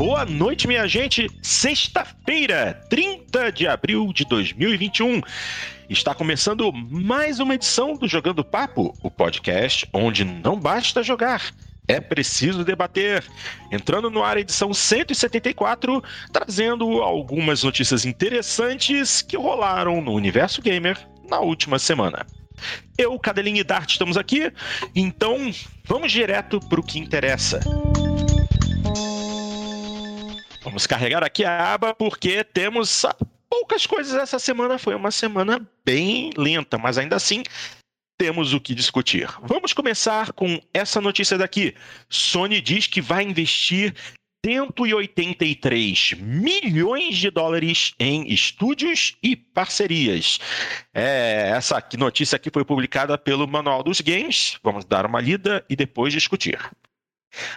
boa 0.00 0.24
noite, 0.24 0.66
minha 0.66 0.88
gente. 0.88 1.28
Sexta-feira, 1.42 2.72
30 2.88 3.52
de 3.52 3.68
abril 3.68 4.10
de 4.14 4.24
2021. 4.24 5.20
Está 5.90 6.14
começando 6.14 6.72
mais 6.72 7.38
uma 7.38 7.54
edição 7.54 7.92
do 7.92 8.08
Jogando 8.08 8.42
Papo, 8.42 8.96
o 9.02 9.10
podcast 9.10 9.86
onde 9.92 10.24
não 10.24 10.58
basta 10.58 11.02
jogar, 11.02 11.52
é 11.86 12.00
preciso 12.00 12.64
debater. 12.64 13.22
Entrando 13.70 14.08
no 14.08 14.24
ar, 14.24 14.38
edição 14.38 14.72
174, 14.72 16.02
trazendo 16.32 17.02
algumas 17.02 17.62
notícias 17.62 18.06
interessantes 18.06 19.20
que 19.20 19.36
rolaram 19.36 20.00
no 20.00 20.14
universo 20.14 20.62
gamer 20.62 20.96
na 21.28 21.40
última 21.40 21.78
semana. 21.78 22.24
Eu, 22.96 23.18
Cadelinho 23.18 23.58
e 23.58 23.64
Dart, 23.64 23.90
estamos 23.90 24.16
aqui, 24.16 24.50
então 24.96 25.52
vamos 25.84 26.10
direto 26.10 26.58
para 26.58 26.80
o 26.80 26.82
que 26.82 26.98
interessa. 26.98 27.60
Vamos 30.62 30.86
carregar 30.86 31.24
aqui 31.24 31.44
a 31.44 31.72
aba 31.72 31.94
porque 31.94 32.44
temos 32.44 33.06
poucas 33.48 33.86
coisas 33.86 34.14
essa 34.14 34.38
semana. 34.38 34.78
Foi 34.78 34.94
uma 34.94 35.10
semana 35.10 35.66
bem 35.84 36.30
lenta, 36.36 36.76
mas 36.76 36.98
ainda 36.98 37.16
assim 37.16 37.42
temos 38.18 38.52
o 38.52 38.60
que 38.60 38.74
discutir. 38.74 39.26
Vamos 39.42 39.72
começar 39.72 40.32
com 40.32 40.60
essa 40.74 41.00
notícia 41.00 41.38
daqui. 41.38 41.74
Sony 42.10 42.60
diz 42.60 42.86
que 42.86 43.00
vai 43.00 43.24
investir 43.24 43.94
183 44.44 46.14
milhões 46.18 47.16
de 47.16 47.30
dólares 47.30 47.94
em 47.98 48.30
estúdios 48.30 49.16
e 49.22 49.36
parcerias. 49.36 50.38
É, 50.92 51.52
essa 51.54 51.82
notícia 51.98 52.36
aqui 52.36 52.50
foi 52.52 52.64
publicada 52.64 53.16
pelo 53.16 53.46
Manual 53.46 53.82
dos 53.82 54.02
Games. 54.02 54.58
Vamos 54.62 54.84
dar 54.84 55.06
uma 55.06 55.20
lida 55.20 55.64
e 55.70 55.74
depois 55.74 56.12
discutir. 56.12 56.58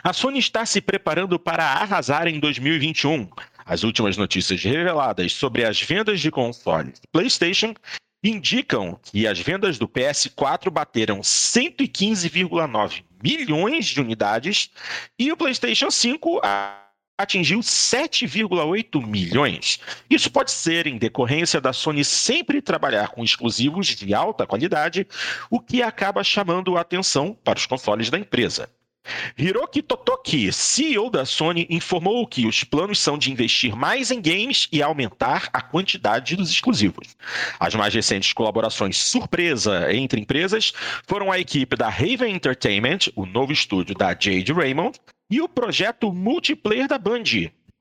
A 0.03 0.13
Sony 0.13 0.39
está 0.39 0.65
se 0.65 0.81
preparando 0.81 1.39
para 1.39 1.63
arrasar 1.63 2.27
em 2.27 2.39
2021. 2.39 3.29
As 3.65 3.83
últimas 3.83 4.17
notícias 4.17 4.61
reveladas 4.63 5.33
sobre 5.33 5.63
as 5.63 5.81
vendas 5.81 6.19
de 6.19 6.29
consoles 6.29 7.01
PlayStation 7.11 7.73
indicam 8.23 8.99
que 9.03 9.27
as 9.27 9.39
vendas 9.39 9.77
do 9.77 9.87
PS4 9.87 10.69
bateram 10.69 11.19
115,9 11.19 13.03
milhões 13.21 13.85
de 13.85 14.01
unidades 14.01 14.69
e 15.17 15.31
o 15.31 15.37
PlayStation 15.37 15.89
5 15.89 16.41
atingiu 17.17 17.59
7,8 17.59 19.05
milhões. 19.05 19.79
Isso 20.09 20.31
pode 20.31 20.51
ser 20.51 20.87
em 20.87 20.97
decorrência 20.97 21.61
da 21.61 21.71
Sony 21.71 22.03
sempre 22.03 22.61
trabalhar 22.61 23.09
com 23.09 23.23
exclusivos 23.23 23.87
de 23.87 24.13
alta 24.13 24.45
qualidade, 24.45 25.07
o 25.49 25.59
que 25.59 25.81
acaba 25.81 26.23
chamando 26.23 26.77
a 26.77 26.81
atenção 26.81 27.37
para 27.43 27.57
os 27.59 27.65
consoles 27.65 28.09
da 28.09 28.17
empresa. 28.17 28.69
Hiroki 29.37 29.81
Totoki, 29.81 30.51
CEO 30.51 31.09
da 31.09 31.25
Sony, 31.25 31.67
informou 31.69 32.25
que 32.27 32.45
os 32.45 32.63
planos 32.63 32.99
são 32.99 33.17
de 33.17 33.31
investir 33.31 33.75
mais 33.75 34.11
em 34.11 34.21
games 34.21 34.67
e 34.71 34.81
aumentar 34.81 35.49
a 35.51 35.61
quantidade 35.61 36.35
dos 36.35 36.49
exclusivos. 36.49 37.15
As 37.59 37.75
mais 37.75 37.93
recentes 37.93 38.31
colaborações 38.31 38.97
surpresa 38.97 39.93
entre 39.93 40.21
empresas 40.21 40.73
foram 41.07 41.31
a 41.31 41.39
equipe 41.39 41.75
da 41.75 41.89
Raven 41.89 42.33
Entertainment, 42.33 43.09
o 43.15 43.25
novo 43.25 43.51
estúdio 43.51 43.95
da 43.95 44.09
Jade 44.09 44.53
Raymond, 44.53 44.99
e 45.29 45.41
o 45.41 45.49
projeto 45.49 46.13
multiplayer 46.13 46.87
da 46.87 46.97
Band, 46.97 47.23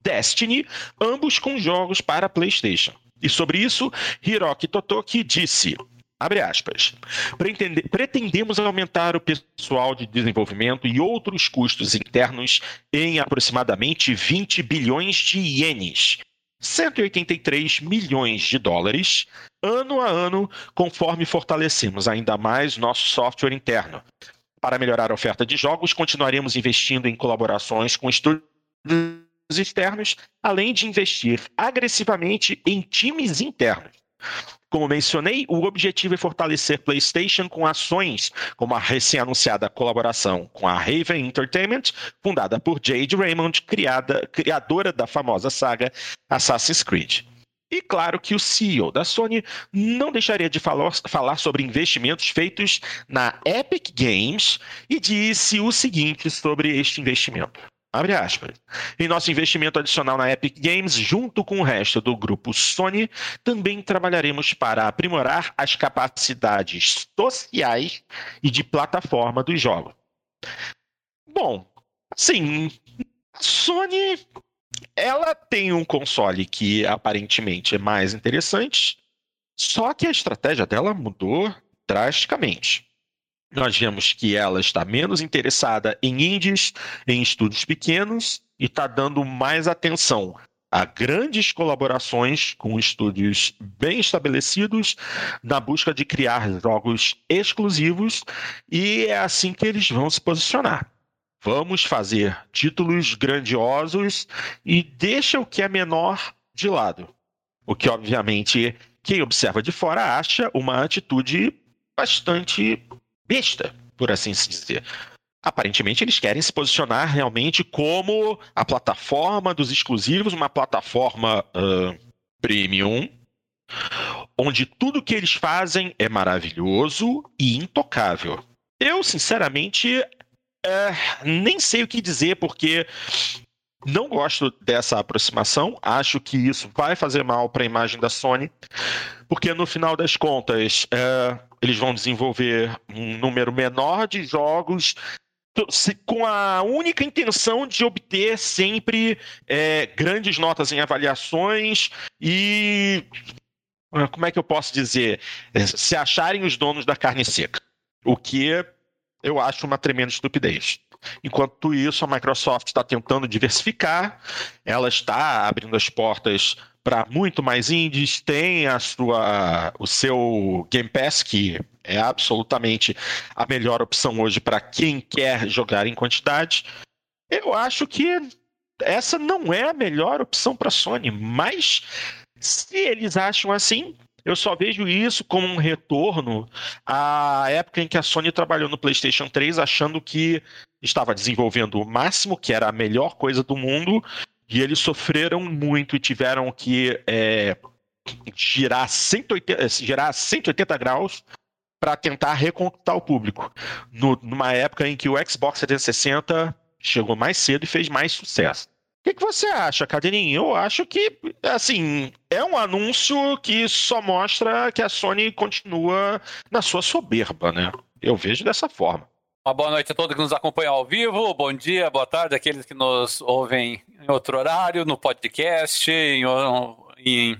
Destiny, 0.02 0.66
ambos 1.00 1.38
com 1.38 1.58
jogos 1.58 2.00
para 2.00 2.28
PlayStation. 2.28 2.92
E 3.20 3.28
sobre 3.28 3.58
isso, 3.58 3.92
Hiroki 4.26 4.66
Totoki 4.66 5.22
disse: 5.22 5.76
Abre 6.22 6.40
aspas. 6.40 6.94
Pretendemos 7.90 8.60
aumentar 8.60 9.16
o 9.16 9.20
pessoal 9.20 9.92
de 9.92 10.06
desenvolvimento 10.06 10.86
e 10.86 11.00
outros 11.00 11.48
custos 11.48 11.96
internos 11.96 12.60
em 12.92 13.18
aproximadamente 13.18 14.14
20 14.14 14.62
bilhões 14.62 15.16
de 15.16 15.40
ienes, 15.40 16.18
183 16.60 17.80
milhões 17.80 18.40
de 18.42 18.56
dólares, 18.56 19.26
ano 19.60 20.00
a 20.00 20.08
ano, 20.08 20.48
conforme 20.76 21.24
fortalecemos 21.24 22.06
ainda 22.06 22.38
mais 22.38 22.76
nosso 22.76 23.08
software 23.08 23.52
interno. 23.52 24.00
Para 24.60 24.78
melhorar 24.78 25.10
a 25.10 25.14
oferta 25.14 25.44
de 25.44 25.56
jogos, 25.56 25.92
continuaremos 25.92 26.54
investindo 26.54 27.06
em 27.06 27.16
colaborações 27.16 27.96
com 27.96 28.08
estúdios 28.08 28.44
externos, 29.50 30.14
além 30.40 30.72
de 30.72 30.86
investir 30.86 31.40
agressivamente 31.56 32.62
em 32.64 32.80
times 32.80 33.40
internos. 33.40 33.90
Como 34.72 34.88
mencionei, 34.88 35.44
o 35.50 35.64
objetivo 35.64 36.14
é 36.14 36.16
fortalecer 36.16 36.78
PlayStation 36.78 37.46
com 37.46 37.66
ações 37.66 38.32
como 38.56 38.74
a 38.74 38.78
recém-anunciada 38.78 39.68
colaboração 39.68 40.48
com 40.50 40.66
a 40.66 40.72
Raven 40.72 41.26
Entertainment, 41.26 41.92
fundada 42.22 42.58
por 42.58 42.80
Jade 42.82 43.14
Raymond, 43.14 43.60
criada, 43.62 44.26
criadora 44.32 44.90
da 44.90 45.06
famosa 45.06 45.50
saga 45.50 45.92
Assassin's 46.30 46.82
Creed. 46.82 47.20
E 47.70 47.82
claro 47.82 48.18
que 48.18 48.34
o 48.34 48.38
CEO 48.38 48.90
da 48.90 49.04
Sony 49.04 49.44
não 49.70 50.10
deixaria 50.10 50.48
de 50.48 50.58
falar, 50.58 50.90
falar, 51.06 51.36
sobre 51.36 51.62
investimentos 51.62 52.30
feitos 52.30 52.80
na 53.06 53.38
Epic 53.44 53.90
Games 53.94 54.58
e 54.88 54.98
disse 54.98 55.60
o 55.60 55.70
seguinte 55.70 56.30
sobre 56.30 56.78
este 56.78 56.98
investimento. 56.98 57.60
Abre 57.92 58.14
aspas. 58.14 58.58
Em 58.98 59.06
nosso 59.06 59.30
investimento 59.30 59.78
adicional 59.78 60.16
na 60.16 60.30
Epic 60.30 60.58
Games, 60.58 60.94
junto 60.94 61.44
com 61.44 61.60
o 61.60 61.62
resto 61.62 62.00
do 62.00 62.16
grupo 62.16 62.54
Sony, 62.54 63.10
também 63.44 63.82
trabalharemos 63.82 64.54
para 64.54 64.88
aprimorar 64.88 65.52
as 65.58 65.76
capacidades 65.76 67.06
sociais 67.18 68.02
e 68.42 68.50
de 68.50 68.64
plataforma 68.64 69.44
dos 69.44 69.60
jogos. 69.60 69.94
Bom, 71.28 71.70
sim, 72.16 72.70
Sony 73.38 74.18
ela 74.96 75.34
tem 75.34 75.72
um 75.72 75.84
console 75.84 76.46
que 76.46 76.86
aparentemente 76.86 77.74
é 77.74 77.78
mais 77.78 78.14
interessante, 78.14 78.98
só 79.54 79.92
que 79.92 80.06
a 80.06 80.10
estratégia 80.10 80.66
dela 80.66 80.94
mudou 80.94 81.54
drasticamente 81.86 82.90
nós 83.52 83.76
vemos 83.76 84.12
que 84.12 84.34
ela 84.34 84.60
está 84.60 84.84
menos 84.84 85.20
interessada 85.20 85.98
em 86.02 86.34
indies, 86.34 86.72
em 87.06 87.22
estudos 87.22 87.64
pequenos 87.64 88.42
e 88.58 88.66
está 88.66 88.86
dando 88.86 89.24
mais 89.24 89.68
atenção 89.68 90.34
a 90.72 90.86
grandes 90.86 91.52
colaborações 91.52 92.54
com 92.54 92.78
estúdios 92.78 93.54
bem 93.60 94.00
estabelecidos 94.00 94.96
na 95.42 95.60
busca 95.60 95.92
de 95.92 96.02
criar 96.02 96.50
jogos 96.62 97.14
exclusivos 97.28 98.24
e 98.70 99.04
é 99.04 99.18
assim 99.18 99.52
que 99.52 99.66
eles 99.66 99.90
vão 99.90 100.08
se 100.08 100.18
posicionar. 100.18 100.90
Vamos 101.44 101.84
fazer 101.84 102.38
títulos 102.52 103.14
grandiosos 103.14 104.26
e 104.64 104.82
deixa 104.82 105.38
o 105.38 105.44
que 105.44 105.60
é 105.60 105.68
menor 105.68 106.32
de 106.54 106.70
lado. 106.70 107.06
O 107.66 107.74
que, 107.74 107.90
obviamente, 107.90 108.74
quem 109.02 109.20
observa 109.20 109.62
de 109.62 109.72
fora 109.72 110.16
acha 110.18 110.50
uma 110.54 110.82
atitude 110.82 111.52
bastante 111.94 112.82
besta, 113.32 113.74
por 113.96 114.12
assim 114.12 114.34
se 114.34 114.48
dizer. 114.48 114.84
Aparentemente, 115.42 116.04
eles 116.04 116.20
querem 116.20 116.42
se 116.42 116.52
posicionar 116.52 117.08
realmente 117.08 117.64
como 117.64 118.38
a 118.54 118.64
plataforma 118.64 119.54
dos 119.54 119.72
exclusivos, 119.72 120.34
uma 120.34 120.50
plataforma 120.50 121.42
uh, 121.56 122.12
premium, 122.40 123.08
onde 124.38 124.66
tudo 124.66 125.02
que 125.02 125.14
eles 125.14 125.32
fazem 125.32 125.94
é 125.98 126.08
maravilhoso 126.08 127.24
e 127.40 127.56
intocável. 127.56 128.44
Eu, 128.78 129.02
sinceramente, 129.02 129.98
uh, 129.98 131.24
nem 131.24 131.58
sei 131.58 131.82
o 131.82 131.88
que 131.88 132.02
dizer, 132.02 132.36
porque 132.36 132.86
não 133.86 134.08
gosto 134.08 134.52
dessa 134.60 134.98
aproximação. 134.98 135.78
Acho 135.82 136.20
que 136.20 136.36
isso 136.36 136.70
vai 136.74 136.94
fazer 136.96 137.22
mal 137.24 137.48
para 137.48 137.62
a 137.62 137.66
imagem 137.66 138.00
da 138.00 138.08
Sony, 138.08 138.50
porque 139.28 139.52
no 139.54 139.66
final 139.66 139.96
das 139.96 140.16
contas, 140.16 140.84
uh, 140.84 141.38
eles 141.60 141.78
vão 141.78 141.94
desenvolver 141.94 142.76
um 142.92 143.16
número 143.18 143.52
menor 143.52 144.08
de 144.08 144.24
jogos 144.24 144.94
com 146.06 146.26
a 146.26 146.62
única 146.62 147.04
intenção 147.04 147.66
de 147.66 147.84
obter 147.84 148.38
sempre 148.38 149.18
é, 149.46 149.86
grandes 149.86 150.38
notas 150.38 150.72
em 150.72 150.80
avaliações 150.80 151.90
e 152.20 153.04
ah, 153.92 154.08
como 154.08 154.24
é 154.24 154.30
que 154.30 154.38
eu 154.38 154.42
posso 154.42 154.72
dizer 154.72 155.20
é, 155.52 155.66
se 155.66 155.94
acharem 155.94 156.42
os 156.42 156.56
donos 156.56 156.86
da 156.86 156.96
carne 156.96 157.22
seca 157.22 157.60
o 158.02 158.16
que 158.16 158.64
eu 159.22 159.38
acho 159.38 159.66
uma 159.66 159.76
tremenda 159.76 160.10
estupidez 160.10 160.80
enquanto 161.22 161.74
isso 161.74 162.04
a 162.04 162.08
Microsoft 162.08 162.68
está 162.68 162.82
tentando 162.82 163.26
diversificar 163.28 164.20
ela 164.64 164.88
está 164.88 165.46
abrindo 165.46 165.76
as 165.76 165.88
portas 165.88 166.56
para 166.84 167.06
muito 167.08 167.42
mais 167.42 167.70
indies, 167.70 168.20
tem 168.20 168.66
a 168.66 168.78
sua, 168.78 169.72
o 169.78 169.86
seu 169.86 170.66
Game 170.70 170.88
Pass, 170.88 171.22
que 171.22 171.60
é 171.84 171.98
absolutamente 171.98 172.96
a 173.34 173.46
melhor 173.46 173.80
opção 173.80 174.20
hoje 174.20 174.40
para 174.40 174.60
quem 174.60 175.00
quer 175.00 175.48
jogar 175.48 175.86
em 175.86 175.94
quantidade. 175.94 176.64
Eu 177.30 177.54
acho 177.54 177.86
que 177.86 178.20
essa 178.82 179.18
não 179.18 179.52
é 179.52 179.70
a 179.70 179.72
melhor 179.72 180.20
opção 180.20 180.56
para 180.56 180.68
a 180.68 180.72
Sony, 180.72 181.10
mas 181.10 181.82
se 182.40 182.76
eles 182.76 183.16
acham 183.16 183.52
assim, 183.52 183.96
eu 184.24 184.34
só 184.34 184.54
vejo 184.56 184.86
isso 184.88 185.24
como 185.24 185.46
um 185.46 185.56
retorno 185.56 186.48
à 186.84 187.46
época 187.48 187.80
em 187.80 187.88
que 187.88 187.98
a 187.98 188.02
Sony 188.02 188.32
trabalhou 188.32 188.68
no 188.68 188.78
PlayStation 188.78 189.28
3, 189.28 189.58
achando 189.58 190.00
que 190.00 190.42
estava 190.82 191.14
desenvolvendo 191.14 191.80
o 191.80 191.86
máximo, 191.86 192.36
que 192.36 192.52
era 192.52 192.68
a 192.68 192.72
melhor 192.72 193.16
coisa 193.16 193.42
do 193.42 193.56
mundo, 193.56 194.02
e 194.48 194.60
eles 194.60 194.78
sofreram 194.78 195.40
muito 195.40 195.96
e 195.96 196.00
tiveram 196.00 196.50
que 196.50 197.00
é, 197.06 197.56
girar, 198.34 198.88
180, 198.88 199.68
girar 199.68 200.12
180 200.12 200.76
graus 200.76 201.24
para 201.80 201.96
tentar 201.96 202.34
reconquistar 202.34 202.94
o 202.94 203.00
público. 203.00 203.52
No, 203.90 204.18
numa 204.22 204.52
época 204.52 204.86
em 204.86 204.96
que 204.96 205.08
o 205.08 205.16
Xbox 205.28 205.60
360 205.60 206.54
chegou 206.78 207.16
mais 207.16 207.36
cedo 207.36 207.64
e 207.64 207.66
fez 207.66 207.88
mais 207.88 208.12
sucesso. 208.12 208.68
O 208.68 209.04
que, 209.04 209.14
que, 209.14 209.20
você 209.20 209.46
acha, 209.48 209.84
Cadeirinho? 209.84 210.42
Eu 210.42 210.54
acho 210.54 210.86
que, 210.86 211.18
assim, 211.42 212.12
é 212.30 212.44
um 212.44 212.56
anúncio 212.56 213.36
que 213.38 213.68
só 213.68 214.00
mostra 214.00 214.70
que 214.70 214.80
a 214.80 214.88
Sony 214.88 215.32
continua 215.32 216.20
na 216.52 216.62
sua 216.62 216.82
soberba, 216.82 217.50
né? 217.50 217.72
Eu 218.00 218.14
vejo 218.16 218.44
dessa 218.44 218.68
forma. 218.68 219.08
Uma 219.44 219.54
boa 219.54 219.70
noite 219.72 219.90
a 219.90 219.94
todos 219.94 220.14
que 220.14 220.22
nos 220.22 220.32
acompanham 220.32 220.72
ao 220.72 220.84
vivo, 220.84 221.34
bom 221.34 221.52
dia, 221.52 221.90
boa 221.90 222.06
tarde 222.06 222.36
aqueles 222.36 222.64
que 222.64 222.74
nos 222.74 223.20
ouvem 223.20 223.82
em 224.00 224.08
outro 224.08 224.38
horário, 224.38 224.84
no 224.84 224.96
podcast, 224.96 225.90
em, 225.90 226.22
em, 227.04 227.36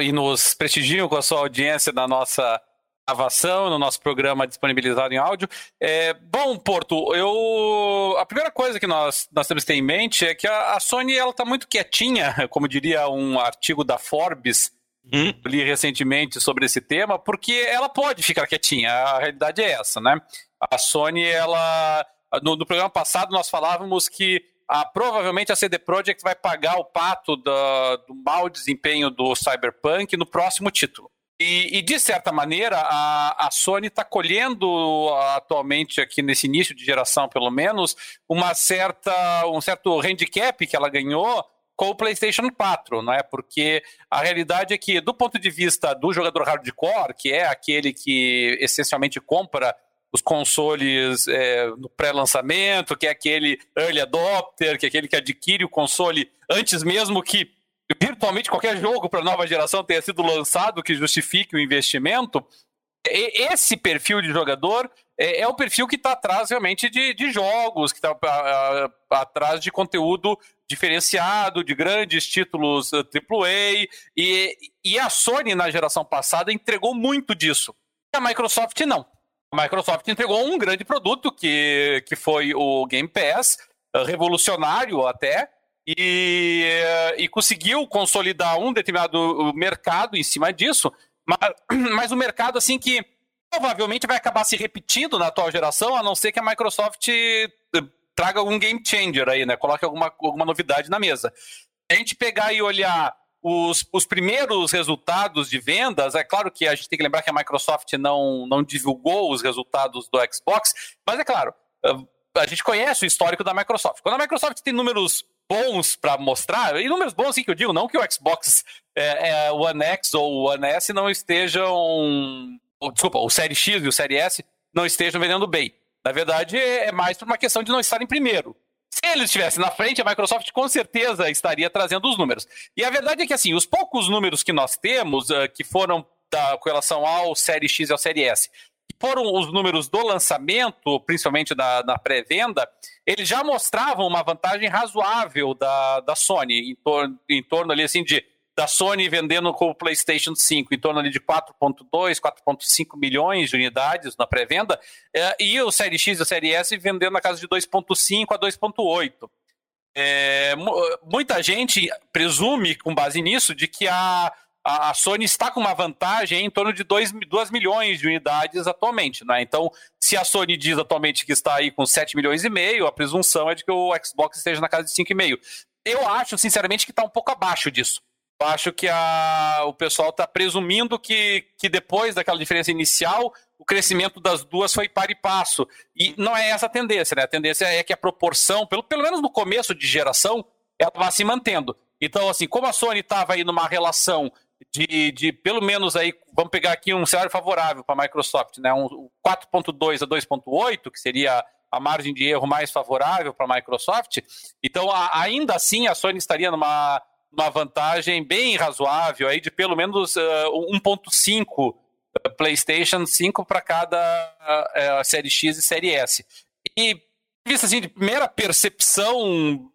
e 0.00 0.12
nos 0.12 0.54
prestigiam 0.54 1.10
com 1.10 1.16
a 1.16 1.20
sua 1.20 1.40
audiência 1.40 1.92
na 1.92 2.08
nossa 2.08 2.58
gravação, 3.06 3.68
no 3.68 3.78
nosso 3.78 4.00
programa 4.00 4.46
disponibilizado 4.46 5.12
em 5.12 5.18
áudio. 5.18 5.46
É, 5.78 6.14
bom, 6.14 6.56
Porto, 6.56 7.14
eu 7.14 8.16
a 8.16 8.24
primeira 8.24 8.50
coisa 8.50 8.80
que 8.80 8.86
nós, 8.86 9.28
nós 9.30 9.46
temos 9.46 9.62
que 9.62 9.66
ter 9.66 9.74
em 9.74 9.82
mente 9.82 10.24
é 10.24 10.34
que 10.34 10.46
a, 10.46 10.72
a 10.72 10.80
Sony 10.80 11.18
ela 11.18 11.32
está 11.32 11.44
muito 11.44 11.68
quietinha, 11.68 12.34
como 12.48 12.66
diria 12.66 13.06
um 13.10 13.38
artigo 13.38 13.84
da 13.84 13.98
Forbes, 13.98 14.72
hum. 15.12 15.32
li 15.46 15.62
recentemente 15.62 16.40
sobre 16.40 16.66
esse 16.66 16.80
tema, 16.80 17.18
porque 17.18 17.52
ela 17.52 17.88
pode 17.88 18.22
ficar 18.22 18.46
quietinha, 18.46 18.92
a 18.92 19.18
realidade 19.18 19.62
é 19.62 19.72
essa, 19.72 20.00
né? 20.00 20.20
A 20.60 20.78
Sony, 20.78 21.24
ela. 21.24 22.06
No, 22.42 22.54
no 22.54 22.64
programa 22.64 22.90
passado, 22.90 23.32
nós 23.32 23.50
falávamos 23.50 24.08
que 24.08 24.40
a, 24.68 24.84
provavelmente 24.84 25.50
a 25.50 25.56
CD 25.56 25.78
Projekt 25.78 26.22
vai 26.22 26.34
pagar 26.34 26.76
o 26.76 26.84
pato 26.84 27.34
do, 27.36 27.96
do 28.06 28.14
mau 28.14 28.48
desempenho 28.48 29.10
do 29.10 29.34
Cyberpunk 29.34 30.16
no 30.16 30.24
próximo 30.24 30.70
título. 30.70 31.10
E, 31.40 31.78
e, 31.78 31.82
de 31.82 31.98
certa 31.98 32.30
maneira, 32.30 32.76
a, 32.78 33.46
a 33.46 33.50
Sony 33.50 33.86
está 33.86 34.04
colhendo 34.04 35.08
atualmente, 35.34 35.98
aqui 35.98 36.20
nesse 36.20 36.46
início 36.46 36.74
de 36.74 36.84
geração, 36.84 37.30
pelo 37.30 37.50
menos, 37.50 37.96
uma 38.28 38.54
certa, 38.54 39.46
um 39.46 39.58
certo 39.58 39.98
handicap 40.00 40.66
que 40.66 40.76
ela 40.76 40.90
ganhou 40.90 41.42
com 41.80 41.88
o 41.88 41.94
PlayStation 41.94 42.50
4, 42.50 43.00
não 43.00 43.10
é? 43.10 43.22
Porque 43.22 43.82
a 44.10 44.20
realidade 44.20 44.74
é 44.74 44.76
que, 44.76 45.00
do 45.00 45.14
ponto 45.14 45.38
de 45.38 45.48
vista 45.48 45.94
do 45.94 46.12
jogador 46.12 46.42
hardcore, 46.42 47.14
que 47.18 47.32
é 47.32 47.46
aquele 47.46 47.94
que 47.94 48.58
essencialmente 48.60 49.18
compra 49.18 49.74
os 50.12 50.20
consoles 50.20 51.26
é, 51.26 51.68
no 51.78 51.88
pré-lançamento, 51.88 52.94
que 52.98 53.06
é 53.06 53.10
aquele 53.10 53.58
early 53.74 53.98
adopter, 53.98 54.78
que 54.78 54.84
é 54.84 54.88
aquele 54.90 55.08
que 55.08 55.16
adquire 55.16 55.64
o 55.64 55.70
console 55.70 56.30
antes 56.50 56.82
mesmo 56.82 57.22
que 57.22 57.50
virtualmente 57.98 58.50
qualquer 58.50 58.76
jogo 58.76 59.08
para 59.08 59.24
nova 59.24 59.46
geração 59.46 59.82
tenha 59.82 60.02
sido 60.02 60.20
lançado 60.20 60.82
que 60.82 60.94
justifique 60.94 61.56
o 61.56 61.58
investimento. 61.58 62.46
Esse 63.08 63.74
perfil 63.74 64.20
de 64.20 64.28
jogador 64.28 64.90
é, 65.20 65.42
é 65.42 65.46
o 65.46 65.54
perfil 65.54 65.86
que 65.86 65.96
está 65.96 66.12
atrás 66.12 66.48
realmente 66.48 66.88
de, 66.88 67.12
de 67.12 67.30
jogos, 67.30 67.92
que 67.92 67.98
está 67.98 68.16
atrás 69.10 69.60
de 69.60 69.70
conteúdo 69.70 70.38
diferenciado, 70.66 71.62
de 71.62 71.74
grandes 71.74 72.26
títulos 72.26 72.90
AAA. 72.94 73.86
E, 74.16 74.56
e 74.82 74.98
a 74.98 75.10
Sony, 75.10 75.54
na 75.54 75.70
geração 75.70 76.02
passada, 76.06 76.50
entregou 76.50 76.94
muito 76.94 77.34
disso. 77.34 77.74
A 78.14 78.20
Microsoft 78.20 78.80
não. 78.80 79.06
A 79.52 79.62
Microsoft 79.62 80.08
entregou 80.08 80.42
um 80.42 80.56
grande 80.56 80.84
produto 80.84 81.30
que, 81.30 82.02
que 82.06 82.16
foi 82.16 82.54
o 82.54 82.86
Game 82.86 83.08
Pass, 83.08 83.58
eh, 83.94 84.04
revolucionário 84.04 85.06
até, 85.06 85.50
e, 85.86 86.64
e 87.18 87.28
conseguiu 87.28 87.86
consolidar 87.86 88.58
um 88.58 88.72
determinado 88.72 89.52
mercado 89.54 90.16
em 90.16 90.22
cima 90.22 90.52
disso, 90.52 90.92
mas, 91.26 91.40
mas 91.94 92.12
o 92.12 92.16
mercado 92.16 92.56
assim 92.56 92.78
que 92.78 93.04
provavelmente 93.50 94.06
vai 94.06 94.16
acabar 94.16 94.44
se 94.44 94.56
repetindo 94.56 95.18
na 95.18 95.26
atual 95.26 95.50
geração, 95.50 95.96
a 95.96 96.02
não 96.02 96.14
ser 96.14 96.32
que 96.32 96.38
a 96.38 96.42
Microsoft 96.42 97.08
eh, 97.08 97.48
traga 98.14 98.38
algum 98.38 98.58
game 98.58 98.80
changer 98.86 99.28
aí, 99.28 99.44
né? 99.44 99.56
Coloque 99.56 99.84
alguma, 99.84 100.06
alguma 100.06 100.44
novidade 100.44 100.88
na 100.88 100.98
mesa. 100.98 101.32
A 101.90 101.94
gente 101.94 102.14
pegar 102.14 102.52
e 102.52 102.62
olhar 102.62 103.14
os, 103.42 103.86
os 103.92 104.06
primeiros 104.06 104.70
resultados 104.70 105.48
de 105.48 105.58
vendas, 105.58 106.14
é 106.14 106.22
claro 106.22 106.50
que 106.50 106.68
a 106.68 106.74
gente 106.74 106.88
tem 106.88 106.96
que 106.96 107.02
lembrar 107.02 107.22
que 107.22 107.30
a 107.30 107.34
Microsoft 107.34 107.92
não, 107.94 108.46
não 108.46 108.62
divulgou 108.62 109.32
os 109.32 109.42
resultados 109.42 110.08
do 110.08 110.18
Xbox, 110.32 110.72
mas 111.06 111.18
é 111.18 111.24
claro, 111.24 111.52
a 112.36 112.46
gente 112.46 112.62
conhece 112.62 113.04
o 113.04 113.06
histórico 113.06 113.42
da 113.42 113.54
Microsoft. 113.54 114.02
Quando 114.02 114.14
a 114.14 114.18
Microsoft 114.18 114.60
tem 114.60 114.72
números 114.72 115.24
bons 115.48 115.96
para 115.96 116.16
mostrar, 116.16 116.80
e 116.80 116.88
números 116.88 117.12
bons 117.12 117.30
assim 117.30 117.42
que 117.42 117.50
eu 117.50 117.54
digo, 117.54 117.72
não 117.72 117.88
que 117.88 117.98
o 117.98 118.12
Xbox 118.12 118.64
é, 118.94 119.46
é, 119.46 119.52
One 119.52 119.82
X 119.82 120.14
ou 120.14 120.32
o 120.32 120.50
One 120.50 120.66
S 120.66 120.92
não 120.92 121.10
estejam. 121.10 122.60
Ou, 122.80 122.90
desculpa, 122.90 123.18
o 123.18 123.28
Série 123.28 123.54
X 123.54 123.84
e 123.84 123.88
o 123.88 123.92
Série 123.92 124.16
S 124.16 124.44
não 124.74 124.86
estejam 124.86 125.20
vendendo 125.20 125.46
bem. 125.46 125.74
Na 126.04 126.12
verdade, 126.12 126.56
é 126.56 126.90
mais 126.90 127.18
por 127.18 127.26
uma 127.26 127.36
questão 127.36 127.62
de 127.62 127.70
não 127.70 127.78
estar 127.78 128.00
em 128.00 128.06
primeiro. 128.06 128.56
Se 128.90 129.06
eles 129.06 129.24
estivessem 129.26 129.62
na 129.62 129.70
frente, 129.70 130.00
a 130.00 130.04
Microsoft 130.04 130.50
com 130.50 130.66
certeza 130.66 131.30
estaria 131.30 131.70
trazendo 131.70 132.08
os 132.08 132.18
números. 132.18 132.48
E 132.76 132.84
a 132.84 132.90
verdade 132.90 133.22
é 133.22 133.26
que, 133.26 133.34
assim, 133.34 133.54
os 133.54 133.66
poucos 133.66 134.08
números 134.08 134.42
que 134.42 134.52
nós 134.52 134.76
temos, 134.76 135.30
uh, 135.30 135.48
que 135.54 135.62
foram 135.62 136.04
da, 136.30 136.56
com 136.56 136.68
relação 136.68 137.06
ao 137.06 137.34
Série 137.36 137.68
X 137.68 137.88
e 137.88 137.92
ao 137.92 137.98
Série 137.98 138.24
S, 138.24 138.50
que 138.50 138.96
foram 138.98 139.32
os 139.32 139.52
números 139.52 139.88
do 139.88 140.04
lançamento, 140.04 140.98
principalmente 141.00 141.54
da, 141.54 141.82
na 141.84 141.98
pré-venda, 141.98 142.68
eles 143.06 143.28
já 143.28 143.44
mostravam 143.44 144.06
uma 144.06 144.22
vantagem 144.22 144.68
razoável 144.68 145.54
da, 145.54 146.00
da 146.00 146.16
Sony, 146.16 146.72
em, 146.72 146.76
em 147.28 147.42
torno 147.42 147.72
ali, 147.72 147.82
assim, 147.82 148.02
de 148.02 148.24
da 148.60 148.66
Sony 148.66 149.08
vendendo 149.08 149.54
com 149.54 149.70
o 149.70 149.74
PlayStation 149.74 150.34
5 150.34 150.74
em 150.74 150.78
torno 150.78 151.02
de 151.08 151.18
4,2, 151.18 152.20
4,5 152.20 152.98
milhões 152.98 153.48
de 153.48 153.56
unidades 153.56 154.14
na 154.18 154.26
pré-venda, 154.26 154.78
é, 155.16 155.34
e 155.40 155.58
o 155.62 155.72
Série 155.72 155.98
X 155.98 156.18
e 156.18 156.22
o 156.22 156.26
Série 156.26 156.52
S 156.52 156.76
vendendo 156.76 157.12
na 157.12 157.22
casa 157.22 157.40
de 157.40 157.48
2,5 157.48 158.26
a 158.28 158.38
2,8. 158.38 159.30
É, 159.96 160.54
muita 161.02 161.42
gente 161.42 161.88
presume, 162.12 162.74
com 162.74 162.94
base 162.94 163.22
nisso, 163.22 163.54
de 163.54 163.66
que 163.66 163.88
a, 163.88 164.30
a 164.62 164.92
Sony 164.92 165.24
está 165.24 165.50
com 165.50 165.60
uma 165.60 165.72
vantagem 165.72 166.44
em 166.44 166.50
torno 166.50 166.70
de 166.70 166.84
2, 166.84 167.12
2 167.12 167.50
milhões 167.50 167.98
de 167.98 168.06
unidades 168.08 168.66
atualmente. 168.66 169.24
Né? 169.24 169.40
Então, 169.40 169.72
se 169.98 170.18
a 170.18 170.24
Sony 170.24 170.58
diz 170.58 170.76
atualmente 170.76 171.24
que 171.24 171.32
está 171.32 171.54
aí 171.54 171.70
com 171.70 171.86
7 171.86 172.14
milhões 172.14 172.44
e 172.44 172.50
meio, 172.50 172.86
a 172.86 172.92
presunção 172.92 173.48
é 173.48 173.54
de 173.54 173.64
que 173.64 173.72
o 173.72 173.90
Xbox 174.04 174.36
esteja 174.36 174.60
na 174.60 174.68
casa 174.68 174.84
de 174.84 174.90
5,5. 174.90 175.38
Eu 175.82 176.06
acho, 176.06 176.36
sinceramente, 176.36 176.84
que 176.84 176.92
está 176.92 177.02
um 177.02 177.08
pouco 177.08 177.32
abaixo 177.32 177.70
disso. 177.70 178.02
Acho 178.42 178.72
que 178.72 178.88
a, 178.88 179.64
o 179.66 179.74
pessoal 179.74 180.08
está 180.08 180.26
presumindo 180.26 180.98
que, 180.98 181.44
que 181.58 181.68
depois 181.68 182.14
daquela 182.14 182.38
diferença 182.38 182.70
inicial, 182.70 183.34
o 183.58 183.64
crescimento 183.64 184.18
das 184.18 184.44
duas 184.44 184.72
foi 184.72 184.88
par 184.88 185.10
e 185.10 185.14
passo. 185.14 185.68
E 185.94 186.14
não 186.16 186.34
é 186.34 186.48
essa 186.48 186.64
a 186.64 186.68
tendência, 186.68 187.14
né? 187.14 187.24
A 187.24 187.28
tendência 187.28 187.66
é 187.66 187.82
que 187.82 187.92
a 187.92 187.96
proporção, 187.96 188.66
pelo, 188.66 188.82
pelo 188.82 189.02
menos 189.02 189.20
no 189.20 189.30
começo 189.30 189.74
de 189.74 189.86
geração, 189.86 190.44
ela 190.78 190.92
vá 190.94 191.10
se 191.10 191.22
mantendo. 191.22 191.76
Então, 192.00 192.30
assim, 192.30 192.46
como 192.46 192.66
a 192.66 192.72
Sony 192.72 193.00
estava 193.00 193.34
aí 193.34 193.44
numa 193.44 193.68
relação 193.68 194.32
de, 194.72 195.12
de 195.12 195.32
pelo 195.32 195.60
menos 195.60 195.94
aí, 195.94 196.14
vamos 196.32 196.50
pegar 196.50 196.72
aqui 196.72 196.94
um 196.94 197.04
cenário 197.04 197.30
favorável 197.30 197.84
para 197.84 197.94
a 197.94 198.02
Microsoft, 198.02 198.56
né? 198.58 198.72
Um 198.72 199.10
4.2 199.26 200.02
a 200.02 200.06
2.8, 200.06 200.90
que 200.90 200.98
seria 200.98 201.44
a 201.70 201.78
margem 201.78 202.12
de 202.12 202.24
erro 202.26 202.46
mais 202.46 202.70
favorável 202.70 203.32
para 203.32 203.46
a 203.46 203.54
Microsoft. 203.56 204.18
Então, 204.62 204.90
a, 204.90 205.20
ainda 205.20 205.54
assim, 205.54 205.86
a 205.86 205.94
Sony 205.94 206.18
estaria 206.18 206.50
numa 206.50 207.02
uma 207.32 207.50
vantagem 207.50 208.24
bem 208.24 208.56
razoável 208.56 209.28
aí 209.28 209.40
de 209.40 209.50
pelo 209.50 209.76
menos 209.76 210.16
uh, 210.16 210.20
1.5 210.72 211.74
PlayStation 212.36 213.06
5 213.06 213.44
para 213.44 213.60
cada 213.60 213.98
uh, 215.00 215.04
série 215.04 215.30
X 215.30 215.56
e 215.56 215.62
série 215.62 215.94
S. 215.94 216.24
E 216.76 217.00
vista 217.46 217.66
assim 217.66 217.80
de 217.80 217.88
primeira 217.88 218.28
percepção 218.28 219.70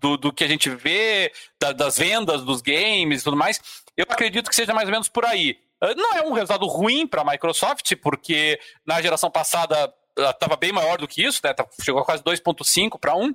do, 0.00 0.16
do 0.16 0.32
que 0.32 0.44
a 0.44 0.48
gente 0.48 0.70
vê 0.70 1.32
da, 1.60 1.72
das 1.72 1.98
vendas 1.98 2.42
dos 2.42 2.60
games 2.60 3.20
e 3.20 3.24
tudo 3.24 3.36
mais, 3.36 3.60
eu 3.96 4.06
acredito 4.08 4.48
que 4.48 4.56
seja 4.56 4.74
mais 4.74 4.88
ou 4.88 4.92
menos 4.92 5.08
por 5.08 5.24
aí. 5.24 5.58
Não 5.96 6.14
é 6.14 6.22
um 6.22 6.32
resultado 6.32 6.66
ruim 6.66 7.06
para 7.06 7.20
a 7.20 7.24
Microsoft, 7.24 7.94
porque 7.96 8.58
na 8.86 9.02
geração 9.02 9.30
passada 9.30 9.92
estava 10.16 10.56
bem 10.56 10.72
maior 10.72 10.98
do 10.98 11.06
que 11.06 11.22
isso, 11.22 11.40
né? 11.44 11.54
Chegou 11.82 12.00
a 12.00 12.04
quase 12.04 12.22
2.5 12.22 12.98
para 12.98 13.14
1. 13.14 13.34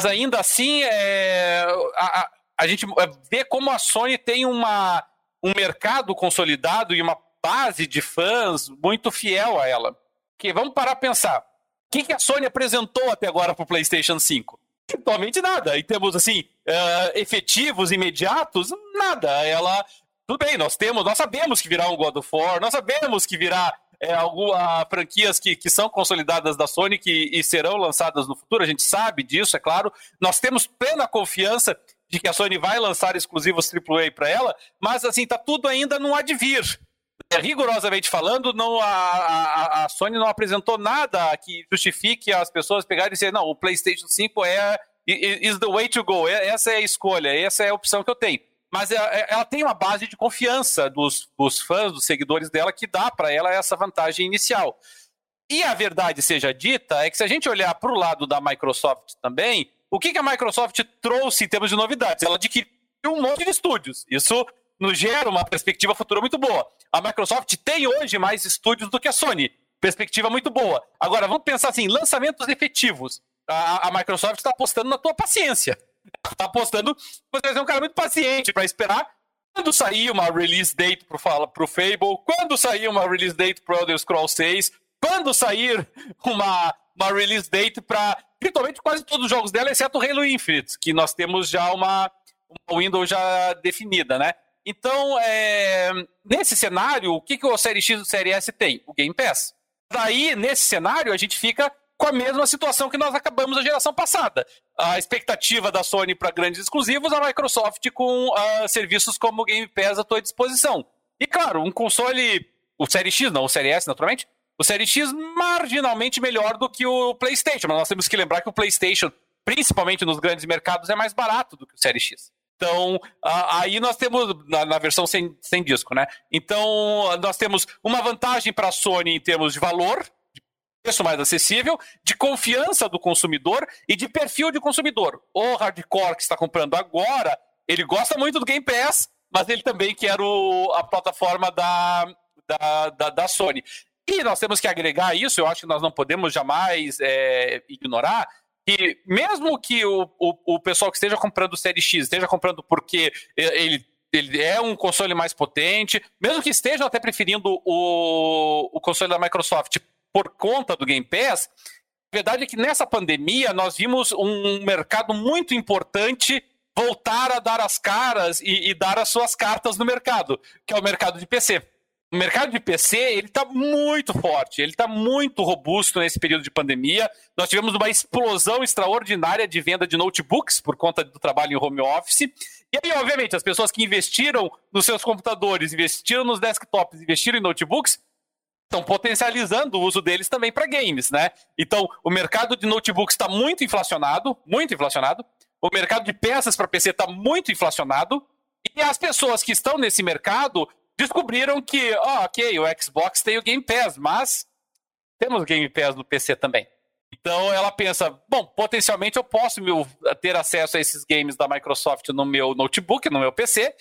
Mas 0.00 0.10
ainda 0.10 0.38
assim, 0.38 0.82
é, 0.84 1.66
a 1.96 2.30
gente 2.66 2.84
é, 2.84 3.10
vê 3.30 3.44
como 3.44 3.70
a 3.70 3.78
Sony 3.78 4.18
tem 4.18 4.46
uma, 4.46 5.04
um 5.42 5.52
mercado 5.54 6.14
consolidado 6.14 6.94
e 6.94 7.02
uma 7.02 7.16
base 7.42 7.86
de 7.86 8.00
fãs 8.00 8.68
muito 8.68 9.10
fiel 9.10 9.60
a 9.60 9.68
ela. 9.68 9.96
Que 10.38 10.52
vamos 10.52 10.72
parar 10.74 10.92
a 10.92 10.96
pensar. 10.96 11.40
O 11.40 11.44
que, 11.90 12.04
que 12.04 12.12
a 12.12 12.18
Sony 12.18 12.46
apresentou 12.46 13.10
até 13.10 13.26
agora 13.26 13.54
para 13.54 13.62
o 13.64 13.66
PlayStation 13.66 14.18
5? 14.18 14.58
Totalmente 14.86 15.40
nada. 15.40 15.78
Em 15.78 15.82
termos 15.82 16.16
assim, 16.16 16.40
uh, 16.40 17.12
efetivos, 17.14 17.92
imediatos, 17.92 18.70
nada. 18.94 19.30
Ela. 19.46 19.84
Tudo 20.26 20.44
bem, 20.44 20.56
nós 20.56 20.76
temos, 20.76 21.04
nós 21.04 21.18
sabemos 21.18 21.60
que 21.60 21.68
virá 21.68 21.88
um 21.90 21.96
God 21.96 22.16
of 22.16 22.28
War, 22.32 22.60
nós 22.60 22.70
sabemos 22.70 23.26
que 23.26 23.36
virá 23.36 23.76
é, 24.02 24.12
algumas 24.14 24.84
franquias 24.88 25.38
que, 25.38 25.54
que 25.54 25.70
são 25.70 25.88
consolidadas 25.88 26.56
da 26.56 26.66
Sony 26.66 26.98
que, 26.98 27.30
e 27.32 27.42
serão 27.42 27.76
lançadas 27.76 28.26
no 28.26 28.34
futuro, 28.34 28.64
a 28.64 28.66
gente 28.66 28.82
sabe 28.82 29.22
disso, 29.22 29.56
é 29.56 29.60
claro. 29.60 29.92
Nós 30.20 30.40
temos 30.40 30.66
plena 30.66 31.06
confiança 31.06 31.78
de 32.12 32.20
que 32.20 32.28
a 32.28 32.32
Sony 32.32 32.58
vai 32.58 32.78
lançar 32.78 33.16
exclusivos 33.16 33.72
AAA 33.72 34.10
para 34.10 34.28
ela, 34.28 34.54
mas 34.78 35.02
assim, 35.02 35.26
tá 35.26 35.38
tudo 35.38 35.66
ainda 35.66 35.98
no 35.98 36.14
advir. 36.14 36.78
É, 37.30 37.38
rigorosamente 37.38 38.10
falando, 38.10 38.52
não, 38.52 38.78
a, 38.80 38.86
a, 38.86 39.84
a, 39.84 39.88
Sony 39.88 40.18
não 40.18 40.26
apresentou 40.26 40.76
nada 40.76 41.34
que 41.38 41.64
justifique 41.72 42.30
as 42.30 42.50
pessoas 42.50 42.84
pegarem 42.84 43.12
e 43.12 43.14
dizer, 43.14 43.32
não, 43.32 43.44
o 43.44 43.56
PlayStation 43.56 44.06
5 44.06 44.44
é 44.44 44.78
is 45.06 45.58
the 45.58 45.66
way 45.66 45.88
to 45.88 46.04
go, 46.04 46.28
é, 46.28 46.48
essa 46.48 46.70
é 46.72 46.76
a 46.76 46.80
escolha, 46.80 47.34
essa 47.34 47.64
é 47.64 47.70
a 47.70 47.74
opção 47.74 48.04
que 48.04 48.10
eu 48.10 48.14
tenho. 48.14 48.40
Mas 48.70 48.90
é, 48.90 49.26
ela 49.28 49.44
tem 49.44 49.62
uma 49.62 49.74
base 49.74 50.06
de 50.06 50.16
confiança 50.16 50.90
dos, 50.90 51.30
dos 51.38 51.60
fãs, 51.60 51.92
dos 51.92 52.04
seguidores 52.04 52.50
dela, 52.50 52.72
que 52.72 52.86
dá 52.86 53.10
para 53.10 53.32
ela 53.32 53.50
essa 53.50 53.76
vantagem 53.76 54.26
inicial. 54.26 54.78
E 55.50 55.62
a 55.62 55.74
verdade 55.74 56.20
seja 56.20 56.52
dita 56.52 57.04
é 57.04 57.10
que 57.10 57.16
se 57.16 57.24
a 57.24 57.26
gente 57.26 57.48
olhar 57.48 57.74
para 57.74 57.92
o 57.92 57.98
lado 57.98 58.26
da 58.26 58.40
Microsoft 58.40 59.14
também, 59.20 59.70
o 59.92 59.98
que, 59.98 60.10
que 60.10 60.18
a 60.18 60.22
Microsoft 60.22 60.80
trouxe 61.02 61.44
em 61.44 61.48
termos 61.48 61.68
de 61.68 61.76
novidades? 61.76 62.22
Ela 62.22 62.36
adquiriu 62.36 62.66
um 63.08 63.20
monte 63.20 63.44
de 63.44 63.50
estúdios. 63.50 64.06
Isso 64.10 64.46
nos 64.80 64.98
gera 64.98 65.28
uma 65.28 65.44
perspectiva 65.44 65.94
futura 65.94 66.18
muito 66.18 66.38
boa. 66.38 66.66
A 66.90 67.02
Microsoft 67.02 67.54
tem 67.62 67.86
hoje 67.86 68.18
mais 68.18 68.46
estúdios 68.46 68.88
do 68.88 68.98
que 68.98 69.06
a 69.06 69.12
Sony. 69.12 69.52
Perspectiva 69.78 70.30
muito 70.30 70.48
boa. 70.48 70.82
Agora, 70.98 71.28
vamos 71.28 71.42
pensar 71.44 71.68
assim: 71.68 71.88
lançamentos 71.88 72.48
efetivos. 72.48 73.20
A, 73.46 73.88
a 73.88 73.92
Microsoft 73.92 74.38
está 74.38 74.48
apostando 74.48 74.88
na 74.88 74.96
tua 74.96 75.12
paciência. 75.12 75.78
Está 76.24 76.46
apostando. 76.46 76.96
Você 77.30 77.58
é 77.58 77.60
um 77.60 77.66
cara 77.66 77.80
muito 77.80 77.94
paciente 77.94 78.50
para 78.50 78.64
esperar 78.64 79.06
quando 79.54 79.74
sair 79.74 80.10
uma 80.10 80.30
release 80.30 80.74
date 80.74 81.04
pro, 81.04 81.18
pro 81.48 81.66
Fable, 81.66 82.16
quando 82.24 82.56
sair 82.56 82.88
uma 82.88 83.06
release 83.06 83.36
date 83.36 83.60
pro 83.60 83.76
Elder 83.76 83.98
Scrolls 83.98 84.34
6, 84.34 84.72
quando 84.98 85.34
sair 85.34 85.86
uma, 86.24 86.74
uma 86.96 87.12
release 87.12 87.50
date 87.50 87.82
para 87.82 88.16
virtualmente 88.42 88.80
quase 88.82 89.04
todos 89.04 89.26
os 89.26 89.30
jogos 89.30 89.50
dela, 89.50 89.70
exceto 89.70 89.98
o 89.98 90.02
Halo 90.02 90.24
Infinite, 90.24 90.78
que 90.78 90.92
nós 90.92 91.14
temos 91.14 91.48
já 91.48 91.72
uma, 91.72 92.10
uma 92.68 92.80
window 92.80 93.06
já 93.06 93.52
definida, 93.54 94.18
né? 94.18 94.32
Então, 94.64 95.18
é, 95.20 95.90
nesse 96.24 96.56
cenário, 96.56 97.12
o 97.14 97.20
que, 97.20 97.36
que 97.36 97.46
o 97.46 97.56
Série 97.56 97.82
X 97.82 97.98
e 97.98 98.02
o 98.02 98.04
Série 98.04 98.30
S 98.30 98.52
tem? 98.52 98.82
O 98.86 98.94
Game 98.94 99.12
Pass. 99.12 99.54
Daí, 99.90 100.36
nesse 100.36 100.64
cenário, 100.64 101.12
a 101.12 101.16
gente 101.16 101.36
fica 101.36 101.70
com 101.96 102.06
a 102.06 102.12
mesma 102.12 102.46
situação 102.46 102.88
que 102.88 102.98
nós 102.98 103.14
acabamos 103.14 103.56
na 103.56 103.62
geração 103.62 103.92
passada. 103.92 104.46
A 104.78 104.98
expectativa 104.98 105.70
da 105.70 105.84
Sony 105.84 106.14
para 106.14 106.30
grandes 106.30 106.60
exclusivos, 106.60 107.12
a 107.12 107.24
Microsoft 107.24 107.88
com 107.92 108.28
uh, 108.28 108.68
serviços 108.68 109.18
como 109.18 109.42
o 109.42 109.44
Game 109.44 109.68
Pass 109.68 109.98
à 109.98 110.04
tua 110.04 110.22
disposição. 110.22 110.84
E 111.20 111.26
claro, 111.26 111.62
um 111.62 111.70
console, 111.70 112.44
o 112.78 112.90
Série 112.90 113.10
X, 113.10 113.30
não 113.30 113.44
o 113.44 113.48
Série 113.48 113.68
S, 113.68 113.86
naturalmente, 113.86 114.26
o 114.62 114.64
Série 114.64 114.86
X 114.86 115.12
marginalmente 115.12 116.20
melhor 116.20 116.56
do 116.56 116.70
que 116.70 116.86
o 116.86 117.16
PlayStation, 117.16 117.66
mas 117.66 117.78
nós 117.78 117.88
temos 117.88 118.06
que 118.06 118.16
lembrar 118.16 118.40
que 118.40 118.48
o 118.48 118.52
PlayStation, 118.52 119.10
principalmente 119.44 120.04
nos 120.04 120.20
grandes 120.20 120.44
mercados, 120.44 120.88
é 120.88 120.94
mais 120.94 121.12
barato 121.12 121.56
do 121.56 121.66
que 121.66 121.74
o 121.74 121.78
Série 121.78 121.98
X. 121.98 122.30
Então, 122.54 123.00
aí 123.20 123.80
nós 123.80 123.96
temos, 123.96 124.32
na, 124.46 124.78
versão 124.78 125.04
sem, 125.04 125.36
sem 125.40 125.64
disco, 125.64 125.96
né? 125.96 126.06
Então, 126.30 126.60
nós 127.20 127.36
temos 127.36 127.66
uma 127.82 128.00
vantagem 128.00 128.52
para 128.52 128.68
a 128.68 128.72
Sony 128.72 129.16
em 129.16 129.20
termos 129.20 129.52
de 129.52 129.58
valor, 129.58 130.04
de 130.32 130.40
preço 130.80 131.02
mais 131.02 131.18
acessível, 131.18 131.76
de 132.04 132.14
confiança 132.14 132.88
do 132.88 133.00
consumidor 133.00 133.66
e 133.88 133.96
de 133.96 134.08
perfil 134.08 134.52
de 134.52 134.60
consumidor. 134.60 135.20
O 135.34 135.56
hardcore 135.56 136.14
que 136.14 136.22
está 136.22 136.36
comprando 136.36 136.76
agora, 136.76 137.36
ele 137.66 137.82
gosta 137.82 138.16
muito 138.16 138.38
do 138.38 138.46
Game 138.46 138.64
Pass, 138.64 139.08
mas 139.28 139.48
ele 139.48 139.62
também 139.62 139.92
quer 139.92 140.20
o, 140.20 140.72
a 140.76 140.84
plataforma 140.84 141.50
da, 141.50 142.06
da, 142.46 142.90
da, 142.90 143.10
da 143.10 143.26
Sony. 143.26 143.64
E 144.08 144.22
nós 144.24 144.40
temos 144.40 144.60
que 144.60 144.66
agregar 144.66 145.14
isso, 145.14 145.40
eu 145.40 145.46
acho 145.46 145.62
que 145.62 145.66
nós 145.66 145.80
não 145.80 145.90
podemos 145.90 146.32
jamais 146.32 146.98
é, 147.00 147.62
ignorar, 147.68 148.28
que 148.66 149.00
mesmo 149.06 149.58
que 149.58 149.84
o, 149.84 150.10
o, 150.18 150.54
o 150.54 150.60
pessoal 150.60 150.90
que 150.90 150.96
esteja 150.96 151.16
comprando 151.16 151.52
o 151.54 151.56
Série 151.56 151.80
X 151.80 152.04
esteja 152.04 152.26
comprando 152.26 152.62
porque 152.62 153.12
ele, 153.36 153.84
ele 154.12 154.40
é 154.40 154.60
um 154.60 154.74
console 154.74 155.14
mais 155.14 155.32
potente, 155.32 156.02
mesmo 156.20 156.42
que 156.42 156.50
estejam 156.50 156.86
até 156.86 156.98
preferindo 156.98 157.60
o, 157.64 158.70
o 158.76 158.80
console 158.80 159.10
da 159.10 159.18
Microsoft 159.18 159.78
por 160.12 160.30
conta 160.30 160.76
do 160.76 160.84
Game 160.84 161.04
Pass, 161.04 161.48
a 162.12 162.16
verdade 162.16 162.44
é 162.44 162.46
que 162.46 162.56
nessa 162.56 162.86
pandemia 162.86 163.52
nós 163.52 163.76
vimos 163.76 164.12
um 164.12 164.62
mercado 164.64 165.14
muito 165.14 165.54
importante 165.54 166.44
voltar 166.76 167.32
a 167.32 167.38
dar 167.38 167.60
as 167.60 167.78
caras 167.78 168.40
e, 168.40 168.70
e 168.70 168.74
dar 168.74 168.98
as 168.98 169.08
suas 169.08 169.34
cartas 169.34 169.78
no 169.78 169.84
mercado, 169.84 170.40
que 170.66 170.74
é 170.74 170.76
o 170.76 170.82
mercado 170.82 171.18
de 171.18 171.26
PC 171.26 171.71
o 172.12 172.16
mercado 172.16 172.52
de 172.52 172.60
PC 172.60 172.98
ele 172.98 173.28
está 173.28 173.42
muito 173.46 174.12
forte, 174.12 174.60
ele 174.60 174.72
está 174.72 174.86
muito 174.86 175.42
robusto 175.42 175.98
nesse 175.98 176.20
período 176.20 176.44
de 176.44 176.50
pandemia. 176.50 177.10
Nós 177.34 177.48
tivemos 177.48 177.74
uma 177.74 177.88
explosão 177.88 178.62
extraordinária 178.62 179.48
de 179.48 179.60
venda 179.62 179.86
de 179.86 179.96
notebooks 179.96 180.60
por 180.60 180.76
conta 180.76 181.02
do 181.02 181.18
trabalho 181.18 181.54
em 181.54 181.56
home 181.56 181.80
office. 181.80 182.20
E 182.20 182.78
aí, 182.84 182.92
obviamente, 182.98 183.34
as 183.34 183.42
pessoas 183.42 183.72
que 183.72 183.82
investiram 183.82 184.50
nos 184.70 184.84
seus 184.84 185.02
computadores, 185.02 185.72
investiram 185.72 186.22
nos 186.22 186.38
desktops, 186.38 187.00
investiram 187.00 187.38
em 187.38 187.42
notebooks, 187.42 187.98
estão 188.64 188.82
potencializando 188.82 189.78
o 189.78 189.82
uso 189.82 190.02
deles 190.02 190.28
também 190.28 190.52
para 190.52 190.66
games, 190.66 191.10
né? 191.10 191.30
Então, 191.58 191.88
o 192.04 192.10
mercado 192.10 192.56
de 192.56 192.66
notebooks 192.66 193.14
está 193.14 193.26
muito 193.26 193.64
inflacionado, 193.64 194.36
muito 194.46 194.74
inflacionado. 194.74 195.24
O 195.62 195.70
mercado 195.72 196.04
de 196.04 196.12
peças 196.12 196.56
para 196.56 196.68
PC 196.68 196.90
está 196.90 197.06
muito 197.06 197.50
inflacionado. 197.50 198.22
E 198.76 198.82
as 198.82 198.98
pessoas 198.98 199.42
que 199.42 199.52
estão 199.52 199.78
nesse 199.78 200.02
mercado 200.02 200.68
descobriram 200.98 201.60
que, 201.60 201.94
oh, 201.96 202.24
ok, 202.24 202.58
o 202.58 202.64
Xbox 202.80 203.22
tem 203.22 203.38
o 203.38 203.42
Game 203.42 203.62
Pass, 203.62 203.96
mas 203.96 204.46
temos 205.18 205.44
Game 205.44 205.68
Pass 205.68 205.94
no 205.94 206.04
PC 206.04 206.36
também. 206.36 206.66
Então 207.12 207.52
ela 207.52 207.70
pensa, 207.70 208.10
bom, 208.28 208.44
potencialmente 208.44 209.16
eu 209.18 209.24
posso 209.24 209.60
ter 210.20 210.34
acesso 210.34 210.76
a 210.76 210.80
esses 210.80 211.04
games 211.04 211.36
da 211.36 211.46
Microsoft 211.46 212.08
no 212.08 212.24
meu 212.24 212.54
notebook, 212.54 213.08
no 213.10 213.20
meu 213.20 213.32
PC. 213.32 213.74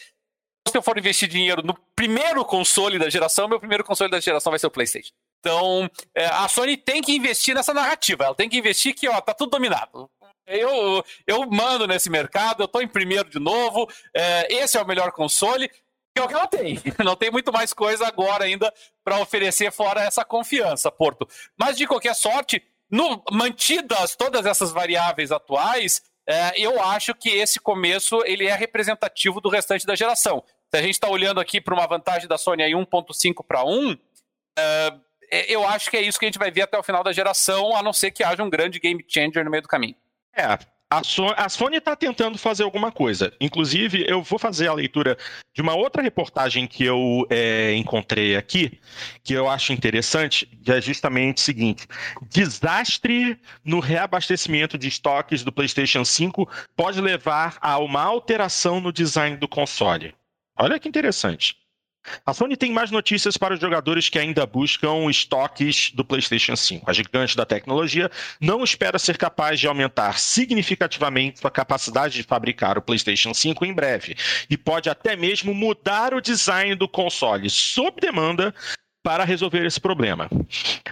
Se 0.67 0.77
eu 0.77 0.81
for 0.81 0.97
investir 0.97 1.27
dinheiro 1.27 1.63
no 1.63 1.73
primeiro 1.95 2.45
console 2.45 2.99
da 2.99 3.09
geração, 3.09 3.47
meu 3.47 3.59
primeiro 3.59 3.83
console 3.83 4.11
da 4.11 4.19
geração 4.19 4.51
vai 4.51 4.59
ser 4.59 4.67
o 4.67 4.71
PlayStation. 4.71 5.13
Então, 5.39 5.89
é, 6.15 6.25
a 6.25 6.47
Sony 6.47 6.77
tem 6.77 7.01
que 7.01 7.15
investir 7.15 7.55
nessa 7.55 7.73
narrativa. 7.73 8.25
Ela 8.25 8.35
tem 8.35 8.47
que 8.47 8.57
investir 8.57 8.93
que, 8.93 9.09
ó, 9.09 9.19
tá 9.19 9.33
tudo 9.33 9.49
dominado. 9.49 10.07
Eu, 10.45 11.03
eu 11.25 11.49
mando 11.49 11.87
nesse 11.87 12.09
mercado, 12.09 12.61
eu 12.61 12.67
tô 12.67 12.79
em 12.79 12.87
primeiro 12.87 13.27
de 13.29 13.39
novo. 13.39 13.89
É, 14.15 14.53
esse 14.53 14.77
é 14.77 14.81
o 14.81 14.87
melhor 14.87 15.11
console 15.11 15.71
é 16.19 16.23
o 16.23 16.27
que 16.27 16.33
ela 16.33 16.47
tem. 16.47 16.79
Não 17.03 17.15
tem 17.15 17.31
muito 17.31 17.51
mais 17.51 17.73
coisa 17.73 18.07
agora 18.07 18.45
ainda 18.45 18.73
para 19.03 19.19
oferecer 19.19 19.71
fora 19.71 20.01
essa 20.01 20.25
confiança, 20.25 20.91
Porto. 20.91 21.27
Mas 21.57 21.77
de 21.77 21.87
qualquer 21.87 22.15
sorte, 22.15 22.63
no, 22.89 23.23
mantidas 23.31 24.15
todas 24.15 24.45
essas 24.45 24.71
variáveis 24.71 25.31
atuais, 25.31 26.01
é, 26.27 26.53
eu 26.55 26.81
acho 26.81 27.15
que 27.15 27.29
esse 27.29 27.59
começo 27.59 28.21
ele 28.25 28.47
é 28.47 28.55
representativo 28.55 29.41
do 29.41 29.49
restante 29.49 29.85
da 29.85 29.95
geração. 29.95 30.43
Se 30.69 30.77
a 30.77 30.81
gente 30.81 30.93
está 30.93 31.09
olhando 31.09 31.39
aqui 31.39 31.59
para 31.59 31.73
uma 31.73 31.87
vantagem 31.87 32.27
da 32.27 32.37
Sony 32.37 32.63
aí 32.63 32.71
1.5 32.71 33.45
para 33.45 33.63
1, 33.63 33.97
é, 34.57 34.93
eu 35.47 35.65
acho 35.65 35.89
que 35.89 35.97
é 35.97 36.01
isso 36.01 36.19
que 36.19 36.25
a 36.25 36.27
gente 36.27 36.39
vai 36.39 36.51
ver 36.51 36.63
até 36.63 36.77
o 36.77 36.83
final 36.83 37.03
da 37.03 37.11
geração, 37.11 37.75
a 37.75 37.81
não 37.81 37.93
ser 37.93 38.11
que 38.11 38.23
haja 38.23 38.43
um 38.43 38.49
grande 38.49 38.79
game 38.79 39.03
changer 39.07 39.43
no 39.43 39.51
meio 39.51 39.63
do 39.63 39.67
caminho. 39.67 39.95
É, 40.33 40.57
a 40.91 41.05
Sony, 41.05 41.33
a 41.37 41.47
Sony 41.47 41.77
está 41.77 41.95
tentando 41.95 42.37
fazer 42.37 42.63
alguma 42.63 42.91
coisa. 42.91 43.31
Inclusive, 43.39 44.03
eu 44.05 44.21
vou 44.21 44.37
fazer 44.37 44.67
a 44.67 44.73
leitura 44.73 45.17
de 45.53 45.61
uma 45.61 45.73
outra 45.73 46.01
reportagem 46.01 46.67
que 46.67 46.83
eu 46.83 47.25
é, 47.29 47.73
encontrei 47.75 48.35
aqui, 48.35 48.77
que 49.23 49.33
eu 49.33 49.49
acho 49.49 49.71
interessante, 49.71 50.45
que 50.45 50.69
é 50.69 50.81
justamente 50.81 51.37
o 51.37 51.41
seguinte: 51.41 51.87
desastre 52.29 53.39
no 53.63 53.79
reabastecimento 53.79 54.77
de 54.77 54.89
estoques 54.89 55.45
do 55.45 55.51
PlayStation 55.51 56.03
5 56.03 56.49
pode 56.75 56.99
levar 56.99 57.57
a 57.61 57.79
uma 57.79 58.03
alteração 58.03 58.81
no 58.81 58.91
design 58.91 59.37
do 59.37 59.47
console. 59.47 60.13
Olha 60.57 60.77
que 60.77 60.89
interessante. 60.89 61.60
A 62.25 62.33
Sony 62.33 62.57
tem 62.57 62.71
mais 62.71 62.91
notícias 62.91 63.37
para 63.37 63.53
os 63.53 63.59
jogadores 63.59 64.09
que 64.09 64.17
ainda 64.17 64.45
buscam 64.45 65.09
estoques 65.09 65.91
do 65.91 66.03
PlayStation 66.03 66.55
5. 66.55 66.89
A 66.89 66.93
gigante 66.93 67.37
da 67.37 67.45
tecnologia 67.45 68.09
não 68.39 68.63
espera 68.63 68.97
ser 68.97 69.17
capaz 69.17 69.59
de 69.59 69.67
aumentar 69.67 70.17
significativamente 70.19 71.39
sua 71.39 71.51
capacidade 71.51 72.15
de 72.15 72.23
fabricar 72.23 72.77
o 72.77 72.81
PlayStation 72.81 73.33
5 73.33 73.65
em 73.65 73.73
breve 73.73 74.15
e 74.49 74.57
pode 74.57 74.89
até 74.89 75.15
mesmo 75.15 75.53
mudar 75.53 76.13
o 76.13 76.21
design 76.21 76.75
do 76.75 76.87
console 76.87 77.49
sob 77.49 77.99
demanda 78.01 78.53
para 79.03 79.23
resolver 79.23 79.65
esse 79.65 79.79
problema. 79.79 80.29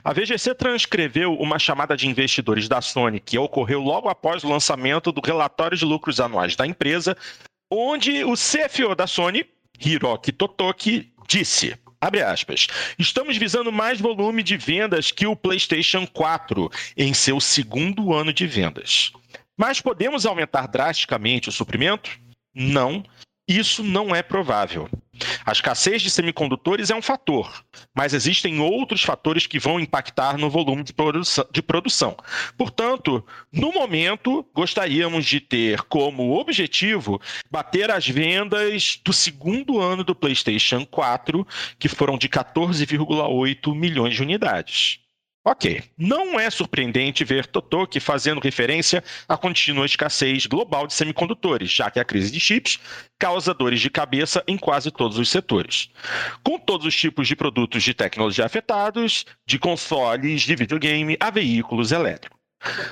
A 0.03 0.13
VGC 0.13 0.55
transcreveu 0.55 1.33
uma 1.35 1.59
chamada 1.59 1.95
de 1.95 2.07
investidores 2.07 2.67
da 2.67 2.81
Sony 2.81 3.19
que 3.19 3.37
ocorreu 3.37 3.81
logo 3.81 4.09
após 4.09 4.43
o 4.43 4.49
lançamento 4.49 5.11
do 5.11 5.21
relatório 5.21 5.77
de 5.77 5.85
lucros 5.85 6.19
anuais 6.19 6.55
da 6.55 6.65
empresa, 6.65 7.15
onde 7.71 8.23
o 8.23 8.33
CFO 8.33 8.95
da 8.95 9.05
Sony, 9.05 9.45
Hiroki 9.83 10.31
Totoki 10.31 11.11
disse, 11.27 11.77
abre 12.01 12.21
aspas, 12.21 12.67
estamos 12.97 13.37
visando 13.37 13.71
mais 13.71 13.99
volume 13.99 14.43
de 14.43 14.57
vendas 14.57 15.11
que 15.11 15.27
o 15.27 15.35
PlayStation 15.35 16.05
4 16.07 16.69
em 16.97 17.13
seu 17.13 17.39
segundo 17.39 18.13
ano 18.13 18.33
de 18.33 18.47
vendas. 18.47 19.11
Mas 19.57 19.81
podemos 19.81 20.25
aumentar 20.25 20.67
drasticamente 20.67 21.49
o 21.49 21.51
suprimento? 21.51 22.19
Não, 22.53 23.03
isso 23.47 23.83
não 23.83 24.15
é 24.15 24.21
provável. 24.21 24.89
A 25.45 25.51
escassez 25.51 26.01
de 26.01 26.09
semicondutores 26.09 26.89
é 26.89 26.95
um 26.95 27.01
fator, 27.01 27.63
mas 27.95 28.13
existem 28.13 28.59
outros 28.59 29.03
fatores 29.03 29.47
que 29.47 29.59
vão 29.59 29.79
impactar 29.79 30.37
no 30.37 30.49
volume 30.49 30.83
de, 30.83 30.93
de 31.51 31.61
produção. 31.61 32.15
Portanto, 32.57 33.25
no 33.51 33.71
momento, 33.71 34.45
gostaríamos 34.53 35.25
de 35.25 35.39
ter 35.39 35.81
como 35.83 36.37
objetivo 36.39 37.21
bater 37.49 37.91
as 37.91 38.07
vendas 38.07 38.99
do 39.03 39.13
segundo 39.13 39.79
ano 39.79 40.03
do 40.03 40.15
PlayStation 40.15 40.85
4, 40.85 41.45
que 41.77 41.87
foram 41.87 42.17
de 42.17 42.29
14,8 42.29 43.75
milhões 43.75 44.15
de 44.15 44.21
unidades. 44.21 44.99
Ok, 45.49 45.81
não 45.97 46.39
é 46.39 46.47
surpreendente 46.51 47.25
ver 47.25 47.47
Totoki 47.47 47.99
fazendo 47.99 48.39
referência 48.39 49.03
à 49.27 49.35
contínua 49.35 49.83
escassez 49.83 50.45
global 50.45 50.85
de 50.85 50.93
semicondutores, 50.93 51.71
já 51.71 51.89
que 51.89 51.99
a 51.99 52.05
crise 52.05 52.31
de 52.31 52.39
chips 52.39 52.79
causa 53.17 53.51
dores 53.51 53.81
de 53.81 53.89
cabeça 53.89 54.43
em 54.47 54.59
quase 54.59 54.91
todos 54.91 55.17
os 55.17 55.27
setores. 55.27 55.89
Com 56.43 56.59
todos 56.59 56.85
os 56.85 56.95
tipos 56.95 57.27
de 57.27 57.35
produtos 57.35 57.81
de 57.81 57.95
tecnologia 57.95 58.45
afetados, 58.45 59.25
de 59.43 59.57
consoles, 59.57 60.43
de 60.43 60.55
videogame 60.55 61.17
a 61.19 61.31
veículos 61.31 61.91
elétricos. 61.91 62.38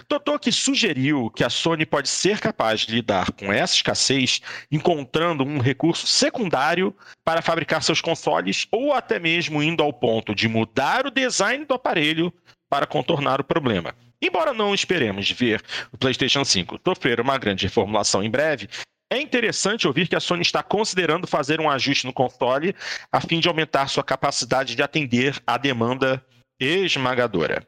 Totoki 0.07 0.51
sugeriu 0.51 1.29
que 1.29 1.43
a 1.43 1.49
Sony 1.49 1.85
pode 1.85 2.07
ser 2.07 2.39
capaz 2.39 2.81
de 2.81 2.95
lidar 2.95 3.31
com 3.31 3.51
essa 3.51 3.75
escassez 3.75 4.41
encontrando 4.71 5.43
um 5.43 5.59
recurso 5.59 6.07
secundário 6.07 6.95
para 7.23 7.41
fabricar 7.41 7.83
seus 7.83 7.99
consoles 7.99 8.67
ou 8.71 8.93
até 8.93 9.19
mesmo 9.19 9.61
indo 9.61 9.83
ao 9.83 9.91
ponto 9.91 10.33
de 10.33 10.47
mudar 10.47 11.05
o 11.05 11.11
design 11.11 11.65
do 11.65 11.73
aparelho 11.73 12.33
para 12.69 12.87
contornar 12.87 13.41
o 13.41 13.43
problema. 13.43 13.93
Embora 14.21 14.53
não 14.53 14.73
esperemos 14.73 15.29
ver 15.31 15.61
o 15.91 15.97
PlayStation 15.97 16.43
5 16.43 16.79
sofrer 16.85 17.19
uma 17.19 17.37
grande 17.37 17.65
reformulação 17.65 18.23
em 18.23 18.29
breve, 18.29 18.67
é 19.11 19.21
interessante 19.21 19.87
ouvir 19.87 20.07
que 20.07 20.15
a 20.15 20.19
Sony 20.19 20.41
está 20.41 20.61
considerando 20.61 21.27
fazer 21.27 21.61
um 21.61 21.69
ajuste 21.69 22.05
no 22.05 22.11
console 22.11 22.75
a 23.11 23.21
fim 23.21 23.39
de 23.39 23.47
aumentar 23.47 23.87
sua 23.87 24.03
capacidade 24.03 24.75
de 24.75 24.83
atender 24.83 25.41
à 25.45 25.57
demanda 25.57 26.23
esmagadora. 26.59 27.65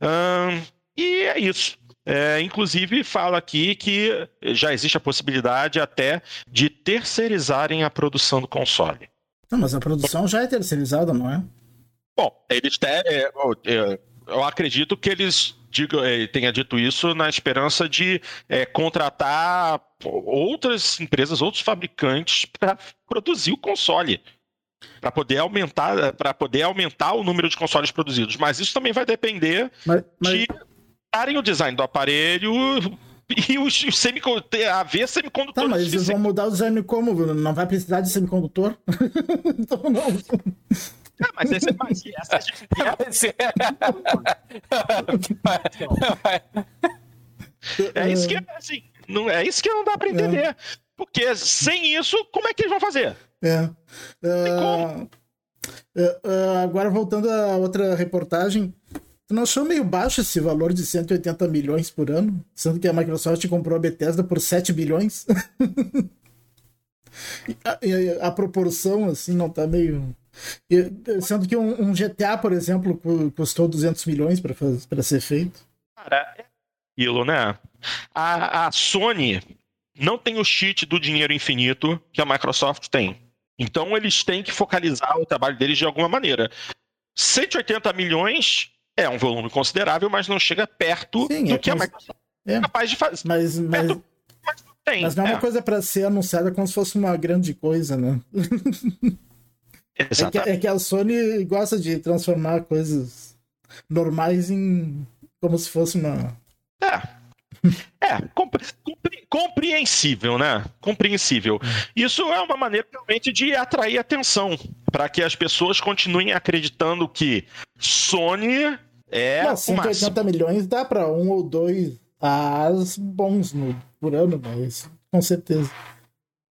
Hum, 0.00 0.62
e 0.96 1.22
é 1.22 1.38
isso. 1.38 1.76
É, 2.06 2.40
inclusive, 2.40 3.02
fala 3.02 3.38
aqui 3.38 3.74
que 3.74 4.28
já 4.42 4.72
existe 4.74 4.96
a 4.96 5.00
possibilidade 5.00 5.80
até 5.80 6.20
de 6.46 6.68
terceirizarem 6.68 7.82
a 7.82 7.88
produção 7.88 8.40
do 8.40 8.48
console. 8.48 9.08
Não, 9.50 9.58
mas 9.58 9.74
a 9.74 9.80
produção 9.80 10.28
já 10.28 10.42
é 10.42 10.46
terceirizada, 10.46 11.14
não 11.14 11.30
é? 11.30 11.42
Bom, 12.16 12.30
eles 12.50 12.76
têm. 12.76 12.90
É, 12.90 13.30
é, 13.64 13.98
eu 14.26 14.44
acredito 14.44 14.96
que 14.96 15.10
eles 15.10 15.56
digo, 15.70 16.04
é, 16.04 16.26
tenha 16.28 16.52
dito 16.52 16.78
isso 16.78 17.14
na 17.14 17.28
esperança 17.28 17.88
de 17.88 18.20
é, 18.48 18.64
contratar 18.64 19.80
outras 20.04 21.00
empresas, 21.00 21.42
outros 21.42 21.62
fabricantes 21.62 22.44
para 22.44 22.78
produzir 23.08 23.52
o 23.52 23.58
console 23.58 24.22
para 25.00 25.10
poder 25.10 25.38
aumentar 25.38 26.12
para 26.12 26.32
poder 26.34 26.62
aumentar 26.62 27.14
o 27.14 27.24
número 27.24 27.48
de 27.48 27.56
consoles 27.56 27.90
produzidos. 27.90 28.36
Mas 28.36 28.60
isso 28.60 28.72
também 28.72 28.92
vai 28.92 29.04
depender 29.04 29.70
mas, 29.84 30.04
mas... 30.20 30.32
de 30.32 30.46
o 31.36 31.42
design 31.42 31.76
do 31.76 31.82
aparelho 31.82 32.52
e 33.48 33.58
os, 33.58 33.84
os 33.84 33.98
semicondutores, 33.98 34.66
haver 34.66 35.08
semicondutores. 35.08 35.70
Tá, 35.70 35.76
mas 35.76 35.92
eles 35.92 36.06
vão 36.06 36.18
mudar 36.18 36.46
o 36.46 36.50
design 36.50 36.82
como? 36.82 37.14
Não 37.34 37.54
vai 37.54 37.66
precisar 37.66 38.00
de 38.00 38.10
semicondutor? 38.10 38.76
então 39.58 39.82
não. 39.90 40.02
Ah, 41.22 41.30
mas 41.36 41.52
esse, 41.52 41.66
mas 41.78 42.02
essa 42.04 42.36
é 47.94 48.12
isso 48.12 48.28
que 48.28 48.36
assim, 48.56 48.82
não 49.08 49.30
é 49.30 49.44
isso 49.44 49.62
que 49.62 49.70
não 49.70 49.84
dá 49.84 49.96
para 49.96 50.10
entender. 50.10 50.44
É. 50.44 50.56
Porque 50.96 51.34
sem 51.34 51.94
isso, 51.96 52.16
como 52.32 52.48
é 52.48 52.54
que 52.54 52.62
eles 52.62 52.70
vão 52.70 52.80
fazer? 52.80 53.16
É. 53.42 53.62
Uh, 54.22 55.08
uh, 55.96 56.58
agora 56.62 56.90
voltando 56.90 57.28
a 57.30 57.56
outra 57.56 57.94
reportagem, 57.94 58.74
Tu 59.26 59.34
não 59.34 59.44
achou 59.44 59.64
meio 59.64 59.84
baixo 59.84 60.20
esse 60.20 60.38
valor 60.38 60.72
de 60.72 60.84
180 60.84 61.48
milhões 61.48 61.90
por 61.90 62.10
ano? 62.10 62.44
Sendo 62.54 62.78
que 62.78 62.86
a 62.86 62.92
Microsoft 62.92 63.46
comprou 63.48 63.76
a 63.76 63.80
Bethesda 63.80 64.22
por 64.22 64.38
7 64.38 64.72
bilhões? 64.72 65.26
a, 67.64 67.70
a, 67.70 68.28
a, 68.28 68.30
proporção, 68.30 69.06
assim, 69.06 69.34
não 69.34 69.48
tá 69.48 69.66
meio. 69.66 70.14
Sendo 71.22 71.48
que 71.48 71.56
um, 71.56 71.88
um 71.88 71.94
GTA, 71.94 72.36
por 72.36 72.52
exemplo, 72.52 73.00
custou 73.34 73.66
200 73.66 74.04
milhões 74.04 74.40
para 74.40 75.02
ser 75.02 75.20
feito. 75.20 75.66
Cara, 75.96 76.34
é 76.36 76.44
aquilo, 76.92 77.24
né? 77.24 77.58
A, 78.14 78.66
a 78.66 78.72
Sony 78.72 79.40
não 79.98 80.18
tem 80.18 80.38
o 80.38 80.44
cheat 80.44 80.84
do 80.84 81.00
dinheiro 81.00 81.32
infinito 81.32 81.98
que 82.12 82.20
a 82.20 82.26
Microsoft 82.26 82.88
tem. 82.88 83.18
Então 83.58 83.96
eles 83.96 84.22
têm 84.22 84.42
que 84.42 84.52
focalizar 84.52 85.16
o 85.18 85.24
trabalho 85.24 85.56
deles 85.56 85.78
de 85.78 85.86
alguma 85.86 86.08
maneira. 86.08 86.50
180 87.16 87.92
milhões 87.92 88.73
é 88.96 89.08
um 89.08 89.18
volume 89.18 89.50
considerável, 89.50 90.08
mas 90.08 90.28
não 90.28 90.38
chega 90.38 90.66
perto 90.66 91.26
Sim, 91.30 91.44
do 91.44 91.54
é 91.54 91.58
que 91.58 91.70
a 91.70 91.74
Microsoft 91.74 92.18
é 92.46 92.60
capaz 92.60 92.90
de 92.90 92.96
fazer. 92.96 93.22
Mas, 93.26 93.58
mas, 93.58 93.88
mas, 93.88 94.64
tem, 94.84 95.02
mas 95.02 95.16
não 95.16 95.26
é, 95.26 95.30
é 95.30 95.32
uma 95.34 95.40
coisa 95.40 95.62
para 95.62 95.80
ser 95.82 96.04
anunciada 96.04 96.52
como 96.52 96.66
se 96.66 96.74
fosse 96.74 96.96
uma 96.96 97.16
grande 97.16 97.54
coisa, 97.54 97.96
né? 97.96 98.20
É 99.96 100.06
que, 100.28 100.38
é 100.38 100.56
que, 100.56 100.66
a 100.66 100.76
Sony 100.76 101.44
gosta 101.44 101.78
de 101.78 102.00
transformar 102.00 102.62
coisas 102.62 103.36
normais 103.88 104.50
em 104.50 105.06
como 105.40 105.56
se 105.56 105.70
fosse 105.70 105.96
uma. 105.96 106.36
É. 106.82 107.00
É, 108.00 108.18
compreensível, 109.28 110.38
né? 110.38 110.64
Compreensível. 110.80 111.58
Isso 111.96 112.22
é 112.22 112.40
uma 112.40 112.56
maneira 112.56 112.86
realmente 112.92 113.32
de 113.32 113.54
atrair 113.54 113.98
atenção 113.98 114.58
para 114.92 115.08
que 115.08 115.22
as 115.22 115.34
pessoas 115.34 115.80
continuem 115.80 116.32
acreditando 116.32 117.08
que 117.08 117.44
Sony 117.78 118.78
é. 119.10 119.44
Não, 119.44 119.56
180 119.56 120.20
uma... 120.20 120.30
milhões 120.30 120.66
dá 120.66 120.84
para 120.84 121.10
um 121.10 121.30
ou 121.30 121.42
dois 121.42 121.98
as 122.20 122.96
bons 122.96 123.52
no, 123.52 123.76
por 124.00 124.14
ano, 124.14 124.40
mas 124.42 124.90
com 125.10 125.20
certeza. 125.20 125.70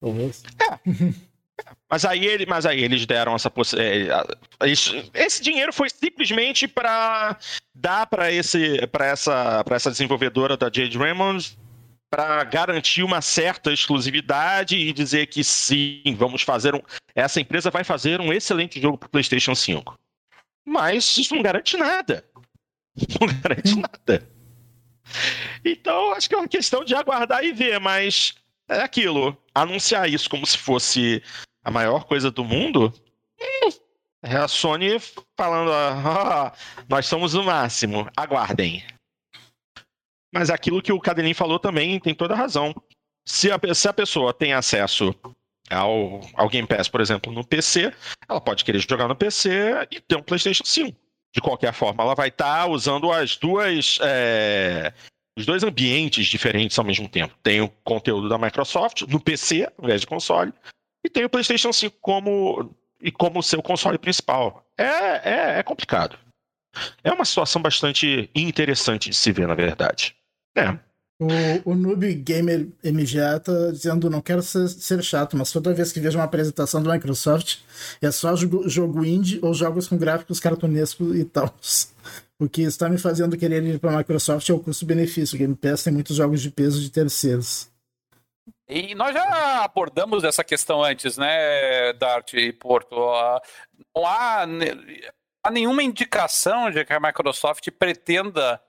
Talvez. 0.00 0.42
É. 0.58 0.78
Mas 1.88 2.04
aí, 2.04 2.24
ele, 2.26 2.46
mas 2.46 2.66
aí 2.66 2.82
eles 2.82 3.04
deram 3.06 3.34
essa 3.34 3.50
possibilidade. 3.50 4.32
É, 4.60 4.70
esse 5.24 5.42
dinheiro 5.42 5.72
foi 5.72 5.88
simplesmente 5.90 6.68
para 6.68 7.36
dar 7.74 8.06
para 8.06 8.30
essa, 8.30 9.64
essa 9.70 9.90
desenvolvedora 9.90 10.56
da 10.56 10.66
Jade 10.66 10.96
Raymond 10.96 11.56
para 12.10 12.42
garantir 12.42 13.04
uma 13.04 13.22
certa 13.22 13.72
exclusividade 13.72 14.76
e 14.76 14.92
dizer 14.92 15.26
que 15.26 15.44
sim, 15.44 16.02
vamos 16.16 16.42
fazer 16.42 16.74
um. 16.74 16.82
Essa 17.14 17.40
empresa 17.40 17.70
vai 17.70 17.84
fazer 17.84 18.20
um 18.20 18.32
excelente 18.32 18.80
jogo 18.80 18.98
para 18.98 19.08
PlayStation 19.08 19.54
5. 19.54 19.96
Mas 20.66 21.16
isso 21.16 21.34
não 21.34 21.42
garante 21.42 21.76
nada. 21.76 22.24
Não 23.20 23.28
garante 23.28 23.76
nada. 23.76 24.28
Então, 25.64 26.12
acho 26.12 26.28
que 26.28 26.34
é 26.34 26.38
uma 26.38 26.48
questão 26.48 26.84
de 26.84 26.94
aguardar 26.94 27.44
e 27.44 27.52
ver, 27.52 27.78
mas 27.78 28.34
é 28.68 28.82
aquilo. 28.82 29.36
Anunciar 29.54 30.08
isso 30.10 30.28
como 30.28 30.44
se 30.44 30.58
fosse 30.58 31.22
a 31.64 31.70
maior 31.70 32.04
coisa 32.04 32.30
do 32.30 32.44
mundo, 32.44 32.92
é 34.22 34.36
a 34.36 34.48
Sony 34.48 34.98
falando: 35.36 35.70
oh, 35.70 36.84
nós 36.88 37.06
somos 37.06 37.34
o 37.34 37.42
máximo, 37.42 38.08
aguardem. 38.16 38.84
Mas 40.32 40.50
aquilo 40.50 40.82
que 40.82 40.92
o 40.92 41.00
Cadelin 41.00 41.34
falou 41.34 41.58
também 41.58 41.98
tem 41.98 42.14
toda 42.14 42.34
a 42.34 42.36
razão. 42.36 42.74
Se 43.26 43.50
a, 43.50 43.58
se 43.74 43.88
a 43.88 43.92
pessoa 43.92 44.32
tem 44.32 44.52
acesso 44.52 45.14
ao, 45.68 46.20
ao 46.34 46.48
Game 46.48 46.66
Pass, 46.66 46.88
por 46.88 47.00
exemplo, 47.00 47.32
no 47.32 47.44
PC, 47.44 47.92
ela 48.28 48.40
pode 48.40 48.64
querer 48.64 48.80
jogar 48.80 49.08
no 49.08 49.16
PC 49.16 49.88
e 49.90 50.00
ter 50.00 50.16
um 50.16 50.22
PlayStation 50.22 50.64
5. 50.64 50.96
De 51.32 51.40
qualquer 51.40 51.72
forma, 51.72 52.02
ela 52.02 52.14
vai 52.14 52.28
estar 52.28 52.64
tá 52.64 52.66
usando 52.66 53.10
as 53.10 53.36
duas. 53.36 53.98
É, 54.02 54.92
os 55.38 55.46
dois 55.46 55.62
ambientes 55.62 56.26
diferentes 56.26 56.78
ao 56.78 56.84
mesmo 56.84 57.08
tempo. 57.08 57.34
Tem 57.42 57.60
o 57.60 57.68
conteúdo 57.84 58.28
da 58.28 58.36
Microsoft 58.36 59.02
no 59.02 59.20
PC, 59.20 59.64
ao 59.78 59.84
invés 59.84 60.00
de 60.00 60.06
console, 60.06 60.52
e 61.04 61.08
tem 61.08 61.24
o 61.24 61.30
PlayStation 61.30 61.72
5 61.72 61.96
como, 62.00 62.74
e 63.00 63.10
como 63.10 63.42
seu 63.42 63.62
console 63.62 63.98
principal. 63.98 64.64
É, 64.76 64.84
é, 64.84 65.58
é 65.58 65.62
complicado. 65.62 66.18
É 67.02 67.12
uma 67.12 67.24
situação 67.24 67.60
bastante 67.60 68.30
interessante 68.34 69.10
de 69.10 69.16
se 69.16 69.32
ver, 69.32 69.48
na 69.48 69.54
verdade. 69.54 70.14
É. 70.56 70.78
O, 71.20 71.72
o 71.72 71.74
Noob 71.74 72.14
Gamer 72.14 72.66
MGA 72.82 73.38
tá 73.40 73.70
dizendo: 73.70 74.08
não 74.08 74.22
quero 74.22 74.42
ser, 74.42 74.68
ser, 74.68 75.02
chato, 75.02 75.36
mas 75.36 75.52
toda 75.52 75.74
vez 75.74 75.92
que 75.92 76.00
vejo 76.00 76.16
uma 76.16 76.24
apresentação 76.24 76.82
da 76.82 76.94
Microsoft 76.94 77.58
é 78.00 78.10
só 78.10 78.34
jogo, 78.34 78.66
jogo 78.66 79.04
indie 79.04 79.38
ou 79.42 79.52
jogos 79.52 79.86
com 79.86 79.98
gráficos 79.98 80.40
cartunescos 80.40 81.14
e 81.14 81.24
tal. 81.24 81.54
O 82.38 82.48
que 82.48 82.62
está 82.62 82.88
me 82.88 82.96
fazendo 82.96 83.36
querer 83.36 83.62
ir 83.64 83.78
para 83.78 83.92
a 83.92 83.98
Microsoft 83.98 84.48
é 84.48 84.54
o 84.54 84.58
custo-benefício. 84.58 85.36
O 85.36 85.38
Game 85.38 85.54
Pass 85.54 85.82
tem 85.82 85.92
muitos 85.92 86.16
jogos 86.16 86.40
de 86.40 86.50
peso 86.50 86.80
de 86.80 86.88
terceiros. 86.88 87.68
E 88.70 88.94
nós 88.94 89.12
já 89.12 89.64
abordamos 89.64 90.22
essa 90.22 90.44
questão 90.44 90.84
antes, 90.84 91.18
né, 91.18 91.92
Dart 91.94 92.34
e 92.34 92.52
Porto. 92.52 92.94
Não 93.94 94.06
há, 94.06 94.46
há 95.42 95.50
nenhuma 95.50 95.82
indicação 95.82 96.70
de 96.70 96.84
que 96.84 96.92
a 96.92 97.00
Microsoft 97.00 97.68
pretenda 97.72 98.62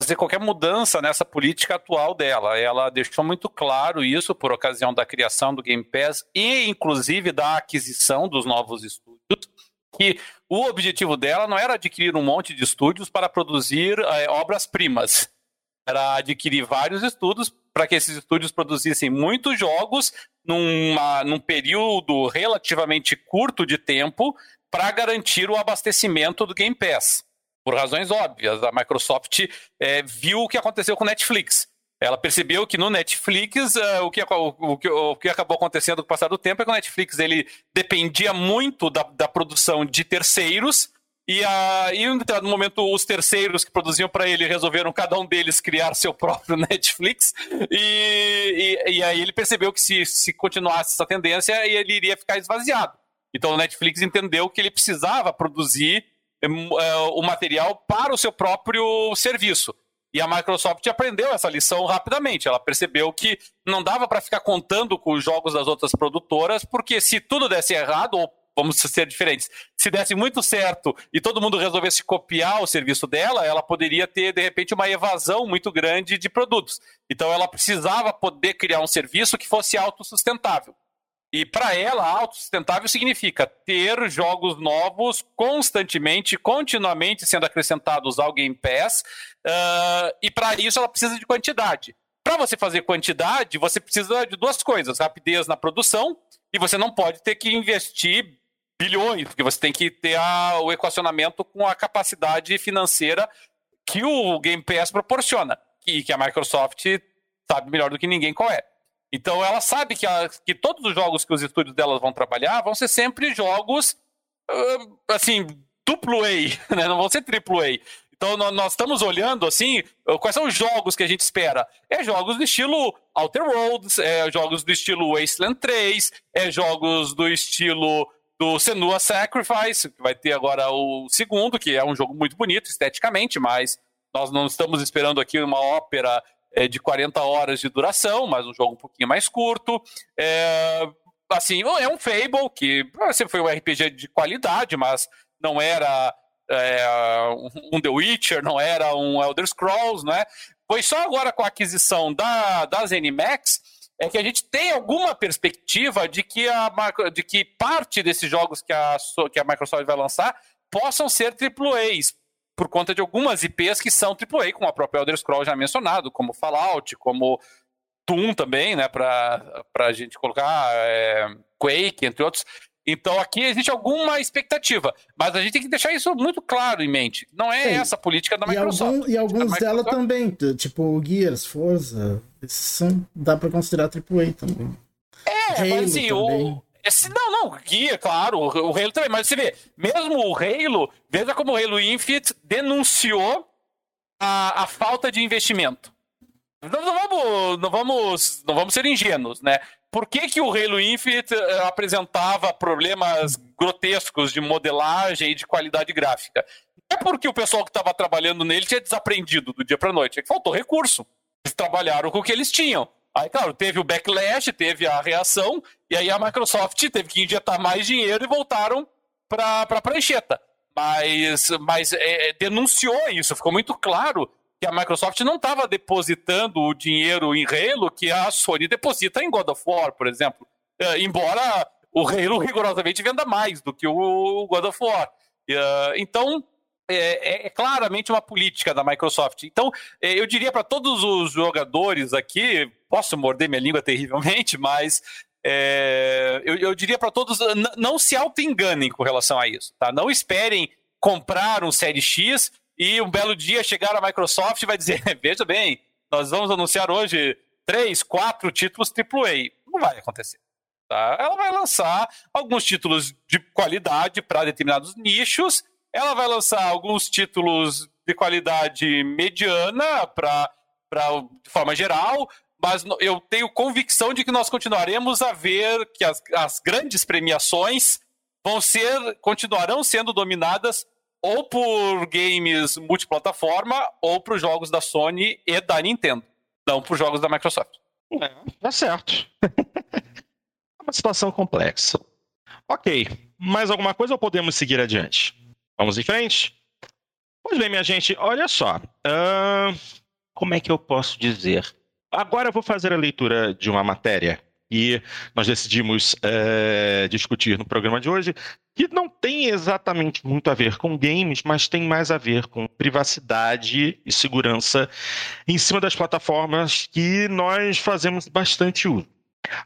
fazer 0.00 0.14
qualquer 0.14 0.38
mudança 0.38 1.02
nessa 1.02 1.24
política 1.24 1.74
atual 1.74 2.14
dela. 2.14 2.56
Ela 2.56 2.88
deixou 2.88 3.24
muito 3.24 3.48
claro 3.48 4.04
isso 4.04 4.32
por 4.32 4.52
ocasião 4.52 4.94
da 4.94 5.04
criação 5.04 5.52
do 5.52 5.60
Game 5.60 5.82
Pass 5.82 6.24
e, 6.32 6.68
inclusive, 6.68 7.32
da 7.32 7.56
aquisição 7.56 8.28
dos 8.28 8.46
novos 8.46 8.84
estúdios, 8.84 9.50
que 9.98 10.20
o 10.48 10.66
objetivo 10.66 11.16
dela 11.16 11.48
não 11.48 11.58
era 11.58 11.74
adquirir 11.74 12.14
um 12.14 12.22
monte 12.22 12.54
de 12.54 12.62
estúdios 12.62 13.10
para 13.10 13.28
produzir 13.28 13.98
é, 13.98 14.30
obras-primas, 14.30 15.28
era 15.88 16.16
adquirir 16.16 16.64
vários 16.64 17.02
estúdios 17.02 17.52
para 17.72 17.86
que 17.86 17.94
esses 17.94 18.16
estúdios 18.16 18.52
produzissem 18.52 19.08
muitos 19.08 19.58
jogos 19.58 20.12
numa, 20.44 21.24
num 21.24 21.38
período 21.38 22.26
relativamente 22.28 23.16
curto 23.16 23.64
de 23.64 23.78
tempo 23.78 24.36
para 24.70 24.90
garantir 24.90 25.48
o 25.48 25.56
abastecimento 25.56 26.44
do 26.44 26.54
Game 26.54 26.74
Pass 26.74 27.24
por 27.64 27.74
razões 27.74 28.10
óbvias. 28.10 28.62
A 28.62 28.72
Microsoft 28.72 29.46
é, 29.80 30.02
viu 30.02 30.40
o 30.40 30.48
que 30.48 30.58
aconteceu 30.58 30.96
com 30.96 31.04
o 31.04 31.06
Netflix. 31.06 31.68
Ela 32.00 32.16
percebeu 32.16 32.66
que 32.66 32.78
no 32.78 32.90
Netflix, 32.90 33.74
uh, 33.74 34.04
o, 34.04 34.10
que, 34.10 34.22
o, 34.22 34.54
o, 34.58 35.10
o, 35.10 35.16
que, 35.16 35.28
acabou 35.28 35.56
acontecendo 35.56 35.96
com 35.96 36.02
o 36.02 36.08
passar 36.08 36.28
do 36.28 36.38
tempo 36.38 36.62
é 36.62 36.64
que 36.64 36.70
o 36.70 36.74
Netflix 36.74 37.18
ele 37.18 37.48
dependia 37.74 38.32
muito 38.32 38.88
da, 38.88 39.02
da 39.02 39.26
produção 39.26 39.84
de 39.84 40.04
terceiros, 40.04 40.90
e, 41.28 41.44
a, 41.44 41.90
e 41.92 41.98
em 41.98 42.10
um 42.10 42.16
determinado 42.16 42.48
momento 42.48 42.92
os 42.92 43.04
terceiros 43.04 43.62
que 43.62 43.70
produziam 43.70 44.08
para 44.08 44.26
ele 44.26 44.46
resolveram 44.46 44.90
cada 44.92 45.18
um 45.18 45.26
deles 45.26 45.60
criar 45.60 45.94
seu 45.94 46.12
próprio 46.14 46.56
Netflix, 46.56 47.34
e, 47.70 48.80
e, 48.86 48.92
e 48.92 49.02
aí 49.02 49.20
ele 49.20 49.32
percebeu 49.32 49.70
que 49.70 49.80
se, 49.80 50.06
se 50.06 50.32
continuasse 50.32 50.94
essa 50.94 51.04
tendência, 51.04 51.66
ele 51.66 51.92
iria 51.92 52.16
ficar 52.16 52.38
esvaziado. 52.38 52.96
Então 53.34 53.52
o 53.52 53.56
Netflix 53.58 54.00
entendeu 54.00 54.48
que 54.48 54.60
ele 54.60 54.70
precisava 54.70 55.32
produzir 55.32 56.04
é, 56.42 56.46
é, 56.46 56.96
o 57.12 57.22
material 57.22 57.76
para 57.86 58.14
o 58.14 58.18
seu 58.18 58.32
próprio 58.32 59.14
serviço. 59.14 59.74
E 60.14 60.22
a 60.22 60.26
Microsoft 60.26 60.86
aprendeu 60.86 61.30
essa 61.32 61.50
lição 61.50 61.84
rapidamente. 61.84 62.48
Ela 62.48 62.58
percebeu 62.58 63.12
que 63.12 63.38
não 63.66 63.82
dava 63.82 64.08
para 64.08 64.22
ficar 64.22 64.40
contando 64.40 64.98
com 64.98 65.12
os 65.12 65.22
jogos 65.22 65.52
das 65.52 65.66
outras 65.66 65.92
produtoras, 65.92 66.64
porque 66.64 67.00
se 67.00 67.20
tudo 67.20 67.48
desse 67.48 67.74
errado, 67.74 68.14
ou 68.14 68.32
vamos 68.58 68.76
ser 68.76 69.06
diferentes, 69.06 69.48
se 69.76 69.88
desse 69.88 70.16
muito 70.16 70.42
certo 70.42 70.94
e 71.12 71.20
todo 71.20 71.40
mundo 71.40 71.56
resolvesse 71.56 72.02
copiar 72.02 72.60
o 72.60 72.66
serviço 72.66 73.06
dela, 73.06 73.46
ela 73.46 73.62
poderia 73.62 74.04
ter, 74.04 74.32
de 74.32 74.42
repente, 74.42 74.74
uma 74.74 74.88
evasão 74.88 75.46
muito 75.46 75.70
grande 75.70 76.18
de 76.18 76.28
produtos. 76.28 76.80
Então 77.08 77.32
ela 77.32 77.46
precisava 77.46 78.12
poder 78.12 78.54
criar 78.54 78.80
um 78.80 78.86
serviço 78.86 79.38
que 79.38 79.46
fosse 79.46 79.78
autossustentável. 79.78 80.74
E 81.32 81.46
para 81.46 81.74
ela, 81.74 82.04
autossustentável 82.04 82.88
significa 82.88 83.46
ter 83.46 84.10
jogos 84.10 84.58
novos 84.58 85.24
constantemente, 85.36 86.36
continuamente 86.36 87.26
sendo 87.26 87.46
acrescentados 87.46 88.18
ao 88.18 88.32
Game 88.32 88.54
Pass. 88.56 89.04
Uh, 89.46 90.16
e 90.20 90.30
para 90.30 90.54
isso 90.54 90.78
ela 90.78 90.88
precisa 90.88 91.16
de 91.16 91.26
quantidade. 91.26 91.94
Para 92.24 92.38
você 92.38 92.56
fazer 92.56 92.82
quantidade, 92.82 93.56
você 93.56 93.78
precisa 93.78 94.26
de 94.26 94.36
duas 94.36 94.62
coisas: 94.62 94.98
rapidez 94.98 95.46
na 95.46 95.56
produção, 95.56 96.16
e 96.52 96.58
você 96.58 96.78
não 96.78 96.90
pode 96.94 97.22
ter 97.22 97.34
que 97.34 97.50
investir 97.50 98.37
bilhões, 98.78 99.28
porque 99.28 99.42
você 99.42 99.58
tem 99.58 99.72
que 99.72 99.90
ter 99.90 100.14
a, 100.16 100.60
o 100.60 100.72
equacionamento 100.72 101.44
com 101.44 101.66
a 101.66 101.74
capacidade 101.74 102.56
financeira 102.58 103.28
que 103.84 104.04
o 104.04 104.38
Game 104.38 104.62
Pass 104.62 104.90
proporciona, 104.90 105.58
e 105.86 106.02
que 106.02 106.12
a 106.12 106.18
Microsoft 106.18 106.84
sabe 107.50 107.70
melhor 107.70 107.90
do 107.90 107.98
que 107.98 108.06
ninguém 108.06 108.34
qual 108.34 108.50
é. 108.50 108.62
Então 109.12 109.42
ela 109.44 109.60
sabe 109.60 109.96
que, 109.96 110.06
que 110.44 110.54
todos 110.54 110.84
os 110.84 110.94
jogos 110.94 111.24
que 111.24 111.32
os 111.32 111.42
estúdios 111.42 111.74
delas 111.74 112.00
vão 112.00 112.12
trabalhar 112.12 112.60
vão 112.62 112.74
ser 112.74 112.88
sempre 112.88 113.34
jogos 113.34 113.96
uh, 114.50 114.98
assim, 115.08 115.46
duplo 115.86 116.22
A, 116.22 116.28
né? 116.76 116.86
não 116.86 116.98
vão 116.98 117.08
ser 117.08 117.22
triplo 117.22 117.60
A. 117.60 117.68
Então 118.14 118.36
nós 118.36 118.72
estamos 118.72 119.00
olhando 119.00 119.46
assim, 119.46 119.82
quais 120.20 120.34
são 120.34 120.44
os 120.46 120.54
jogos 120.54 120.96
que 120.96 121.04
a 121.04 121.06
gente 121.06 121.20
espera? 121.20 121.66
É 121.88 122.02
jogos 122.02 122.36
do 122.36 122.42
estilo 122.42 122.92
Outer 123.14 123.44
Worlds, 123.44 123.98
é 124.00 124.30
jogos 124.30 124.64
do 124.64 124.72
estilo 124.72 125.14
Wasteland 125.14 125.54
3, 125.60 126.12
é 126.34 126.50
jogos 126.50 127.14
do 127.14 127.28
estilo 127.28 128.10
do 128.38 128.58
Senua 128.58 129.00
Sacrifice, 129.00 129.90
que 129.90 130.02
vai 130.02 130.14
ter 130.14 130.32
agora 130.32 130.70
o 130.70 131.08
segundo, 131.10 131.58
que 131.58 131.74
é 131.74 131.84
um 131.84 131.96
jogo 131.96 132.14
muito 132.14 132.36
bonito 132.36 132.70
esteticamente, 132.70 133.40
mas 133.40 133.78
nós 134.14 134.30
não 134.30 134.46
estamos 134.46 134.80
esperando 134.80 135.20
aqui 135.20 135.40
uma 135.40 135.60
ópera 135.60 136.22
é, 136.54 136.68
de 136.68 136.78
40 136.78 137.20
horas 137.22 137.60
de 137.60 137.68
duração, 137.68 138.26
mas 138.26 138.46
um 138.46 138.54
jogo 138.54 138.74
um 138.74 138.76
pouquinho 138.76 139.08
mais 139.08 139.28
curto. 139.28 139.82
É, 140.18 140.88
assim, 141.30 141.62
é 141.62 141.88
um 141.88 141.98
Fable, 141.98 142.48
que 142.54 142.84
sempre 143.12 143.30
foi 143.30 143.40
um 143.40 143.46
RPG 143.46 143.90
de 143.90 144.08
qualidade, 144.08 144.76
mas 144.76 145.08
não 145.40 145.60
era 145.60 146.14
é, 146.50 146.86
um 147.72 147.80
The 147.80 147.88
Witcher, 147.88 148.42
não 148.42 148.58
era 148.58 148.94
um 148.94 149.22
Elder 149.22 149.46
Scrolls, 149.46 150.04
né? 150.04 150.24
Foi 150.66 150.82
só 150.82 151.02
agora 151.02 151.32
com 151.32 151.42
a 151.42 151.48
aquisição 151.48 152.12
da, 152.12 152.66
da 152.66 152.86
ZeniMax 152.86 153.60
é 154.00 154.08
que 154.08 154.18
a 154.18 154.22
gente 154.22 154.44
tem 154.44 154.72
alguma 154.72 155.14
perspectiva 155.14 156.06
de 156.08 156.22
que, 156.22 156.48
a, 156.48 156.72
de 157.12 157.22
que 157.22 157.44
parte 157.44 158.02
desses 158.02 158.30
jogos 158.30 158.62
que 158.62 158.72
a, 158.72 158.96
que 159.32 159.40
a 159.40 159.44
Microsoft 159.44 159.84
vai 159.84 159.96
lançar 159.96 160.38
possam 160.70 161.08
ser 161.08 161.34
AAAs, 161.34 162.14
por 162.56 162.68
conta 162.68 162.94
de 162.94 163.00
algumas 163.00 163.42
IPs 163.42 163.80
que 163.80 163.90
são 163.90 164.10
AAA, 164.10 164.52
como 164.52 164.68
a 164.68 164.72
própria 164.72 165.00
Elder 165.00 165.16
Scrolls 165.16 165.46
já 165.46 165.56
mencionado, 165.56 166.10
como 166.10 166.32
Fallout, 166.32 166.96
como 166.96 167.40
Doom 168.08 168.34
também, 168.34 168.74
né, 168.74 168.88
para 168.88 169.62
a 169.78 169.92
gente 169.92 170.18
colocar 170.18 170.68
é, 170.74 171.28
Quake, 171.58 172.06
entre 172.06 172.22
outros. 172.22 172.44
Então 172.90 173.20
aqui 173.20 173.40
existe 173.42 173.70
alguma 173.70 174.18
expectativa, 174.18 174.94
mas 175.14 175.36
a 175.36 175.42
gente 175.42 175.52
tem 175.52 175.60
que 175.60 175.68
deixar 175.68 175.92
isso 175.92 176.14
muito 176.14 176.40
claro 176.40 176.82
em 176.82 176.88
mente. 176.88 177.28
Não 177.34 177.52
é 177.52 177.64
Sim. 177.64 177.68
essa 177.74 177.96
a 177.96 177.98
política 177.98 178.38
da 178.38 178.46
Microsoft. 178.46 178.92
E, 178.92 178.96
algum, 178.96 179.10
e 179.10 179.42
alguns 179.42 179.58
dela 179.58 179.84
também, 179.84 180.30
tipo 180.56 181.02
Gears, 181.04 181.44
Forza, 181.44 182.22
esses 182.42 182.56
são, 182.56 183.06
dá 183.14 183.36
para 183.36 183.50
considerar 183.50 183.90
AAA 183.94 184.32
também. 184.32 184.74
É, 185.26 185.60
Halo 185.60 185.68
mas 185.68 185.90
assim, 185.90 186.08
também. 186.08 186.44
o, 186.44 186.62
esse, 186.82 187.10
não, 187.10 187.30
não, 187.30 187.58
guia, 187.62 187.98
claro, 187.98 188.38
o, 188.38 188.48
Halo 188.48 188.92
também, 188.92 189.10
mas 189.10 189.26
você 189.26 189.36
vê, 189.36 189.54
mesmo 189.76 190.16
o 190.16 190.34
Halo, 190.34 190.90
veja 191.10 191.34
como 191.34 191.52
o 191.52 191.56
Halo 191.56 191.78
Infinite 191.78 192.34
denunciou 192.42 193.46
a, 194.18 194.62
a 194.62 194.66
falta 194.66 195.12
de 195.12 195.20
investimento. 195.20 195.92
Não, 196.60 196.70
não, 196.70 196.94
vamos, 196.94 197.58
não, 197.58 197.70
vamos, 197.70 198.44
não 198.46 198.54
vamos 198.54 198.74
ser 198.74 198.84
ingênuos, 198.84 199.40
né? 199.40 199.58
Por 199.90 200.06
que, 200.06 200.28
que 200.28 200.40
o 200.40 200.50
Halo 200.50 200.80
Infinite 200.80 201.34
uh, 201.34 201.66
apresentava 201.66 202.52
problemas 202.52 203.36
grotescos 203.58 204.32
de 204.32 204.40
modelagem 204.40 205.30
e 205.30 205.34
de 205.34 205.46
qualidade 205.46 205.92
gráfica? 205.92 206.44
É 206.90 206.96
porque 206.96 207.28
o 207.28 207.32
pessoal 207.32 207.64
que 207.64 207.70
estava 207.70 207.94
trabalhando 207.94 208.44
nele 208.44 208.66
tinha 208.66 208.80
desaprendido 208.80 209.52
do 209.52 209.64
dia 209.64 209.78
para 209.78 209.92
noite, 209.92 210.18
é 210.18 210.22
que 210.22 210.28
faltou 210.28 210.52
recurso. 210.52 211.06
Eles 211.44 211.54
trabalharam 211.54 212.10
com 212.10 212.18
o 212.18 212.22
que 212.22 212.32
eles 212.32 212.50
tinham. 212.50 212.88
Aí, 213.14 213.28
claro, 213.28 213.54
teve 213.54 213.78
o 213.78 213.84
backlash, 213.84 214.52
teve 214.52 214.86
a 214.86 215.00
reação, 215.00 215.62
e 215.90 215.96
aí 215.96 216.10
a 216.10 216.18
Microsoft 216.18 216.78
teve 216.90 217.08
que 217.08 217.24
injetar 217.24 217.60
mais 217.60 217.86
dinheiro 217.86 218.24
e 218.24 218.28
voltaram 218.28 218.86
para 219.28 219.62
a 219.62 219.82
prancheta. 219.82 220.40
Mas, 220.74 221.48
mas 221.60 221.92
é, 221.92 222.32
denunciou 222.38 223.08
isso, 223.10 223.34
ficou 223.34 223.50
muito 223.50 223.74
claro 223.74 224.30
que 224.60 224.66
a 224.66 224.72
Microsoft 224.72 225.20
não 225.20 225.36
estava 225.36 225.68
depositando 225.68 226.60
o 226.60 226.74
dinheiro 226.74 227.34
em 227.34 227.46
Halo 227.46 227.90
que 227.90 228.10
a 228.10 228.30
Sony 228.30 228.66
deposita 228.66 229.22
em 229.22 229.30
God 229.30 229.48
of 229.48 229.62
War, 229.66 229.92
por 229.92 230.06
exemplo. 230.06 230.46
É, 230.80 231.00
embora 231.00 231.68
o 231.92 232.08
Halo 232.08 232.38
rigorosamente 232.44 233.02
venda 233.02 233.24
mais 233.24 233.60
do 233.60 233.72
que 233.72 233.86
o 233.86 234.46
God 234.46 234.64
of 234.64 234.78
War. 234.80 235.08
É, 235.48 235.94
então, 235.96 236.44
é, 236.90 236.96
é, 236.96 237.46
é, 237.46 237.50
claramente 237.50 238.10
uma 238.10 238.20
política 238.20 238.74
da 238.74 238.82
Microsoft. 238.82 239.44
Então, 239.44 239.70
é, 240.02 240.18
eu 240.18 240.26
diria 240.26 240.50
para 240.50 240.64
todos 240.64 241.04
os 241.04 241.32
jogadores 241.32 242.12
aqui, 242.12 242.70
posso 242.88 243.16
morder 243.16 243.48
minha 243.48 243.60
língua 243.60 243.82
terrivelmente, 243.82 244.56
mas 244.58 245.02
eu, 246.44 246.56
eu, 246.56 246.74
diria 246.74 246.98
para 246.98 247.10
todos, 247.10 247.38
não 247.76 247.98
se 247.98 248.14
auto-enganem 248.14 248.90
com 248.90 249.02
relação 249.02 249.38
a 249.38 249.48
isso. 249.48 249.72
Tá? 249.78 249.90
Não 249.90 250.10
esperem 250.10 250.70
comprar 251.00 251.64
um 251.64 251.72
Série 251.72 252.02
X 252.02 252.52
e 252.78 253.00
um 253.00 253.10
belo 253.10 253.34
dia 253.34 253.64
chegar 253.64 253.94
a 253.96 254.00
Microsoft 254.00 254.62
e 254.62 254.66
vai 254.66 254.76
dizer, 254.76 255.02
veja 255.22 255.44
bem, 255.44 255.80
nós 256.10 256.30
vamos 256.30 256.50
anunciar 256.50 256.90
hoje 256.90 257.36
três, 257.66 258.02
quatro 258.02 258.50
títulos 258.50 258.92
AAA. 258.96 259.50
Não 259.66 259.80
vai 259.80 259.98
acontecer. 259.98 260.38
Tá? 260.88 261.16
Ela 261.18 261.36
vai 261.36 261.52
lançar 261.52 262.08
alguns 262.32 262.64
títulos 262.64 263.14
de 263.26 263.38
qualidade 263.52 264.22
para 264.22 264.44
determinados 264.44 264.94
nichos 264.96 265.62
ela 265.92 266.14
vai 266.14 266.26
lançar 266.26 266.62
alguns 266.64 267.08
títulos 267.08 267.88
de 268.06 268.14
qualidade 268.14 269.02
mediana 269.04 270.06
para 270.06 270.50
de 271.42 271.50
forma 271.50 271.76
geral, 271.76 272.28
mas 272.62 272.84
eu 273.00 273.20
tenho 273.20 273.48
convicção 273.48 274.14
de 274.14 274.24
que 274.24 274.32
nós 274.32 274.48
continuaremos 274.48 275.20
a 275.20 275.32
ver 275.32 275.84
que 275.92 276.04
as, 276.04 276.22
as 276.34 276.60
grandes 276.60 277.04
premiações 277.04 278.00
vão 278.44 278.60
ser 278.60 279.16
continuarão 279.20 279.84
sendo 279.84 280.12
dominadas 280.12 280.86
ou 281.22 281.44
por 281.44 282.06
games 282.06 282.76
multiplataforma 282.76 283.76
ou 284.00 284.20
por 284.20 284.38
jogos 284.38 284.70
da 284.70 284.80
Sony 284.80 285.40
e 285.46 285.60
da 285.60 285.80
Nintendo, 285.80 286.24
não 286.66 286.80
por 286.80 286.96
jogos 286.96 287.20
da 287.20 287.28
Microsoft. 287.28 287.78
É, 288.20 288.28
tá 288.60 288.70
certo. 288.70 289.26
é 289.42 290.82
uma 290.82 290.92
situação 290.92 291.30
complexa. 291.30 292.00
Ok, 292.68 293.08
mais 293.38 293.70
alguma 293.70 293.94
coisa 293.94 294.14
ou 294.14 294.18
podemos 294.18 294.54
seguir 294.54 294.80
adiante? 294.80 295.34
Vamos 295.76 295.98
em 295.98 296.02
frente? 296.02 296.54
Pois 297.42 297.58
bem, 297.58 297.68
minha 297.68 297.82
gente, 297.82 298.14
olha 298.18 298.46
só. 298.48 298.76
Uh, 298.76 299.78
como 300.34 300.54
é 300.54 300.60
que 300.60 300.70
eu 300.70 300.78
posso 300.78 301.18
dizer? 301.18 301.74
Agora 302.10 302.48
eu 302.48 302.52
vou 302.52 302.62
fazer 302.62 302.92
a 302.92 302.96
leitura 302.96 303.54
de 303.54 303.70
uma 303.70 303.84
matéria 303.84 304.42
e 304.70 305.00
nós 305.34 305.46
decidimos 305.46 306.14
é, 306.22 307.08
discutir 307.08 307.58
no 307.58 307.64
programa 307.64 308.00
de 308.00 308.08
hoje, 308.08 308.34
que 308.74 308.88
não 308.88 309.08
tem 309.08 309.46
exatamente 309.46 310.26
muito 310.26 310.50
a 310.50 310.54
ver 310.54 310.76
com 310.76 310.96
games, 310.96 311.42
mas 311.42 311.66
tem 311.68 311.82
mais 311.82 312.10
a 312.10 312.18
ver 312.18 312.46
com 312.46 312.66
privacidade 312.66 313.98
e 314.04 314.12
segurança 314.12 314.88
em 315.46 315.58
cima 315.58 315.80
das 315.80 315.96
plataformas 315.96 316.86
que 316.86 317.26
nós 317.28 317.78
fazemos 317.78 318.28
bastante 318.28 318.86
uso. 318.86 319.08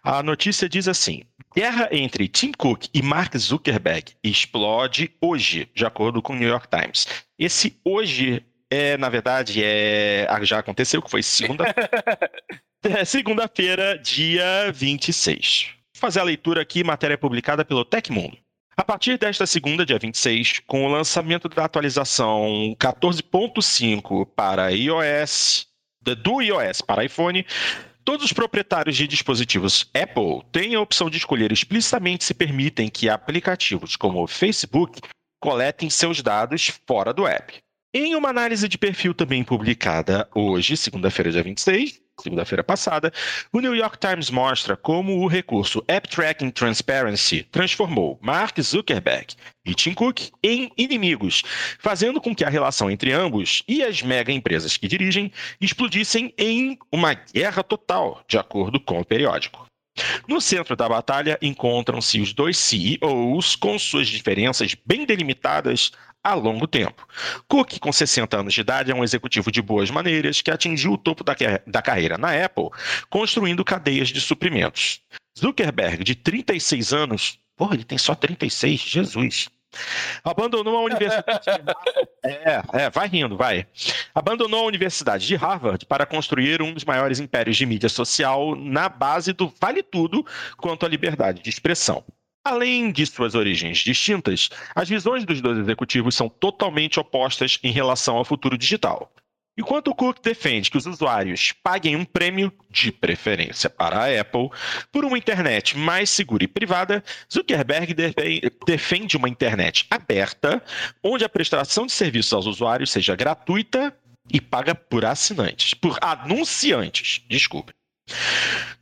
A 0.02 0.22
notícia 0.22 0.68
diz 0.68 0.86
assim: 0.88 1.22
guerra 1.54 1.88
entre 1.90 2.28
Tim 2.28 2.52
Cook 2.52 2.86
e 2.94 3.02
Mark 3.02 3.36
Zuckerberg 3.36 4.12
explode 4.22 5.10
hoje, 5.20 5.68
de 5.74 5.84
acordo 5.84 6.22
com 6.22 6.32
o 6.32 6.36
New 6.36 6.48
York 6.48 6.68
Times. 6.68 7.06
Esse 7.38 7.76
hoje 7.84 8.44
é, 8.70 8.96
na 8.96 9.10
verdade, 9.10 9.62
é 9.62 10.26
já 10.42 10.58
aconteceu, 10.58 11.02
que 11.02 11.10
foi 11.10 11.22
segunda 11.22 11.64
É 12.84 13.04
segunda-feira, 13.04 13.96
dia 13.96 14.72
26. 14.74 15.70
Vou 15.94 16.00
fazer 16.00 16.18
a 16.18 16.24
leitura 16.24 16.62
aqui, 16.62 16.82
matéria 16.82 17.16
publicada 17.16 17.64
pelo 17.64 17.84
Tecmundo. 17.84 18.36
A 18.76 18.82
partir 18.82 19.16
desta 19.16 19.46
segunda, 19.46 19.86
dia 19.86 20.00
26, 20.00 20.58
com 20.66 20.84
o 20.84 20.88
lançamento 20.88 21.48
da 21.48 21.64
atualização 21.64 22.74
14.5 22.80 24.26
para 24.34 24.72
iOS, 24.72 25.68
do 26.00 26.42
iOS 26.42 26.80
para 26.80 27.04
iPhone, 27.04 27.46
todos 28.04 28.26
os 28.26 28.32
proprietários 28.32 28.96
de 28.96 29.06
dispositivos 29.06 29.88
Apple 29.94 30.42
têm 30.50 30.74
a 30.74 30.80
opção 30.80 31.08
de 31.08 31.18
escolher 31.18 31.52
explicitamente 31.52 32.24
se 32.24 32.34
permitem 32.34 32.88
que 32.88 33.08
aplicativos 33.08 33.94
como 33.94 34.24
o 34.24 34.26
Facebook 34.26 35.00
coletem 35.40 35.88
seus 35.88 36.20
dados 36.20 36.72
fora 36.84 37.14
do 37.14 37.28
app. 37.28 37.62
Em 37.94 38.16
uma 38.16 38.30
análise 38.30 38.66
de 38.68 38.76
perfil 38.76 39.14
também 39.14 39.44
publicada 39.44 40.28
hoje, 40.34 40.76
segunda-feira, 40.76 41.30
dia 41.30 41.44
26, 41.44 42.01
segunda-feira 42.20 42.62
passada, 42.62 43.12
o 43.52 43.60
New 43.60 43.74
York 43.74 43.98
Times 43.98 44.30
mostra 44.30 44.76
como 44.76 45.20
o 45.20 45.26
recurso 45.26 45.82
App 45.88 46.08
Tracking 46.08 46.50
Transparency 46.50 47.44
transformou 47.50 48.18
Mark 48.22 48.60
Zuckerberg 48.60 49.34
e 49.64 49.74
Tim 49.74 49.94
Cook 49.94 50.30
em 50.42 50.70
inimigos, 50.76 51.42
fazendo 51.78 52.20
com 52.20 52.34
que 52.34 52.44
a 52.44 52.50
relação 52.50 52.90
entre 52.90 53.12
ambos 53.12 53.62
e 53.66 53.82
as 53.82 54.02
mega 54.02 54.32
empresas 54.32 54.76
que 54.76 54.88
dirigem 54.88 55.32
explodissem 55.60 56.32
em 56.36 56.78
uma 56.92 57.14
guerra 57.14 57.62
total, 57.62 58.22
de 58.28 58.38
acordo 58.38 58.78
com 58.78 59.00
o 59.00 59.04
periódico. 59.04 59.66
No 60.26 60.40
centro 60.40 60.74
da 60.74 60.88
batalha 60.88 61.38
encontram-se 61.42 62.18
os 62.20 62.32
dois 62.32 62.56
CEOs 62.56 63.54
com 63.56 63.78
suas 63.78 64.08
diferenças 64.08 64.74
bem 64.86 65.04
delimitadas 65.04 65.92
há 66.22 66.34
longo 66.34 66.66
tempo. 66.66 67.06
Cook, 67.48 67.78
com 67.78 67.92
60 67.92 68.38
anos 68.38 68.54
de 68.54 68.60
idade, 68.60 68.90
é 68.90 68.94
um 68.94 69.04
executivo 69.04 69.50
de 69.50 69.60
boas 69.60 69.90
maneiras 69.90 70.40
que 70.40 70.50
atingiu 70.50 70.92
o 70.92 70.98
topo 70.98 71.24
da, 71.24 71.34
da 71.66 71.82
carreira 71.82 72.16
na 72.16 72.32
Apple, 72.44 72.68
construindo 73.10 73.64
cadeias 73.64 74.08
de 74.08 74.20
suprimentos. 74.20 75.00
Zuckerberg, 75.38 76.04
de 76.04 76.14
36 76.14 76.92
anos, 76.92 77.38
porra, 77.56 77.74
ele 77.74 77.84
tem 77.84 77.98
só 77.98 78.14
36, 78.14 78.80
Jesus. 78.80 79.48
Abandonou 80.22 80.76
a 80.76 80.82
universidade. 80.82 81.46
é, 82.22 82.62
é, 82.74 82.90
vai 82.90 83.08
rindo, 83.08 83.36
vai. 83.36 83.66
Abandonou 84.14 84.64
a 84.64 84.66
Universidade 84.66 85.26
de 85.26 85.34
Harvard 85.34 85.86
para 85.86 86.04
construir 86.04 86.60
um 86.60 86.74
dos 86.74 86.84
maiores 86.84 87.18
impérios 87.18 87.56
de 87.56 87.64
mídia 87.64 87.88
social 87.88 88.54
na 88.54 88.88
base 88.88 89.32
do 89.32 89.52
vale 89.60 89.82
tudo 89.82 90.24
quanto 90.58 90.84
à 90.84 90.88
liberdade 90.88 91.42
de 91.42 91.48
expressão. 91.48 92.04
Além 92.44 92.90
de 92.90 93.06
suas 93.06 93.36
origens 93.36 93.78
distintas, 93.78 94.50
as 94.74 94.88
visões 94.88 95.24
dos 95.24 95.40
dois 95.40 95.58
executivos 95.58 96.16
são 96.16 96.28
totalmente 96.28 96.98
opostas 96.98 97.58
em 97.62 97.70
relação 97.70 98.16
ao 98.16 98.24
futuro 98.24 98.58
digital. 98.58 99.12
Enquanto 99.56 99.94
Cook 99.94 100.18
defende 100.22 100.70
que 100.70 100.78
os 100.78 100.86
usuários 100.86 101.52
paguem 101.62 101.94
um 101.94 102.04
prêmio, 102.04 102.52
de 102.70 102.90
preferência 102.90 103.68
para 103.68 103.98
a 103.98 104.20
Apple, 104.20 104.48
por 104.90 105.04
uma 105.04 105.18
internet 105.18 105.76
mais 105.76 106.08
segura 106.08 106.42
e 106.42 106.48
privada, 106.48 107.04
Zuckerberg 107.32 107.94
defende 108.66 109.16
uma 109.16 109.28
internet 109.28 109.86
aberta, 109.90 110.60
onde 111.04 111.24
a 111.24 111.28
prestação 111.28 111.86
de 111.86 111.92
serviços 111.92 112.32
aos 112.32 112.46
usuários 112.46 112.90
seja 112.90 113.14
gratuita 113.14 113.94
e 114.32 114.40
paga 114.40 114.74
por 114.74 115.04
assinantes, 115.04 115.74
por 115.74 115.98
anunciantes, 116.00 117.22
desculpe. 117.28 117.72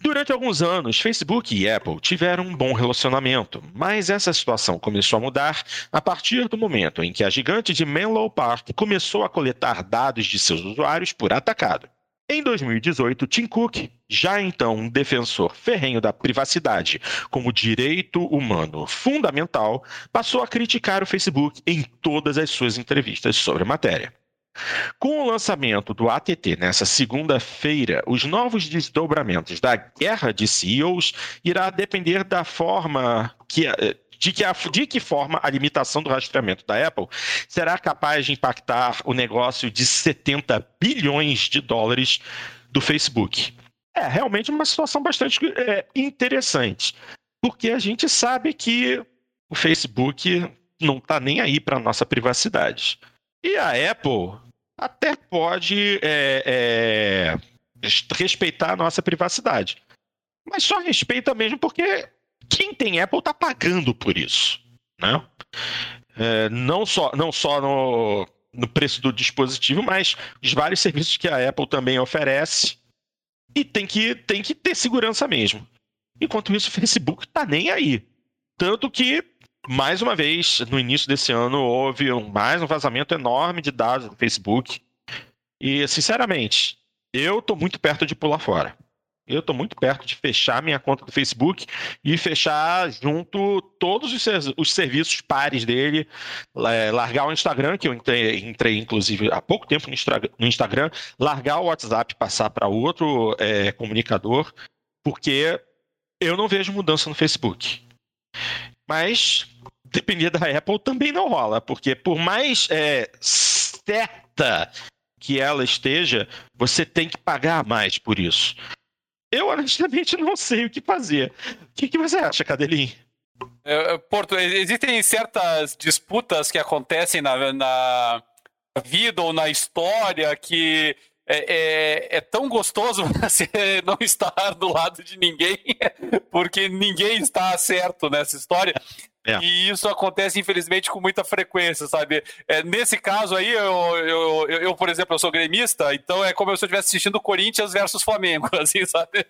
Durante 0.00 0.32
alguns 0.32 0.62
anos, 0.62 0.98
Facebook 0.98 1.54
e 1.54 1.68
Apple 1.68 2.00
tiveram 2.00 2.44
um 2.44 2.56
bom 2.56 2.72
relacionamento, 2.72 3.62
mas 3.74 4.08
essa 4.08 4.32
situação 4.32 4.78
começou 4.78 5.18
a 5.18 5.20
mudar 5.20 5.62
a 5.92 6.00
partir 6.00 6.48
do 6.48 6.56
momento 6.56 7.04
em 7.04 7.12
que 7.12 7.22
a 7.22 7.30
gigante 7.30 7.74
de 7.74 7.84
Menlo 7.84 8.30
Park 8.30 8.70
começou 8.74 9.24
a 9.24 9.28
coletar 9.28 9.82
dados 9.82 10.24
de 10.24 10.38
seus 10.38 10.62
usuários 10.62 11.12
por 11.12 11.32
atacado. 11.32 11.88
Em 12.30 12.42
2018, 12.42 13.26
Tim 13.26 13.46
Cook, 13.46 13.90
já 14.08 14.40
então 14.40 14.76
um 14.76 14.88
defensor 14.88 15.54
ferrenho 15.54 16.00
da 16.00 16.12
privacidade 16.12 17.00
como 17.30 17.52
direito 17.52 18.24
humano 18.26 18.86
fundamental, 18.86 19.84
passou 20.12 20.42
a 20.42 20.48
criticar 20.48 21.02
o 21.02 21.06
Facebook 21.06 21.60
em 21.66 21.82
todas 22.00 22.38
as 22.38 22.48
suas 22.48 22.78
entrevistas 22.78 23.36
sobre 23.36 23.64
a 23.64 23.66
matéria. 23.66 24.14
Com 24.98 25.22
o 25.22 25.30
lançamento 25.30 25.94
do 25.94 26.08
ATT 26.08 26.56
nessa 26.58 26.84
segunda-feira, 26.84 28.02
os 28.06 28.24
novos 28.24 28.68
desdobramentos 28.68 29.60
da 29.60 29.76
guerra 29.76 30.32
de 30.32 30.46
CEOs 30.46 31.12
irá 31.44 31.70
depender 31.70 32.24
da 32.24 32.44
forma 32.44 33.34
que 33.48 33.66
de 34.20 34.32
que, 34.32 34.44
a, 34.44 34.52
de 34.52 34.86
que 34.86 35.00
forma 35.00 35.40
a 35.42 35.48
limitação 35.48 36.02
do 36.02 36.10
rastreamento 36.10 36.64
da 36.66 36.86
Apple 36.86 37.06
será 37.48 37.78
capaz 37.78 38.26
de 38.26 38.32
impactar 38.32 39.00
o 39.06 39.14
negócio 39.14 39.70
de 39.70 39.86
70 39.86 40.68
bilhões 40.78 41.38
de 41.48 41.62
dólares 41.62 42.20
do 42.70 42.82
Facebook. 42.82 43.54
É 43.96 44.06
realmente 44.06 44.50
uma 44.50 44.66
situação 44.66 45.02
bastante 45.02 45.40
é, 45.56 45.86
interessante, 45.96 46.94
porque 47.42 47.70
a 47.70 47.78
gente 47.78 48.08
sabe 48.10 48.52
que 48.52 49.02
o 49.48 49.54
Facebook 49.54 50.46
não 50.80 50.98
está 50.98 51.18
nem 51.18 51.40
aí 51.40 51.58
para 51.58 51.78
a 51.78 51.80
nossa 51.80 52.04
privacidade. 52.04 52.98
E 53.42 53.56
a 53.56 53.90
Apple 53.90 54.38
até 54.80 55.14
pode 55.14 56.00
é, 56.02 57.36
é, 57.84 57.86
respeitar 58.14 58.72
a 58.72 58.76
nossa 58.76 59.02
privacidade. 59.02 59.76
Mas 60.48 60.64
só 60.64 60.80
respeita 60.80 61.34
mesmo 61.34 61.58
porque 61.58 62.08
quem 62.48 62.74
tem 62.74 62.98
Apple 62.98 63.18
está 63.18 63.34
pagando 63.34 63.94
por 63.94 64.16
isso. 64.16 64.58
Né? 65.00 65.22
É, 66.16 66.48
não 66.48 66.86
só, 66.86 67.12
não 67.14 67.30
só 67.30 67.60
no, 67.60 68.26
no 68.54 68.66
preço 68.66 69.02
do 69.02 69.12
dispositivo, 69.12 69.82
mas 69.82 70.16
os 70.42 70.52
vários 70.54 70.80
serviços 70.80 71.18
que 71.18 71.28
a 71.28 71.48
Apple 71.48 71.68
também 71.68 71.98
oferece. 71.98 72.78
E 73.54 73.64
tem 73.64 73.86
que, 73.86 74.14
tem 74.14 74.42
que 74.42 74.54
ter 74.54 74.74
segurança 74.74 75.28
mesmo. 75.28 75.66
Enquanto 76.20 76.54
isso, 76.54 76.68
o 76.68 76.72
Facebook 76.72 77.24
está 77.24 77.44
nem 77.44 77.70
aí. 77.70 78.06
Tanto 78.56 78.90
que 78.90 79.24
mais 79.68 80.02
uma 80.02 80.16
vez, 80.16 80.60
no 80.70 80.78
início 80.78 81.08
desse 81.08 81.32
ano, 81.32 81.58
houve 81.58 82.12
um, 82.12 82.28
mais 82.28 82.62
um 82.62 82.66
vazamento 82.66 83.14
enorme 83.14 83.60
de 83.60 83.70
dados 83.70 84.08
do 84.08 84.16
Facebook. 84.16 84.80
E, 85.60 85.86
sinceramente, 85.86 86.78
eu 87.12 87.40
estou 87.40 87.56
muito 87.56 87.78
perto 87.78 88.06
de 88.06 88.14
pular 88.14 88.38
fora. 88.38 88.76
Eu 89.26 89.40
estou 89.40 89.54
muito 89.54 89.76
perto 89.76 90.04
de 90.04 90.16
fechar 90.16 90.60
minha 90.60 90.80
conta 90.80 91.04
do 91.04 91.12
Facebook 91.12 91.64
e 92.02 92.16
fechar 92.16 92.90
junto 92.90 93.62
todos 93.78 94.12
os, 94.12 94.52
os 94.56 94.72
serviços 94.72 95.20
pares 95.20 95.64
dele, 95.64 96.08
é, 96.66 96.90
largar 96.90 97.26
o 97.26 97.32
Instagram, 97.32 97.78
que 97.78 97.86
eu 97.86 97.94
entrei, 97.94 98.40
entrei 98.40 98.78
inclusive 98.78 99.30
há 99.30 99.40
pouco 99.40 99.68
tempo 99.68 99.88
no, 99.88 99.96
no 100.36 100.46
Instagram, 100.46 100.90
largar 101.16 101.60
o 101.60 101.66
WhatsApp, 101.66 102.16
passar 102.16 102.50
para 102.50 102.66
outro 102.66 103.36
é, 103.38 103.70
comunicador, 103.70 104.52
porque 105.04 105.60
eu 106.20 106.36
não 106.36 106.48
vejo 106.48 106.72
mudança 106.72 107.08
no 107.08 107.14
Facebook. 107.14 107.88
Mas 108.90 109.46
depender 109.84 110.30
da 110.30 110.40
Apple 110.50 110.80
também 110.80 111.12
não 111.12 111.28
rola, 111.28 111.60
porque 111.60 111.94
por 111.94 112.18
mais 112.18 112.66
é, 112.72 113.08
certa 113.20 114.68
que 115.20 115.38
ela 115.38 115.62
esteja, 115.62 116.26
você 116.56 116.84
tem 116.84 117.08
que 117.08 117.16
pagar 117.16 117.64
mais 117.64 117.98
por 117.98 118.18
isso. 118.18 118.56
Eu 119.30 119.46
honestamente 119.46 120.16
não 120.16 120.34
sei 120.34 120.64
o 120.64 120.70
que 120.70 120.80
fazer. 120.80 121.32
O 121.62 121.68
que, 121.72 121.86
que 121.86 121.96
você 121.96 122.16
acha, 122.18 122.44
Cadelinho? 122.44 122.90
É, 123.64 123.94
é, 123.94 123.98
Porto, 123.98 124.36
existem 124.36 125.00
certas 125.04 125.76
disputas 125.76 126.50
que 126.50 126.58
acontecem 126.58 127.22
na, 127.22 127.52
na 127.52 128.22
vida 128.84 129.22
ou 129.22 129.32
na 129.32 129.48
história 129.48 130.34
que 130.34 130.96
é, 131.32 131.44
é, 131.46 132.16
é, 132.16 132.20
tão 132.20 132.48
gostoso 132.48 133.04
você 133.22 133.48
não 133.86 133.96
estar 134.00 134.52
do 134.54 134.72
lado 134.72 135.00
de 135.04 135.16
ninguém, 135.16 135.58
porque 136.28 136.68
ninguém 136.68 137.18
está 137.18 137.56
certo 137.56 138.10
nessa 138.10 138.36
história. 138.36 138.74
É. 139.24 139.38
E 139.38 139.68
isso 139.68 139.88
acontece, 139.88 140.40
infelizmente, 140.40 140.90
com 140.90 141.00
muita 141.00 141.22
frequência, 141.22 141.86
sabe? 141.86 142.24
É, 142.48 142.64
nesse 142.64 142.98
caso 142.98 143.36
aí, 143.36 143.48
eu, 143.48 143.96
eu, 143.98 144.46
eu, 144.48 144.60
eu, 144.62 144.74
por 144.74 144.88
exemplo, 144.88 145.14
eu 145.14 145.18
sou 145.20 145.30
gremista, 145.30 145.94
então 145.94 146.24
é 146.24 146.32
como 146.32 146.56
se 146.56 146.64
eu 146.64 146.66
estivesse 146.66 146.88
assistindo 146.88 147.20
Corinthians 147.20 147.72
versus 147.72 148.02
Flamengo, 148.02 148.48
assim, 148.58 148.84
sabe? 148.84 149.24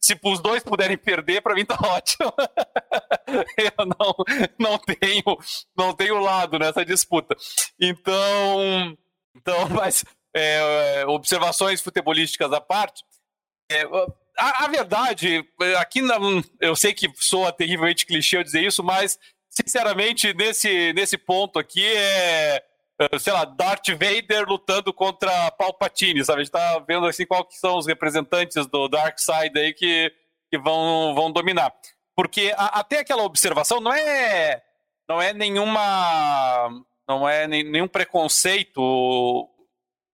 Se 0.00 0.18
os 0.22 0.40
dois 0.40 0.62
puderem 0.62 0.96
perder, 0.96 1.42
para 1.42 1.54
mim 1.54 1.64
tá 1.64 1.76
ótimo. 1.82 2.32
eu 3.58 3.86
não, 3.86 4.14
não, 4.58 4.78
tenho, 4.78 5.38
não 5.76 5.92
tenho 5.92 6.20
lado 6.20 6.58
nessa 6.58 6.84
disputa. 6.84 7.36
Então, 7.78 8.96
Então, 9.34 9.68
mas 9.68 10.04
é, 10.34 11.04
observações 11.06 11.80
futebolísticas 11.80 12.52
à 12.52 12.60
parte, 12.60 13.02
é, 13.70 13.82
a, 14.36 14.64
a, 14.64 14.68
verdade, 14.68 15.44
aqui 15.78 16.02
não, 16.02 16.42
eu 16.60 16.74
sei 16.74 16.92
que 16.92 17.10
soa 17.16 17.52
terrivelmente 17.52 18.04
clichê 18.04 18.36
eu 18.36 18.44
dizer 18.44 18.62
isso, 18.62 18.82
mas 18.82 19.18
sinceramente 19.48 20.34
nesse, 20.34 20.92
nesse 20.92 21.16
ponto 21.16 21.58
aqui 21.58 21.84
é 21.86 22.62
sei 23.18 23.32
lá, 23.32 23.44
Darth 23.44 23.88
Vader 23.88 24.48
lutando 24.48 24.92
contra 24.92 25.50
Palpatine, 25.52 26.24
sabe? 26.24 26.40
A 26.40 26.44
gente 26.44 26.52
tá 26.52 26.78
vendo 26.86 27.06
assim 27.06 27.26
qual 27.26 27.44
que 27.44 27.56
são 27.56 27.76
os 27.76 27.86
representantes 27.86 28.66
do 28.66 28.88
Dark 28.88 29.18
Side 29.18 29.58
aí 29.58 29.72
que, 29.72 30.12
que 30.50 30.58
vão, 30.58 31.14
vão 31.14 31.32
dominar. 31.32 31.72
Porque 32.14 32.54
a, 32.56 32.80
até 32.80 33.00
aquela 33.00 33.24
observação 33.24 33.80
não 33.80 33.92
é 33.92 34.62
não 35.08 35.20
é 35.20 35.32
nenhuma 35.32 36.70
não 37.06 37.28
é 37.28 37.46
nenhum 37.46 37.88
preconceito 37.88 39.50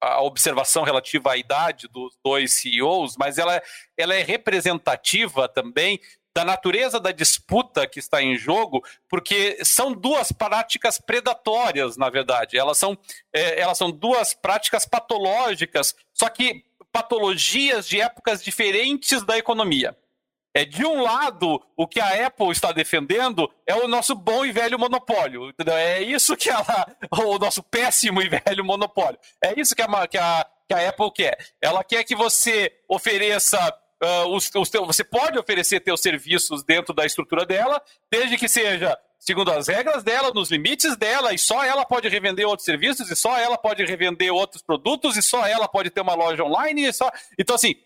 a 0.01 0.23
observação 0.23 0.83
relativa 0.83 1.33
à 1.33 1.37
idade 1.37 1.87
dos 1.89 2.17
dois 2.25 2.55
CEOs, 2.55 3.17
mas 3.19 3.39
ela, 3.39 3.63
ela 3.97 4.15
é 4.15 4.23
representativa 4.23 5.49
também 5.49 6.01
da 6.35 6.45
natureza 6.45 7.01
da 7.01 7.11
disputa 7.11 7.87
que 7.87 7.99
está 7.99 8.23
em 8.23 8.37
jogo, 8.37 8.85
porque 9.09 9.59
são 9.65 9.93
duas 9.93 10.31
práticas 10.31 10.99
predatórias, 10.99 11.97
na 11.97 12.09
verdade. 12.09 12.57
Elas 12.57 12.79
são, 12.79 12.97
é, 13.33 13.61
elas 13.61 13.77
são 13.77 13.91
duas 13.91 14.33
práticas 14.33 14.87
patológicas, 14.87 15.95
só 16.15 16.29
que 16.29 16.65
patologias 16.93 17.89
de 17.89 18.01
épocas 18.01 18.43
diferentes 18.43 19.23
da 19.25 19.37
economia. 19.37 19.97
É, 20.55 20.65
de 20.65 20.85
um 20.85 21.03
lado, 21.03 21.63
o 21.77 21.87
que 21.87 22.01
a 22.01 22.27
Apple 22.27 22.51
está 22.51 22.73
defendendo 22.73 23.49
é 23.67 23.75
o 23.75 23.87
nosso 23.87 24.15
bom 24.15 24.45
e 24.45 24.51
velho 24.51 24.79
monopólio. 24.79 25.49
Entendeu? 25.51 25.75
É 25.75 26.03
isso 26.03 26.37
que 26.37 26.51
ela. 26.51 26.87
O 27.25 27.39
nosso 27.39 27.63
péssimo 27.63 28.21
e 28.23 28.29
velho 28.29 28.65
monopólio. 28.65 29.19
É 29.43 29.59
isso 29.59 29.75
que 29.75 29.83
a, 29.83 30.09
que 30.09 30.19
a, 30.19 30.47
que 30.67 30.75
a 30.75 30.89
Apple 30.89 31.13
quer. 31.13 31.39
Ela 31.61 31.85
quer 31.85 32.05
que 32.05 32.15
você 32.15 32.73
ofereça. 32.89 33.59
Uh, 34.03 34.35
os, 34.35 34.51
os 34.55 34.71
teu, 34.71 34.87
você 34.87 35.05
pode 35.05 35.39
oferecer 35.39 35.83
seus 35.85 36.01
serviços 36.01 36.65
dentro 36.65 36.95
da 36.95 37.05
estrutura 37.05 37.45
dela, 37.45 37.83
desde 38.11 38.39
que 38.39 38.49
seja 38.49 38.99
segundo 39.21 39.53
as 39.53 39.69
regras 39.69 40.03
dela, 40.03 40.33
nos 40.35 40.51
limites 40.51 40.97
dela, 40.97 41.35
e 41.35 41.39
só 41.39 41.63
ela 41.63 41.85
pode 41.85 42.09
revender 42.09 42.49
outros 42.49 42.65
serviços, 42.65 43.11
e 43.11 43.15
só 43.15 43.37
ela 43.37 43.59
pode 43.59 43.85
revender 43.85 44.33
outros 44.33 44.63
produtos, 44.63 45.17
e 45.17 45.23
só 45.23 45.47
ela 45.47 45.69
pode 45.69 45.91
ter 45.91 46.01
uma 46.01 46.15
loja 46.15 46.43
online, 46.43 46.87
e 46.87 46.93
só. 46.93 47.11
Então, 47.39 47.55
assim, 47.55 47.77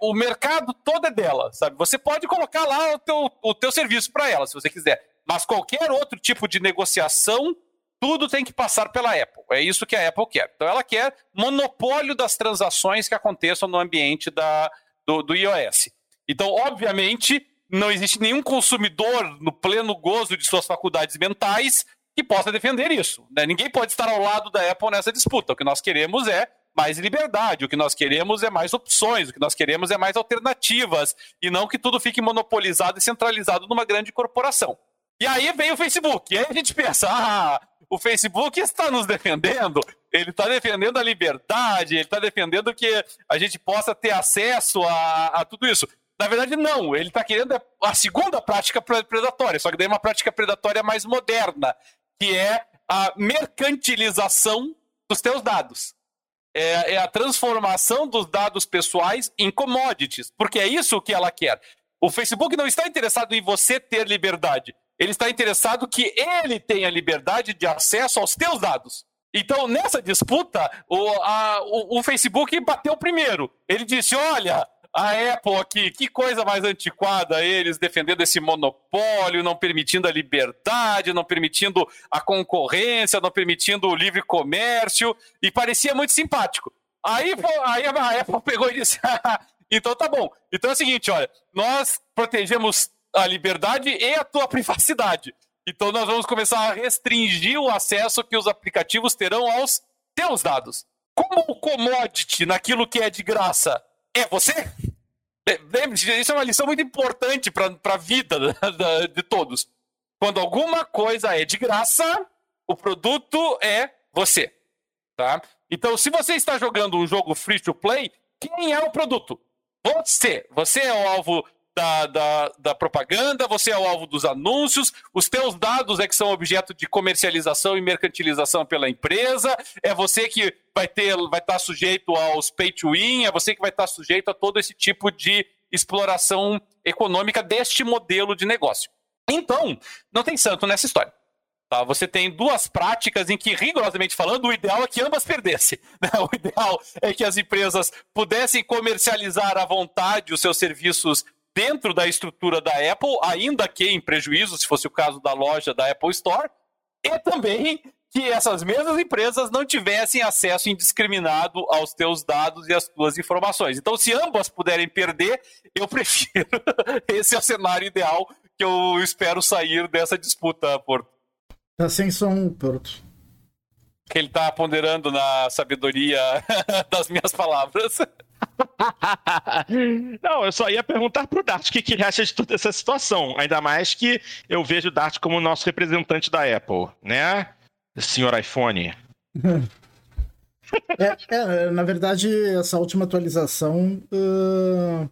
o 0.00 0.14
mercado 0.14 0.72
todo 0.72 1.06
é 1.06 1.10
dela, 1.10 1.52
sabe? 1.52 1.76
Você 1.76 1.98
pode 1.98 2.26
colocar 2.26 2.64
lá 2.64 2.94
o 2.94 2.98
teu, 2.98 3.30
o 3.42 3.54
teu 3.54 3.72
serviço 3.72 4.12
para 4.12 4.30
ela, 4.30 4.46
se 4.46 4.54
você 4.54 4.70
quiser. 4.70 5.00
Mas 5.26 5.44
qualquer 5.44 5.90
outro 5.90 6.18
tipo 6.18 6.46
de 6.46 6.60
negociação, 6.60 7.56
tudo 7.98 8.28
tem 8.28 8.44
que 8.44 8.52
passar 8.52 8.90
pela 8.90 9.10
Apple. 9.10 9.42
É 9.50 9.60
isso 9.60 9.86
que 9.86 9.96
a 9.96 10.08
Apple 10.08 10.26
quer. 10.28 10.52
Então 10.54 10.68
ela 10.68 10.82
quer 10.82 11.14
monopólio 11.34 12.14
das 12.14 12.36
transações 12.36 13.08
que 13.08 13.14
aconteçam 13.14 13.68
no 13.68 13.78
ambiente 13.78 14.30
da, 14.30 14.70
do, 15.06 15.22
do 15.22 15.34
iOS. 15.34 15.88
Então, 16.28 16.50
obviamente, 16.50 17.44
não 17.70 17.90
existe 17.90 18.20
nenhum 18.20 18.42
consumidor 18.42 19.38
no 19.40 19.52
pleno 19.52 19.94
gozo 19.96 20.36
de 20.36 20.46
suas 20.46 20.66
faculdades 20.66 21.16
mentais 21.16 21.84
que 22.16 22.22
possa 22.22 22.52
defender 22.52 22.90
isso. 22.92 23.26
Né? 23.36 23.46
Ninguém 23.46 23.68
pode 23.68 23.92
estar 23.92 24.08
ao 24.08 24.20
lado 24.20 24.50
da 24.50 24.70
Apple 24.70 24.90
nessa 24.90 25.12
disputa. 25.12 25.52
O 25.52 25.56
que 25.56 25.64
nós 25.64 25.80
queremos 25.80 26.28
é 26.28 26.48
mais 26.74 26.98
liberdade, 26.98 27.64
o 27.64 27.68
que 27.68 27.76
nós 27.76 27.94
queremos 27.94 28.42
é 28.42 28.50
mais 28.50 28.74
opções, 28.74 29.28
o 29.28 29.32
que 29.32 29.40
nós 29.40 29.54
queremos 29.54 29.90
é 29.90 29.96
mais 29.96 30.16
alternativas, 30.16 31.14
e 31.40 31.50
não 31.50 31.68
que 31.68 31.78
tudo 31.78 32.00
fique 32.00 32.20
monopolizado 32.20 32.98
e 32.98 33.02
centralizado 33.02 33.68
numa 33.68 33.84
grande 33.84 34.12
corporação. 34.12 34.76
E 35.20 35.26
aí 35.26 35.52
vem 35.52 35.70
o 35.70 35.76
Facebook, 35.76 36.34
e 36.34 36.38
aí 36.38 36.46
a 36.50 36.52
gente 36.52 36.74
pensa, 36.74 37.08
ah, 37.08 37.60
o 37.88 37.98
Facebook 37.98 38.58
está 38.58 38.90
nos 38.90 39.06
defendendo, 39.06 39.80
ele 40.12 40.30
está 40.30 40.48
defendendo 40.48 40.98
a 40.98 41.02
liberdade, 41.02 41.94
ele 41.94 42.02
está 42.02 42.18
defendendo 42.18 42.74
que 42.74 43.04
a 43.28 43.38
gente 43.38 43.58
possa 43.58 43.94
ter 43.94 44.10
acesso 44.10 44.82
a, 44.82 45.26
a 45.26 45.44
tudo 45.44 45.66
isso. 45.66 45.86
Na 46.18 46.28
verdade, 46.28 46.54
não. 46.56 46.94
Ele 46.94 47.08
está 47.08 47.24
querendo 47.24 47.60
a 47.82 47.94
segunda 47.94 48.40
prática 48.40 48.80
predatória, 48.80 49.58
só 49.58 49.70
que 49.70 49.76
daí 49.76 49.86
é 49.86 49.88
uma 49.88 49.98
prática 49.98 50.30
predatória 50.30 50.82
mais 50.82 51.04
moderna, 51.04 51.74
que 52.20 52.36
é 52.36 52.64
a 52.88 53.12
mercantilização 53.16 54.74
dos 55.08 55.20
teus 55.20 55.42
dados 55.42 55.93
é, 56.54 56.94
é 56.94 56.96
a 56.96 57.08
transformação 57.08 58.06
dos 58.06 58.26
dados 58.26 58.64
pessoais 58.64 59.32
em 59.38 59.50
commodities, 59.50 60.32
porque 60.36 60.58
é 60.58 60.66
isso 60.66 61.00
que 61.02 61.12
ela 61.12 61.30
quer. 61.30 61.60
O 62.00 62.10
Facebook 62.10 62.56
não 62.56 62.66
está 62.66 62.86
interessado 62.86 63.34
em 63.34 63.42
você 63.42 63.80
ter 63.80 64.06
liberdade, 64.06 64.74
ele 64.98 65.10
está 65.10 65.28
interessado 65.28 65.88
que 65.88 66.14
ele 66.16 66.60
tenha 66.60 66.88
liberdade 66.88 67.52
de 67.52 67.66
acesso 67.66 68.20
aos 68.20 68.34
teus 68.34 68.60
dados. 68.60 69.04
Então, 69.34 69.66
nessa 69.66 70.00
disputa, 70.00 70.70
o, 70.88 71.08
a, 71.22 71.60
o, 71.64 71.98
o 71.98 72.02
Facebook 72.04 72.58
bateu 72.60 72.96
primeiro. 72.96 73.50
Ele 73.68 73.84
disse: 73.84 74.14
olha, 74.14 74.64
a 74.94 75.32
Apple 75.32 75.56
aqui, 75.56 75.90
que 75.90 76.06
coisa 76.06 76.44
mais 76.44 76.62
antiquada 76.62 77.44
eles 77.44 77.78
defendendo 77.78 78.20
esse 78.20 78.38
monopólio, 78.38 79.42
não 79.42 79.56
permitindo 79.56 80.06
a 80.06 80.12
liberdade, 80.12 81.12
não 81.12 81.24
permitindo 81.24 81.84
a 82.08 82.20
concorrência, 82.20 83.20
não 83.20 83.30
permitindo 83.30 83.88
o 83.88 83.96
livre 83.96 84.22
comércio, 84.22 85.16
e 85.42 85.50
parecia 85.50 85.94
muito 85.96 86.12
simpático. 86.12 86.72
Aí, 87.04 87.34
aí 87.64 87.86
a 87.86 88.20
Apple 88.20 88.40
pegou 88.46 88.70
e 88.70 88.74
disse: 88.74 89.00
então 89.68 89.96
tá 89.96 90.08
bom. 90.08 90.30
Então 90.52 90.70
é 90.70 90.74
o 90.74 90.76
seguinte, 90.76 91.10
olha, 91.10 91.28
nós 91.52 92.00
protegemos 92.14 92.88
a 93.12 93.26
liberdade 93.26 93.88
e 93.88 94.14
a 94.14 94.22
tua 94.22 94.46
privacidade. 94.46 95.34
Então 95.66 95.90
nós 95.90 96.06
vamos 96.06 96.24
começar 96.24 96.70
a 96.70 96.72
restringir 96.72 97.58
o 97.58 97.68
acesso 97.68 98.22
que 98.22 98.36
os 98.36 98.46
aplicativos 98.46 99.16
terão 99.16 99.50
aos 99.50 99.82
teus 100.14 100.40
dados. 100.40 100.86
Como 101.16 101.44
o 101.48 101.56
commodity 101.56 102.46
naquilo 102.46 102.86
que 102.86 103.00
é 103.00 103.10
de 103.10 103.22
graça 103.22 103.82
é 104.16 104.26
você? 104.26 104.70
Isso 106.18 106.32
é 106.32 106.34
uma 106.34 106.44
lição 106.44 106.66
muito 106.66 106.80
importante 106.80 107.50
para 107.50 107.78
a 107.84 107.96
vida 107.96 108.38
de 109.14 109.22
todos. 109.22 109.68
Quando 110.18 110.40
alguma 110.40 110.84
coisa 110.84 111.38
é 111.38 111.44
de 111.44 111.58
graça, 111.58 112.26
o 112.66 112.74
produto 112.74 113.58
é 113.60 113.90
você. 114.12 114.54
Tá? 115.16 115.42
Então, 115.70 115.96
se 115.96 116.10
você 116.10 116.34
está 116.34 116.58
jogando 116.58 116.96
um 116.96 117.06
jogo 117.06 117.34
free 117.34 117.60
to 117.60 117.74
play, 117.74 118.10
quem 118.40 118.72
é 118.72 118.78
o 118.80 118.90
produto? 118.90 119.38
Você. 119.84 120.46
Você 120.50 120.80
é 120.80 120.92
o 120.92 121.08
alvo 121.08 121.46
da, 121.74 122.06
da, 122.06 122.52
da, 122.58 122.74
propaganda, 122.74 123.48
você 123.48 123.72
é 123.72 123.78
o 123.78 123.86
alvo 123.86 124.06
dos 124.06 124.24
anúncios, 124.24 124.92
os 125.12 125.28
teus 125.28 125.56
dados 125.56 125.98
é 125.98 126.06
que 126.06 126.14
são 126.14 126.30
objeto 126.30 126.72
de 126.72 126.86
comercialização 126.86 127.76
e 127.76 127.80
mercantilização 127.80 128.64
pela 128.64 128.88
empresa, 128.88 129.56
é 129.82 129.92
você 129.92 130.28
que 130.28 130.54
vai 130.74 130.86
ter, 130.86 131.16
vai 131.28 131.40
estar 131.40 131.58
sujeito 131.58 132.14
aos 132.14 132.50
pay 132.50 132.70
to 132.70 132.92
win, 132.92 133.24
é 133.24 133.32
você 133.32 133.54
que 133.54 133.60
vai 133.60 133.70
estar 133.70 133.86
sujeito 133.86 134.28
a 134.30 134.34
todo 134.34 134.60
esse 134.60 134.72
tipo 134.72 135.10
de 135.10 135.44
exploração 135.72 136.60
econômica 136.84 137.42
deste 137.42 137.82
modelo 137.82 138.36
de 138.36 138.46
negócio. 138.46 138.90
Então, 139.28 139.76
não 140.12 140.22
tem 140.22 140.36
santo 140.36 140.66
nessa 140.66 140.86
história. 140.86 141.12
Tá? 141.68 141.82
Você 141.82 142.06
tem 142.06 142.30
duas 142.30 142.68
práticas 142.68 143.30
em 143.30 143.36
que, 143.36 143.54
rigorosamente 143.54 144.14
falando, 144.14 144.46
o 144.46 144.52
ideal 144.52 144.84
é 144.84 144.86
que 144.86 145.00
ambas 145.00 145.24
perdessem. 145.24 145.78
Né? 146.00 146.10
O 146.20 146.28
ideal 146.34 146.80
é 147.00 147.12
que 147.14 147.24
as 147.24 147.36
empresas 147.36 147.90
pudessem 148.12 148.62
comercializar 148.62 149.56
à 149.56 149.64
vontade 149.64 150.34
os 150.34 150.40
seus 150.40 150.58
serviços 150.58 151.24
dentro 151.54 151.94
da 151.94 152.06
estrutura 152.06 152.60
da 152.60 152.72
Apple, 152.90 153.16
ainda 153.22 153.68
que 153.68 153.86
em 153.86 154.00
prejuízo, 154.00 154.58
se 154.58 154.66
fosse 154.66 154.86
o 154.86 154.90
caso 154.90 155.20
da 155.20 155.32
loja 155.32 155.72
da 155.72 155.90
Apple 155.90 156.10
Store, 156.10 156.50
e 157.04 157.18
também 157.20 157.80
que 158.14 158.30
essas 158.30 158.62
mesmas 158.62 158.96
empresas 158.96 159.50
não 159.50 159.64
tivessem 159.64 160.22
acesso 160.22 160.68
indiscriminado 160.68 161.66
aos 161.68 161.92
teus 161.92 162.22
dados 162.22 162.68
e 162.68 162.72
às 162.72 162.86
tuas 162.88 163.18
informações. 163.18 163.76
Então, 163.76 163.96
se 163.96 164.12
ambas 164.12 164.48
puderem 164.48 164.88
perder, 164.88 165.40
eu 165.74 165.86
prefiro. 165.88 166.48
Esse 167.08 167.34
é 167.34 167.38
o 167.38 167.42
cenário 167.42 167.86
ideal 167.86 168.26
que 168.56 168.64
eu 168.64 169.02
espero 169.02 169.42
sair 169.42 169.88
dessa 169.88 170.16
disputa, 170.16 170.78
Porto. 170.78 171.08
Tá 171.76 171.88
sem 171.88 172.08
som, 172.10 172.48
Porto. 172.50 173.02
Que 174.08 174.18
ele 174.18 174.28
tá 174.28 174.52
ponderando 174.52 175.10
na 175.10 175.50
sabedoria 175.50 176.20
das 176.88 177.08
minhas 177.08 177.32
palavras. 177.32 177.98
Não, 180.22 180.44
eu 180.44 180.52
só 180.52 180.68
ia 180.68 180.82
perguntar 180.82 181.26
pro 181.26 181.42
Dart 181.42 181.68
o 181.68 181.72
que, 181.72 181.82
que 181.82 181.94
ele 181.94 182.04
acha 182.04 182.24
de 182.24 182.34
toda 182.34 182.54
essa 182.54 182.72
situação. 182.72 183.34
Ainda 183.38 183.60
mais 183.60 183.94
que 183.94 184.20
eu 184.48 184.64
vejo 184.64 184.88
o 184.88 184.90
Dart 184.90 185.18
como 185.18 185.40
nosso 185.40 185.66
representante 185.66 186.30
da 186.30 186.44
Apple, 186.56 186.88
né, 187.02 187.48
senhor 187.98 188.38
iPhone? 188.38 188.94
é, 190.98 191.16
é, 191.28 191.70
na 191.70 191.82
verdade, 191.82 192.28
essa 192.50 192.78
última 192.78 193.04
atualização. 193.04 194.02
Uh, 194.12 195.08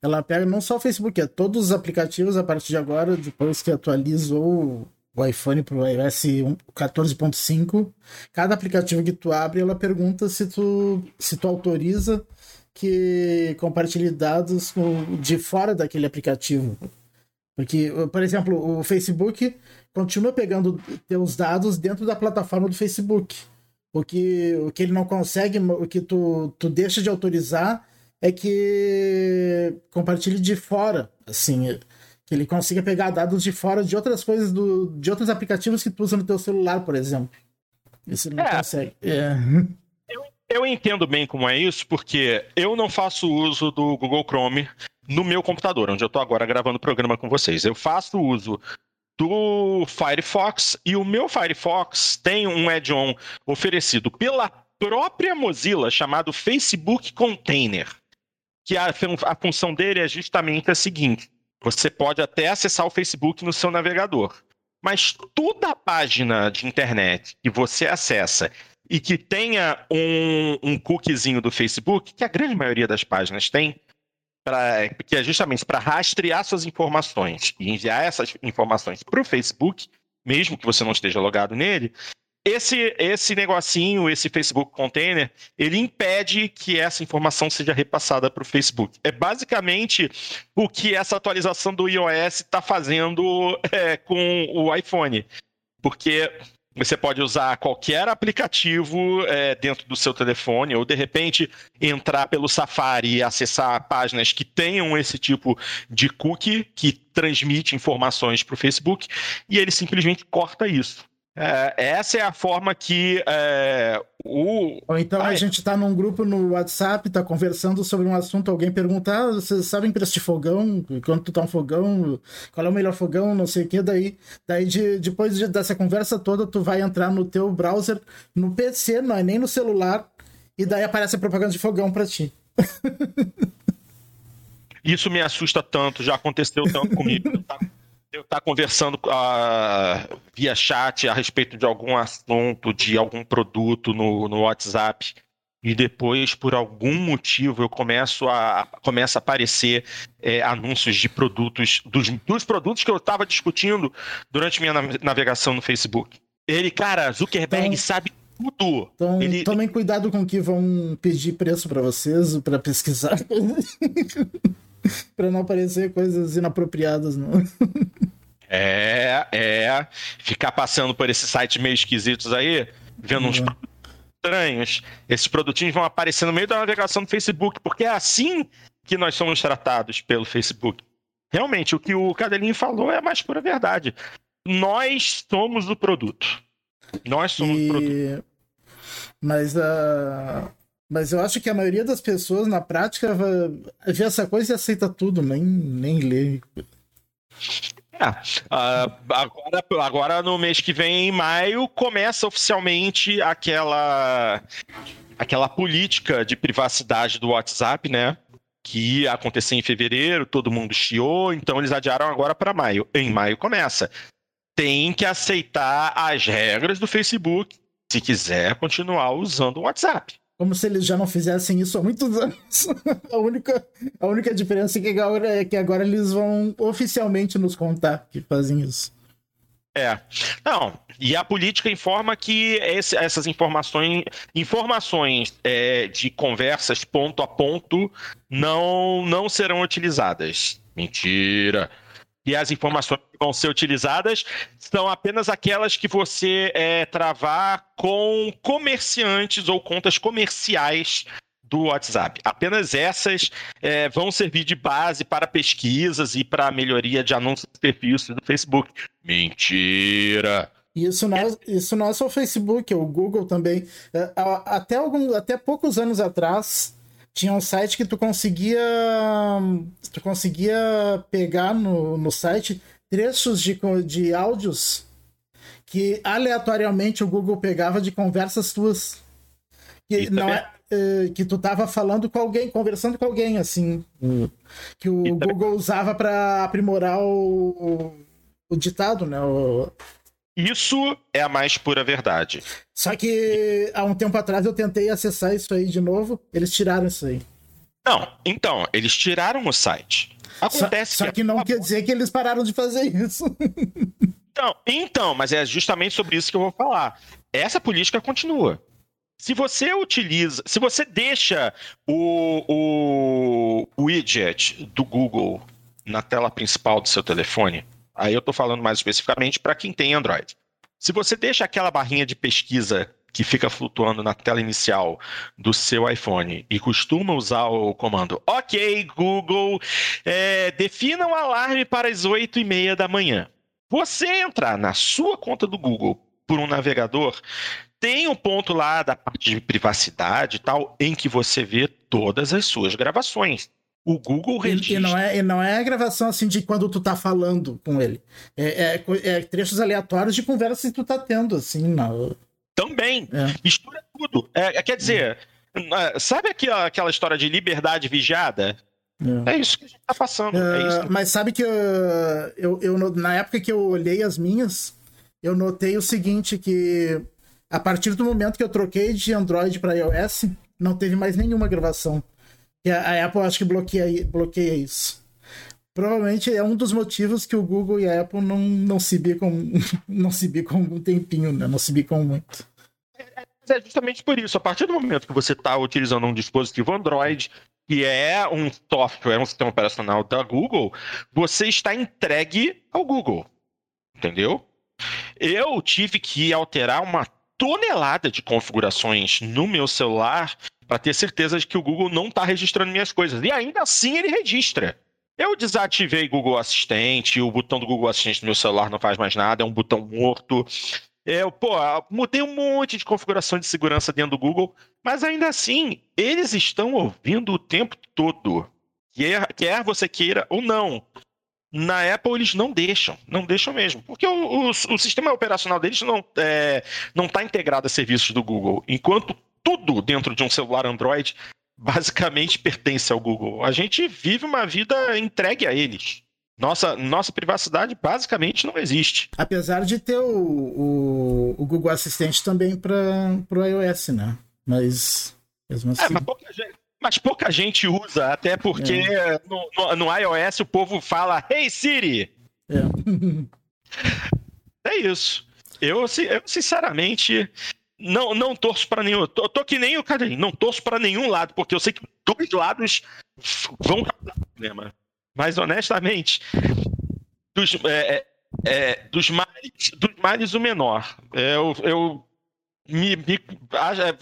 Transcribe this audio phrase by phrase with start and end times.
[0.00, 3.62] ela pega não só o Facebook, é todos os aplicativos a partir de agora, depois
[3.62, 6.22] que atualizou o iPhone para o iOS
[6.74, 7.92] 14.5,
[8.32, 12.24] cada aplicativo que tu abre, ela pergunta se tu, se tu autoriza
[12.74, 14.74] que compartilhe dados
[15.20, 16.76] de fora daquele aplicativo.
[17.54, 19.54] Porque, por exemplo, o Facebook
[19.92, 23.36] continua pegando teus dados dentro da plataforma do Facebook.
[23.92, 27.86] O que, o que ele não consegue, o que tu, tu deixa de autorizar
[28.22, 31.78] é que compartilhe de fora, assim,
[32.24, 35.90] que ele consiga pegar dados de fora de outras coisas, do, de outros aplicativos que
[35.90, 37.36] tu usa no teu celular, por exemplo.
[38.06, 38.56] Isso ele não é.
[38.56, 38.96] consegue.
[39.02, 39.36] É.
[40.54, 44.68] Eu, entendo bem como é isso, porque eu não faço uso do Google Chrome
[45.08, 47.64] no meu computador, onde eu estou agora gravando o programa com vocês.
[47.64, 48.60] Eu faço uso
[49.18, 53.14] do Firefox e o meu Firefox tem um add-on
[53.46, 57.88] oferecido pela própria Mozilla chamado Facebook Container,
[58.62, 58.92] que a,
[59.24, 61.30] a função dele é justamente a seguinte:
[61.62, 64.42] você pode até acessar o Facebook no seu navegador,
[64.84, 68.50] mas toda a página de internet que você acessa
[68.92, 73.80] e que tenha um, um cookiezinho do Facebook, que a grande maioria das páginas tem,
[74.44, 79.88] pra, que é justamente para rastrear suas informações e enviar essas informações para o Facebook,
[80.26, 81.90] mesmo que você não esteja logado nele,
[82.44, 88.46] esse, esse negocinho, esse Facebook Container, ele impede que essa informação seja repassada para o
[88.46, 89.00] Facebook.
[89.02, 90.10] É basicamente
[90.54, 95.24] o que essa atualização do iOS está fazendo é, com o iPhone.
[95.80, 96.30] Porque
[96.74, 101.50] você pode usar qualquer aplicativo é, dentro do seu telefone, ou de repente
[101.80, 105.58] entrar pelo Safari e acessar páginas que tenham esse tipo
[105.90, 109.06] de cookie que transmite informações para o Facebook,
[109.48, 111.04] e ele simplesmente corta isso.
[111.34, 114.78] É, essa é a forma que é, o.
[114.86, 118.70] Ou então a gente está num grupo no WhatsApp, está conversando sobre um assunto, alguém
[118.70, 120.84] pergunta: ah, vocês sabem preço de fogão?
[121.02, 122.20] Quando tu tá um fogão?
[122.52, 123.34] Qual é o melhor fogão?
[123.34, 123.80] Não sei o que.
[123.80, 127.98] Daí, daí de, depois de, dessa conversa toda, tu vai entrar no teu browser,
[128.34, 130.06] no PC, não é nem no celular,
[130.58, 132.30] e daí aparece a propaganda de fogão para ti.
[134.84, 137.30] Isso me assusta tanto, já aconteceu tanto comigo.
[138.12, 143.94] Eu estar tá conversando uh, via chat a respeito de algum assunto, de algum produto
[143.94, 145.14] no, no WhatsApp,
[145.64, 149.84] e depois, por algum motivo, eu começo a, começa a aparecer
[150.20, 153.92] é, anúncios de produtos, dos, dos produtos que eu estava discutindo
[154.30, 156.18] durante minha navegação no Facebook.
[156.48, 158.12] Ele, cara, Zuckerberg então, sabe
[158.58, 158.90] tudo.
[158.94, 159.44] Então, Ele...
[159.44, 163.16] tomem cuidado com que vão pedir preço para vocês, para pesquisar.
[165.16, 167.30] para não aparecer coisas inapropriadas, não.
[168.54, 169.86] É, é.
[170.18, 172.68] Ficar passando por esses sites meio esquisitos aí,
[172.98, 173.46] vendo uns uhum.
[174.16, 174.82] estranhos.
[175.08, 178.46] Esses produtinhos vão aparecer no meio da navegação do Facebook, porque é assim
[178.84, 180.84] que nós somos tratados pelo Facebook.
[181.32, 183.94] Realmente, o que o Cadelinho falou é a mais pura verdade.
[184.46, 186.42] Nós somos o produto.
[187.06, 187.70] Nós somos e...
[187.70, 188.24] o produto.
[189.20, 190.50] Mas a.
[190.58, 190.61] Uh
[190.92, 193.16] mas eu acho que a maioria das pessoas, na prática,
[193.86, 196.40] vê essa coisa e aceita tudo, nem, nem lê.
[197.94, 204.42] É, uh, agora, agora, no mês que vem, em maio, começa oficialmente aquela,
[205.18, 208.18] aquela política de privacidade do WhatsApp, né?
[208.62, 212.86] Que ia acontecer em fevereiro, todo mundo chiou, então eles adiaram agora para maio.
[212.92, 213.90] Em maio começa.
[214.54, 217.56] Tem que aceitar as regras do Facebook
[217.90, 220.20] se quiser continuar usando o WhatsApp.
[220.38, 222.66] Como se eles já não fizessem isso há muitos anos.
[223.12, 223.66] a, única,
[224.00, 228.20] a única diferença é que, agora, é que agora eles vão oficialmente nos contar que
[228.20, 228.92] fazem isso.
[229.74, 229.98] É.
[230.44, 234.04] Não, e a política informa que esse, essas informações,
[234.34, 237.90] informações é, de conversas ponto a ponto
[238.28, 240.60] não, não serão utilizadas.
[240.76, 241.70] Mentira
[242.24, 244.24] e as informações que vão ser utilizadas
[244.58, 251.04] são apenas aquelas que você é, travar com comerciantes ou contas comerciais
[251.42, 252.20] do WhatsApp.
[252.24, 257.60] Apenas essas é, vão servir de base para pesquisas e para melhoria de anúncios de
[257.60, 258.70] perfis do Facebook.
[259.04, 260.50] Mentira!
[260.74, 263.66] Isso não, é, isso não é só o Facebook, é o Google também.
[263.92, 264.10] É,
[264.46, 266.74] até, algum, até poucos anos atrás,
[267.14, 268.60] tinha um site que tu conseguia
[269.92, 272.60] tu conseguia pegar no, no site
[272.90, 274.86] trechos de, de áudios
[275.72, 279.02] que aleatoriamente o Google pegava de conversas tuas.
[279.90, 283.82] Que não é, é, que tu tava falando com alguém conversando com alguém assim
[284.78, 287.94] que o Google usava para aprimorar o, o,
[288.50, 289.18] o, ditado né?
[289.20, 289.70] O,
[290.36, 292.42] isso é a mais pura verdade.
[292.74, 296.86] Só que há um tempo atrás eu tentei acessar isso aí de novo, eles tiraram
[296.86, 297.20] isso aí.
[297.84, 300.16] Não, então, eles tiraram o site.
[300.40, 303.24] Acontece só, só que, que não quer dizer que eles pararam de fazer isso.
[304.32, 306.98] Então, então, mas é justamente sobre isso que eu vou falar.
[307.32, 308.58] Essa política continua.
[309.18, 311.52] Se você utiliza, se você deixa
[311.86, 315.40] o, o widget do Google
[315.84, 317.64] na tela principal do seu telefone,
[317.94, 320.36] Aí eu estou falando mais especificamente para quem tem Android.
[320.78, 324.98] Se você deixa aquela barrinha de pesquisa que fica flutuando na tela inicial
[325.36, 329.60] do seu iPhone e costuma usar o comando OK Google,
[330.04, 333.28] é, defina um alarme para as 8 e meia da manhã.
[333.70, 337.20] Você entrar na sua conta do Google por um navegador,
[337.78, 342.32] tem um ponto lá da parte de privacidade e tal, em que você vê todas
[342.32, 343.50] as suas gravações.
[343.84, 344.74] O Google registra.
[344.74, 347.60] E, e, não é, e não é a gravação assim de quando tu tá falando
[347.64, 348.00] com ele.
[348.36, 352.14] É, é, é trechos aleatórios de conversa que tu tá tendo, assim, não.
[352.54, 353.08] Também.
[353.12, 353.34] É.
[353.42, 354.30] Mistura tudo.
[354.34, 355.18] É, é quer dizer,
[355.54, 358.56] é, sabe aquela, aquela história de liberdade vigiada?
[359.26, 359.32] É.
[359.32, 360.38] é isso que a gente tá passando.
[360.38, 361.50] É mas sabe que eu,
[362.36, 364.74] eu, eu, na época que eu olhei as minhas,
[365.22, 367.00] eu notei o seguinte: que
[367.50, 370.26] a partir do momento que eu troquei de Android para iOS,
[370.58, 372.02] não teve mais nenhuma gravação.
[372.64, 375.02] E a, Apple acho que bloqueia, bloqueia isso.
[375.74, 379.32] Provavelmente é um dos motivos que o Google e a Apple não, não se bicam,
[379.88, 381.46] não se bicam um tempinho, né?
[381.46, 382.46] Não se bicam muito.
[383.48, 384.36] É justamente por isso.
[384.36, 387.30] A partir do momento que você está utilizando um dispositivo Android,
[387.68, 390.72] que é um software, um sistema operacional da Google,
[391.12, 393.26] você está entregue ao Google.
[393.96, 394.46] Entendeu?
[395.18, 397.06] Eu tive que alterar uma
[397.36, 400.36] tonelada de configurações no meu celular
[400.72, 403.22] para ter certeza de que o Google não está registrando minhas coisas.
[403.22, 404.80] E ainda assim ele registra.
[405.18, 409.14] Eu desativei Google Assistente, o botão do Google Assistente no meu celular não faz mais
[409.14, 410.46] nada, é um botão morto.
[411.04, 411.50] Eu, pô,
[411.90, 416.72] mudei um monte de configuração de segurança dentro do Google, mas ainda assim, eles estão
[416.72, 418.48] ouvindo o tempo todo.
[418.94, 420.82] Quer, quer você queira ou não.
[421.52, 425.82] Na Apple eles não deixam, não deixam mesmo, porque o, o, o sistema operacional deles
[425.82, 426.64] não está é,
[426.94, 431.14] não tá integrado a serviços do Google, enquanto tudo dentro de um celular Android
[431.56, 433.44] basicamente pertence ao Google.
[433.44, 436.02] A gente vive uma vida entregue a eles.
[436.38, 439.10] Nossa, nossa privacidade basicamente não existe.
[439.16, 444.18] Apesar de ter o, o, o Google Assistente também para o iOS, né?
[444.44, 445.14] Mas
[445.48, 445.84] mesmo é, assim.
[445.84, 449.20] É, mas pouca gente, mas pouca gente usa, até porque é.
[449.28, 452.10] no, no, no, iOS o povo fala Hey Siri!
[452.48, 452.56] É,
[454.68, 455.24] é isso.
[455.60, 457.30] Eu, eu, sinceramente,
[457.82, 459.06] não, não torço para nenhum.
[459.06, 461.82] Tô, tô que nem o Cadinho, não torço para nenhum lado, porque eu sei que
[462.06, 462.82] dois lados
[463.58, 464.74] vão causar problema.
[465.14, 466.20] Mas honestamente,
[467.34, 468.06] dos, é, é,
[468.44, 470.96] é, dos, males, dos males o menor.
[471.14, 472.08] É, eu, eu
[472.68, 473.18] me, me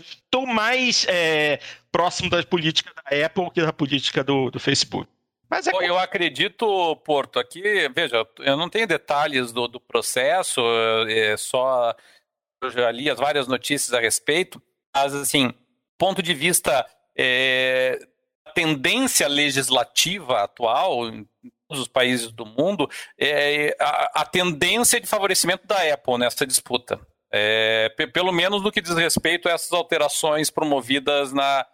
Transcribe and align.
estou 0.00 0.46
mais 0.46 1.06
é, 1.08 1.58
próximo 1.90 2.30
da 2.30 2.42
política 2.44 2.92
da 2.94 3.26
Apple 3.26 3.50
que 3.50 3.62
da 3.62 3.72
política 3.72 4.22
do, 4.22 4.50
do 4.50 4.60
Facebook. 4.60 5.08
Mas 5.48 5.66
é... 5.66 5.72
Eu 5.72 5.98
acredito, 5.98 6.94
Porto, 7.04 7.40
aqui, 7.40 7.88
veja, 7.92 8.24
eu 8.38 8.56
não 8.56 8.68
tenho 8.68 8.86
detalhes 8.86 9.50
do, 9.50 9.66
do 9.66 9.80
processo, 9.80 10.60
é 11.08 11.36
só 11.36 11.92
eu 12.62 12.70
já 12.70 12.90
li 12.90 13.08
as 13.08 13.18
várias 13.18 13.46
notícias 13.48 13.92
a 13.92 14.00
respeito, 14.00 14.60
mas, 14.94 15.14
assim, 15.14 15.52
ponto 15.98 16.22
de 16.22 16.34
vista 16.34 16.86
é, 17.16 17.98
tendência 18.54 19.28
legislativa 19.28 20.42
atual 20.42 21.08
em 21.08 21.26
todos 21.68 21.82
os 21.82 21.88
países 21.88 22.32
do 22.32 22.44
mundo 22.44 22.88
é 23.18 23.76
a, 23.80 24.22
a 24.22 24.24
tendência 24.24 25.00
de 25.00 25.06
favorecimento 25.06 25.66
da 25.66 25.92
Apple 25.92 26.18
nessa 26.18 26.46
disputa. 26.46 27.00
É, 27.32 27.88
pelo 28.12 28.32
menos 28.32 28.62
no 28.62 28.72
que 28.72 28.80
diz 28.80 28.94
respeito 28.96 29.48
a 29.48 29.52
essas 29.52 29.72
alterações 29.72 30.50
promovidas 30.50 31.32
na, 31.32 31.64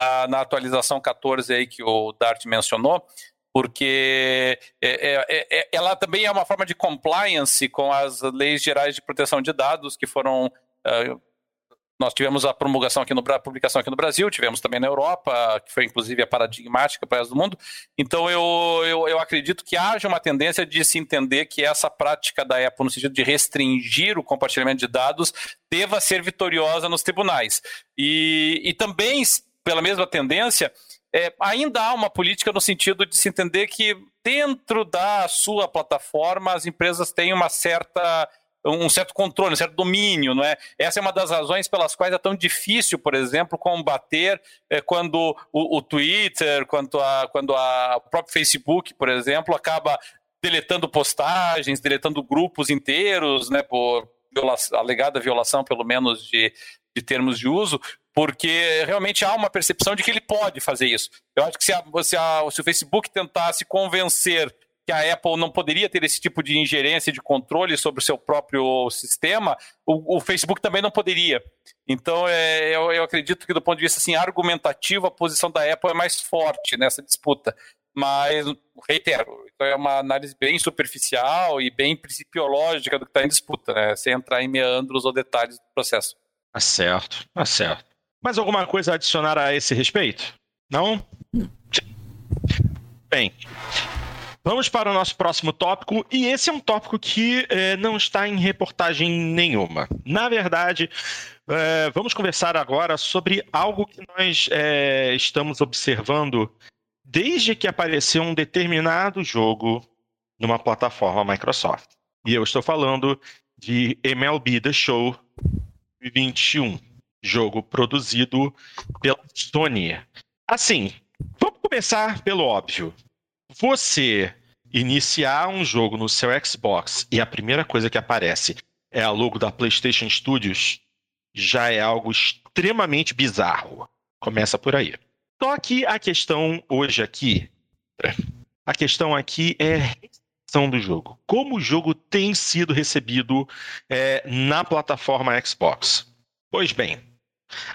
na, 0.00 0.28
na 0.28 0.40
atualização 0.40 1.00
14 1.00 1.52
aí 1.52 1.66
que 1.66 1.82
o 1.82 2.12
Dart 2.12 2.46
mencionou, 2.46 3.04
porque 3.56 4.58
é, 4.82 5.24
é, 5.30 5.46
é, 5.50 5.68
ela 5.72 5.96
também 5.96 6.26
é 6.26 6.30
uma 6.30 6.44
forma 6.44 6.66
de 6.66 6.74
compliance 6.74 7.66
com 7.70 7.90
as 7.90 8.20
leis 8.20 8.62
gerais 8.62 8.94
de 8.94 9.00
proteção 9.00 9.40
de 9.40 9.50
dados 9.50 9.96
que 9.96 10.06
foram 10.06 10.52
uh, 10.86 11.22
nós 11.98 12.12
tivemos 12.12 12.44
a 12.44 12.52
promulgação 12.52 13.02
aqui 13.02 13.14
no 13.14 13.24
a 13.26 13.38
publicação 13.38 13.80
aqui 13.80 13.88
no 13.88 13.96
Brasil, 13.96 14.28
tivemos 14.28 14.60
também 14.60 14.78
na 14.78 14.86
Europa, 14.86 15.58
que 15.64 15.72
foi 15.72 15.86
inclusive 15.86 16.22
a 16.22 16.26
paradigmática 16.26 17.06
para 17.06 17.16
o 17.16 17.18
resto 17.20 17.32
do 17.32 17.40
mundo. 17.40 17.58
Então 17.96 18.28
eu, 18.28 18.84
eu, 18.84 19.08
eu, 19.08 19.18
acredito 19.18 19.64
que 19.64 19.74
haja 19.74 20.06
uma 20.06 20.20
tendência 20.20 20.66
de 20.66 20.84
se 20.84 20.98
entender 20.98 21.46
que 21.46 21.64
essa 21.64 21.88
prática 21.88 22.44
da 22.44 22.58
Apple, 22.58 22.84
no 22.84 22.90
sentido 22.90 23.14
de 23.14 23.22
restringir 23.22 24.18
o 24.18 24.22
compartilhamento 24.22 24.80
de 24.80 24.86
dados, 24.86 25.32
deva 25.72 25.98
ser 25.98 26.20
vitoriosa 26.20 26.90
nos 26.90 27.02
tribunais. 27.02 27.62
E, 27.96 28.60
e 28.62 28.74
também, 28.74 29.22
pela 29.64 29.80
mesma 29.80 30.06
tendência, 30.06 30.70
é, 31.16 31.32
ainda 31.40 31.80
há 31.80 31.94
uma 31.94 32.10
política 32.10 32.52
no 32.52 32.60
sentido 32.60 33.06
de 33.06 33.16
se 33.16 33.26
entender 33.26 33.66
que 33.68 33.96
dentro 34.22 34.84
da 34.84 35.26
sua 35.28 35.66
plataforma 35.66 36.52
as 36.52 36.66
empresas 36.66 37.10
têm 37.10 37.32
uma 37.32 37.48
certa 37.48 38.28
um 38.66 38.88
certo 38.88 39.14
controle, 39.14 39.52
um 39.52 39.56
certo 39.56 39.76
domínio, 39.76 40.34
não 40.34 40.42
é? 40.42 40.56
Essa 40.76 40.98
é 40.98 41.00
uma 41.00 41.12
das 41.12 41.30
razões 41.30 41.68
pelas 41.68 41.94
quais 41.94 42.12
é 42.12 42.18
tão 42.18 42.34
difícil, 42.34 42.98
por 42.98 43.14
exemplo, 43.14 43.56
combater 43.56 44.42
é, 44.68 44.80
quando 44.80 45.36
o, 45.52 45.78
o, 45.78 45.80
Twitter, 45.80 46.66
quando, 46.66 47.00
a, 47.00 47.28
quando 47.30 47.54
a, 47.54 47.96
o 47.96 48.10
próprio 48.10 48.32
Facebook, 48.32 48.92
por 48.94 49.08
exemplo, 49.08 49.54
acaba 49.54 49.96
deletando 50.42 50.88
postagens, 50.88 51.78
deletando 51.80 52.20
grupos 52.24 52.68
inteiros, 52.68 53.48
né, 53.48 53.62
por 53.62 54.08
violação, 54.34 54.78
alegada 54.78 55.20
violação, 55.20 55.62
pelo 55.62 55.84
menos, 55.84 56.26
de, 56.26 56.52
de 56.94 57.02
termos 57.02 57.38
de 57.38 57.46
uso, 57.48 57.80
porque 58.16 58.82
realmente 58.86 59.26
há 59.26 59.34
uma 59.34 59.50
percepção 59.50 59.94
de 59.94 60.02
que 60.02 60.10
ele 60.10 60.22
pode 60.22 60.58
fazer 60.58 60.86
isso. 60.86 61.10
Eu 61.36 61.44
acho 61.44 61.58
que 61.58 61.64
se, 61.64 61.72
a, 61.74 61.84
se, 62.02 62.16
a, 62.16 62.50
se 62.50 62.60
o 62.62 62.64
Facebook 62.64 63.10
tentasse 63.10 63.62
convencer 63.66 64.56
que 64.86 64.92
a 64.92 65.12
Apple 65.12 65.36
não 65.36 65.50
poderia 65.50 65.86
ter 65.86 66.02
esse 66.02 66.18
tipo 66.18 66.42
de 66.42 66.56
ingerência 66.58 67.12
de 67.12 67.20
controle 67.20 67.76
sobre 67.76 68.00
o 68.00 68.02
seu 68.02 68.16
próprio 68.16 68.88
sistema, 68.88 69.54
o, 69.84 70.16
o 70.16 70.20
Facebook 70.20 70.62
também 70.62 70.80
não 70.80 70.90
poderia. 70.90 71.44
Então, 71.86 72.26
é, 72.26 72.74
eu, 72.74 72.90
eu, 72.90 73.02
acredito 73.02 73.46
que, 73.46 73.52
do 73.52 73.60
ponto 73.60 73.76
de 73.76 73.84
vista 73.84 73.98
assim, 73.98 74.14
argumentativo, 74.14 75.06
a 75.06 75.10
posição 75.10 75.50
da 75.50 75.70
Apple 75.70 75.90
é 75.90 75.94
mais 75.94 76.18
forte 76.18 76.78
nessa 76.78 77.02
disputa. 77.02 77.54
Mas, 77.94 78.46
reitero, 78.88 79.26
é 79.60 79.74
uma 79.74 79.98
análise 79.98 80.34
bem 80.40 80.58
superficial 80.58 81.60
e 81.60 81.70
bem 81.70 81.94
principiológica 81.94 82.98
do 82.98 83.04
que 83.04 83.10
está 83.10 83.24
em 83.24 83.28
disputa, 83.28 83.74
né? 83.74 83.94
sem 83.94 84.14
entrar 84.14 84.42
em 84.42 84.48
meandros 84.48 85.04
ou 85.04 85.12
detalhes 85.12 85.58
do 85.58 85.64
processo. 85.74 86.16
Tá 86.50 86.60
certo, 86.60 87.28
tá 87.34 87.44
certo. 87.44 87.95
Mais 88.26 88.38
alguma 88.38 88.66
coisa 88.66 88.90
a 88.90 88.94
adicionar 88.96 89.38
a 89.38 89.54
esse 89.54 89.72
respeito? 89.72 90.34
Não? 90.68 91.00
Bem, 93.08 93.32
Vamos 94.42 94.68
para 94.68 94.90
o 94.90 94.94
nosso 94.94 95.14
próximo 95.14 95.52
tópico, 95.52 96.04
e 96.10 96.26
esse 96.26 96.50
é 96.50 96.52
um 96.52 96.58
tópico 96.58 96.98
que 96.98 97.46
é, 97.48 97.76
não 97.76 97.96
está 97.96 98.26
em 98.26 98.36
reportagem 98.36 99.08
nenhuma. 99.08 99.88
Na 100.04 100.28
verdade, 100.28 100.90
é, 101.48 101.88
vamos 101.90 102.12
conversar 102.14 102.56
agora 102.56 102.96
sobre 102.96 103.44
algo 103.52 103.86
que 103.86 104.00
nós 104.16 104.48
é, 104.50 105.14
estamos 105.14 105.60
observando 105.60 106.52
desde 107.04 107.54
que 107.54 107.68
apareceu 107.68 108.24
um 108.24 108.34
determinado 108.34 109.22
jogo 109.22 109.88
numa 110.36 110.58
plataforma 110.58 111.32
Microsoft. 111.32 111.90
E 112.26 112.34
eu 112.34 112.42
estou 112.42 112.60
falando 112.60 113.20
de 113.56 113.96
MLB 114.02 114.60
The 114.60 114.72
Show 114.72 115.16
2021. 116.00 116.95
Jogo 117.22 117.62
produzido 117.62 118.54
pela 119.00 119.18
Sony. 119.34 120.00
Assim, 120.48 120.92
vamos 121.38 121.60
começar 121.60 122.22
pelo 122.22 122.44
óbvio. 122.44 122.94
Você 123.58 124.34
iniciar 124.72 125.48
um 125.48 125.64
jogo 125.64 125.96
no 125.96 126.08
seu 126.08 126.30
Xbox 126.44 127.06
e 127.10 127.20
a 127.20 127.26
primeira 127.26 127.64
coisa 127.64 127.88
que 127.88 127.98
aparece 127.98 128.56
é 128.90 129.02
a 129.02 129.10
logo 129.10 129.38
da 129.38 129.50
PlayStation 129.50 130.08
Studios, 130.08 130.80
já 131.34 131.70
é 131.70 131.80
algo 131.80 132.10
extremamente 132.10 133.14
bizarro. 133.14 133.88
Começa 134.20 134.58
por 134.58 134.74
aí. 134.74 134.94
Só 135.42 135.58
que 135.58 135.84
a 135.84 135.98
questão 135.98 136.62
hoje 136.68 137.02
aqui, 137.02 137.50
a 138.64 138.74
questão 138.74 139.14
aqui 139.14 139.54
é 139.58 139.76
recepção 139.76 140.70
do 140.70 140.78
jogo. 140.78 141.18
Como 141.26 141.56
o 141.56 141.60
jogo 141.60 141.94
tem 141.94 142.34
sido 142.34 142.72
recebido 142.72 143.46
é, 143.88 144.22
na 144.26 144.64
plataforma 144.64 145.38
Xbox? 145.44 146.06
Pois 146.56 146.72
bem, 146.72 146.98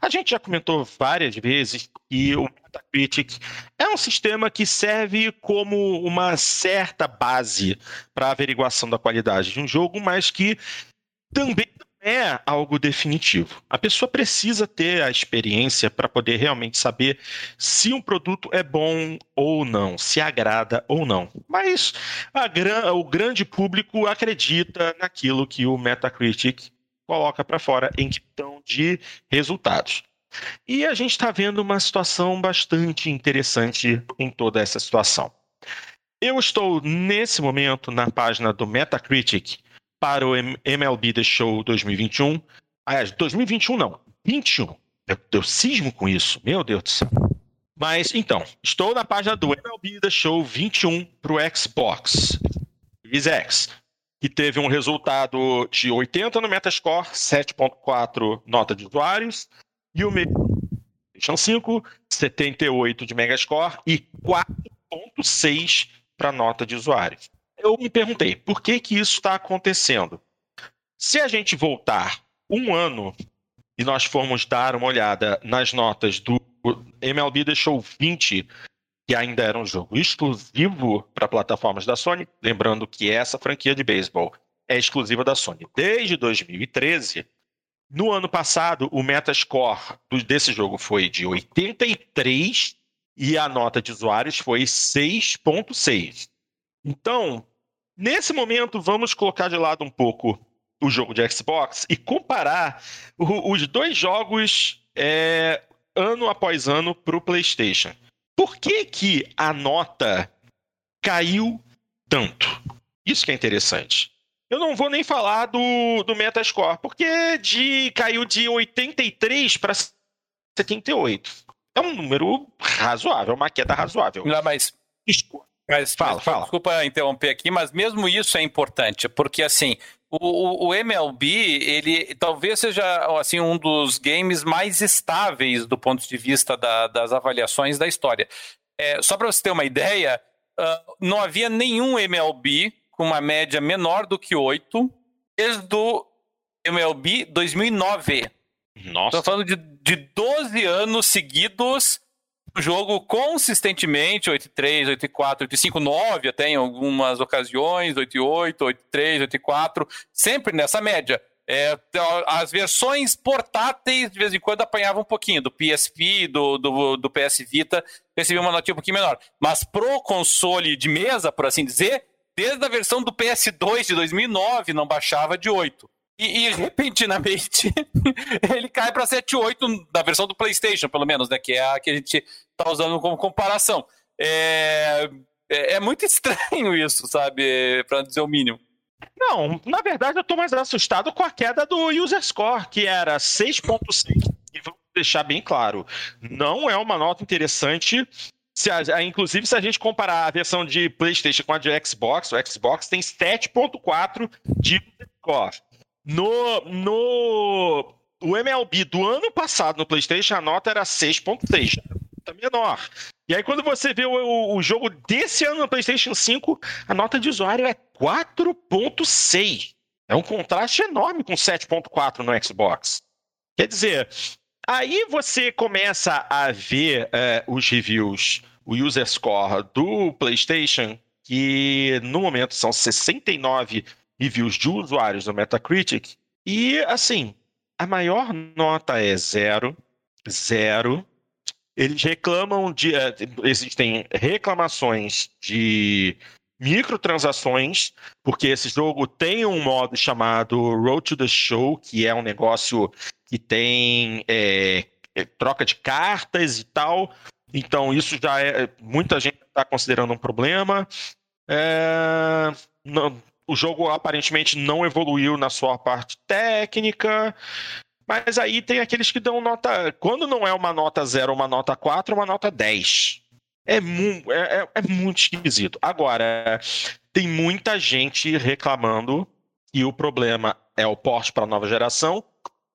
a 0.01 0.09
gente 0.09 0.31
já 0.31 0.39
comentou 0.39 0.83
várias 0.83 1.35
vezes 1.35 1.87
que 2.09 2.35
o 2.35 2.45
Metacritic 2.45 3.37
é 3.77 3.87
um 3.87 3.95
sistema 3.95 4.49
que 4.49 4.65
serve 4.65 5.31
como 5.33 6.01
uma 6.01 6.35
certa 6.35 7.07
base 7.07 7.77
para 8.11 8.31
averiguação 8.31 8.89
da 8.89 8.97
qualidade 8.97 9.51
de 9.51 9.59
um 9.59 9.67
jogo, 9.67 10.01
mas 10.01 10.31
que 10.31 10.57
também 11.31 11.67
é 12.01 12.39
algo 12.43 12.79
definitivo. 12.79 13.61
A 13.69 13.77
pessoa 13.77 14.09
precisa 14.09 14.65
ter 14.65 15.03
a 15.03 15.11
experiência 15.11 15.91
para 15.91 16.09
poder 16.09 16.37
realmente 16.37 16.75
saber 16.75 17.19
se 17.59 17.93
um 17.93 18.01
produto 18.01 18.49
é 18.51 18.63
bom 18.63 19.19
ou 19.35 19.63
não, 19.63 19.95
se 19.95 20.19
agrada 20.19 20.83
ou 20.87 21.05
não. 21.05 21.29
Mas 21.47 21.93
gran... 22.51 22.91
o 22.93 23.03
grande 23.03 23.45
público 23.45 24.07
acredita 24.07 24.95
naquilo 24.99 25.45
que 25.45 25.67
o 25.67 25.77
Metacritic 25.77 26.71
coloca 27.07 27.43
para 27.43 27.59
fora 27.59 27.91
em 27.97 28.09
questão 28.09 28.61
de 28.65 28.99
resultados. 29.29 30.03
E 30.67 30.85
a 30.85 30.93
gente 30.93 31.11
está 31.11 31.31
vendo 31.31 31.59
uma 31.61 31.79
situação 31.79 32.39
bastante 32.39 33.09
interessante 33.09 34.01
em 34.17 34.29
toda 34.29 34.61
essa 34.61 34.79
situação. 34.79 35.31
Eu 36.21 36.39
estou 36.39 36.81
nesse 36.81 37.41
momento 37.41 37.91
na 37.91 38.09
página 38.09 38.53
do 38.53 38.65
Metacritic 38.65 39.57
para 39.99 40.25
o 40.25 40.35
MLB 40.35 41.13
The 41.13 41.23
Show 41.23 41.63
2021. 41.63 42.39
Aliás, 42.85 43.11
2021 43.11 43.77
não, 43.77 43.99
21. 44.25 44.75
Eu, 45.07 45.17
eu 45.31 45.43
cismo 45.43 45.91
com 45.91 46.07
isso, 46.07 46.39
meu 46.43 46.63
Deus 46.63 46.83
do 46.83 46.89
céu. 46.89 47.09
Mas 47.77 48.13
então, 48.13 48.43
estou 48.63 48.93
na 48.93 49.03
página 49.03 49.35
do 49.35 49.47
MLB 49.47 49.99
The 49.99 50.09
Show 50.09 50.43
21 50.43 51.05
para 51.21 51.33
o 51.33 51.55
Xbox 51.55 52.37
Series 53.03 53.27
X, 53.27 53.69
que 54.21 54.29
teve 54.29 54.59
um 54.59 54.67
resultado 54.67 55.67
de 55.71 55.91
80 55.91 56.39
no 56.39 56.47
Metascore, 56.47 57.07
7.4 57.07 58.41
nota 58.45 58.75
de 58.75 58.85
usuários, 58.85 59.49
e 59.93 60.05
o 60.05 60.11
PlayStation 60.11 61.35
5, 61.35 61.83
78 62.09 63.05
de 63.05 63.13
Megascore 63.13 63.77
e 63.85 64.07
4.6 64.23 65.89
para 66.15 66.31
nota 66.31 66.65
de 66.65 66.75
usuários 66.75 67.29
eu 67.63 67.77
me 67.77 67.89
perguntei 67.89 68.35
por 68.35 68.61
que 68.61 68.79
que 68.79 68.95
isso 68.95 69.13
está 69.13 69.35
acontecendo. 69.35 70.19
Se 70.97 71.19
a 71.19 71.27
gente 71.27 71.55
voltar 71.55 72.23
um 72.49 72.73
ano 72.75 73.15
e 73.77 73.83
nós 73.83 74.03
formos 74.03 74.45
dar 74.45 74.75
uma 74.75 74.87
olhada 74.87 75.39
nas 75.43 75.73
notas 75.73 76.19
do 76.19 76.39
MLB 77.01 77.45
The 77.45 77.55
Show 77.55 77.83
20, 77.99 78.47
que 79.07 79.15
ainda 79.15 79.43
era 79.43 79.57
um 79.57 79.65
jogo 79.65 79.97
exclusivo 79.97 81.03
para 81.13 81.27
plataformas 81.27 81.85
da 81.85 81.95
Sony, 81.95 82.27
lembrando 82.41 82.87
que 82.87 83.11
essa 83.11 83.37
franquia 83.37 83.75
de 83.75 83.83
beisebol 83.83 84.33
é 84.67 84.77
exclusiva 84.77 85.23
da 85.23 85.35
Sony 85.35 85.67
desde 85.75 86.15
2013. 86.15 87.25
No 87.89 88.11
ano 88.11 88.29
passado, 88.29 88.87
o 88.91 89.03
Metascore 89.03 89.97
desse 90.25 90.53
jogo 90.53 90.77
foi 90.77 91.09
de 91.09 91.25
83 91.25 92.75
e 93.17 93.37
a 93.37 93.49
nota 93.49 93.81
de 93.81 93.91
usuários 93.91 94.37
foi 94.37 94.61
6.6. 94.61 96.29
Então, 96.85 97.45
Nesse 98.01 98.33
momento, 98.33 98.81
vamos 98.81 99.13
colocar 99.13 99.47
de 99.47 99.57
lado 99.57 99.83
um 99.83 99.89
pouco 99.89 100.39
o 100.81 100.89
jogo 100.89 101.13
de 101.13 101.29
Xbox 101.29 101.85
e 101.87 101.95
comparar 101.95 102.81
os 103.15 103.67
dois 103.67 103.95
jogos 103.95 104.83
é, 104.95 105.61
ano 105.95 106.27
após 106.27 106.67
ano 106.67 106.95
para 106.95 107.15
o 107.15 107.21
PlayStation. 107.21 107.93
Por 108.41 108.57
que, 108.57 108.85
que 108.85 109.31
a 109.37 109.53
nota 109.53 110.27
caiu 110.99 111.63
tanto? 112.09 112.47
Isso 113.05 113.23
que 113.23 113.31
é 113.31 113.35
interessante. 113.35 114.11
Eu 114.49 114.57
não 114.57 114.75
vou 114.75 114.89
nem 114.89 115.03
falar 115.03 115.45
do, 115.45 116.01
do 116.01 116.15
Metascore, 116.15 116.79
porque 116.81 117.37
de, 117.37 117.91
caiu 117.91 118.25
de 118.25 118.49
83 118.49 119.57
para 119.57 119.75
78. 120.57 121.31
É 121.75 121.81
um 121.81 121.93
número 121.93 122.47
razoável, 122.59 123.35
uma 123.35 123.47
queda 123.47 123.75
razoável. 123.75 124.25
Não, 124.25 124.41
mas. 124.41 124.73
Mas, 125.69 125.93
fala, 125.93 126.15
mas, 126.15 126.23
fala. 126.23 126.41
Desculpa 126.41 126.83
interromper 126.83 127.29
aqui, 127.29 127.51
mas 127.51 127.71
mesmo 127.71 128.09
isso 128.09 128.39
é 128.39 128.41
importante, 128.41 129.07
porque 129.07 129.43
assim, 129.43 129.77
o, 130.11 130.67
o, 130.67 130.75
MLB, 130.75 131.25
ele 131.63 132.15
talvez 132.15 132.59
seja 132.59 132.83
assim 133.17 133.39
um 133.39 133.57
dos 133.57 133.97
games 133.97 134.43
mais 134.43 134.81
estáveis 134.81 135.65
do 135.65 135.77
ponto 135.77 136.05
de 136.07 136.17
vista 136.17 136.57
da, 136.57 136.87
das 136.87 137.13
avaliações 137.13 137.77
da 137.77 137.87
história. 137.87 138.27
É, 138.77 139.01
só 139.01 139.15
para 139.15 139.31
você 139.31 139.41
ter 139.41 139.51
uma 139.51 139.63
ideia, 139.63 140.21
uh, 140.59 140.95
não 140.99 141.21
havia 141.21 141.49
nenhum 141.49 141.97
MLB 141.97 142.73
com 142.91 143.05
uma 143.05 143.21
média 143.21 143.61
menor 143.61 144.05
do 144.05 144.19
que 144.19 144.35
8 144.35 144.91
desde 145.37 145.75
o 145.75 146.05
MLB 146.65 147.25
2009. 147.25 148.29
Nossa. 148.85 149.17
Estou 149.17 149.23
falando 149.23 149.45
de, 149.45 149.55
de 149.55 149.95
12 149.95 150.65
anos 150.65 151.05
seguidos 151.05 152.01
o 152.55 152.61
jogo 152.61 152.99
consistentemente, 153.01 154.29
8-3, 154.29 154.97
8-4, 154.97 155.47
8-5, 155.47 155.79
9 155.79 156.27
até 156.27 156.49
em 156.49 156.55
algumas 156.55 157.19
ocasiões, 157.19 157.95
8-8, 157.95 158.55
8-3, 158.93 159.27
8-4, 159.27 159.87
sempre 160.11 160.55
nessa 160.55 160.81
média. 160.81 161.21
É, 161.47 161.77
as 162.27 162.51
versões 162.51 163.15
portáteis 163.15 164.11
de 164.11 164.17
vez 164.17 164.33
em 164.33 164.39
quando 164.39 164.61
apanhavam 164.61 165.01
um 165.01 165.05
pouquinho, 165.05 165.41
do 165.41 165.51
PSP, 165.51 166.27
do, 166.27 166.57
do, 166.57 166.97
do 166.97 167.09
PS 167.09 167.39
Vita, 167.49 167.83
recebiam 168.15 168.43
uma 168.43 168.51
notinha 168.51 168.73
um 168.73 168.75
pouquinho 168.75 168.95
menor. 168.95 169.17
Mas 169.39 169.63
pro 169.63 170.01
console 170.01 170.75
de 170.75 170.87
mesa, 170.87 171.31
por 171.31 171.45
assim 171.45 171.65
dizer, 171.65 172.05
desde 172.37 172.63
a 172.63 172.69
versão 172.69 173.01
do 173.01 173.11
PS2 173.11 173.87
de 173.87 173.95
2009 173.95 174.73
não 174.73 174.87
baixava 174.87 175.37
de 175.37 175.49
8. 175.49 175.89
E, 176.21 176.45
e, 176.45 176.49
repentinamente 176.51 177.73
ele 178.55 178.69
cai 178.69 178.91
para 178.91 179.07
7.8 179.07 179.87
da 179.91 180.03
versão 180.03 180.27
do 180.27 180.35
PlayStation, 180.35 180.87
pelo 180.87 181.03
menos, 181.03 181.27
né? 181.27 181.39
Que 181.39 181.53
é 181.53 181.65
a 181.67 181.79
que 181.79 181.89
a 181.89 181.95
gente 181.95 182.17
está 182.17 182.71
usando 182.71 182.99
como 182.99 183.17
comparação. 183.17 183.83
É, 184.19 185.09
é, 185.49 185.73
é 185.73 185.79
muito 185.79 186.05
estranho 186.05 186.77
isso, 186.77 187.07
sabe? 187.07 187.83
Para 187.85 188.03
dizer 188.03 188.21
o 188.21 188.27
mínimo. 188.27 188.59
Não, 189.17 189.59
na 189.65 189.81
verdade 189.81 190.19
eu 190.19 190.21
estou 190.21 190.37
mais 190.37 190.53
assustado 190.53 191.11
com 191.11 191.23
a 191.23 191.31
queda 191.31 191.65
do 191.65 191.89
user 191.89 192.21
score, 192.21 192.67
que 192.69 192.85
era 192.85 193.17
6.6. 193.17 194.11
E 194.53 194.61
vamos 194.63 194.79
deixar 194.93 195.23
bem 195.23 195.41
claro, 195.41 195.87
não 196.21 196.69
é 196.69 196.77
uma 196.77 196.99
nota 196.99 197.23
interessante. 197.23 198.07
Se 198.55 198.69
a, 198.69 199.01
inclusive, 199.01 199.47
se 199.47 199.55
a 199.55 199.61
gente 199.61 199.79
comparar 199.79 200.27
a 200.27 200.31
versão 200.31 200.63
de 200.63 200.87
PlayStation 200.87 201.43
com 201.43 201.53
a 201.53 201.57
de 201.57 201.69
Xbox, 201.83 202.31
o 202.31 202.35
Xbox 202.45 202.87
tem 202.87 202.99
7.4 202.99 204.29
de 204.59 204.79
score. 205.17 205.55
No, 206.05 206.61
no 206.65 207.95
o 208.21 208.37
MLB 208.37 208.85
do 208.85 209.07
ano 209.07 209.31
passado 209.31 209.77
no 209.77 209.85
PlayStation, 209.85 210.35
a 210.35 210.41
nota 210.41 210.69
era 210.69 210.83
6.6, 210.83 211.81
tá 212.23 212.33
menor. 212.33 212.79
E 213.27 213.35
aí, 213.35 213.43
quando 213.43 213.63
você 213.63 213.93
vê 213.93 214.05
o, 214.05 214.55
o, 214.55 214.61
jogo 214.61 214.89
desse 214.89 215.45
ano 215.45 215.61
no 215.61 215.67
PlayStation 215.67 216.13
5, 216.13 216.59
a 216.87 216.93
nota 216.93 217.19
de 217.19 217.29
usuário 217.29 217.65
é 217.65 217.73
4.6. 217.99 219.73
É 220.07 220.15
um 220.15 220.21
contraste 220.21 220.81
enorme 220.81 221.23
com 221.23 221.33
7.4 221.33 222.19
no 222.19 222.43
Xbox. 222.43 223.01
Quer 223.57 223.67
dizer, 223.67 224.09
aí 224.67 225.05
você 225.09 225.51
começa 225.51 226.25
a 226.29 226.51
ver 226.51 227.09
é, 227.13 227.43
os 227.47 227.69
reviews, 227.69 228.41
o 228.65 228.75
user 228.75 229.07
score 229.07 229.63
do 229.73 230.13
PlayStation, 230.13 230.99
que 231.23 232.01
no 232.03 232.21
momento 232.21 232.53
são 232.53 232.73
69 232.73 233.85
reviews 234.21 234.55
de 234.55 234.69
usuários 234.69 235.25
no 235.25 235.33
Metacritic. 235.33 236.15
E, 236.45 236.79
assim, 236.81 237.33
a 237.79 237.87
maior 237.87 238.31
nota 238.33 239.01
é 239.01 239.17
zero, 239.17 239.75
zero. 240.29 241.05
Eles 241.75 242.03
reclamam 242.03 242.71
de. 242.71 242.93
Eh, 242.93 243.15
existem 243.43 244.05
reclamações 244.13 245.31
de 245.41 246.15
microtransações, 246.59 247.93
porque 248.23 248.47
esse 248.47 248.69
jogo 248.69 249.07
tem 249.07 249.45
um 249.45 249.63
modo 249.63 249.97
chamado 249.97 250.75
Road 250.75 251.01
to 251.01 251.17
the 251.17 251.27
Show, 251.27 251.77
que 251.77 252.05
é 252.05 252.13
um 252.13 252.21
negócio 252.21 252.91
que 253.25 253.39
tem 253.39 254.23
é, 254.27 254.85
troca 255.39 255.65
de 255.65 255.75
cartas 255.75 256.59
e 256.59 256.63
tal. 256.65 257.11
Então, 257.51 257.93
isso 257.93 258.17
já 258.21 258.39
é. 258.41 258.69
Muita 258.79 259.19
gente 259.19 259.39
está 259.47 259.65
considerando 259.65 260.13
um 260.13 260.17
problema. 260.17 260.87
É, 261.49 262.51
não, 262.85 263.21
o 263.51 263.55
jogo 263.55 263.89
aparentemente 263.89 264.57
não 264.57 264.85
evoluiu 264.85 265.35
na 265.35 265.49
sua 265.49 265.77
parte 265.77 266.17
técnica. 266.25 267.35
Mas 268.07 268.37
aí 268.37 268.61
tem 268.61 268.79
aqueles 268.79 269.11
que 269.11 269.19
dão 269.19 269.41
nota. 269.41 269.91
Quando 269.99 270.25
não 270.25 270.47
é 270.47 270.53
uma 270.53 270.71
nota 270.71 271.05
0, 271.05 271.33
uma 271.33 271.47
nota 271.47 271.75
4, 271.75 272.15
uma 272.15 272.25
nota 272.25 272.49
10. 272.49 273.21
É, 273.65 273.81
mu 273.81 274.31
é, 274.31 274.61
é, 274.61 274.67
é 274.75 274.81
muito 274.87 275.17
esquisito. 275.17 275.77
Agora, 275.81 276.59
tem 277.11 277.27
muita 277.27 277.77
gente 277.77 278.37
reclamando 278.37 279.27
e 279.73 279.83
o 279.83 279.91
problema 279.91 280.57
é 280.77 280.87
o 280.87 280.95
porte 280.95 281.33
para 281.33 281.43
a 281.43 281.47
nova 281.47 281.67
geração 281.67 282.23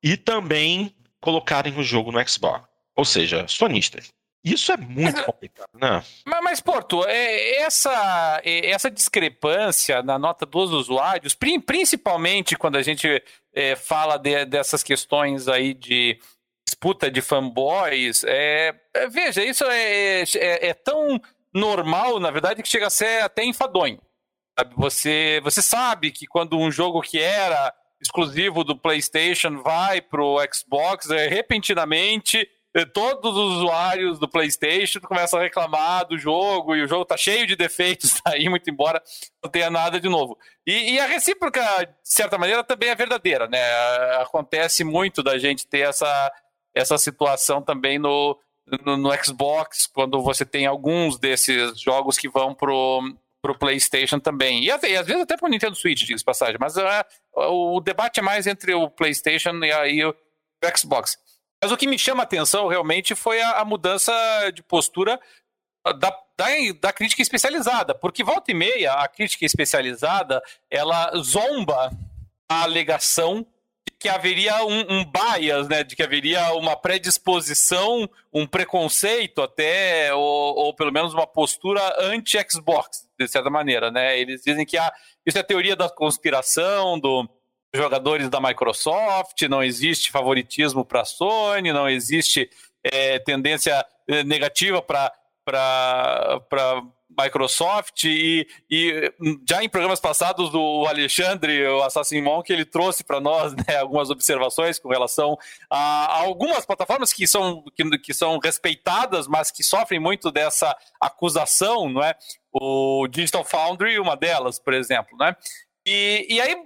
e 0.02 0.16
também 0.16 0.94
colocarem 1.20 1.76
o 1.78 1.82
jogo 1.82 2.12
no 2.12 2.28
Xbox. 2.28 2.68
Ou 2.94 3.04
seja, 3.04 3.48
sonistas. 3.48 4.08
Isso 4.46 4.70
é 4.70 4.76
muito 4.76 5.24
complicado, 5.24 5.70
né? 5.74 6.04
Mas, 6.24 6.40
mas 6.44 6.60
Porto, 6.60 7.04
é, 7.04 7.62
essa, 7.62 8.40
é, 8.44 8.70
essa 8.70 8.88
discrepância 8.88 10.04
na 10.04 10.20
nota 10.20 10.46
dos 10.46 10.70
usuários, 10.70 11.34
principalmente 11.34 12.54
quando 12.56 12.76
a 12.76 12.82
gente 12.82 13.20
é, 13.52 13.74
fala 13.74 14.16
de, 14.16 14.44
dessas 14.44 14.84
questões 14.84 15.48
aí 15.48 15.74
de 15.74 16.20
disputa 16.64 17.10
de 17.10 17.20
fanboys, 17.20 18.22
é, 18.22 18.72
é 18.94 19.08
veja, 19.08 19.42
isso 19.44 19.64
é, 19.64 20.22
é, 20.22 20.68
é, 20.68 20.74
tão 20.74 21.20
normal, 21.52 22.20
na 22.20 22.30
verdade, 22.30 22.62
que 22.62 22.68
chega 22.68 22.86
a 22.86 22.90
ser 22.90 23.24
até 23.24 23.44
enfadonho. 23.44 24.00
Sabe? 24.56 24.74
Você, 24.76 25.40
você 25.42 25.60
sabe 25.60 26.12
que 26.12 26.24
quando 26.24 26.56
um 26.56 26.70
jogo 26.70 27.02
que 27.02 27.18
era 27.18 27.74
exclusivo 28.00 28.62
do 28.62 28.76
PlayStation 28.76 29.60
vai 29.60 30.00
para 30.00 30.22
o 30.22 30.38
Xbox, 30.52 31.10
é, 31.10 31.26
repentinamente 31.26 32.48
todos 32.84 33.34
os 33.34 33.56
usuários 33.56 34.18
do 34.18 34.28
PlayStation 34.28 35.00
começam 35.00 35.38
a 35.38 35.42
reclamar 35.42 36.06
do 36.06 36.18
jogo 36.18 36.76
e 36.76 36.82
o 36.82 36.86
jogo 36.88 37.04
tá 37.04 37.16
cheio 37.16 37.46
de 37.46 37.56
defeitos 37.56 38.20
tá 38.20 38.32
aí, 38.32 38.48
muito 38.48 38.68
embora 38.68 39.02
não 39.42 39.50
tenha 39.50 39.70
nada 39.70 39.98
de 39.98 40.08
novo. 40.08 40.36
E, 40.66 40.92
e, 40.94 41.00
a 41.00 41.06
recíproca, 41.06 41.62
de 41.84 41.94
certa 42.02 42.36
maneira, 42.36 42.62
também 42.62 42.90
é 42.90 42.94
verdadeira, 42.94 43.48
né? 43.48 43.62
Acontece 44.20 44.84
muito 44.84 45.22
da 45.22 45.38
gente 45.38 45.66
ter 45.66 45.88
essa, 45.88 46.32
essa 46.74 46.98
situação 46.98 47.62
também 47.62 47.98
no, 47.98 48.38
no, 48.84 48.96
no 48.96 49.24
Xbox, 49.24 49.86
quando 49.86 50.20
você 50.22 50.44
tem 50.44 50.66
alguns 50.66 51.18
desses 51.18 51.80
jogos 51.80 52.18
que 52.18 52.28
vão 52.28 52.54
pro, 52.54 53.00
pro 53.40 53.58
PlayStation 53.58 54.18
também. 54.18 54.64
E, 54.64 54.66
e 54.66 54.70
às 54.70 55.06
vezes 55.06 55.22
até 55.22 55.36
pro 55.36 55.48
Nintendo 55.48 55.76
Switch, 55.76 56.02
diga 56.02 56.20
passagem. 56.24 56.56
Mas 56.60 56.76
uh, 56.76 56.82
o 57.36 57.80
debate 57.80 58.20
é 58.20 58.22
mais 58.22 58.46
entre 58.46 58.74
o 58.74 58.90
PlayStation 58.90 59.54
e 59.64 59.72
aí 59.72 60.04
o 60.04 60.14
Xbox. 60.76 61.16
Mas 61.66 61.72
o 61.72 61.76
que 61.76 61.88
me 61.88 61.98
chama 61.98 62.22
a 62.22 62.24
atenção 62.24 62.68
realmente 62.68 63.16
foi 63.16 63.42
a, 63.42 63.58
a 63.58 63.64
mudança 63.64 64.12
de 64.54 64.62
postura 64.62 65.18
da, 65.84 66.16
da, 66.38 66.46
da, 66.80 66.92
crítica 66.92 67.20
especializada, 67.20 67.92
porque 67.92 68.22
volta 68.22 68.52
e 68.52 68.54
meia 68.54 68.92
a 68.92 69.08
crítica 69.08 69.44
especializada 69.44 70.40
ela 70.70 71.10
zomba 71.16 71.90
a 72.48 72.62
alegação 72.62 73.44
de 73.84 73.96
que 73.98 74.08
haveria 74.08 74.64
um, 74.64 74.78
um 74.88 75.04
bias, 75.04 75.66
né, 75.66 75.82
de 75.82 75.96
que 75.96 76.04
haveria 76.04 76.54
uma 76.54 76.76
predisposição, 76.76 78.08
um 78.32 78.46
preconceito 78.46 79.42
até, 79.42 80.14
ou, 80.14 80.22
ou 80.22 80.72
pelo 80.72 80.92
menos 80.92 81.12
uma 81.12 81.26
postura 81.26 81.82
anti-Xbox, 81.98 83.08
de 83.18 83.26
certa 83.26 83.50
maneira, 83.50 83.90
né? 83.90 84.16
Eles 84.16 84.40
dizem 84.40 84.64
que 84.64 84.78
ah, 84.78 84.92
isso 85.26 85.36
é 85.36 85.42
teoria 85.42 85.74
da 85.74 85.90
conspiração, 85.90 86.96
do 86.96 87.28
jogadores 87.76 88.28
da 88.28 88.40
Microsoft, 88.40 89.42
não 89.42 89.62
existe 89.62 90.10
favoritismo 90.10 90.84
para 90.84 91.02
a 91.02 91.04
Sony, 91.04 91.72
não 91.72 91.88
existe 91.88 92.50
é, 92.82 93.18
tendência 93.18 93.84
é, 94.08 94.24
negativa 94.24 94.82
para 94.82 95.12
para 95.44 96.82
Microsoft 97.18 98.04
e, 98.04 98.46
e, 98.68 99.12
já 99.48 99.62
em 99.62 99.68
programas 99.68 100.00
passados 100.00 100.52
o 100.52 100.86
Alexandre, 100.86 101.66
o 101.68 101.82
Assassin 101.82 102.20
Monk, 102.20 102.52
ele 102.52 102.64
trouxe 102.64 103.04
para 103.04 103.20
nós 103.20 103.54
né, 103.66 103.76
algumas 103.80 104.10
observações 104.10 104.78
com 104.78 104.88
relação 104.88 105.38
a, 105.70 105.78
a, 105.78 106.20
algumas 106.22 106.66
plataformas 106.66 107.12
que 107.12 107.26
são, 107.26 107.62
que, 107.74 107.98
que 107.98 108.12
são 108.12 108.38
respeitadas, 108.38 109.26
mas 109.26 109.50
que 109.50 109.62
sofrem 109.62 110.00
muito 110.00 110.30
dessa 110.30 110.76
acusação, 111.00 111.88
não 111.88 112.02
é? 112.02 112.14
O 112.52 113.06
Digital 113.08 113.44
Foundry, 113.44 113.98
uma 113.98 114.16
delas, 114.16 114.58
por 114.58 114.74
exemplo, 114.74 115.16
né? 115.16 115.36
E, 115.86 116.26
e 116.28 116.40
aí 116.40 116.56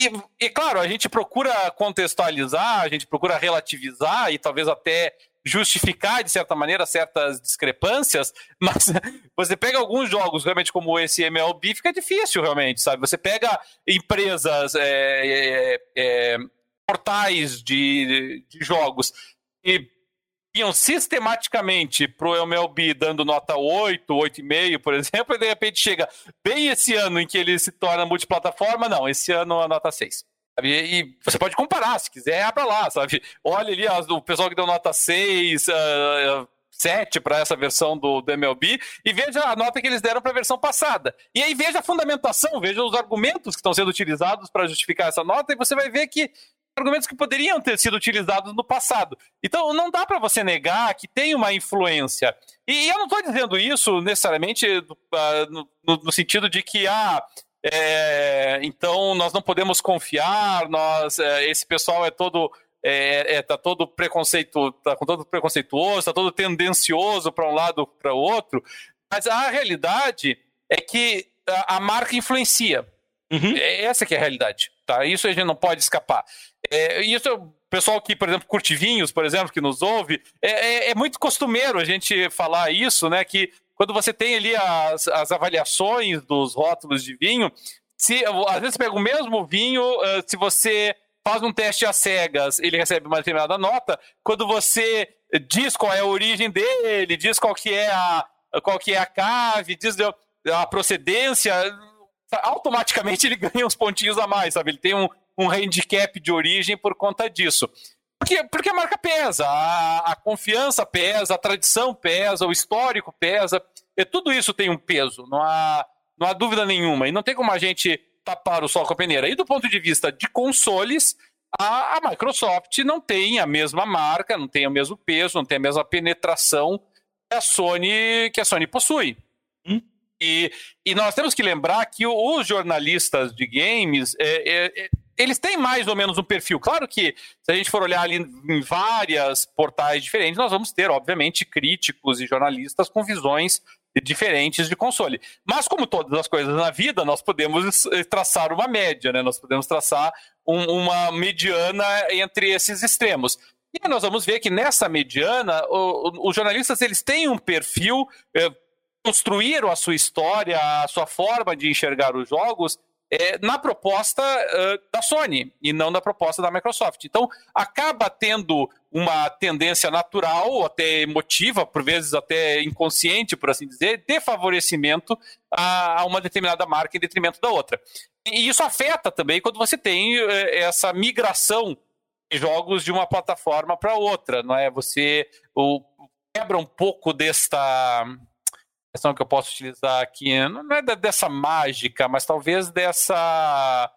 e, 0.00 0.46
e, 0.46 0.48
claro, 0.48 0.80
a 0.80 0.88
gente 0.88 1.08
procura 1.08 1.70
contextualizar, 1.72 2.80
a 2.80 2.88
gente 2.88 3.06
procura 3.06 3.36
relativizar 3.36 4.32
e 4.32 4.38
talvez 4.38 4.66
até 4.66 5.14
justificar, 5.44 6.24
de 6.24 6.30
certa 6.30 6.54
maneira, 6.54 6.86
certas 6.86 7.40
discrepâncias, 7.40 8.32
mas 8.60 8.90
você 9.36 9.56
pega 9.56 9.78
alguns 9.78 10.10
jogos, 10.10 10.44
realmente, 10.44 10.72
como 10.72 10.98
esse 10.98 11.22
MLB, 11.22 11.74
fica 11.74 11.92
difícil, 11.92 12.42
realmente, 12.42 12.80
sabe? 12.80 13.00
Você 13.00 13.18
pega 13.18 13.60
empresas, 13.86 14.74
é, 14.74 15.26
é, 15.26 15.80
é, 15.96 16.38
portais 16.86 17.62
de, 17.62 18.44
de 18.48 18.64
jogos 18.64 19.12
e 19.62 19.86
iam 20.54 20.72
sistematicamente 20.72 22.08
pro 22.08 22.36
MLB 22.36 22.94
dando 22.94 23.24
nota 23.24 23.56
8, 23.56 24.12
8,5, 24.12 24.78
por 24.78 24.94
exemplo, 24.94 25.34
e 25.34 25.38
de 25.38 25.46
repente 25.46 25.80
chega 25.80 26.08
bem 26.44 26.68
esse 26.68 26.94
ano 26.94 27.20
em 27.20 27.26
que 27.26 27.38
ele 27.38 27.58
se 27.58 27.72
torna 27.72 28.06
multiplataforma, 28.06 28.88
não, 28.88 29.08
esse 29.08 29.32
ano 29.32 29.60
a 29.60 29.68
nota 29.68 29.90
6. 29.90 30.24
E, 30.62 30.68
e 30.68 31.18
você 31.24 31.38
pode 31.38 31.56
comparar, 31.56 31.98
se 31.98 32.10
quiser, 32.10 32.42
abra 32.42 32.64
lá, 32.64 32.90
sabe? 32.90 33.22
Olha 33.42 33.72
ali 33.72 33.86
o 34.10 34.20
pessoal 34.20 34.48
que 34.48 34.54
deu 34.54 34.66
nota 34.66 34.92
6, 34.92 35.68
uh, 35.68 36.48
7 36.80 37.20
para 37.20 37.38
essa 37.38 37.54
versão 37.54 37.96
do, 37.96 38.20
do 38.20 38.32
MLB 38.32 38.80
e 39.04 39.12
veja 39.12 39.44
a 39.44 39.56
nota 39.56 39.80
que 39.80 39.86
eles 39.86 40.00
deram 40.00 40.20
para 40.20 40.30
a 40.30 40.34
versão 40.34 40.58
passada. 40.58 41.14
E 41.34 41.42
aí 41.42 41.54
veja 41.54 41.80
a 41.80 41.82
fundamentação, 41.82 42.60
veja 42.60 42.82
os 42.82 42.94
argumentos 42.94 43.54
que 43.54 43.60
estão 43.60 43.74
sendo 43.74 43.88
utilizados 43.88 44.50
para 44.50 44.66
justificar 44.66 45.08
essa 45.08 45.22
nota 45.22 45.52
e 45.52 45.56
você 45.56 45.74
vai 45.74 45.90
ver 45.90 46.06
que 46.08 46.30
argumentos 46.76 47.06
que 47.06 47.14
poderiam 47.14 47.60
ter 47.60 47.78
sido 47.78 47.94
utilizados 47.94 48.54
no 48.54 48.64
passado. 48.64 49.16
Então, 49.42 49.72
não 49.74 49.90
dá 49.90 50.06
para 50.06 50.18
você 50.18 50.42
negar 50.42 50.94
que 50.94 51.06
tem 51.06 51.34
uma 51.34 51.52
influência. 51.52 52.34
E, 52.66 52.88
eu 52.88 52.98
não 52.98 53.04
estou 53.04 53.22
dizendo 53.22 53.58
isso 53.58 54.00
necessariamente 54.00 54.66
uh, 54.66 55.50
no, 55.50 55.68
no, 56.04 56.12
sentido 56.12 56.48
de 56.48 56.62
que, 56.62 56.86
ah, 56.86 57.22
é, 57.62 58.60
então 58.62 59.14
nós 59.14 59.32
não 59.32 59.42
podemos 59.42 59.80
confiar, 59.80 60.68
nós, 60.68 61.18
é, 61.18 61.48
esse 61.48 61.66
pessoal 61.66 62.04
é 62.04 62.10
todo. 62.10 62.50
É, 62.82 63.34
é, 63.34 63.42
tá 63.42 63.58
todo 63.58 63.86
preconceito, 63.86 64.72
tá 64.72 64.96
com 64.96 65.04
todo 65.04 65.22
preconceituoso, 65.26 66.06
tá 66.06 66.14
todo 66.14 66.32
tendencioso 66.32 67.30
para 67.30 67.46
um 67.46 67.52
lado 67.52 67.86
para 67.86 68.14
o 68.14 68.16
outro, 68.16 68.64
mas 69.12 69.26
a 69.26 69.50
realidade 69.50 70.38
é 70.66 70.76
que 70.76 71.26
a, 71.46 71.76
a 71.76 71.80
marca 71.80 72.16
influencia. 72.16 72.86
Uhum. 73.30 73.54
É, 73.54 73.82
essa 73.82 74.06
que 74.06 74.14
é 74.14 74.16
a 74.16 74.20
realidade, 74.20 74.72
tá? 74.90 75.04
Isso 75.04 75.28
a 75.28 75.32
gente 75.32 75.44
não 75.44 75.54
pode 75.54 75.80
escapar. 75.80 76.24
É, 76.68 77.00
isso 77.02 77.32
o 77.32 77.54
pessoal 77.70 78.00
que, 78.00 78.16
por 78.16 78.28
exemplo, 78.28 78.48
curte 78.48 78.74
vinhos, 78.74 79.12
por 79.12 79.24
exemplo, 79.24 79.52
que 79.52 79.60
nos 79.60 79.82
ouve, 79.82 80.20
é, 80.42 80.50
é, 80.50 80.90
é, 80.90 80.94
muito 80.94 81.18
costumeiro 81.18 81.78
a 81.78 81.84
gente 81.84 82.28
falar 82.30 82.72
isso, 82.72 83.08
né? 83.08 83.24
Que 83.24 83.52
quando 83.76 83.94
você 83.94 84.12
tem 84.12 84.34
ali 84.34 84.54
as, 84.56 85.06
as 85.08 85.30
avaliações 85.30 86.22
dos 86.22 86.54
rótulos 86.54 87.04
de 87.04 87.16
vinho, 87.16 87.50
se 87.96 88.24
às 88.48 88.60
vezes 88.60 88.76
pega 88.76 88.92
o 88.92 89.00
mesmo 89.00 89.46
vinho, 89.46 89.82
uh, 89.82 90.22
se 90.26 90.36
você 90.36 90.94
faz 91.24 91.42
um 91.42 91.52
teste 91.52 91.86
às 91.86 91.96
cegas, 91.96 92.58
ele 92.58 92.76
recebe 92.76 93.06
uma 93.06 93.18
determinada 93.18 93.56
nota. 93.56 93.98
Quando 94.22 94.46
você 94.46 95.08
diz 95.48 95.76
qual 95.76 95.92
é 95.92 96.00
a 96.00 96.06
origem 96.06 96.50
dele, 96.50 97.16
diz 97.16 97.38
qual 97.38 97.54
que 97.54 97.72
é 97.72 97.88
a 97.90 98.26
qual 98.64 98.80
que 98.80 98.94
é 98.94 98.98
a 98.98 99.06
cave, 99.06 99.76
diz 99.76 99.96
a 100.52 100.66
procedência, 100.66 101.54
automaticamente 102.42 103.26
ele 103.26 103.36
ganha 103.50 103.66
uns 103.66 103.74
pontinhos 103.74 104.18
a 104.18 104.26
mais, 104.26 104.54
sabe? 104.54 104.70
Ele 104.70 104.78
tem 104.78 104.94
um, 104.94 105.08
um 105.36 105.50
handicap 105.50 106.18
de 106.18 106.32
origem 106.32 106.76
por 106.76 106.94
conta 106.94 107.28
disso. 107.28 107.68
Porque, 108.18 108.44
porque 108.44 108.68
a 108.68 108.74
marca 108.74 108.98
pesa, 108.98 109.46
a, 109.46 110.12
a 110.12 110.16
confiança 110.16 110.84
pesa, 110.84 111.34
a 111.34 111.38
tradição 111.38 111.94
pesa, 111.94 112.46
o 112.46 112.52
histórico 112.52 113.14
pesa, 113.18 113.62
e 113.96 114.04
tudo 114.04 114.32
isso 114.32 114.52
tem 114.52 114.68
um 114.68 114.76
peso, 114.76 115.26
não 115.30 115.42
há, 115.42 115.86
não 116.18 116.28
há 116.28 116.32
dúvida 116.32 116.66
nenhuma. 116.66 117.08
E 117.08 117.12
não 117.12 117.22
tem 117.22 117.34
como 117.34 117.50
a 117.50 117.58
gente 117.58 117.98
tapar 118.24 118.62
o 118.62 118.68
sol 118.68 118.84
com 118.84 118.92
a 118.92 118.96
peneira. 118.96 119.28
E 119.28 119.34
do 119.34 119.46
ponto 119.46 119.68
de 119.68 119.80
vista 119.80 120.12
de 120.12 120.28
consoles, 120.28 121.16
a, 121.58 121.96
a 121.96 122.10
Microsoft 122.10 122.76
não 122.78 123.00
tem 123.00 123.38
a 123.38 123.46
mesma 123.46 123.86
marca, 123.86 124.36
não 124.36 124.46
tem 124.46 124.66
o 124.66 124.70
mesmo 124.70 124.96
peso, 124.96 125.38
não 125.38 125.44
tem 125.44 125.56
a 125.56 125.60
mesma 125.60 125.84
penetração 125.84 126.78
que 127.28 127.36
a 127.36 127.40
Sony, 127.40 128.30
que 128.32 128.40
a 128.40 128.44
Sony 128.44 128.66
possui. 128.66 129.16
E, 130.20 130.52
e 130.84 130.94
nós 130.94 131.14
temos 131.14 131.34
que 131.34 131.42
lembrar 131.42 131.84
que 131.86 132.06
os 132.06 132.46
jornalistas 132.46 133.34
de 133.34 133.46
games, 133.46 134.14
é, 134.18 134.26
é, 134.48 134.84
é, 134.84 134.88
eles 135.16 135.38
têm 135.38 135.56
mais 135.56 135.88
ou 135.88 135.96
menos 135.96 136.18
um 136.18 136.22
perfil. 136.22 136.60
Claro 136.60 136.86
que, 136.86 137.14
se 137.42 137.50
a 137.50 137.54
gente 137.54 137.70
for 137.70 137.82
olhar 137.82 138.02
ali 138.02 138.16
em 138.16 138.60
várias 138.60 139.46
portais 139.46 140.02
diferentes, 140.02 140.36
nós 140.36 140.50
vamos 140.50 140.72
ter, 140.72 140.90
obviamente, 140.90 141.44
críticos 141.44 142.20
e 142.20 142.26
jornalistas 142.26 142.88
com 142.88 143.02
visões 143.02 143.62
diferentes 144.02 144.68
de 144.68 144.76
console. 144.76 145.20
Mas, 145.44 145.66
como 145.66 145.86
todas 145.86 146.18
as 146.18 146.28
coisas 146.28 146.54
na 146.54 146.70
vida, 146.70 147.04
nós 147.04 147.22
podemos 147.22 147.84
traçar 148.08 148.52
uma 148.52 148.68
média, 148.68 149.12
né? 149.12 149.22
Nós 149.22 149.38
podemos 149.38 149.66
traçar 149.66 150.12
um, 150.46 150.64
uma 150.64 151.10
mediana 151.12 151.84
entre 152.10 152.50
esses 152.50 152.82
extremos. 152.82 153.38
E 153.72 153.88
nós 153.88 154.02
vamos 154.02 154.24
ver 154.24 154.40
que 154.40 154.50
nessa 154.50 154.88
mediana, 154.88 155.62
os 155.68 156.34
jornalistas 156.34 156.80
eles 156.82 157.02
têm 157.02 157.28
um 157.28 157.38
perfil. 157.38 158.06
É, 158.36 158.50
construíram 159.04 159.70
a 159.70 159.76
sua 159.76 159.94
história, 159.94 160.58
a 160.58 160.88
sua 160.88 161.06
forma 161.06 161.56
de 161.56 161.68
enxergar 161.68 162.14
os 162.16 162.28
jogos 162.28 162.78
é, 163.10 163.38
na 163.44 163.58
proposta 163.58 164.22
uh, 164.22 164.80
da 164.92 165.02
Sony 165.02 165.52
e 165.60 165.72
não 165.72 165.90
na 165.90 166.00
proposta 166.00 166.40
da 166.40 166.50
Microsoft. 166.50 167.04
Então, 167.04 167.28
acaba 167.52 168.08
tendo 168.08 168.70
uma 168.92 169.28
tendência 169.28 169.90
natural, 169.90 170.64
até 170.64 171.00
emotiva, 171.00 171.66
por 171.66 171.82
vezes 171.82 172.14
até 172.14 172.62
inconsciente, 172.62 173.36
por 173.36 173.50
assim 173.50 173.66
dizer, 173.66 174.04
de 174.06 174.20
favorecimento 174.20 175.18
a, 175.50 176.02
a 176.02 176.04
uma 176.04 176.20
determinada 176.20 176.64
marca 176.66 176.96
em 176.96 177.00
detrimento 177.00 177.40
da 177.40 177.48
outra. 177.48 177.80
E 178.24 178.48
isso 178.48 178.62
afeta 178.62 179.10
também 179.10 179.40
quando 179.40 179.58
você 179.58 179.76
tem 179.76 180.16
essa 180.52 180.92
migração 180.92 181.76
de 182.30 182.38
jogos 182.38 182.84
de 182.84 182.92
uma 182.92 183.06
plataforma 183.06 183.76
para 183.76 183.94
outra, 183.94 184.42
não 184.42 184.56
é? 184.56 184.70
Você 184.70 185.28
o, 185.54 185.82
quebra 186.32 186.58
um 186.58 186.66
pouco 186.66 187.12
desta 187.12 188.06
questão 188.92 189.14
que 189.14 189.22
eu 189.22 189.26
posso 189.26 189.52
utilizar 189.52 190.02
aqui, 190.02 190.36
não 190.48 190.64
é 190.74 190.82
dessa 190.96 191.28
mágica, 191.28 192.08
mas 192.08 192.24
talvez 192.24 192.70
dessa. 192.70 193.90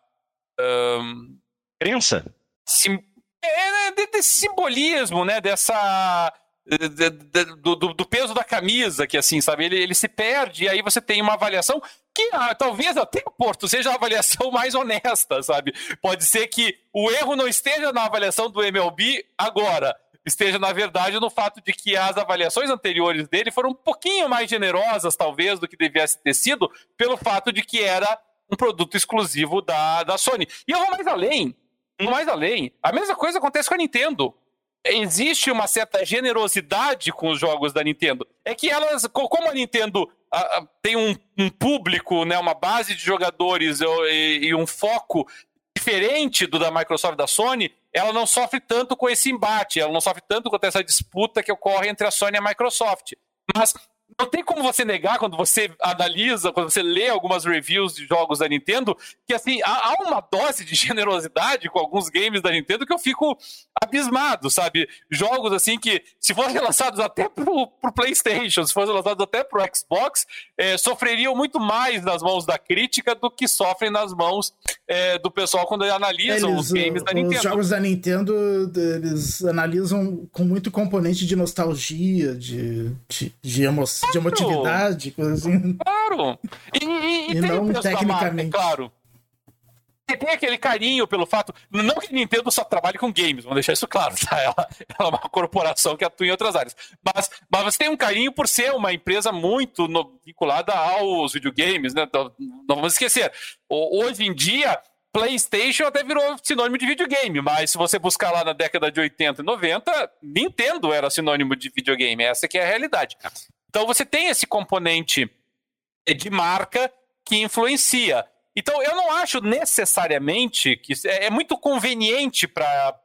Um, 0.59 1.37
Crença? 1.79 2.25
Sim, 2.65 3.03
é, 3.43 3.71
né, 3.71 4.07
desse 4.11 4.39
simbolismo, 4.39 5.25
né? 5.25 5.41
Dessa. 5.41 6.31
De, 6.65 6.87
de, 6.87 7.43
do, 7.57 7.75
do, 7.75 8.05
peso 8.05 8.33
da 8.33 8.43
camisa, 8.43 9.05
que 9.05 9.17
assim, 9.17 9.41
sabe, 9.41 9.65
ele, 9.65 9.77
ele 9.77 9.93
se 9.93 10.07
perde, 10.07 10.63
e 10.63 10.69
aí 10.69 10.81
você 10.81 11.01
tem 11.01 11.21
uma 11.21 11.33
avaliação 11.33 11.81
que 12.15 12.29
ah, 12.31 12.55
talvez 12.55 12.95
até 12.95 13.21
o 13.25 13.31
Porto 13.31 13.67
seja 13.67 13.91
a 13.91 13.95
avaliação 13.95 14.49
mais 14.51 14.73
honesta, 14.73 15.43
sabe? 15.43 15.73
Pode 16.01 16.23
ser 16.25 16.47
que 16.47 16.79
o 16.93 17.11
erro 17.11 17.35
não 17.35 17.49
esteja 17.49 17.91
na 17.91 18.05
avaliação 18.05 18.49
do 18.49 18.63
MLB 18.63 19.25
agora, 19.37 19.93
esteja, 20.25 20.57
na 20.57 20.71
verdade, 20.71 21.19
no 21.19 21.29
fato 21.29 21.61
de 21.61 21.73
que 21.73 21.95
as 21.95 22.17
avaliações 22.17 22.69
anteriores 22.69 23.27
dele 23.27 23.51
foram 23.51 23.71
um 23.71 23.75
pouquinho 23.75 24.29
mais 24.29 24.49
generosas, 24.49 25.15
talvez, 25.15 25.59
do 25.59 25.67
que 25.67 25.77
devesse 25.77 26.21
ter 26.21 26.33
sido, 26.33 26.71
pelo 26.97 27.17
fato 27.17 27.51
de 27.51 27.61
que 27.61 27.81
era 27.81 28.19
um 28.51 28.55
produto 28.55 28.95
exclusivo 28.95 29.61
da, 29.61 30.03
da 30.03 30.17
Sony. 30.17 30.47
E 30.67 30.71
eu 30.71 30.79
vou 30.79 30.91
mais 30.91 31.07
além. 31.07 31.55
Vou 31.99 32.11
mais 32.11 32.27
além. 32.27 32.71
A 32.81 32.91
mesma 32.91 33.15
coisa 33.15 33.37
acontece 33.37 33.67
com 33.67 33.75
a 33.75 33.77
Nintendo. 33.77 34.33
Existe 34.85 35.49
uma 35.49 35.65
certa 35.65 36.05
generosidade 36.05 37.11
com 37.11 37.29
os 37.29 37.39
jogos 37.39 37.71
da 37.71 37.83
Nintendo. 37.83 38.27
É 38.43 38.53
que 38.53 38.69
elas, 38.69 39.07
como 39.11 39.49
a 39.49 39.53
Nintendo 39.53 40.09
a, 40.31 40.65
tem 40.81 40.95
um, 40.97 41.15
um, 41.37 41.49
público, 41.49 42.25
né, 42.25 42.37
uma 42.37 42.53
base 42.53 42.93
de 42.93 43.01
jogadores 43.01 43.79
e, 43.81 44.47
e 44.47 44.55
um 44.55 44.67
foco 44.67 45.25
diferente 45.75 46.45
do 46.45 46.59
da 46.59 46.69
Microsoft 46.71 47.13
e 47.13 47.17
da 47.17 47.27
Sony, 47.27 47.73
ela 47.93 48.11
não 48.11 48.25
sofre 48.25 48.59
tanto 48.59 48.97
com 48.97 49.09
esse 49.09 49.29
embate, 49.29 49.79
ela 49.79 49.91
não 49.91 50.01
sofre 50.01 50.23
tanto 50.27 50.49
com 50.49 50.57
essa 50.61 50.83
disputa 50.83 51.43
que 51.43 51.51
ocorre 51.51 51.87
entre 51.87 52.07
a 52.07 52.11
Sony 52.11 52.35
e 52.35 52.39
a 52.39 52.41
Microsoft. 52.41 53.13
Mas 53.55 53.73
não 54.19 54.29
tem 54.29 54.43
como 54.43 54.61
você 54.61 54.85
negar 54.85 55.17
quando 55.17 55.35
você 55.35 55.71
analisa, 55.81 56.51
quando 56.51 56.69
você 56.69 56.81
lê 56.81 57.09
algumas 57.09 57.45
reviews 57.45 57.95
de 57.95 58.05
jogos 58.05 58.39
da 58.39 58.47
Nintendo, 58.47 58.95
que 59.27 59.33
assim, 59.33 59.59
há, 59.63 59.95
uma 60.01 60.21
dose 60.21 60.63
de 60.63 60.75
generosidade 60.75 61.69
com 61.69 61.79
alguns 61.79 62.09
games 62.09 62.41
da 62.41 62.51
Nintendo 62.51 62.85
que 62.85 62.93
eu 62.93 62.99
fico 62.99 63.37
abismado, 63.81 64.49
sabe? 64.49 64.87
Jogos 65.09 65.51
assim 65.53 65.79
que, 65.79 66.03
se 66.19 66.33
fossem 66.33 66.59
lançados 66.59 66.99
até 66.99 67.27
pro, 67.27 67.67
pro 67.81 67.93
PlayStation, 67.93 68.65
se 68.65 68.73
fossem 68.73 68.93
lançados 68.93 69.23
até 69.23 69.43
pro 69.43 69.61
Xbox, 69.73 70.25
é, 70.57 70.77
sofreriam 70.77 71.35
muito 71.35 71.59
mais 71.59 72.03
nas 72.03 72.21
mãos 72.21 72.45
da 72.45 72.57
crítica 72.57 73.15
do 73.15 73.29
que 73.29 73.47
sofrem 73.47 73.91
nas 73.91 74.13
mãos 74.13 74.53
é, 74.87 75.17
do 75.17 75.31
pessoal 75.31 75.65
quando 75.65 75.83
analisam 75.83 76.51
eles, 76.51 76.65
os 76.65 76.71
games 76.71 77.03
da 77.03 77.13
Nintendo. 77.13 77.35
Os 77.35 77.43
jogos 77.43 77.69
da 77.69 77.79
Nintendo, 77.79 78.33
eles 78.75 79.43
analisam 79.43 80.27
com 80.31 80.43
muito 80.43 80.69
componente 80.71 81.25
de 81.25 81.35
nostalgia, 81.35 82.35
de, 82.35 82.91
de, 83.07 83.33
de 83.41 83.63
emoção 83.63 83.92
de 84.11 84.17
emotividade, 84.17 85.11
coisa 85.11 85.33
assim. 85.33 85.77
Claro! 85.77 86.39
E, 86.73 86.85
e, 86.85 87.31
e, 87.33 87.37
e 87.37 87.41
não 87.41 87.71
tecnicamente. 87.73 88.51
Marca, 88.51 88.57
claro. 88.57 88.91
E 90.09 90.17
tem 90.17 90.29
aquele 90.29 90.57
carinho 90.57 91.07
pelo 91.07 91.25
fato. 91.25 91.53
Não 91.71 91.95
que 91.95 92.07
a 92.07 92.11
Nintendo 92.11 92.51
só 92.51 92.63
trabalhe 92.63 92.97
com 92.97 93.11
games, 93.11 93.45
vamos 93.45 93.55
deixar 93.55 93.73
isso 93.73 93.87
claro, 93.87 94.13
tá? 94.29 94.39
Ela, 94.39 94.69
ela, 94.99 95.07
é 95.07 95.09
uma 95.09 95.17
corporação 95.17 95.95
que 95.95 96.03
atua 96.03 96.27
em 96.27 96.31
outras 96.31 96.55
áreas. 96.55 96.75
Mas, 97.03 97.29
mas 97.49 97.63
você 97.63 97.77
tem 97.79 97.89
um 97.89 97.97
carinho 97.97 98.31
por 98.31 98.47
ser 98.47 98.73
uma 98.73 98.91
empresa 98.93 99.31
muito 99.31 99.87
no, 99.87 100.19
vinculada 100.25 100.73
aos 100.73 101.33
videogames, 101.33 101.93
né? 101.93 102.03
Então, 102.03 102.31
não 102.67 102.75
vamos 102.75 102.93
esquecer. 102.93 103.31
Hoje 103.69 104.25
em 104.25 104.33
dia, 104.33 104.77
PlayStation 105.13 105.85
até 105.85 106.03
virou 106.03 106.35
sinônimo 106.43 106.77
de 106.77 106.85
videogame, 106.85 107.41
mas 107.41 107.71
se 107.71 107.77
você 107.77 107.97
buscar 107.97 108.31
lá 108.31 108.43
na 108.43 108.53
década 108.53 108.91
de 108.91 108.99
80 108.99 109.41
e 109.41 109.45
90, 109.45 110.11
Nintendo 110.21 110.91
era 110.91 111.09
sinônimo 111.09 111.55
de 111.55 111.69
videogame. 111.69 112.23
Essa 112.23 112.47
que 112.47 112.57
é 112.57 112.63
a 112.63 112.67
realidade. 112.67 113.15
Então 113.73 113.87
você 113.87 114.05
tem 114.05 114.27
esse 114.27 114.45
componente 114.45 115.27
de 116.07 116.29
marca 116.29 116.93
que 117.25 117.37
influencia. 117.37 118.23
Então 118.55 118.83
eu 118.83 118.95
não 118.95 119.11
acho 119.13 119.41
necessariamente 119.41 120.77
que 120.77 120.93
é, 121.07 121.25
é 121.25 121.29
muito 121.31 121.57
conveniente 121.57 122.47
para 122.47 122.95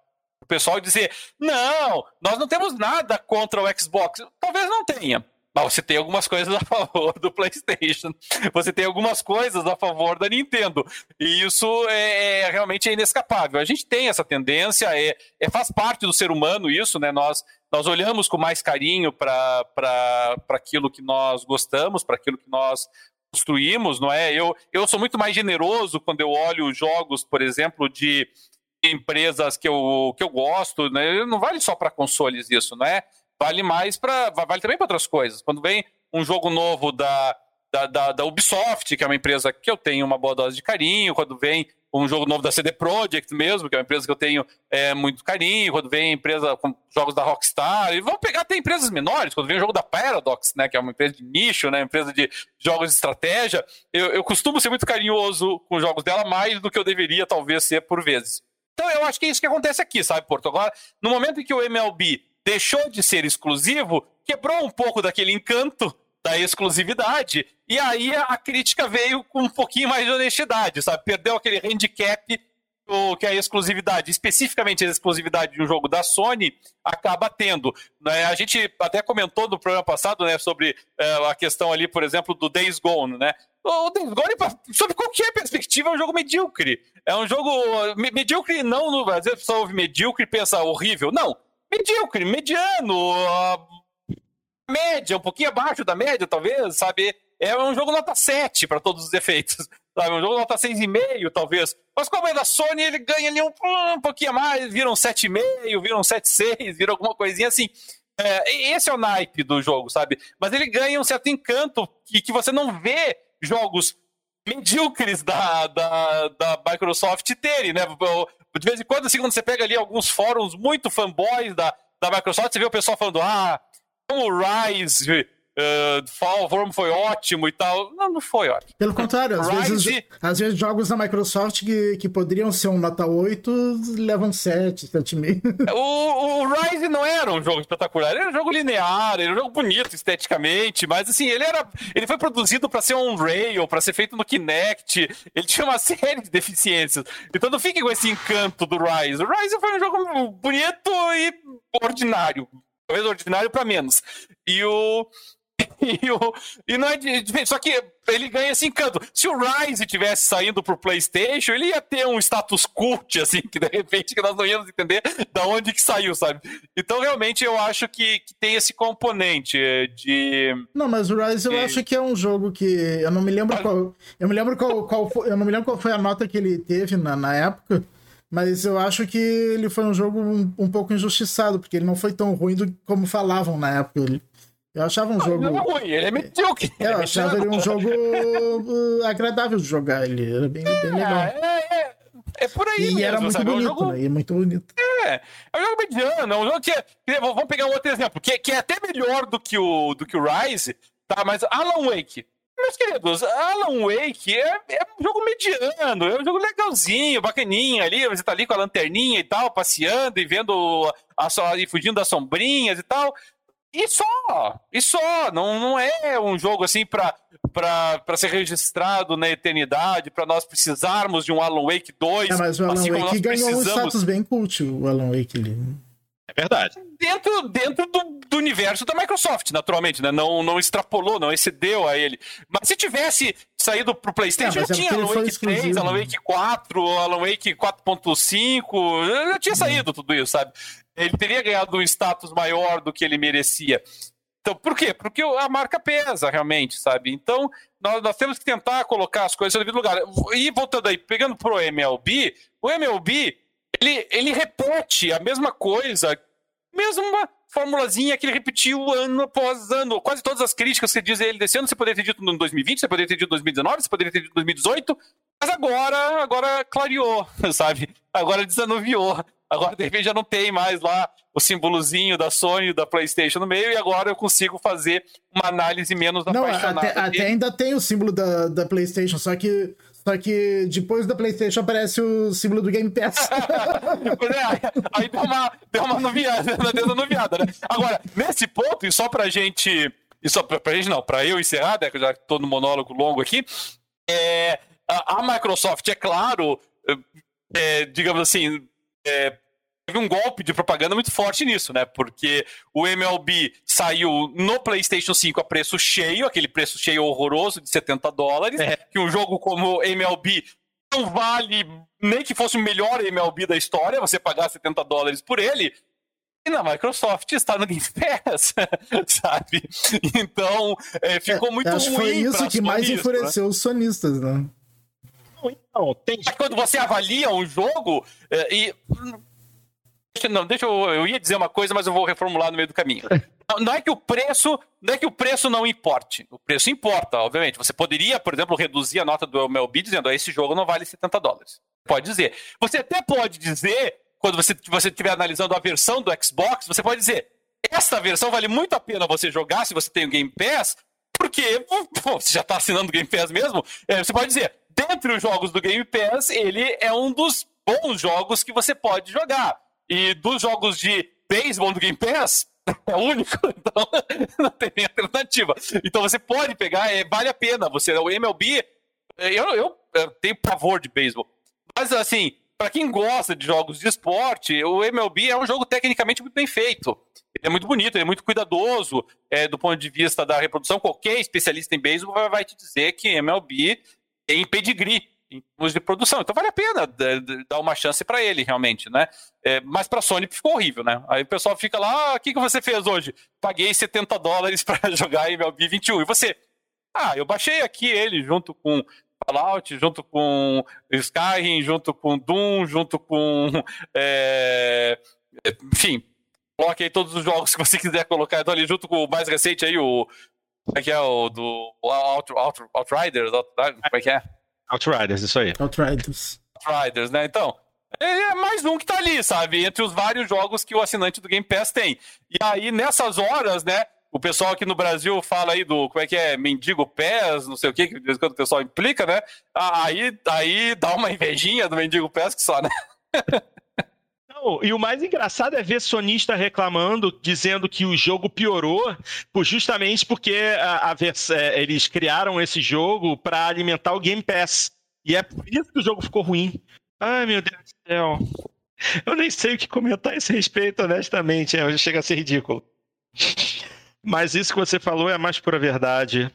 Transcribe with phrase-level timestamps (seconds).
[0.43, 1.11] o pessoal dizer:
[1.41, 4.21] não, nós não temos nada contra o Xbox.
[4.39, 5.25] Talvez não tenha.
[5.65, 8.15] Mas você tem algumas coisas a favor do PlayStation.
[8.53, 10.87] Você tem algumas coisas a favor da Nintendo.
[11.19, 13.59] E isso é, é realmente inescapável.
[13.59, 17.11] A gente tem essa tendência, é, é, faz parte do ser humano isso, né?
[17.11, 19.67] Nós nós olhamos com mais carinho para
[20.49, 22.89] aquilo que nós gostamos, para aquilo que nós
[23.31, 24.33] construímos, não é?
[24.33, 28.27] Eu, eu sou muito mais generoso quando eu olho jogos, por exemplo, de
[28.83, 31.27] empresas que eu, que eu gosto, né?
[31.27, 33.03] Não vale só para consoles isso, não é?
[33.41, 34.31] Vale mais para.
[34.31, 35.43] Vale também para outras coisas.
[35.43, 37.37] Quando vem um jogo novo da,
[37.73, 40.63] da, da, da, Ubisoft, que é uma empresa que eu tenho uma boa dose de
[40.63, 44.11] carinho, quando vem um jogo novo da CD Projekt mesmo, que é uma empresa que
[44.11, 48.43] eu tenho é, muito carinho, quando vem empresa com jogos da Rockstar, e vamos pegar
[48.43, 51.25] até empresas menores, quando vem o jogo da Paradox, né, que é uma empresa de
[51.25, 55.83] nicho, né, empresa de jogos de estratégia, eu, eu costumo ser muito carinhoso com os
[55.83, 58.43] jogos dela, mais do que eu deveria talvez ser por vezes.
[58.75, 60.49] Então eu acho que é isso que acontece aqui, sabe, Porto?
[60.49, 60.73] Agora,
[61.03, 65.95] no momento em que o MLB deixou de ser exclusivo, quebrou um pouco daquele encanto
[66.25, 67.47] da exclusividade.
[67.69, 71.05] E aí a crítica veio com um pouquinho mais de honestidade, sabe?
[71.05, 72.41] Perdeu aquele handicap
[73.21, 77.71] que é a exclusividade, especificamente a exclusividade de um jogo da Sony, acaba tendo.
[78.01, 78.25] Né?
[78.25, 82.35] A gente até comentou no programa passado né, sobre é, a questão ali, por exemplo,
[82.35, 83.35] do Days Gone, né?
[83.63, 84.35] O Days Gone,
[84.73, 86.81] sob qualquer perspectiva, é um jogo medíocre.
[87.05, 87.51] É um jogo
[88.11, 91.13] medíocre, não no Brasil, a pessoa ouve medíocre e pensa horrível.
[91.13, 91.37] Não,
[91.71, 93.67] medíocre, mediano,
[94.71, 97.15] média, um pouquinho abaixo da média, talvez, sabe?
[97.41, 100.15] É um jogo nota 7 para todos os efeitos, sabe?
[100.15, 101.77] Um jogo nota 6,5, talvez.
[101.97, 103.53] Mas como é da Sony, ele ganha ali um,
[103.95, 107.69] um pouquinho a mais, vira um 7,5, vira um 7,6, vira alguma coisinha assim.
[108.21, 110.19] É, esse é o naipe do jogo, sabe?
[110.41, 113.97] Mas ele ganha um certo encanto que, que você não vê jogos
[114.47, 117.87] medíocres da, da, da Microsoft terem, né?
[118.59, 122.11] De vez em quando, assim, quando você pega ali alguns fóruns muito fanboys da, da
[122.11, 123.61] Microsoft, você vê o pessoal falando, ah,
[124.09, 125.27] como o Rise
[125.59, 127.93] uh, Fall Worm foi ótimo e tal.
[127.95, 128.73] Não, não foi ótimo.
[128.79, 129.91] Pelo contrário, às, Rise...
[129.91, 133.51] vezes, às vezes jogos da Microsoft que, que poderiam ser um nota 8
[133.99, 135.69] levam 7, 7,5.
[135.79, 139.33] O, o Rise não era um jogo espetacular, ele era um jogo linear, ele era
[139.33, 141.67] um jogo bonito esteticamente, mas assim, ele era.
[141.95, 145.79] Ele foi produzido para ser um Rail, para ser feito no Kinect, ele tinha uma
[145.79, 147.05] série de deficiências.
[147.35, 149.23] Então não fique com esse encanto do Rise.
[149.23, 151.33] O Rise foi um jogo bonito e
[151.83, 152.49] ordinário.
[152.89, 154.03] Talvez ordinário para menos.
[154.47, 155.07] E o.
[155.81, 156.35] E, o,
[156.67, 159.01] e não é diferente, só que ele ganha esse encanto.
[159.15, 163.59] Se o Rise tivesse saindo pro PlayStation, ele ia ter um status cult, assim, que
[163.59, 165.03] de repente que nós não íamos entender
[165.33, 166.41] da onde que saiu, sabe?
[166.77, 169.59] Então, realmente, eu acho que, que tem esse componente
[169.95, 170.53] de.
[170.75, 172.65] Não, mas o Rise eu acho que é um jogo que.
[172.65, 173.63] Eu não me lembro ah.
[173.63, 173.95] qual.
[174.19, 176.37] Eu me lembro qual, qual foi, eu não me lembro qual foi a nota que
[176.37, 177.85] ele teve na, na época.
[178.31, 181.97] Mas eu acho que ele foi um jogo um, um pouco injustiçado, porque ele não
[181.97, 184.01] foi tão ruim do, como falavam na época.
[184.01, 184.23] Ele,
[184.75, 185.47] eu achava um jogo.
[185.47, 186.73] Ele é ruim, ele é medíocre.
[186.79, 190.05] É, eu achava ele um jogo uh, agradável de jogar.
[190.05, 191.19] Ele era bem, bem legal.
[191.19, 191.97] É, é,
[192.41, 192.91] é por aí.
[192.91, 193.45] E mesmo, era muito sabe?
[193.47, 193.93] bonito, é um jogo...
[193.93, 194.01] né?
[194.01, 194.75] E muito bonito.
[195.05, 195.15] É,
[195.53, 196.85] é um jogo mediano, é um jogo que.
[197.21, 200.17] Vamos pegar um outro exemplo, que, que é até melhor do que o, do que
[200.17, 201.25] o Rise, tá?
[201.25, 202.27] Mas Alan Wake.
[202.61, 208.09] Meus queridos, Alan Wake é, é, um jogo mediano, é um jogo legalzinho, bacaninha ali,
[208.09, 211.95] você tá ali com a lanterninha e tal, passeando e vendo a, a, e fugindo
[211.95, 213.15] das sombrinhas e tal.
[213.73, 220.11] E só, e só, não, não é um jogo assim para ser registrado na eternidade,
[220.11, 222.31] para nós precisarmos de um Alan Wake 2.
[222.31, 223.67] É, mas o Alan assim Wake ganhou precisamos...
[223.67, 225.57] um status bem cult, o Alan Wake ali.
[226.29, 226.77] É verdade.
[226.99, 230.13] Dentro, dentro do, do, universo da Microsoft, naturalmente, né?
[230.13, 232.19] Não, não extrapolou, não excedeu a ele.
[232.49, 236.19] Mas se tivesse saído pro PlayStation, é, já é tinha Alan Wake 3, Alan Wake
[236.23, 240.53] 4, Alan Wake 4.5, já tinha saído tudo isso, sabe?
[240.99, 243.83] Ele teria ganhado um status maior do que ele merecia.
[244.41, 244.95] Então, por quê?
[244.95, 247.13] Porque a marca pesa, realmente, sabe?
[247.13, 249.99] Então, nós, nós temos que tentar colocar as coisas no devido lugar.
[250.35, 253.37] E voltando aí, pegando pro MLB, o MLB
[253.81, 256.19] ele, ele repete a mesma coisa,
[256.75, 260.01] mesma formulazinha que ele repetiu ano após ano.
[260.01, 262.81] Quase todas as críticas que diz ele desse ano, você poderia ter dito no 2020,
[262.81, 264.99] você poderia ter dito em 2019, você poderia ter dito em 2018,
[265.41, 267.89] mas agora, agora clareou, sabe?
[268.13, 269.25] Agora desanuviou.
[269.51, 273.47] Agora, de repente, já não tem mais lá o símbolozinho da Sony, da PlayStation no
[273.47, 276.89] meio, e agora eu consigo fazer uma análise menos não, apaixonada.
[276.89, 279.75] Até, até ainda tem o símbolo da, da PlayStation, só que
[280.09, 283.29] só que depois da PlayStation aparece o símbolo do Game Pass.
[283.31, 287.53] é, aí deu uma, deu uma noviada, deu uma noviada, né?
[287.69, 289.93] Agora, nesse ponto, e só pra gente.
[290.23, 292.47] E só pra, pra gente não, pra eu encerrar, né, que eu já tô no
[292.47, 293.45] monólogo longo aqui,
[294.09, 296.59] é, a, a Microsoft, é claro,
[297.55, 298.67] é, digamos assim,
[299.07, 299.39] é,
[299.87, 301.85] teve um golpe de propaganda muito forte nisso, né?
[301.87, 302.45] Porque
[302.75, 308.13] o MLB saiu no PlayStation 5 a preço cheio, aquele preço cheio horroroso de 70
[308.13, 308.77] dólares, é.
[308.77, 310.45] que um jogo como MLB
[310.93, 311.65] não vale
[312.03, 315.73] nem que fosse o melhor MLB da história, você pagar 70 dólares por ele.
[316.47, 318.55] E na Microsoft está no Game Pass,
[319.09, 319.69] sabe?
[320.15, 321.97] Então, é, ficou muito acho ruim.
[321.97, 323.49] Foi isso que mais enfureceu né?
[323.49, 324.47] os sonistas, né?
[325.75, 326.21] Não, tem...
[326.37, 328.75] Quando você avalia um jogo é, e
[330.27, 330.73] não, deixa eu.
[330.91, 333.05] Eu ia dizer uma coisa, mas eu vou reformular no meio do caminho.
[333.61, 334.59] Não, é que o preço.
[334.81, 336.27] Não é que o preço não importe.
[336.31, 337.57] O preço importa, obviamente.
[337.57, 341.19] Você poderia, por exemplo, reduzir a nota do MLB dizendo: esse jogo não vale 70
[341.19, 341.59] dólares.
[341.87, 342.35] Pode dizer.
[342.61, 347.01] Você até pode dizer, quando você você estiver analisando a versão do Xbox, você pode
[347.01, 347.27] dizer:
[347.71, 350.77] esta versão vale muito a pena você jogar se você tem o Game Pass,
[351.19, 351.61] porque
[352.03, 353.65] pô, você já está assinando o Game Pass mesmo.
[353.89, 358.01] É, você pode dizer: dentre os jogos do Game Pass, ele é um dos bons
[358.01, 359.61] jogos que você pode jogar.
[359.89, 362.47] E dos jogos de beisebol do Game Pass,
[362.87, 363.89] é único, então
[364.39, 365.55] não tem nem alternativa.
[365.85, 367.69] Então você pode pegar, é, vale a pena.
[367.71, 368.65] Você, o MLB,
[369.19, 371.27] eu, eu, eu tenho pavor de beisebol.
[371.77, 376.23] Mas assim, para quem gosta de jogos de esporte, o MLB é um jogo tecnicamente
[376.23, 376.97] muito bem feito.
[377.37, 380.81] Ele é muito bonito, ele é muito cuidadoso é, do ponto de vista da reprodução.
[380.81, 383.81] Qualquer especialista em beisebol vai, vai te dizer que MLB
[384.29, 386.21] tem pedigree em termos de produção.
[386.21, 386.87] Então vale a pena
[387.49, 389.09] dar uma chance para ele, realmente, né?
[389.43, 391.03] É, mas para Sony ficou horrível, né?
[391.09, 393.15] Aí o pessoal fica lá, ah, o que, que você fez hoje?
[393.41, 396.03] Paguei 70 dólares para jogar MLB 21.
[396.03, 396.37] E você?
[396.95, 398.85] Ah, eu baixei aqui ele junto com
[399.25, 403.51] Fallout, junto com Skyrim, junto com Doom, junto com.
[403.95, 404.99] É...
[405.73, 406.03] Enfim,
[406.57, 408.41] coloque aí todos os jogos que você quiser colocar.
[408.41, 410.07] Então ali junto com o mais recente aí, o.
[410.69, 411.01] Como é que é?
[411.01, 413.33] O do Out, Out, Outriders?
[413.33, 414.23] Out, como é que é?
[414.71, 415.55] Outriders, isso aí.
[415.59, 416.39] Outriders.
[416.55, 417.25] Outriders, né?
[417.25, 417.57] Então,
[417.99, 419.65] é mais um que tá ali, sabe?
[419.65, 421.99] Entre os vários jogos que o assinante do Game Pass tem.
[422.31, 423.87] E aí, nessas horas, né?
[424.13, 427.57] O pessoal aqui no Brasil fala aí do, como é que é, mendigo pés, não
[427.57, 429.23] sei o que, que de vez em quando o pessoal implica, né?
[429.55, 432.69] Aí, aí dá uma invejinha do mendigo pés que só, né?
[434.41, 438.97] Não, e o mais engraçado é ver sonista reclamando, dizendo que o jogo piorou,
[439.43, 440.97] justamente porque a, a,
[441.35, 444.71] é, eles criaram esse jogo para alimentar o Game Pass.
[445.05, 446.61] E é por isso que o jogo ficou ruim.
[447.01, 448.19] Ai, meu Deus do céu.
[449.05, 451.57] Eu nem sei o que comentar a esse respeito, honestamente.
[451.57, 452.65] É, chega a ser ridículo.
[454.03, 456.31] Mas isso que você falou é a mais pura verdade.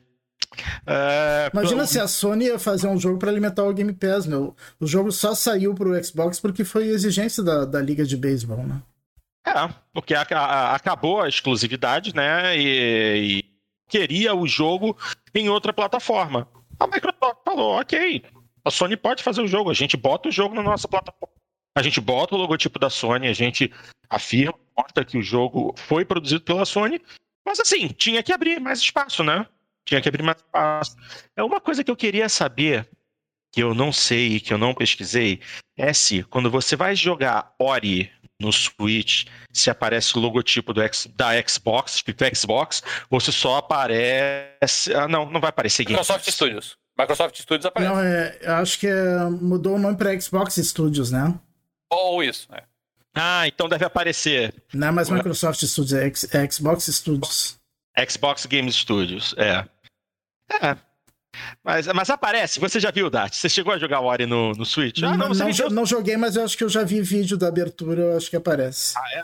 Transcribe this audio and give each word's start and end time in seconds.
É, 0.85 1.49
Imagina 1.53 1.85
se 1.85 1.99
a 1.99 2.07
Sony 2.07 2.45
ia 2.45 2.59
fazer 2.59 2.87
um 2.87 2.99
jogo 2.99 3.17
para 3.17 3.29
alimentar 3.29 3.63
o 3.63 3.73
Game 3.73 3.93
Pass, 3.93 4.25
meu. 4.25 4.55
O 4.79 4.85
jogo 4.85 5.11
só 5.11 5.33
saiu 5.33 5.73
pro 5.73 6.01
Xbox 6.03 6.39
porque 6.39 6.63
foi 6.63 6.87
exigência 6.87 7.43
da, 7.43 7.65
da 7.65 7.81
Liga 7.81 8.05
de 8.05 8.17
Beisebol, 8.17 8.65
né? 8.65 8.81
É, 9.45 9.73
porque 9.93 10.13
a, 10.13 10.21
a, 10.21 10.75
acabou 10.75 11.21
a 11.21 11.27
exclusividade, 11.27 12.15
né? 12.15 12.57
E, 12.57 13.39
e, 13.39 13.45
queria 13.89 14.33
o 14.33 14.47
jogo 14.47 14.97
em 15.35 15.49
outra 15.49 15.73
plataforma. 15.73 16.47
A 16.79 16.87
Microsoft 16.87 17.39
falou, 17.45 17.79
ok, 17.79 18.23
a 18.63 18.71
Sony 18.71 18.95
pode 18.95 19.21
fazer 19.21 19.41
o 19.41 19.47
jogo, 19.47 19.69
a 19.69 19.73
gente 19.73 19.97
bota 19.97 20.29
o 20.29 20.31
jogo 20.31 20.55
na 20.55 20.63
nossa 20.63 20.87
plataforma. 20.87 21.33
A 21.75 21.81
gente 21.81 21.99
bota 21.99 22.35
o 22.35 22.37
logotipo 22.37 22.79
da 22.79 22.89
Sony, 22.89 23.27
a 23.27 23.33
gente 23.33 23.71
afirma, 24.09 24.53
mostra 24.77 25.03
que 25.03 25.17
o 25.17 25.23
jogo 25.23 25.73
foi 25.77 26.05
produzido 26.05 26.41
pela 26.41 26.65
Sony, 26.65 27.01
mas 27.45 27.59
assim, 27.59 27.87
tinha 27.87 28.23
que 28.23 28.31
abrir 28.31 28.59
mais 28.59 28.79
espaço, 28.79 29.23
né? 29.23 29.45
Tinha 29.85 30.01
que 30.01 30.07
abrir 30.07 30.23
mais 30.23 30.37
espaço. 30.37 30.95
É 31.35 31.43
uma 31.43 31.59
coisa 31.59 31.83
que 31.83 31.91
eu 31.91 31.95
queria 31.95 32.29
saber, 32.29 32.87
que 33.51 33.61
eu 33.61 33.73
não 33.73 33.91
sei, 33.91 34.39
que 34.39 34.53
eu 34.53 34.57
não 34.57 34.73
pesquisei, 34.73 35.39
é 35.77 35.93
se 35.93 36.23
quando 36.23 36.49
você 36.49 36.75
vai 36.75 36.95
jogar 36.95 37.53
Ori 37.59 38.11
no 38.39 38.51
Switch, 38.51 39.25
se 39.51 39.69
aparece 39.69 40.17
o 40.17 40.21
logotipo 40.21 40.73
do 40.73 40.81
X, 40.81 41.07
da 41.15 41.29
Xbox, 41.47 42.01
tipo 42.03 42.23
Xbox, 42.35 42.83
ou 43.09 43.19
se 43.19 43.31
só 43.31 43.57
aparece. 43.57 44.93
Ah, 44.93 45.07
não, 45.07 45.29
não 45.29 45.39
vai 45.39 45.49
aparecer 45.49 45.87
Microsoft 45.87 46.29
Studios. 46.29 46.77
Microsoft 46.97 47.39
Studios 47.39 47.65
aparece. 47.65 47.93
Não, 47.93 48.01
é, 48.01 48.39
acho 48.59 48.79
que 48.79 48.87
é, 48.87 49.23
mudou 49.29 49.75
o 49.75 49.79
nome 49.79 49.97
para 49.97 50.19
Xbox 50.19 50.55
Studios, 50.55 51.11
né? 51.11 51.33
Ou 51.89 52.23
isso, 52.23 52.47
é. 52.53 52.63
Ah, 53.15 53.47
então 53.47 53.69
deve 53.69 53.85
aparecer. 53.85 54.53
Não 54.73 54.87
é 54.87 54.91
mais 54.91 55.09
Microsoft 55.09 55.63
Studios, 55.63 55.93
é, 55.93 56.05
X, 56.05 56.33
é 56.33 56.51
Xbox 56.51 56.85
Studios. 56.85 57.57
Xbox 58.09 58.45
Game 58.45 58.71
Studios, 58.71 59.35
é. 59.37 59.65
É. 60.49 60.77
Mas, 61.63 61.87
mas 61.87 62.09
aparece, 62.09 62.59
você 62.59 62.79
já 62.79 62.91
viu, 62.91 63.09
Dart? 63.09 63.33
Você 63.33 63.49
chegou 63.49 63.73
a 63.73 63.77
jogar 63.77 64.01
o 64.01 64.05
Ori 64.05 64.25
no, 64.25 64.51
no 64.51 64.65
Switch? 64.65 65.01
Ah, 65.01 65.17
não, 65.17 65.29
não, 65.29 65.35
não, 65.35 65.69
não, 65.69 65.85
joguei, 65.85 66.15
mas 66.15 66.35
eu 66.35 66.43
acho 66.43 66.57
que 66.57 66.63
eu 66.63 66.69
já 66.69 66.83
vi 66.83 67.01
vídeo 67.01 67.37
da 67.37 67.47
abertura, 67.47 68.01
eu 68.01 68.17
acho 68.17 68.29
que 68.29 68.35
aparece. 68.35 68.93
Ah, 68.97 69.17
é? 69.17 69.23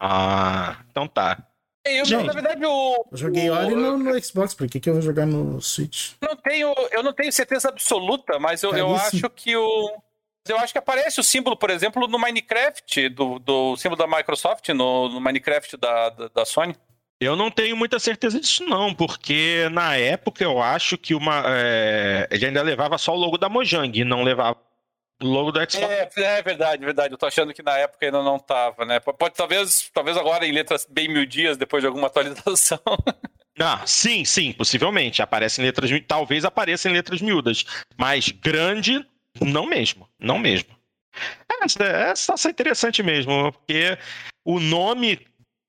Ah, 0.00 0.76
então 0.90 1.06
tá. 1.06 1.38
Eu, 1.84 2.04
Gente, 2.04 2.26
na 2.26 2.32
verdade, 2.32 2.64
o. 2.64 3.06
Eu 3.10 3.18
joguei 3.18 3.50
o... 3.50 3.54
Ori 3.54 3.74
no, 3.74 3.98
no, 3.98 4.22
Xbox, 4.22 4.54
por 4.54 4.68
que, 4.68 4.78
que 4.78 4.88
eu 4.88 4.94
vou 4.94 5.02
jogar 5.02 5.26
no 5.26 5.60
Switch? 5.60 6.12
Não 6.20 6.36
tenho, 6.36 6.72
eu 6.92 7.02
não 7.02 7.12
tenho 7.12 7.32
certeza 7.32 7.68
absoluta, 7.68 8.38
mas 8.38 8.62
eu, 8.62 8.72
eu 8.72 8.94
acho 8.94 9.28
que 9.30 9.56
o. 9.56 10.00
Eu 10.48 10.58
acho 10.58 10.72
que 10.72 10.78
aparece 10.78 11.20
o 11.20 11.24
símbolo, 11.24 11.56
por 11.56 11.70
exemplo, 11.70 12.08
no 12.08 12.18
Minecraft, 12.18 13.08
do, 13.10 13.38
do 13.38 13.76
símbolo 13.76 13.96
da 13.96 14.16
Microsoft, 14.16 14.68
no, 14.70 15.08
no 15.08 15.20
Minecraft 15.20 15.76
da, 15.76 16.10
da, 16.10 16.28
da 16.28 16.44
Sony. 16.44 16.74
Eu 17.22 17.36
não 17.36 17.52
tenho 17.52 17.76
muita 17.76 18.00
certeza 18.00 18.40
disso, 18.40 18.64
não, 18.64 18.92
porque 18.92 19.68
na 19.70 19.96
época 19.96 20.42
eu 20.42 20.60
acho 20.60 20.98
que 20.98 21.14
uma. 21.14 21.44
É, 21.46 22.26
ele 22.32 22.46
ainda 22.46 22.60
levava 22.62 22.98
só 22.98 23.12
o 23.14 23.16
logo 23.16 23.38
da 23.38 23.48
Mojang 23.48 23.96
e 23.96 24.04
não 24.04 24.24
levava 24.24 24.58
o 25.22 25.26
logo 25.28 25.52
do 25.52 25.60
Xbox. 25.60 26.16
É, 26.16 26.38
é 26.38 26.42
verdade, 26.42 26.84
verdade. 26.84 27.14
Eu 27.14 27.18
tô 27.18 27.26
achando 27.26 27.54
que 27.54 27.62
na 27.62 27.78
época 27.78 28.04
ainda 28.04 28.20
não 28.24 28.40
tava, 28.40 28.84
né? 28.84 28.98
Pode, 28.98 29.36
talvez, 29.36 29.88
talvez 29.94 30.16
agora 30.16 30.44
em 30.44 30.50
letras 30.50 30.84
bem 30.90 31.06
mil 31.06 31.24
dias, 31.24 31.56
depois 31.56 31.80
de 31.80 31.86
alguma 31.86 32.08
atualização. 32.08 32.80
Ah, 33.60 33.82
sim, 33.86 34.24
sim, 34.24 34.50
possivelmente. 34.50 35.20
Aparece 35.20 35.60
em 35.60 35.64
letras. 35.64 35.90
Talvez 36.08 36.42
apareça 36.42 36.88
em 36.88 36.92
letras 36.94 37.20
miúdas. 37.20 37.66
Mas 37.98 38.30
grande, 38.30 39.06
não 39.42 39.66
mesmo. 39.66 40.08
Não 40.18 40.38
mesmo. 40.38 40.70
Essa, 41.60 41.84
essa 42.32 42.48
é 42.48 42.50
interessante 42.50 43.02
mesmo, 43.02 43.52
porque 43.52 43.98
o 44.42 44.58
nome 44.58 45.20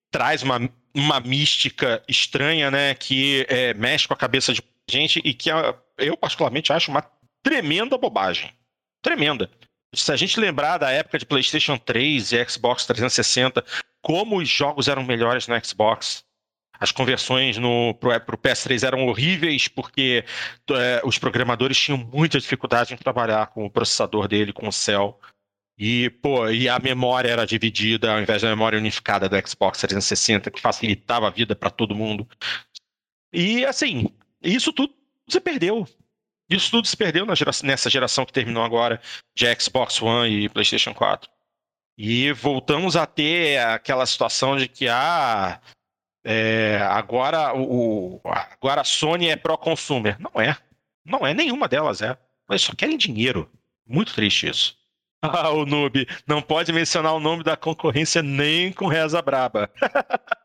traz 0.09 0.41
uma 0.43 0.59
uma 0.95 1.19
mística 1.19 2.03
estranha, 2.07 2.69
né? 2.69 2.93
Que 2.95 3.45
é, 3.49 3.73
mexe 3.73 4.07
com 4.07 4.13
a 4.13 4.17
cabeça 4.17 4.53
de 4.53 4.61
gente 4.89 5.21
e 5.23 5.33
que 5.33 5.49
eu, 5.97 6.17
particularmente, 6.17 6.71
acho 6.71 6.91
uma 6.91 7.05
tremenda 7.41 7.97
bobagem. 7.97 8.51
Tremenda. 9.01 9.49
Se 9.93 10.11
a 10.11 10.15
gente 10.15 10.39
lembrar 10.39 10.77
da 10.77 10.89
época 10.89 11.19
de 11.19 11.25
PlayStation 11.25 11.77
3 11.77 12.31
e 12.31 12.49
Xbox 12.49 12.85
360, 12.85 13.63
como 14.01 14.37
os 14.37 14.49
jogos 14.49 14.87
eram 14.87 15.03
melhores 15.03 15.47
no 15.47 15.65
Xbox, 15.65 16.23
as 16.79 16.91
conversões 16.91 17.57
no, 17.57 17.93
pro, 17.93 18.19
pro 18.21 18.37
PS3 18.37 18.85
eram 18.85 19.07
horríveis 19.07 19.67
porque 19.67 20.25
é, 20.71 21.01
os 21.05 21.17
programadores 21.17 21.77
tinham 21.77 21.97
muita 21.97 22.39
dificuldade 22.39 22.93
em 22.93 22.97
trabalhar 22.97 23.47
com 23.47 23.65
o 23.65 23.69
processador 23.69 24.27
dele, 24.27 24.51
com 24.51 24.67
o 24.67 24.71
Cell. 24.71 25.17
E, 25.77 26.09
pô, 26.09 26.49
e 26.49 26.69
a 26.69 26.77
memória 26.79 27.29
era 27.29 27.45
dividida 27.45 28.13
ao 28.13 28.21
invés 28.21 28.41
da 28.41 28.49
memória 28.49 28.77
unificada 28.77 29.27
do 29.27 29.47
Xbox 29.47 29.79
360, 29.79 30.51
que 30.51 30.61
facilitava 30.61 31.27
a 31.27 31.31
vida 31.31 31.55
para 31.55 31.69
todo 31.69 31.95
mundo. 31.95 32.27
E, 33.31 33.65
assim, 33.65 34.07
isso 34.41 34.71
tudo 34.71 34.93
se 35.27 35.39
perdeu. 35.39 35.87
Isso 36.49 36.69
tudo 36.69 36.87
se 36.87 36.95
perdeu 36.95 37.25
nessa 37.63 37.89
geração 37.89 38.25
que 38.25 38.33
terminou 38.33 38.63
agora 38.63 39.01
de 39.35 39.45
Xbox 39.59 40.01
One 40.01 40.45
e 40.45 40.49
PlayStation 40.49 40.93
4. 40.93 41.29
E 41.97 42.31
voltamos 42.33 42.95
a 42.95 43.05
ter 43.05 43.59
aquela 43.59 44.05
situação 44.05 44.57
de 44.57 44.67
que 44.67 44.87
ah, 44.87 45.59
é, 46.23 46.79
agora, 46.83 47.55
o, 47.55 48.21
agora 48.23 48.81
a 48.81 48.85
Sony 48.85 49.29
é 49.29 49.35
pró-consumer. 49.35 50.17
Não 50.19 50.41
é. 50.41 50.57
Não 51.05 51.25
é, 51.25 51.33
nenhuma 51.33 51.67
delas 51.67 52.01
é. 52.01 52.17
Mas 52.47 52.61
só 52.61 52.73
querem 52.73 52.97
dinheiro. 52.97 53.49
Muito 53.85 54.13
triste 54.13 54.47
isso. 54.47 54.77
Ah, 55.25 55.51
o 55.51 55.65
noob, 55.65 56.05
não 56.27 56.41
pode 56.41 56.73
mencionar 56.73 57.13
o 57.13 57.19
nome 57.19 57.43
da 57.43 57.55
concorrência 57.55 58.21
nem 58.21 58.73
com 58.73 58.87
reza 58.87 59.21
braba. 59.21 59.69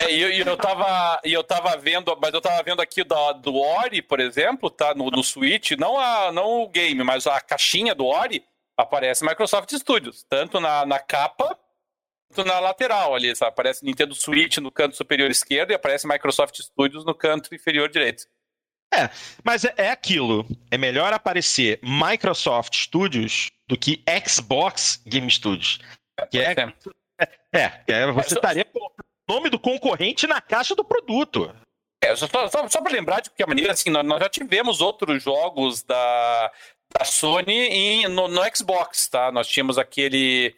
é, 0.00 0.12
e 0.12 0.20
eu, 0.20 0.30
eu, 0.30 0.56
tava, 0.56 1.20
eu 1.24 1.42
tava 1.42 1.76
vendo, 1.76 2.16
mas 2.22 2.32
eu 2.32 2.40
tava 2.40 2.62
vendo 2.62 2.80
aqui 2.80 3.02
do, 3.02 3.32
do 3.34 3.56
Ori, 3.56 4.00
por 4.00 4.20
exemplo, 4.20 4.70
tá 4.70 4.94
no, 4.94 5.10
no 5.10 5.24
Switch, 5.24 5.72
não, 5.72 5.98
a, 5.98 6.30
não 6.30 6.62
o 6.62 6.68
game, 6.68 7.02
mas 7.02 7.26
a 7.26 7.40
caixinha 7.40 7.92
do 7.92 8.06
Ori, 8.06 8.44
aparece 8.76 9.24
Microsoft 9.24 9.72
Studios, 9.74 10.24
tanto 10.28 10.60
na, 10.60 10.86
na 10.86 11.00
capa 11.00 11.58
quanto 12.28 12.46
na 12.46 12.60
lateral 12.60 13.14
ali, 13.14 13.34
sabe? 13.34 13.50
Aparece 13.50 13.84
Nintendo 13.84 14.14
Switch 14.14 14.58
no 14.58 14.70
canto 14.70 14.96
superior 14.96 15.30
esquerdo 15.30 15.70
e 15.70 15.74
aparece 15.74 16.06
Microsoft 16.06 16.60
Studios 16.60 17.04
no 17.04 17.14
canto 17.14 17.54
inferior 17.54 17.88
direito. 17.88 18.24
É, 18.92 19.10
mas 19.44 19.64
é, 19.64 19.74
é 19.76 19.90
aquilo. 19.90 20.46
É 20.70 20.78
melhor 20.78 21.12
aparecer 21.12 21.80
Microsoft 21.82 22.74
Studios 22.74 23.50
do 23.68 23.76
que 23.76 24.02
Xbox 24.26 25.00
Game 25.06 25.30
Studios. 25.30 25.78
Que 26.30 26.38
é, 26.38 26.54
é, 27.52 27.72
é, 27.86 28.12
você 28.12 28.34
estaria 28.34 28.64
com 28.64 28.80
o 28.80 29.32
nome 29.32 29.50
do 29.50 29.58
concorrente 29.58 30.26
na 30.26 30.40
caixa 30.40 30.74
do 30.74 30.84
produto. 30.84 31.54
É, 32.02 32.14
só, 32.16 32.26
só, 32.48 32.68
só 32.68 32.80
para 32.80 32.92
lembrar 32.92 33.20
de 33.20 33.30
que 33.30 33.44
maneira 33.46 33.72
assim, 33.72 33.90
nós, 33.90 34.04
nós, 34.04 34.20
já 34.20 34.28
tivemos 34.28 34.80
outros 34.80 35.22
jogos 35.22 35.82
da, 35.82 36.52
da 36.96 37.04
Sony 37.04 37.52
em, 37.52 38.08
no, 38.08 38.28
no 38.28 38.40
Xbox, 38.56 39.08
tá? 39.08 39.30
Nós 39.30 39.46
tínhamos 39.46 39.78
aquele. 39.78 40.56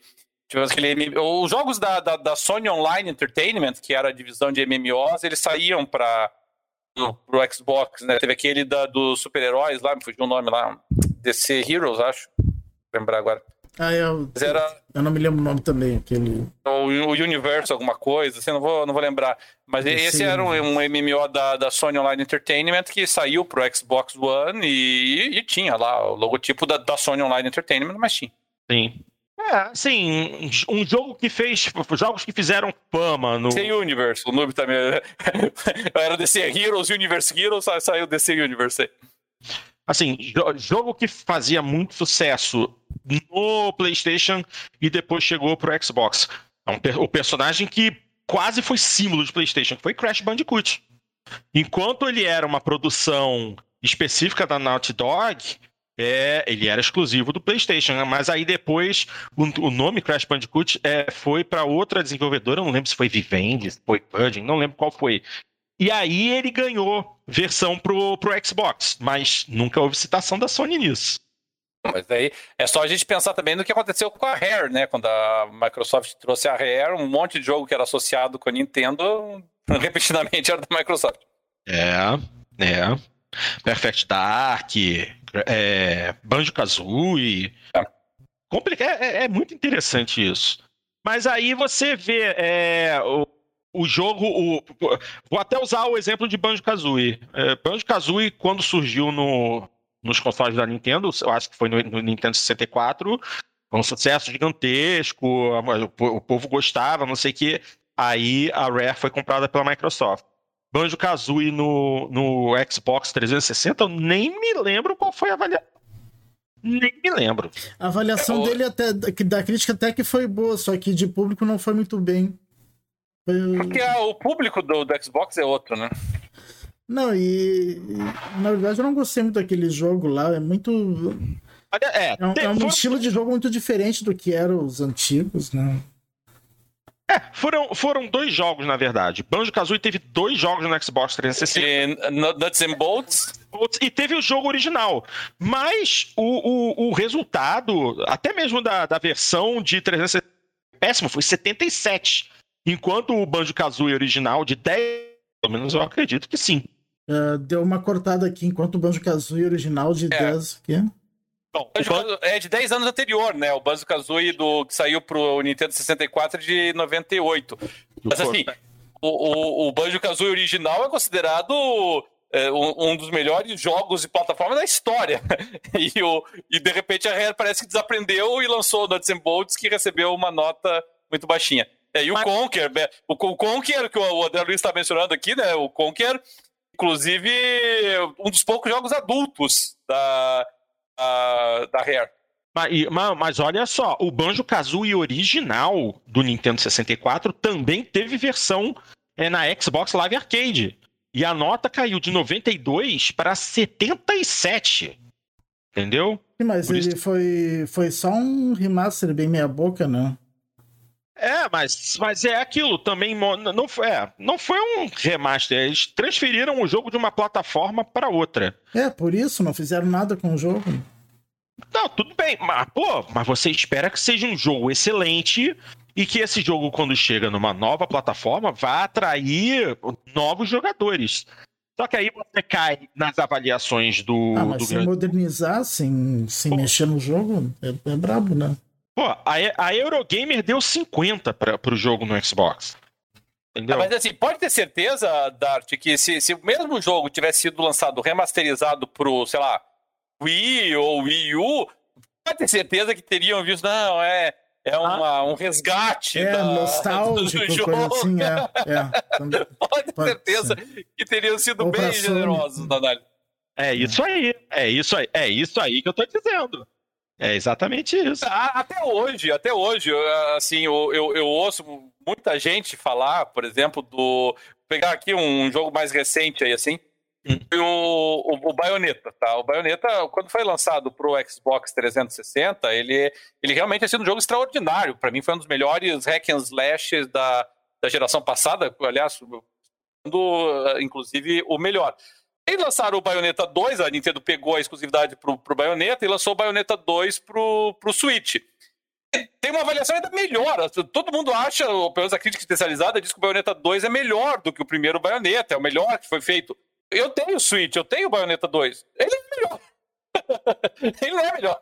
Tivemos 0.48 0.70
aquele 0.72 1.18
os 1.18 1.50
jogos 1.50 1.78
da, 1.78 2.00
da, 2.00 2.16
da, 2.16 2.36
Sony 2.36 2.68
Online 2.68 3.10
Entertainment, 3.10 3.74
que 3.74 3.94
era 3.94 4.08
a 4.08 4.12
divisão 4.12 4.50
de 4.50 4.64
MMOs, 4.66 5.22
eles 5.22 5.38
saíam 5.38 5.86
para 5.86 6.30
pro 6.94 7.52
Xbox, 7.52 8.02
né? 8.02 8.18
Teve 8.18 8.32
aquele 8.32 8.64
da, 8.64 8.84
dos 8.84 9.22
super-heróis 9.22 9.80
lá, 9.80 9.94
me 9.94 10.02
fugiu 10.02 10.24
o 10.24 10.26
nome 10.26 10.50
lá, 10.50 10.78
DC 11.22 11.64
Heroes, 11.68 12.00
acho. 12.00 12.28
Lembrar 12.92 13.18
agora. 13.18 13.42
Ah, 13.78 13.92
eu, 13.92 14.30
era... 14.42 14.82
eu 14.92 15.02
não 15.02 15.10
me 15.10 15.18
lembro 15.18 15.40
o 15.40 15.42
nome 15.42 15.60
também, 15.60 15.96
aquele. 15.96 16.46
O, 16.66 16.70
o 16.70 17.10
Universo, 17.12 17.72
alguma 17.72 17.94
coisa, 17.94 18.38
assim, 18.38 18.50
não 18.50 18.60
vou, 18.60 18.84
não 18.84 18.92
vou 18.92 19.02
lembrar. 19.02 19.38
Mas 19.66 19.86
esse 19.86 20.22
era 20.22 20.42
um, 20.42 20.50
um, 20.50 20.74
MMO 20.74 21.28
da, 21.28 21.56
da 21.56 21.70
Sony 21.70 21.98
Online 21.98 22.22
Entertainment 22.22 22.82
que 22.84 23.06
saiu 23.06 23.44
pro 23.44 23.62
Xbox 23.74 24.16
One 24.16 24.66
e, 24.66 25.38
e 25.38 25.42
tinha 25.44 25.76
lá 25.76 26.10
o 26.10 26.16
logotipo 26.16 26.66
da, 26.66 26.76
da 26.76 26.96
Sony 26.96 27.22
Online 27.22 27.48
Entertainment, 27.48 27.94
mas 27.96 28.12
tinha. 28.12 28.32
Sim. 28.70 29.00
É, 29.48 29.56
assim, 29.70 30.50
um 30.68 30.84
jogo 30.84 31.14
que 31.14 31.30
fez. 31.30 31.72
Jogos 31.92 32.24
que 32.24 32.32
fizeram 32.32 32.74
fama 32.90 33.38
no. 33.38 33.48
DC 33.48 33.72
Universe, 33.72 34.22
o 34.26 34.32
noob 34.32 34.52
também. 34.52 34.76
Era 35.94 36.16
DC 36.16 36.40
Heroes, 36.58 36.90
Universe 36.90 37.40
Heroes, 37.40 37.64
saiu 37.80 38.06
DC 38.06 38.34
Universe 38.34 38.82
aí. 38.82 38.90
Assim, 39.90 40.16
jogo 40.54 40.94
que 40.94 41.08
fazia 41.08 41.60
muito 41.60 41.94
sucesso 41.94 42.72
no 43.04 43.72
PlayStation 43.72 44.40
e 44.80 44.88
depois 44.88 45.24
chegou 45.24 45.56
pro 45.56 45.72
Xbox. 45.82 46.28
Um, 46.64 47.02
o 47.02 47.08
personagem 47.08 47.66
que 47.66 47.96
quase 48.24 48.62
foi 48.62 48.78
símbolo 48.78 49.24
de 49.24 49.32
PlayStation, 49.32 49.76
foi 49.82 49.92
Crash 49.92 50.20
Bandicoot. 50.20 50.80
enquanto 51.52 52.08
ele 52.08 52.22
era 52.22 52.46
uma 52.46 52.60
produção 52.60 53.56
específica 53.82 54.46
da 54.46 54.60
Naughty 54.60 54.92
Dog, 54.92 55.56
é, 55.98 56.44
ele 56.46 56.68
era 56.68 56.80
exclusivo 56.80 57.32
do 57.32 57.40
PlayStation, 57.40 57.94
né? 57.94 58.04
mas 58.04 58.30
aí 58.30 58.44
depois 58.44 59.08
o, 59.36 59.66
o 59.66 59.70
nome 59.72 60.00
Crash 60.00 60.24
Bandicoot 60.24 60.78
é, 60.84 61.10
foi 61.10 61.42
para 61.42 61.64
outra 61.64 62.00
desenvolvedora, 62.00 62.62
não 62.62 62.70
lembro 62.70 62.88
se 62.88 62.94
foi 62.94 63.08
Vivendi, 63.08 63.68
se 63.72 63.82
foi 63.84 64.00
Virgin, 64.14 64.42
não 64.42 64.56
lembro 64.56 64.76
qual 64.76 64.92
foi. 64.92 65.20
E 65.80 65.90
aí 65.90 66.30
ele 66.30 66.52
ganhou 66.52 67.19
versão 67.30 67.78
pro, 67.78 68.18
pro 68.18 68.32
Xbox, 68.44 68.96
mas 69.00 69.46
nunca 69.48 69.80
houve 69.80 69.96
citação 69.96 70.38
da 70.38 70.48
Sony 70.48 70.78
nisso. 70.78 71.18
Mas 71.84 72.10
aí 72.10 72.30
é 72.58 72.66
só 72.66 72.82
a 72.82 72.86
gente 72.86 73.06
pensar 73.06 73.32
também 73.32 73.56
no 73.56 73.64
que 73.64 73.72
aconteceu 73.72 74.10
com 74.10 74.26
a 74.26 74.34
Rare, 74.34 74.70
né? 74.70 74.86
Quando 74.86 75.06
a 75.06 75.48
Microsoft 75.50 76.14
trouxe 76.20 76.46
a 76.46 76.52
Rare, 76.52 76.92
um 76.92 77.08
monte 77.08 77.38
de 77.38 77.46
jogo 77.46 77.66
que 77.66 77.72
era 77.72 77.84
associado 77.84 78.38
com 78.38 78.48
a 78.48 78.52
Nintendo, 78.52 79.42
repetidamente 79.80 80.50
era 80.50 80.60
da 80.60 80.76
Microsoft. 80.76 81.20
É, 81.66 82.18
é. 82.58 83.10
Perfect 83.62 84.06
Dark, 84.06 84.72
é, 85.46 86.14
Banjo 86.22 86.52
Kazooie. 86.52 87.54
É. 87.74 87.86
Complica 88.50 88.84
é, 88.84 88.88
é, 88.88 89.24
é, 89.24 89.28
muito 89.28 89.54
interessante 89.54 90.28
isso. 90.28 90.58
Mas 91.04 91.26
aí 91.26 91.54
você 91.54 91.96
vê 91.96 92.34
é, 92.36 93.00
o, 93.02 93.26
o 93.72 93.86
jogo. 93.86 94.24
O, 94.26 94.62
vou 95.30 95.40
até 95.40 95.58
usar 95.58 95.86
o 95.86 95.96
exemplo 95.96 96.28
de 96.28 96.36
Banjo 96.36 96.62
Kazooie. 96.62 97.20
É, 97.32 97.56
Banjo 97.56 97.84
Kazooie, 97.84 98.30
quando 98.30 98.62
surgiu 98.62 99.12
no, 99.12 99.68
nos 100.02 100.20
consoles 100.20 100.56
da 100.56 100.66
Nintendo, 100.66 101.10
eu 101.22 101.30
acho 101.30 101.50
que 101.50 101.56
foi 101.56 101.68
no, 101.68 101.82
no 101.82 102.00
Nintendo 102.00 102.36
64, 102.36 103.18
foi 103.70 103.80
um 103.80 103.82
sucesso 103.82 104.30
gigantesco, 104.30 105.26
o, 105.26 106.16
o 106.16 106.20
povo 106.20 106.48
gostava, 106.48 107.06
não 107.06 107.16
sei 107.16 107.30
o 107.30 107.34
quê. 107.34 107.62
Aí 107.96 108.50
a 108.52 108.62
Rare 108.62 108.96
foi 108.96 109.10
comprada 109.10 109.48
pela 109.48 109.64
Microsoft. 109.64 110.24
Banjo 110.72 110.96
Kazooie 110.96 111.50
no, 111.50 112.08
no 112.10 112.54
Xbox 112.70 113.12
360, 113.12 113.84
eu 113.84 113.88
nem 113.88 114.30
me 114.30 114.54
lembro 114.62 114.96
qual 114.96 115.12
foi 115.12 115.30
a 115.30 115.34
avaliação. 115.34 115.68
Nem 116.62 116.92
me 117.02 117.10
lembro. 117.10 117.50
A 117.78 117.86
avaliação 117.88 118.42
dele 118.42 118.64
até 118.64 118.92
da 118.92 119.42
crítica 119.42 119.72
até 119.72 119.92
que 119.92 120.04
foi 120.04 120.26
boa, 120.26 120.56
só 120.56 120.76
que 120.76 120.94
de 120.94 121.06
público 121.06 121.44
não 121.44 121.58
foi 121.58 121.74
muito 121.74 121.98
bem. 121.98 122.38
Porque 123.56 123.80
é, 123.80 123.96
o 123.98 124.14
público 124.14 124.62
do, 124.62 124.84
do 124.84 125.04
Xbox 125.04 125.36
é 125.38 125.44
outro, 125.44 125.76
né? 125.76 125.90
Não, 126.88 127.14
e, 127.14 127.80
na 128.40 128.50
verdade 128.50 128.80
eu 128.80 128.84
não 128.84 128.94
gostei 128.94 129.22
muito 129.22 129.36
daquele 129.36 129.70
jogo 129.70 130.08
lá, 130.08 130.34
é 130.34 130.40
muito. 130.40 131.16
É, 131.72 132.14
é, 132.14 132.16
um, 132.20 132.34
é 132.36 132.48
um 132.48 132.66
estilo 132.66 132.98
de 132.98 133.10
jogo 133.10 133.30
muito 133.30 133.48
diferente 133.48 134.02
do 134.02 134.12
que 134.12 134.34
eram 134.34 134.64
os 134.64 134.80
antigos, 134.80 135.52
né? 135.52 135.80
É, 137.10 137.20
foram, 137.32 137.74
foram 137.74 138.06
dois 138.06 138.32
jogos, 138.32 138.66
na 138.66 138.76
verdade. 138.76 139.24
Banjo-Kazooie 139.28 139.80
teve 139.80 139.98
dois 139.98 140.38
jogos 140.38 140.64
no 140.64 140.82
Xbox 140.82 141.16
360. 141.16 142.08
E 142.08 142.10
Nuts 142.10 142.62
and 142.62 142.74
Bolts? 142.76 143.32
E 143.80 143.90
teve 143.90 144.14
o 144.14 144.22
jogo 144.22 144.46
original. 144.46 145.04
Mas 145.36 146.12
o, 146.16 146.22
o, 146.22 146.88
o 146.88 146.92
resultado, 146.92 147.96
até 148.06 148.32
mesmo 148.32 148.62
da, 148.62 148.86
da 148.86 148.98
versão 148.98 149.60
de 149.60 149.80
360, 149.80 150.24
péssimo, 150.78 151.08
foi 151.08 151.22
77. 151.22 152.30
Enquanto 152.66 153.14
o 153.14 153.26
Banjo-Kazooie 153.26 153.94
original 153.94 154.44
de 154.44 154.54
10, 154.54 154.80
pelo 155.42 155.52
menos 155.52 155.74
eu 155.74 155.82
acredito 155.82 156.28
que 156.28 156.36
sim. 156.36 156.64
Uh, 157.08 157.38
deu 157.38 157.62
uma 157.62 157.80
cortada 157.80 158.26
aqui, 158.26 158.46
enquanto 158.46 158.76
o 158.76 158.78
Banjo-Kazooie 158.78 159.44
original 159.44 159.92
de 159.94 160.06
é. 160.06 160.08
10, 160.08 160.52
o 160.52 160.62
quê? 160.62 160.84
Bom, 161.52 161.68
é 162.22 162.38
de 162.38 162.48
10 162.48 162.70
anos 162.70 162.86
anterior, 162.86 163.34
né? 163.34 163.52
O 163.52 163.60
Banjo 163.60 163.84
Kazooie 163.84 164.32
do, 164.32 164.64
que 164.64 164.74
saiu 164.74 165.00
pro 165.00 165.40
Nintendo 165.40 165.72
64 165.72 166.40
de 166.40 166.72
98. 166.74 167.58
Mas 168.04 168.20
assim, 168.20 168.44
o, 169.02 169.08
o, 169.08 169.68
o 169.68 169.72
Banjo 169.72 169.98
Kazooie 169.98 170.30
original 170.30 170.84
é 170.84 170.88
considerado 170.88 171.52
é, 172.32 172.52
um, 172.52 172.90
um, 172.90 172.96
dos 172.96 173.10
melhores 173.10 173.60
jogos 173.60 174.02
de 174.02 174.08
plataforma 174.08 174.54
da 174.54 174.62
história. 174.62 175.20
e, 175.76 176.00
o, 176.00 176.24
e 176.48 176.60
de 176.60 176.70
repente 176.70 177.08
a 177.08 177.12
Rare 177.12 177.34
parece 177.36 177.62
que 177.62 177.66
desaprendeu 177.66 178.40
e 178.40 178.46
lançou 178.46 178.84
o 178.84 178.88
Nuts 178.88 179.10
and 179.10 179.18
Bolts, 179.18 179.56
que 179.56 179.68
recebeu 179.68 180.14
uma 180.14 180.30
nota 180.30 180.84
muito 181.10 181.26
baixinha. 181.26 181.66
É, 181.94 182.04
e 182.04 182.10
o 182.10 182.14
Mas... 182.14 182.24
Conker, 182.24 182.72
né? 182.72 182.86
o, 183.08 183.14
o 183.14 183.36
Conker, 183.36 183.90
que 183.90 183.98
o 183.98 184.26
André 184.26 184.42
Luiz 184.42 184.56
está 184.56 184.72
mencionando 184.72 185.12
aqui, 185.12 185.34
né? 185.34 185.54
O 185.54 185.68
Conker, 185.68 186.20
inclusive, 186.74 187.30
um 188.18 188.30
dos 188.30 188.44
poucos 188.44 188.70
jogos 188.70 188.92
adultos 188.92 189.76
da 189.88 190.46
da 191.72 191.78
Rare. 191.78 192.10
Mas, 192.54 192.86
mas, 193.16 193.38
olha 193.38 193.64
só, 193.64 193.96
o 194.00 194.10
Banjo 194.10 194.42
Kazooie 194.42 194.94
original 194.94 196.00
do 196.06 196.22
Nintendo 196.22 196.60
64 196.60 197.32
também 197.32 197.84
teve 197.84 198.16
versão 198.16 198.74
é, 199.16 199.30
na 199.30 199.42
Xbox 199.60 199.92
Live 199.92 200.16
Arcade. 200.16 200.78
E 201.14 201.24
a 201.24 201.32
nota 201.32 201.70
caiu 201.70 202.00
de 202.00 202.10
92 202.10 203.12
para 203.12 203.34
77. 203.34 204.98
Entendeu? 205.70 206.20
Sim, 206.40 206.46
mas 206.46 206.66
Por 206.66 206.76
ele 206.76 206.88
isso... 206.88 206.96
foi, 206.96 207.64
foi 207.68 207.90
só 207.90 208.10
um 208.10 208.52
remaster 208.52 209.14
bem 209.14 209.28
meia-boca, 209.28 209.86
né? 209.86 210.16
É, 211.20 211.48
mas, 211.52 211.98
mas 212.00 212.24
é 212.24 212.40
aquilo 212.40 212.78
também. 212.78 213.14
Não 213.14 213.68
foi, 213.68 213.86
é, 213.86 214.10
não 214.18 214.38
foi 214.38 214.58
um 214.58 214.88
remaster. 214.90 215.58
Eles 215.58 215.86
transferiram 215.86 216.62
o 216.62 216.66
jogo 216.66 216.90
de 216.90 216.96
uma 216.96 217.12
plataforma 217.12 217.84
para 217.84 218.08
outra. 218.08 218.58
É, 218.74 218.88
por 218.88 219.14
isso, 219.14 219.42
não 219.42 219.52
fizeram 219.52 219.86
nada 219.86 220.16
com 220.16 220.34
o 220.34 220.38
jogo. 220.38 220.64
Não, 221.74 221.88
tudo 221.90 222.14
bem. 222.16 222.38
Mas, 222.40 222.66
pô, 222.74 223.04
mas 223.14 223.26
você 223.26 223.50
espera 223.50 223.90
que 223.90 224.00
seja 224.00 224.26
um 224.26 224.36
jogo 224.36 224.70
excelente 224.70 225.54
e 225.94 226.06
que 226.06 226.20
esse 226.20 226.40
jogo, 226.40 226.70
quando 226.70 226.96
chega 226.96 227.30
numa 227.30 227.52
nova 227.52 227.86
plataforma, 227.86 228.50
vá 228.50 228.84
atrair 228.84 229.76
novos 230.14 230.48
jogadores. 230.48 231.26
Só 231.78 231.86
que 231.86 231.96
aí 231.96 232.10
você 232.10 232.42
cai 232.42 232.88
nas 232.96 233.18
avaliações 233.18 234.02
do. 234.02 234.34
Ah, 234.38 234.44
mas 234.44 234.58
do 234.58 234.64
se 234.64 234.74
grande... 234.74 234.88
modernizar 234.88 235.64
sem, 235.64 236.26
sem 236.28 236.56
mexer 236.56 236.86
no 236.86 236.98
jogo, 236.98 237.52
é, 237.62 237.68
é 237.68 237.96
brabo, 237.96 238.34
né? 238.34 238.56
Pô, 238.94 239.04
a, 239.04 239.34
a 239.56 239.74
Eurogamer 239.74 240.42
deu 240.42 240.60
50 240.60 241.32
para 241.32 241.58
o 241.72 241.76
jogo 241.76 242.04
no 242.04 242.22
Xbox. 242.22 242.76
Entendeu? 243.54 243.76
Ah, 243.76 243.78
mas 243.78 243.92
assim, 243.92 244.14
pode 244.14 244.38
ter 244.38 244.50
certeza, 244.50 245.28
Dart, 245.30 245.76
que 245.76 245.98
se, 245.98 246.20
se 246.20 246.34
o 246.34 246.40
mesmo 246.44 246.80
jogo 246.80 247.10
tivesse 247.10 247.40
sido 247.40 247.62
lançado 247.62 248.00
remasterizado 248.00 248.86
pro, 248.86 249.26
sei 249.26 249.40
lá, 249.40 249.60
Wii 250.22 250.76
ou 250.76 251.02
Wii 251.02 251.34
U, 251.34 251.68
pode 252.24 252.38
ter 252.38 252.48
certeza 252.48 252.94
que 252.94 253.02
teriam 253.02 253.42
visto, 253.42 253.64
não, 253.64 254.02
é, 254.02 254.34
é 254.64 254.74
ah. 254.74 254.80
uma, 254.80 255.08
ah, 255.08 255.24
um 255.24 255.34
resgate 255.34 256.20
é, 256.20 256.30
da, 256.30 256.44
nostálgico, 256.44 257.46
do 257.46 257.52
jogo. 257.52 257.94
Assim, 257.94 258.16
é, 258.22 258.70
é. 258.72 259.44
pode 259.58 259.92
ter 259.92 260.04
certeza 260.04 260.54
ser. 260.56 260.86
que 260.96 261.04
teriam 261.04 261.38
sido 261.38 261.64
ou 261.64 261.70
bem 261.70 261.92
generosos 261.92 262.68
na 262.68 262.76
análise. 262.76 263.06
É 263.56 263.74
isso 263.74 264.02
aí, 264.02 264.34
é 264.50 264.68
isso 264.68 264.96
aí, 264.96 265.08
é 265.12 265.28
isso 265.28 265.60
aí 265.60 265.82
que 265.82 265.88
eu 265.88 265.92
tô 265.92 266.04
dizendo. 266.06 266.66
É 267.20 267.34
exatamente 267.34 267.96
isso. 267.96 268.24
Até 268.26 268.82
hoje, 268.82 269.30
até 269.30 269.52
hoje, 269.52 269.92
assim, 270.36 270.64
eu, 270.64 270.90
eu, 270.94 271.14
eu 271.14 271.26
ouço 271.26 271.62
muita 272.06 272.38
gente 272.38 272.78
falar, 272.78 273.26
por 273.26 273.44
exemplo, 273.44 273.82
do. 273.82 274.32
Vou 274.32 274.36
pegar 274.66 274.92
aqui 274.92 275.14
um 275.14 275.52
jogo 275.52 275.70
mais 275.70 275.92
recente 275.92 276.42
aí, 276.42 276.52
assim. 276.52 276.78
Hum. 277.26 277.38
O, 277.52 278.34
o, 278.34 278.50
o 278.50 278.52
Bayonetta, 278.54 279.12
tá? 279.20 279.36
O 279.36 279.42
Bayonetta, 279.42 280.08
quando 280.08 280.30
foi 280.30 280.42
lançado 280.42 280.90
pro 280.90 281.14
Xbox 281.28 281.72
360, 281.74 282.72
ele, 282.72 283.12
ele 283.42 283.52
realmente 283.52 283.84
é 283.84 283.88
sido 283.88 284.02
um 284.02 284.06
jogo 284.06 284.18
extraordinário. 284.18 284.96
Para 284.96 285.10
mim, 285.10 285.20
foi 285.20 285.34
um 285.34 285.38
dos 285.38 285.46
melhores 285.46 286.06
hack 286.06 286.26
and 286.30 286.38
slashes 286.38 287.06
da, 287.08 287.46
da 287.82 287.90
geração 287.90 288.22
passada. 288.22 288.74
Aliás, 288.80 289.20
inclusive 290.80 291.42
o 291.46 291.58
melhor. 291.58 291.94
Eles 292.50 292.64
lançaram 292.64 292.98
o 292.98 293.00
Bayonetta 293.00 293.46
2, 293.46 293.80
a 293.80 293.88
Nintendo 293.88 294.20
pegou 294.20 294.56
a 294.56 294.60
exclusividade 294.60 295.14
pro, 295.14 295.38
pro 295.38 295.54
Bayonetta 295.54 296.04
e 296.04 296.08
lançou 296.08 296.32
o 296.32 296.36
Bayonetta 296.36 296.76
2 296.76 297.20
pro, 297.20 297.74
pro 297.74 297.92
Switch. 297.92 298.36
Tem 299.40 299.52
uma 299.52 299.60
avaliação 299.60 299.94
ainda 299.94 300.10
melhor. 300.10 300.68
Todo 300.92 301.12
mundo 301.12 301.32
acha, 301.32 301.64
pelo 301.64 301.92
menos 301.96 302.12
a 302.12 302.18
crítica 302.18 302.42
especializada, 302.42 303.00
diz 303.00 303.12
que 303.12 303.18
o 303.18 303.20
Bayonetta 303.20 303.54
2 303.54 303.84
é 303.84 303.88
melhor 303.88 304.40
do 304.42 304.52
que 304.52 304.62
o 304.62 304.66
primeiro 304.66 304.98
Bayonetta, 304.98 305.54
é 305.54 305.56
o 305.56 305.62
melhor 305.62 305.96
que 305.98 306.08
foi 306.08 306.20
feito. 306.20 306.56
Eu 306.90 307.10
tenho 307.10 307.36
o 307.36 307.40
Switch, 307.40 307.76
eu 307.76 307.84
tenho 307.84 308.08
o 308.08 308.10
Bayonetta 308.10 308.48
2. 308.48 308.84
Ele 308.98 309.14
é 309.14 309.36
melhor. 309.36 309.60
ele 311.02 311.12
não 311.12 311.24
é 311.24 311.32
melhor. 311.32 311.58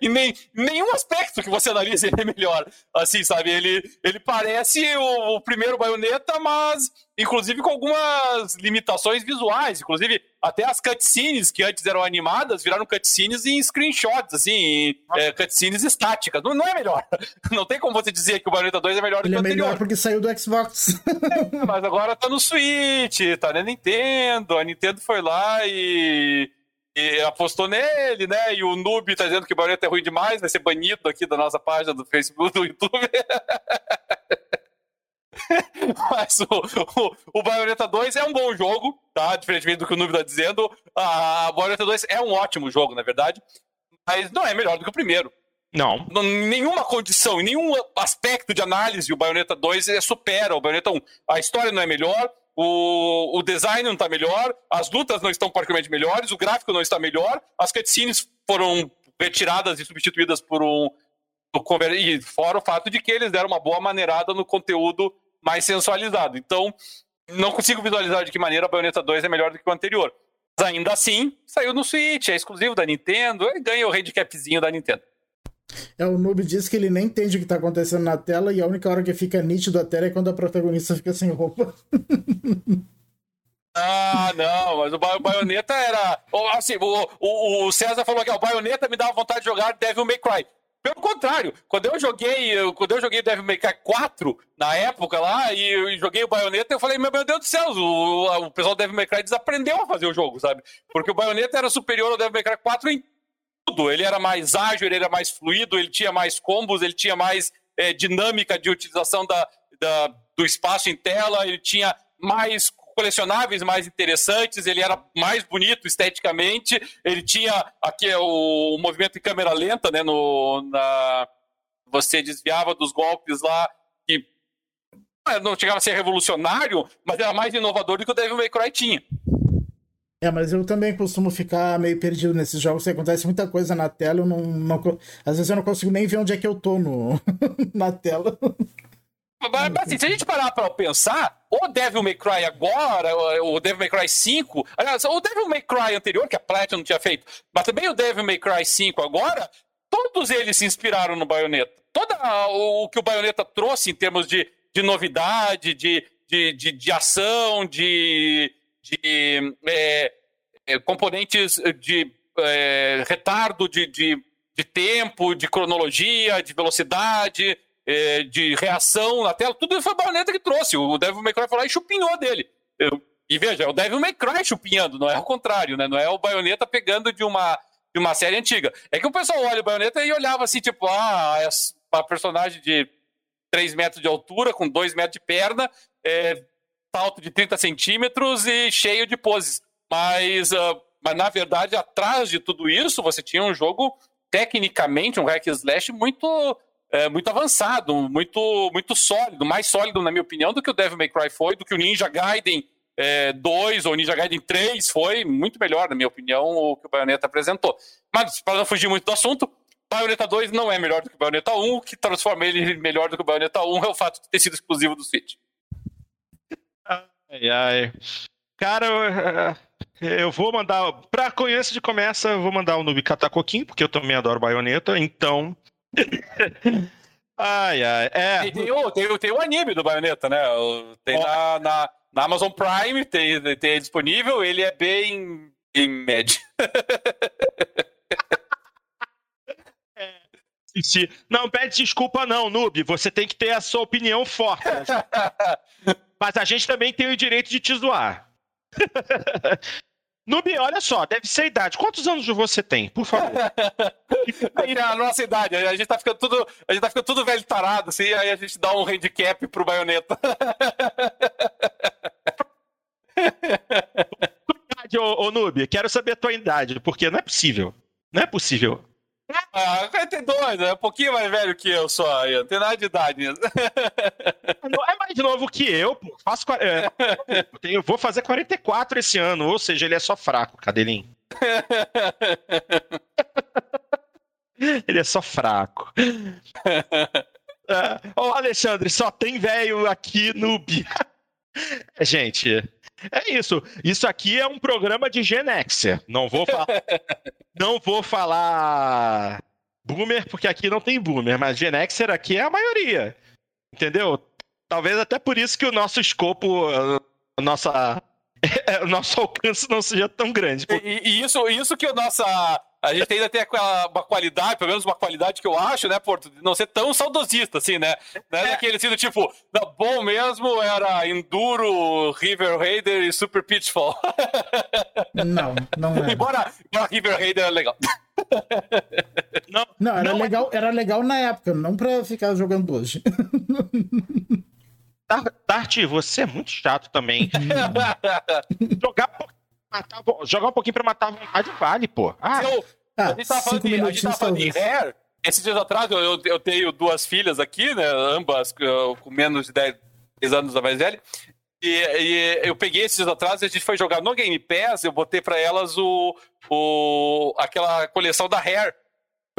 Em 0.00 0.08
nem, 0.08 0.34
nenhum 0.54 0.90
aspecto 0.92 1.42
que 1.42 1.50
você 1.50 1.70
analisa 1.70 2.06
ele 2.06 2.20
é 2.20 2.24
melhor. 2.24 2.66
Assim, 2.94 3.22
sabe? 3.22 3.50
Ele, 3.50 3.82
ele 4.02 4.18
parece 4.18 4.96
o, 4.96 5.36
o, 5.36 5.40
primeiro 5.40 5.76
baioneta, 5.76 6.38
mas 6.40 6.90
inclusive 7.18 7.60
com 7.60 7.70
algumas 7.70 8.56
limitações 8.56 9.22
visuais. 9.22 9.80
Inclusive, 9.80 10.22
até 10.42 10.64
as 10.64 10.80
cutscenes 10.80 11.50
que 11.50 11.62
antes 11.62 11.84
eram 11.84 12.02
animadas 12.02 12.62
viraram 12.62 12.86
cutscenes 12.86 13.44
em 13.44 13.62
screenshots, 13.62 14.34
assim, 14.34 14.52
em, 14.52 15.00
é, 15.16 15.32
cutscenes 15.32 15.84
estáticas. 15.84 16.42
Não, 16.42 16.54
não, 16.54 16.66
é 16.66 16.74
melhor. 16.74 17.04
Não 17.52 17.66
tem 17.66 17.78
como 17.78 17.92
você 17.92 18.10
dizer 18.10 18.40
que 18.40 18.48
o 18.48 18.52
Bayonetta 18.52 18.80
2 18.80 18.96
é 18.96 19.02
melhor 19.02 19.20
ele 19.24 19.34
do 19.34 19.42
que 19.42 19.48
o 19.48 19.52
é 19.52 19.54
melhor 19.54 19.76
porque 19.76 19.96
saiu 19.96 20.20
do 20.20 20.38
Xbox. 20.38 21.00
É, 21.06 21.56
mas 21.66 21.84
agora 21.84 22.16
tá 22.16 22.28
no 22.28 22.40
Switch, 22.40 23.20
tá 23.38 23.52
na 23.52 23.62
Nintendo. 23.62 24.56
A 24.56 24.64
Nintendo 24.64 25.00
foi 25.00 25.20
lá 25.20 25.66
e 25.66 26.50
e 26.96 27.20
apostou 27.22 27.68
nele, 27.68 28.26
né? 28.26 28.54
E 28.54 28.64
o 28.64 28.74
Noob 28.76 29.14
tá 29.14 29.24
dizendo 29.24 29.46
que 29.46 29.52
o 29.52 29.56
Bayonetta 29.56 29.86
é 29.86 29.88
ruim 29.88 30.02
demais, 30.02 30.40
vai 30.40 30.50
ser 30.50 30.58
banido 30.58 31.08
aqui 31.08 31.24
da 31.26 31.36
nossa 31.36 31.58
página 31.58 31.94
do 31.94 32.04
Facebook, 32.04 32.52
do 32.52 32.64
YouTube. 32.64 33.10
Mas 36.10 36.40
o, 36.40 36.46
o, 36.50 37.40
o 37.40 37.42
Bayonetta 37.42 37.86
2 37.86 38.16
é 38.16 38.24
um 38.24 38.32
bom 38.32 38.54
jogo, 38.56 38.98
tá? 39.12 39.36
Diferentemente 39.36 39.78
do 39.78 39.86
que 39.86 39.94
o 39.94 39.96
Noob 39.96 40.12
tá 40.12 40.22
dizendo. 40.22 40.70
A 40.94 41.52
Bayonetta 41.52 41.84
2 41.84 42.06
é 42.08 42.20
um 42.20 42.32
ótimo 42.32 42.70
jogo, 42.70 42.94
na 42.94 43.02
verdade. 43.02 43.42
Mas 44.06 44.30
não 44.30 44.46
é 44.46 44.54
melhor 44.54 44.78
do 44.78 44.84
que 44.84 44.90
o 44.90 44.92
primeiro. 44.92 45.32
Não. 45.72 46.04
Nenhuma 46.48 46.84
condição, 46.84 47.40
em 47.40 47.44
nenhum 47.44 47.72
aspecto 47.96 48.52
de 48.52 48.60
análise, 48.60 49.12
o 49.12 49.16
Bayonetta 49.16 49.54
2 49.54 49.86
supera 50.02 50.54
o 50.54 50.60
Bayonetta 50.60 50.90
1. 50.90 51.00
A 51.28 51.38
história 51.38 51.70
não 51.70 51.80
é 51.80 51.86
melhor, 51.86 52.30
o, 52.56 53.38
o 53.38 53.42
design 53.42 53.84
não 53.84 53.92
está 53.92 54.08
melhor, 54.08 54.54
as 54.70 54.90
lutas 54.90 55.22
não 55.22 55.30
estão 55.30 55.48
particularmente 55.48 55.90
melhores, 55.90 56.32
o 56.32 56.36
gráfico 56.36 56.72
não 56.72 56.80
está 56.80 56.98
melhor, 56.98 57.40
as 57.56 57.70
cutscenes 57.70 58.28
foram 58.48 58.90
retiradas 59.20 59.78
e 59.78 59.84
substituídas 59.84 60.40
por 60.40 60.62
um. 60.62 60.90
E 61.96 62.20
fora 62.20 62.58
o 62.58 62.62
fato 62.64 62.90
de 62.90 63.00
que 63.00 63.10
eles 63.10 63.30
deram 63.30 63.48
uma 63.48 63.58
boa 63.60 63.80
maneirada 63.80 64.32
no 64.32 64.44
conteúdo 64.44 65.12
mais 65.42 65.64
sensualizado. 65.64 66.36
Então, 66.36 66.72
não 67.28 67.52
consigo 67.52 67.82
visualizar 67.82 68.24
de 68.24 68.30
que 68.30 68.38
maneira 68.38 68.66
a 68.66 68.68
Bayonetta 68.68 69.02
2 69.02 69.24
é 69.24 69.28
melhor 69.28 69.50
do 69.50 69.58
que 69.58 69.68
o 69.68 69.72
anterior. 69.72 70.12
Mas 70.58 70.68
ainda 70.68 70.92
assim, 70.92 71.36
saiu 71.46 71.72
no 71.72 71.84
Switch, 71.84 72.28
é 72.28 72.36
exclusivo 72.36 72.74
da 72.74 72.84
Nintendo, 72.84 73.44
e 73.54 73.60
ganha 73.60 73.86
o 73.86 73.92
handicapzinho 73.92 74.60
da 74.60 74.70
Nintendo. 74.70 75.02
É, 75.96 76.04
o 76.04 76.18
Noob 76.18 76.42
diz 76.42 76.68
que 76.68 76.76
ele 76.76 76.90
nem 76.90 77.04
entende 77.04 77.36
o 77.36 77.40
que 77.40 77.46
tá 77.46 77.54
acontecendo 77.54 78.02
na 78.02 78.16
tela 78.16 78.52
e 78.52 78.60
a 78.60 78.66
única 78.66 78.88
hora 78.88 79.02
que 79.02 79.14
fica 79.14 79.40
nítido 79.40 79.78
a 79.78 79.84
tela 79.84 80.06
é 80.06 80.10
quando 80.10 80.28
a 80.28 80.32
protagonista 80.32 80.96
fica 80.96 81.12
sem 81.12 81.30
roupa. 81.30 81.74
Ah, 83.72 84.32
não, 84.34 84.78
mas 84.78 84.92
o 84.92 84.98
Bayonetta 84.98 85.72
era. 85.72 86.20
Assim, 86.54 86.74
o, 86.80 87.08
o, 87.20 87.66
o 87.66 87.72
César 87.72 88.04
falou 88.04 88.24
que 88.24 88.30
o 88.30 88.38
Bayonetta 88.38 88.88
me 88.88 88.96
dava 88.96 89.12
vontade 89.12 89.40
de 89.40 89.46
jogar 89.46 89.76
Devil 89.78 90.04
May 90.04 90.18
Cry. 90.18 90.44
Pelo 90.82 90.94
contrário, 90.94 91.52
quando 91.68 91.86
eu 91.86 92.00
joguei, 92.00 92.54
quando 92.74 92.92
eu 92.92 93.00
joguei 93.02 93.20
Devil 93.20 93.44
May 93.44 93.58
Cry 93.58 93.74
4 93.82 94.38
na 94.56 94.74
época 94.74 95.20
lá 95.20 95.52
e 95.52 95.62
eu 95.62 95.98
joguei 95.98 96.24
o 96.24 96.28
Bayonetta, 96.28 96.72
eu 96.72 96.80
falei, 96.80 96.96
meu 96.96 97.10
Deus 97.10 97.40
do 97.40 97.44
céu, 97.44 97.70
o, 97.70 98.46
o 98.46 98.50
pessoal 98.50 98.74
do 98.74 98.78
Devil 98.78 98.96
May 98.96 99.06
Cry 99.06 99.22
desaprendeu 99.22 99.82
a 99.82 99.86
fazer 99.86 100.06
o 100.06 100.14
jogo, 100.14 100.40
sabe? 100.40 100.62
Porque 100.90 101.10
o 101.10 101.14
Bayonetta 101.14 101.58
era 101.58 101.68
superior 101.68 102.10
ao 102.10 102.16
Devil 102.16 102.32
May 102.32 102.42
Cry 102.42 102.56
4 102.56 102.90
em 102.90 103.04
tudo. 103.66 103.90
Ele 103.90 104.04
era 104.04 104.18
mais 104.18 104.54
ágil, 104.54 104.86
ele 104.86 104.96
era 104.96 105.08
mais 105.10 105.28
fluido, 105.30 105.78
ele 105.78 105.90
tinha 105.90 106.10
mais 106.10 106.40
combos, 106.40 106.80
ele 106.80 106.94
tinha 106.94 107.14
mais 107.14 107.52
é, 107.76 107.92
dinâmica 107.92 108.58
de 108.58 108.70
utilização 108.70 109.26
da, 109.26 109.48
da, 109.78 110.08
do 110.36 110.46
espaço 110.46 110.88
em 110.88 110.96
tela, 110.96 111.46
ele 111.46 111.58
tinha 111.58 111.94
mais 112.18 112.70
colecionáveis 113.00 113.62
mais 113.62 113.86
interessantes, 113.86 114.66
ele 114.66 114.82
era 114.82 115.02
mais 115.16 115.42
bonito 115.42 115.88
esteticamente, 115.88 116.78
ele 117.02 117.22
tinha 117.22 117.52
aqui 117.82 118.14
o, 118.14 118.74
o 118.74 118.78
movimento 118.78 119.16
em 119.16 119.22
câmera 119.22 119.54
lenta, 119.54 119.90
né, 119.90 120.02
no, 120.02 120.60
na, 120.70 121.26
você 121.90 122.22
desviava 122.22 122.74
dos 122.74 122.92
golpes 122.92 123.40
lá, 123.40 123.68
que 124.06 124.22
não 125.42 125.58
chegava 125.58 125.78
a 125.78 125.80
ser 125.80 125.94
revolucionário, 125.94 126.86
mas 127.02 127.18
era 127.18 127.32
mais 127.32 127.54
inovador 127.54 127.96
do 127.96 128.04
que 128.04 128.12
o 128.12 128.14
Devil 128.14 128.36
May 128.36 128.50
Cry 128.50 128.70
tinha. 128.70 129.02
É, 130.22 130.30
mas 130.30 130.52
eu 130.52 130.62
também 130.66 130.94
costumo 130.94 131.30
ficar 131.30 131.78
meio 131.78 131.98
perdido 131.98 132.34
nesses 132.34 132.60
jogos, 132.60 132.86
acontece 132.86 133.24
muita 133.24 133.48
coisa 133.48 133.74
na 133.74 133.88
tela, 133.88 134.20
eu 134.20 134.26
não, 134.26 134.42
não, 134.42 134.98
às 135.24 135.38
vezes 135.38 135.48
eu 135.48 135.56
não 135.56 135.62
consigo 135.62 135.90
nem 135.90 136.06
ver 136.06 136.18
onde 136.18 136.34
é 136.34 136.36
que 136.36 136.46
eu 136.46 136.54
tô 136.54 136.78
no, 136.78 137.18
na 137.72 137.90
tela. 137.90 138.38
Mas, 139.40 139.72
assim, 139.76 139.98
se 139.98 140.06
a 140.06 140.08
gente 140.10 140.24
parar 140.24 140.50
pra 140.52 140.68
pensar, 140.68 141.44
o 141.50 141.68
Devil 141.68 142.02
May 142.02 142.14
Cry 142.14 142.44
agora, 142.44 143.14
o 143.42 143.58
Devil 143.58 143.78
May 143.78 143.88
Cry 143.88 144.08
5, 144.08 144.66
aliás, 144.76 145.04
o 145.04 145.20
Devil 145.20 145.48
May 145.48 145.62
Cry 145.62 145.94
anterior, 145.94 146.28
que 146.28 146.36
a 146.36 146.40
Platinum 146.40 146.82
tinha 146.82 147.00
feito, 147.00 147.26
mas 147.52 147.64
também 147.64 147.88
o 147.88 147.94
Devil 147.94 148.24
May 148.24 148.38
Cry 148.38 148.64
5 148.64 149.00
agora, 149.02 149.50
todos 149.88 150.30
eles 150.30 150.56
se 150.56 150.66
inspiraram 150.66 151.16
no 151.16 151.24
Bayonetta. 151.24 151.72
Todo 151.92 152.14
o, 152.50 152.88
que 152.88 152.98
o 152.98 153.02
Bayonetta 153.02 153.44
trouxe 153.44 153.90
em 153.90 153.94
termos 153.94 154.26
de, 154.26 154.46
de 154.74 154.82
novidade, 154.82 155.74
de, 155.74 156.06
de, 156.28 156.52
de, 156.52 156.72
de 156.72 156.92
ação, 156.92 157.64
de 157.64 158.54
de 158.82 159.56
é, 159.66 160.12
é, 160.66 160.78
componentes 160.78 161.60
de 161.78 162.10
é, 162.38 163.04
retardo 163.06 163.68
de, 163.68 163.86
de, 163.86 164.22
de, 164.54 164.64
tempo, 164.64 165.34
de 165.34 165.48
cronologia, 165.48 166.42
de 166.42 166.54
velocidade, 166.54 167.56
é, 167.90 168.22
de 168.22 168.54
reação 168.54 169.24
na 169.24 169.34
tela, 169.34 169.52
tudo 169.52 169.82
foi 169.82 169.92
a 169.92 169.96
Bayonetta 169.96 170.30
que 170.30 170.38
trouxe. 170.38 170.76
O 170.76 170.96
Devil 170.96 171.22
May 171.22 171.32
Cry 171.32 171.48
foi 171.48 171.58
lá 171.58 171.66
e 171.66 171.70
chupinhou 171.70 172.16
dele. 172.18 172.48
Eu, 172.78 173.02
e 173.28 173.36
veja, 173.36 173.64
é 173.64 173.68
o 173.68 173.72
Devil 173.72 173.98
May 173.98 174.12
Cry 174.12 174.44
chupinhando, 174.44 174.96
não 174.96 175.10
é 175.10 175.18
o 175.18 175.24
contrário, 175.24 175.76
né? 175.76 175.88
Não 175.88 175.98
é 175.98 176.08
o 176.08 176.18
Bayonetta 176.18 176.64
pegando 176.66 177.12
de 177.12 177.24
uma, 177.24 177.58
de 177.92 177.98
uma 177.98 178.14
série 178.14 178.36
antiga. 178.36 178.72
É 178.92 179.00
que 179.00 179.06
o 179.06 179.10
pessoal 179.10 179.44
olha 179.44 179.60
o 179.60 179.64
Bayonetta 179.64 180.04
e 180.04 180.12
olhava 180.12 180.44
assim, 180.44 180.60
tipo, 180.60 180.86
ah, 180.86 181.38
é 181.40 181.48
uma 181.92 182.06
personagem 182.06 182.62
de 182.62 182.88
3 183.50 183.74
metros 183.74 184.00
de 184.00 184.06
altura, 184.06 184.52
com 184.52 184.68
2 184.68 184.94
metros 184.94 185.14
de 185.14 185.20
perna, 185.20 185.68
é, 186.06 186.44
salto 186.94 187.20
de 187.20 187.30
30 187.30 187.56
centímetros 187.56 188.46
e 188.46 188.70
cheio 188.70 189.04
de 189.04 189.16
poses. 189.16 189.62
Mas, 189.90 190.52
uh, 190.52 190.80
mas, 191.02 191.16
na 191.16 191.28
verdade, 191.28 191.74
atrás 191.74 192.28
de 192.28 192.38
tudo 192.38 192.70
isso, 192.70 193.02
você 193.02 193.20
tinha 193.20 193.42
um 193.42 193.52
jogo, 193.52 193.98
tecnicamente, 194.30 195.18
um 195.18 195.24
hack 195.24 195.44
slash 195.48 195.90
muito, 195.90 196.56
é, 196.90 197.08
muito 197.08 197.28
avançado, 197.28 197.94
muito, 198.08 198.70
muito 198.72 198.96
sólido, 198.96 199.44
mais 199.44 199.66
sólido, 199.66 200.02
na 200.02 200.10
minha 200.10 200.22
opinião, 200.22 200.52
do 200.52 200.62
que 200.62 200.70
o 200.70 200.74
Devil 200.74 200.98
May 200.98 201.08
Cry 201.08 201.30
foi, 201.30 201.56
do 201.56 201.64
que 201.64 201.74
o 201.74 201.78
Ninja 201.78 202.08
Gaiden 202.08 202.68
é, 202.96 203.32
2 203.32 203.86
ou 203.86 203.94
Ninja 203.94 204.14
Gaiden 204.14 204.40
3 204.40 204.90
foi, 204.90 205.24
muito 205.24 205.58
melhor, 205.58 205.88
na 205.88 205.94
minha 205.94 206.08
opinião, 206.08 206.44
o 206.44 206.76
que 206.76 206.86
o 206.86 206.90
Bayonetta 206.90 207.26
apresentou. 207.26 207.76
Mas, 208.14 208.40
para 208.42 208.58
não 208.58 208.64
fugir 208.64 208.88
muito 208.88 209.04
do 209.04 209.12
assunto, 209.12 209.50
Bayonetta 209.90 210.26
2 210.26 210.52
não 210.52 210.70
é 210.70 210.78
melhor 210.78 211.02
do 211.02 211.10
que 211.10 211.16
o 211.16 211.18
Bayonetta 211.18 211.52
1, 211.52 211.74
o 211.74 211.80
que 211.80 211.96
transforma 211.96 212.44
ele 212.44 212.76
melhor 212.76 213.08
do 213.08 213.16
que 213.16 213.22
o 213.22 213.26
Bayonetta 213.26 213.62
1 213.62 213.84
é 213.84 213.88
o 213.88 213.94
fato 213.94 214.22
de 214.22 214.28
ter 214.28 214.38
sido 214.38 214.54
exclusivo 214.54 214.94
do 214.94 215.02
Switch. 215.02 215.34
Ai, 216.86 217.50
ai. 217.50 217.92
Cara, 218.56 219.56
eu 220.00 220.30
vou 220.30 220.52
mandar. 220.52 220.92
Pra 221.10 221.30
conhecer 221.30 221.72
de 221.72 221.80
começa, 221.80 222.30
eu 222.30 222.42
vou 222.42 222.52
mandar 222.52 222.76
o 222.76 222.82
Noob 222.82 223.02
catar 223.02 223.30
porque 223.30 223.82
eu 223.82 223.88
também 223.88 224.16
adoro 224.16 224.40
baioneta, 224.40 224.98
então. 224.98 225.56
Ai, 227.36 227.82
ai. 227.82 228.10
É. 228.12 228.40
Tem, 228.42 228.52
tem, 228.52 228.70
o, 228.70 228.90
tem, 228.90 229.18
tem 229.18 229.32
o 229.32 229.40
anime 229.40 229.74
do 229.74 229.82
baioneta, 229.82 230.28
né? 230.28 230.42
Tem 231.04 231.16
oh. 231.16 231.22
na, 231.22 231.58
na, 231.58 231.90
na, 232.12 232.24
Amazon 232.24 232.50
Prime, 232.50 233.04
tem, 233.04 233.40
tem 233.56 233.78
disponível, 233.78 234.44
ele 234.44 234.62
é 234.62 234.72
bem. 234.72 235.52
em 235.74 235.88
médio. 235.88 236.40
Se... 240.82 241.10
Não, 241.28 241.50
pede 241.50 241.76
desculpa 241.76 242.24
não, 242.24 242.48
Noob. 242.48 242.84
Você 242.84 243.10
tem 243.10 243.26
que 243.26 243.34
ter 243.34 243.50
a 243.50 243.60
sua 243.60 243.80
opinião 243.80 244.24
forte. 244.24 244.64
Mas 246.20 246.36
a 246.36 246.44
gente 246.44 246.66
também 246.66 246.92
tem 246.92 247.10
o 247.10 247.16
direito 247.16 247.50
de 247.50 247.58
te 247.58 247.74
zoar. 247.74 248.30
Nubi, 250.30 250.56
olha 250.56 250.80
só, 250.80 251.04
deve 251.04 251.26
ser 251.26 251.42
a 251.42 251.46
idade. 251.46 251.76
Quantos 251.76 252.06
anos 252.06 252.24
você 252.24 252.62
tem, 252.62 252.88
por 252.88 253.04
favor? 253.04 253.32
aí 254.54 254.74
é 254.74 254.80
a 254.80 254.94
nossa 254.94 255.24
idade, 255.24 255.56
a 255.56 255.74
gente 255.74 255.88
tá 255.88 255.98
ficando 255.98 256.18
tudo, 256.18 256.46
a 256.68 256.72
gente 256.72 256.80
tá 256.80 256.88
ficando 256.88 257.04
tudo 257.04 257.24
velho 257.24 257.42
tarado, 257.42 257.88
assim, 257.88 258.12
aí 258.12 258.30
a 258.30 258.36
gente 258.36 258.56
dá 258.56 258.72
um 258.72 258.86
handicap 258.86 259.44
pro 259.48 259.64
baioneta. 259.64 260.16
ô, 265.00 265.26
ô 265.26 265.30
Nubi, 265.32 265.66
quero 265.66 265.88
saber 265.88 266.12
a 266.12 266.16
tua 266.16 266.32
idade, 266.32 266.78
porque 266.78 267.10
não 267.10 267.18
é 267.18 267.22
possível. 267.22 267.74
Não 268.12 268.22
é 268.22 268.26
possível. 268.26 268.84
Ah, 269.52 269.88
42, 269.90 270.60
é 270.60 270.72
um 270.72 270.76
pouquinho 270.76 271.12
mais 271.12 271.30
velho 271.30 271.54
que 271.54 271.68
eu 271.68 271.88
só, 271.88 272.26
não 272.26 272.46
tem 272.46 272.58
nada 272.58 272.76
de 272.76 272.84
idade 272.84 273.28
nisso. 273.28 273.40
É 274.88 274.96
mais 274.98 275.16
novo 275.16 275.48
que 275.48 275.64
eu, 275.64 275.94
pô. 275.96 276.16
Faço, 276.24 276.44
é, 276.58 276.90
eu 277.62 277.82
vou 277.82 277.98
fazer 277.98 278.22
44 278.22 278.98
esse 278.98 279.18
ano, 279.18 279.48
ou 279.48 279.58
seja, 279.58 279.86
ele 279.86 279.94
é 279.94 279.98
só 279.98 280.16
fraco, 280.16 280.56
cadelinho. 280.56 281.14
ele 284.88 284.98
é 284.98 285.04
só 285.04 285.22
fraco. 285.22 285.92
É, 287.68 288.00
Ô, 288.16 288.32
Alexandre, 288.32 288.90
só 288.90 289.10
tem 289.10 289.38
velho 289.38 289.86
aqui 289.86 290.32
no 290.36 290.58
Bia. 290.58 290.86
Gente, 292.00 292.62
é 293.10 293.32
isso. 293.32 293.62
Isso 293.84 294.06
aqui 294.06 294.38
é 294.38 294.46
um 294.46 294.58
programa 294.58 295.08
de 295.08 295.22
Genexia. 295.22 296.02
Não 296.08 296.28
vou 296.28 296.46
falar. 296.46 296.66
não 297.58 297.78
vou 297.78 298.02
falar 298.02 299.42
boomer, 299.84 300.28
porque 300.28 300.46
aqui 300.46 300.68
não 300.68 300.80
tem 300.80 301.00
boomer, 301.00 301.38
mas 301.38 301.58
Genexer 301.58 302.10
aqui 302.10 302.36
é 302.36 302.42
a 302.42 302.50
maioria. 302.50 303.16
Entendeu? 303.74 304.18
Talvez 304.68 304.98
até 304.98 305.18
por 305.18 305.38
isso 305.38 305.58
que 305.58 305.66
o 305.66 305.72
nosso 305.72 306.00
escopo, 306.00 306.68
a 307.38 307.42
nossa, 307.42 308.02
o 308.82 308.86
nosso 308.86 309.20
alcance 309.20 309.68
não 309.68 309.82
seja 309.82 310.08
tão 310.08 310.32
grande. 310.32 310.66
E, 310.84 311.08
e, 311.08 311.22
isso, 311.22 311.48
isso 311.48 311.76
que 311.76 311.86
a 311.86 311.92
nossa 311.92 312.60
a 312.82 312.94
gente 312.94 313.12
ainda 313.12 313.28
tem 313.28 313.44
uma 313.90 314.02
qualidade, 314.02 314.56
pelo 314.56 314.70
menos 314.70 314.84
uma 314.84 314.94
qualidade 314.94 315.40
que 315.40 315.46
eu 315.46 315.58
acho, 315.58 315.86
né, 315.88 315.98
Porto, 315.98 316.30
de 316.30 316.42
não 316.42 316.54
ser 316.54 316.66
tão 316.66 316.94
saudosista, 316.94 317.58
assim, 317.58 317.78
né? 317.78 317.94
Não 318.30 318.38
é 318.38 318.48
daquele 318.50 318.76
assim, 318.76 318.94
tipo, 318.96 319.32
bom 319.78 320.02
mesmo 320.02 320.62
era 320.62 321.06
Enduro, 321.06 322.12
River 322.12 322.58
Raider 322.58 323.02
e 323.02 323.12
Super 323.12 323.42
Pitfall. 323.42 323.96
Não, 325.14 325.54
não 325.76 326.04
é. 326.04 326.12
Embora, 326.12 326.52
embora 326.72 326.88
River 326.90 327.18
Raider 327.18 327.44
era 327.44 327.52
legal. 327.52 327.76
Não, 329.48 329.66
não, 329.78 329.98
era, 329.98 330.12
não, 330.12 330.18
legal, 330.18 330.50
era 330.52 330.70
legal 330.70 331.02
na 331.02 331.16
época, 331.16 331.54
não 331.54 331.76
pra 331.76 332.04
ficar 332.04 332.34
jogando 332.34 332.72
hoje. 332.72 333.02
Tart, 335.46 335.84
você 335.86 336.22
é 336.22 336.26
muito 336.26 336.50
chato 336.50 336.88
também. 336.90 337.30
jogar, 338.80 339.10
matar, 339.70 340.02
jogar 340.24 340.48
um 340.48 340.52
pouquinho 340.52 340.74
pra 340.74 340.84
matar 340.84 341.08
a 341.08 341.10
vontade 341.10 341.50
vale, 341.58 341.88
pô. 341.88 342.14
Ah, 342.20 342.42
eu, 342.42 342.64
ah, 342.96 343.06
a 343.06 343.14
gente 343.14 343.28
tava 343.28 343.42
falando 343.42 343.62
de, 343.62 343.74
a 343.80 343.90
gente 343.90 344.02
tava 344.02 344.16
falando 344.16 344.36
de 344.36 344.58
Hair. 344.58 344.94
Esses 345.22 345.42
dias 345.42 345.56
atrás, 345.56 345.90
eu, 345.90 346.20
eu 346.24 346.40
tenho 346.40 346.72
duas 346.72 347.04
filhas 347.04 347.38
aqui, 347.38 347.74
né? 347.74 347.84
Ambas 347.86 348.52
com 348.52 349.10
menos 349.10 349.46
de 349.46 349.52
10, 349.52 349.76
10 350.20 350.32
anos 350.32 350.56
a 350.56 350.62
mais 350.62 350.78
velha. 350.78 351.00
E, 351.62 351.68
e, 351.68 352.40
eu 352.42 352.56
peguei 352.56 352.84
esses 352.84 352.96
dias 352.96 353.08
atrás 353.08 353.42
e 353.42 353.44
a 353.44 353.48
gente 353.48 353.60
foi 353.60 353.76
jogar 353.76 354.00
no 354.00 354.14
Game 354.14 354.38
Pass, 354.38 354.82
eu 354.82 354.92
botei 354.92 355.20
para 355.20 355.38
elas 355.38 355.76
o, 355.76 356.16
o, 356.48 357.34
aquela 357.36 357.86
coleção 357.88 358.30
da 358.30 358.38
Hair, 358.38 358.74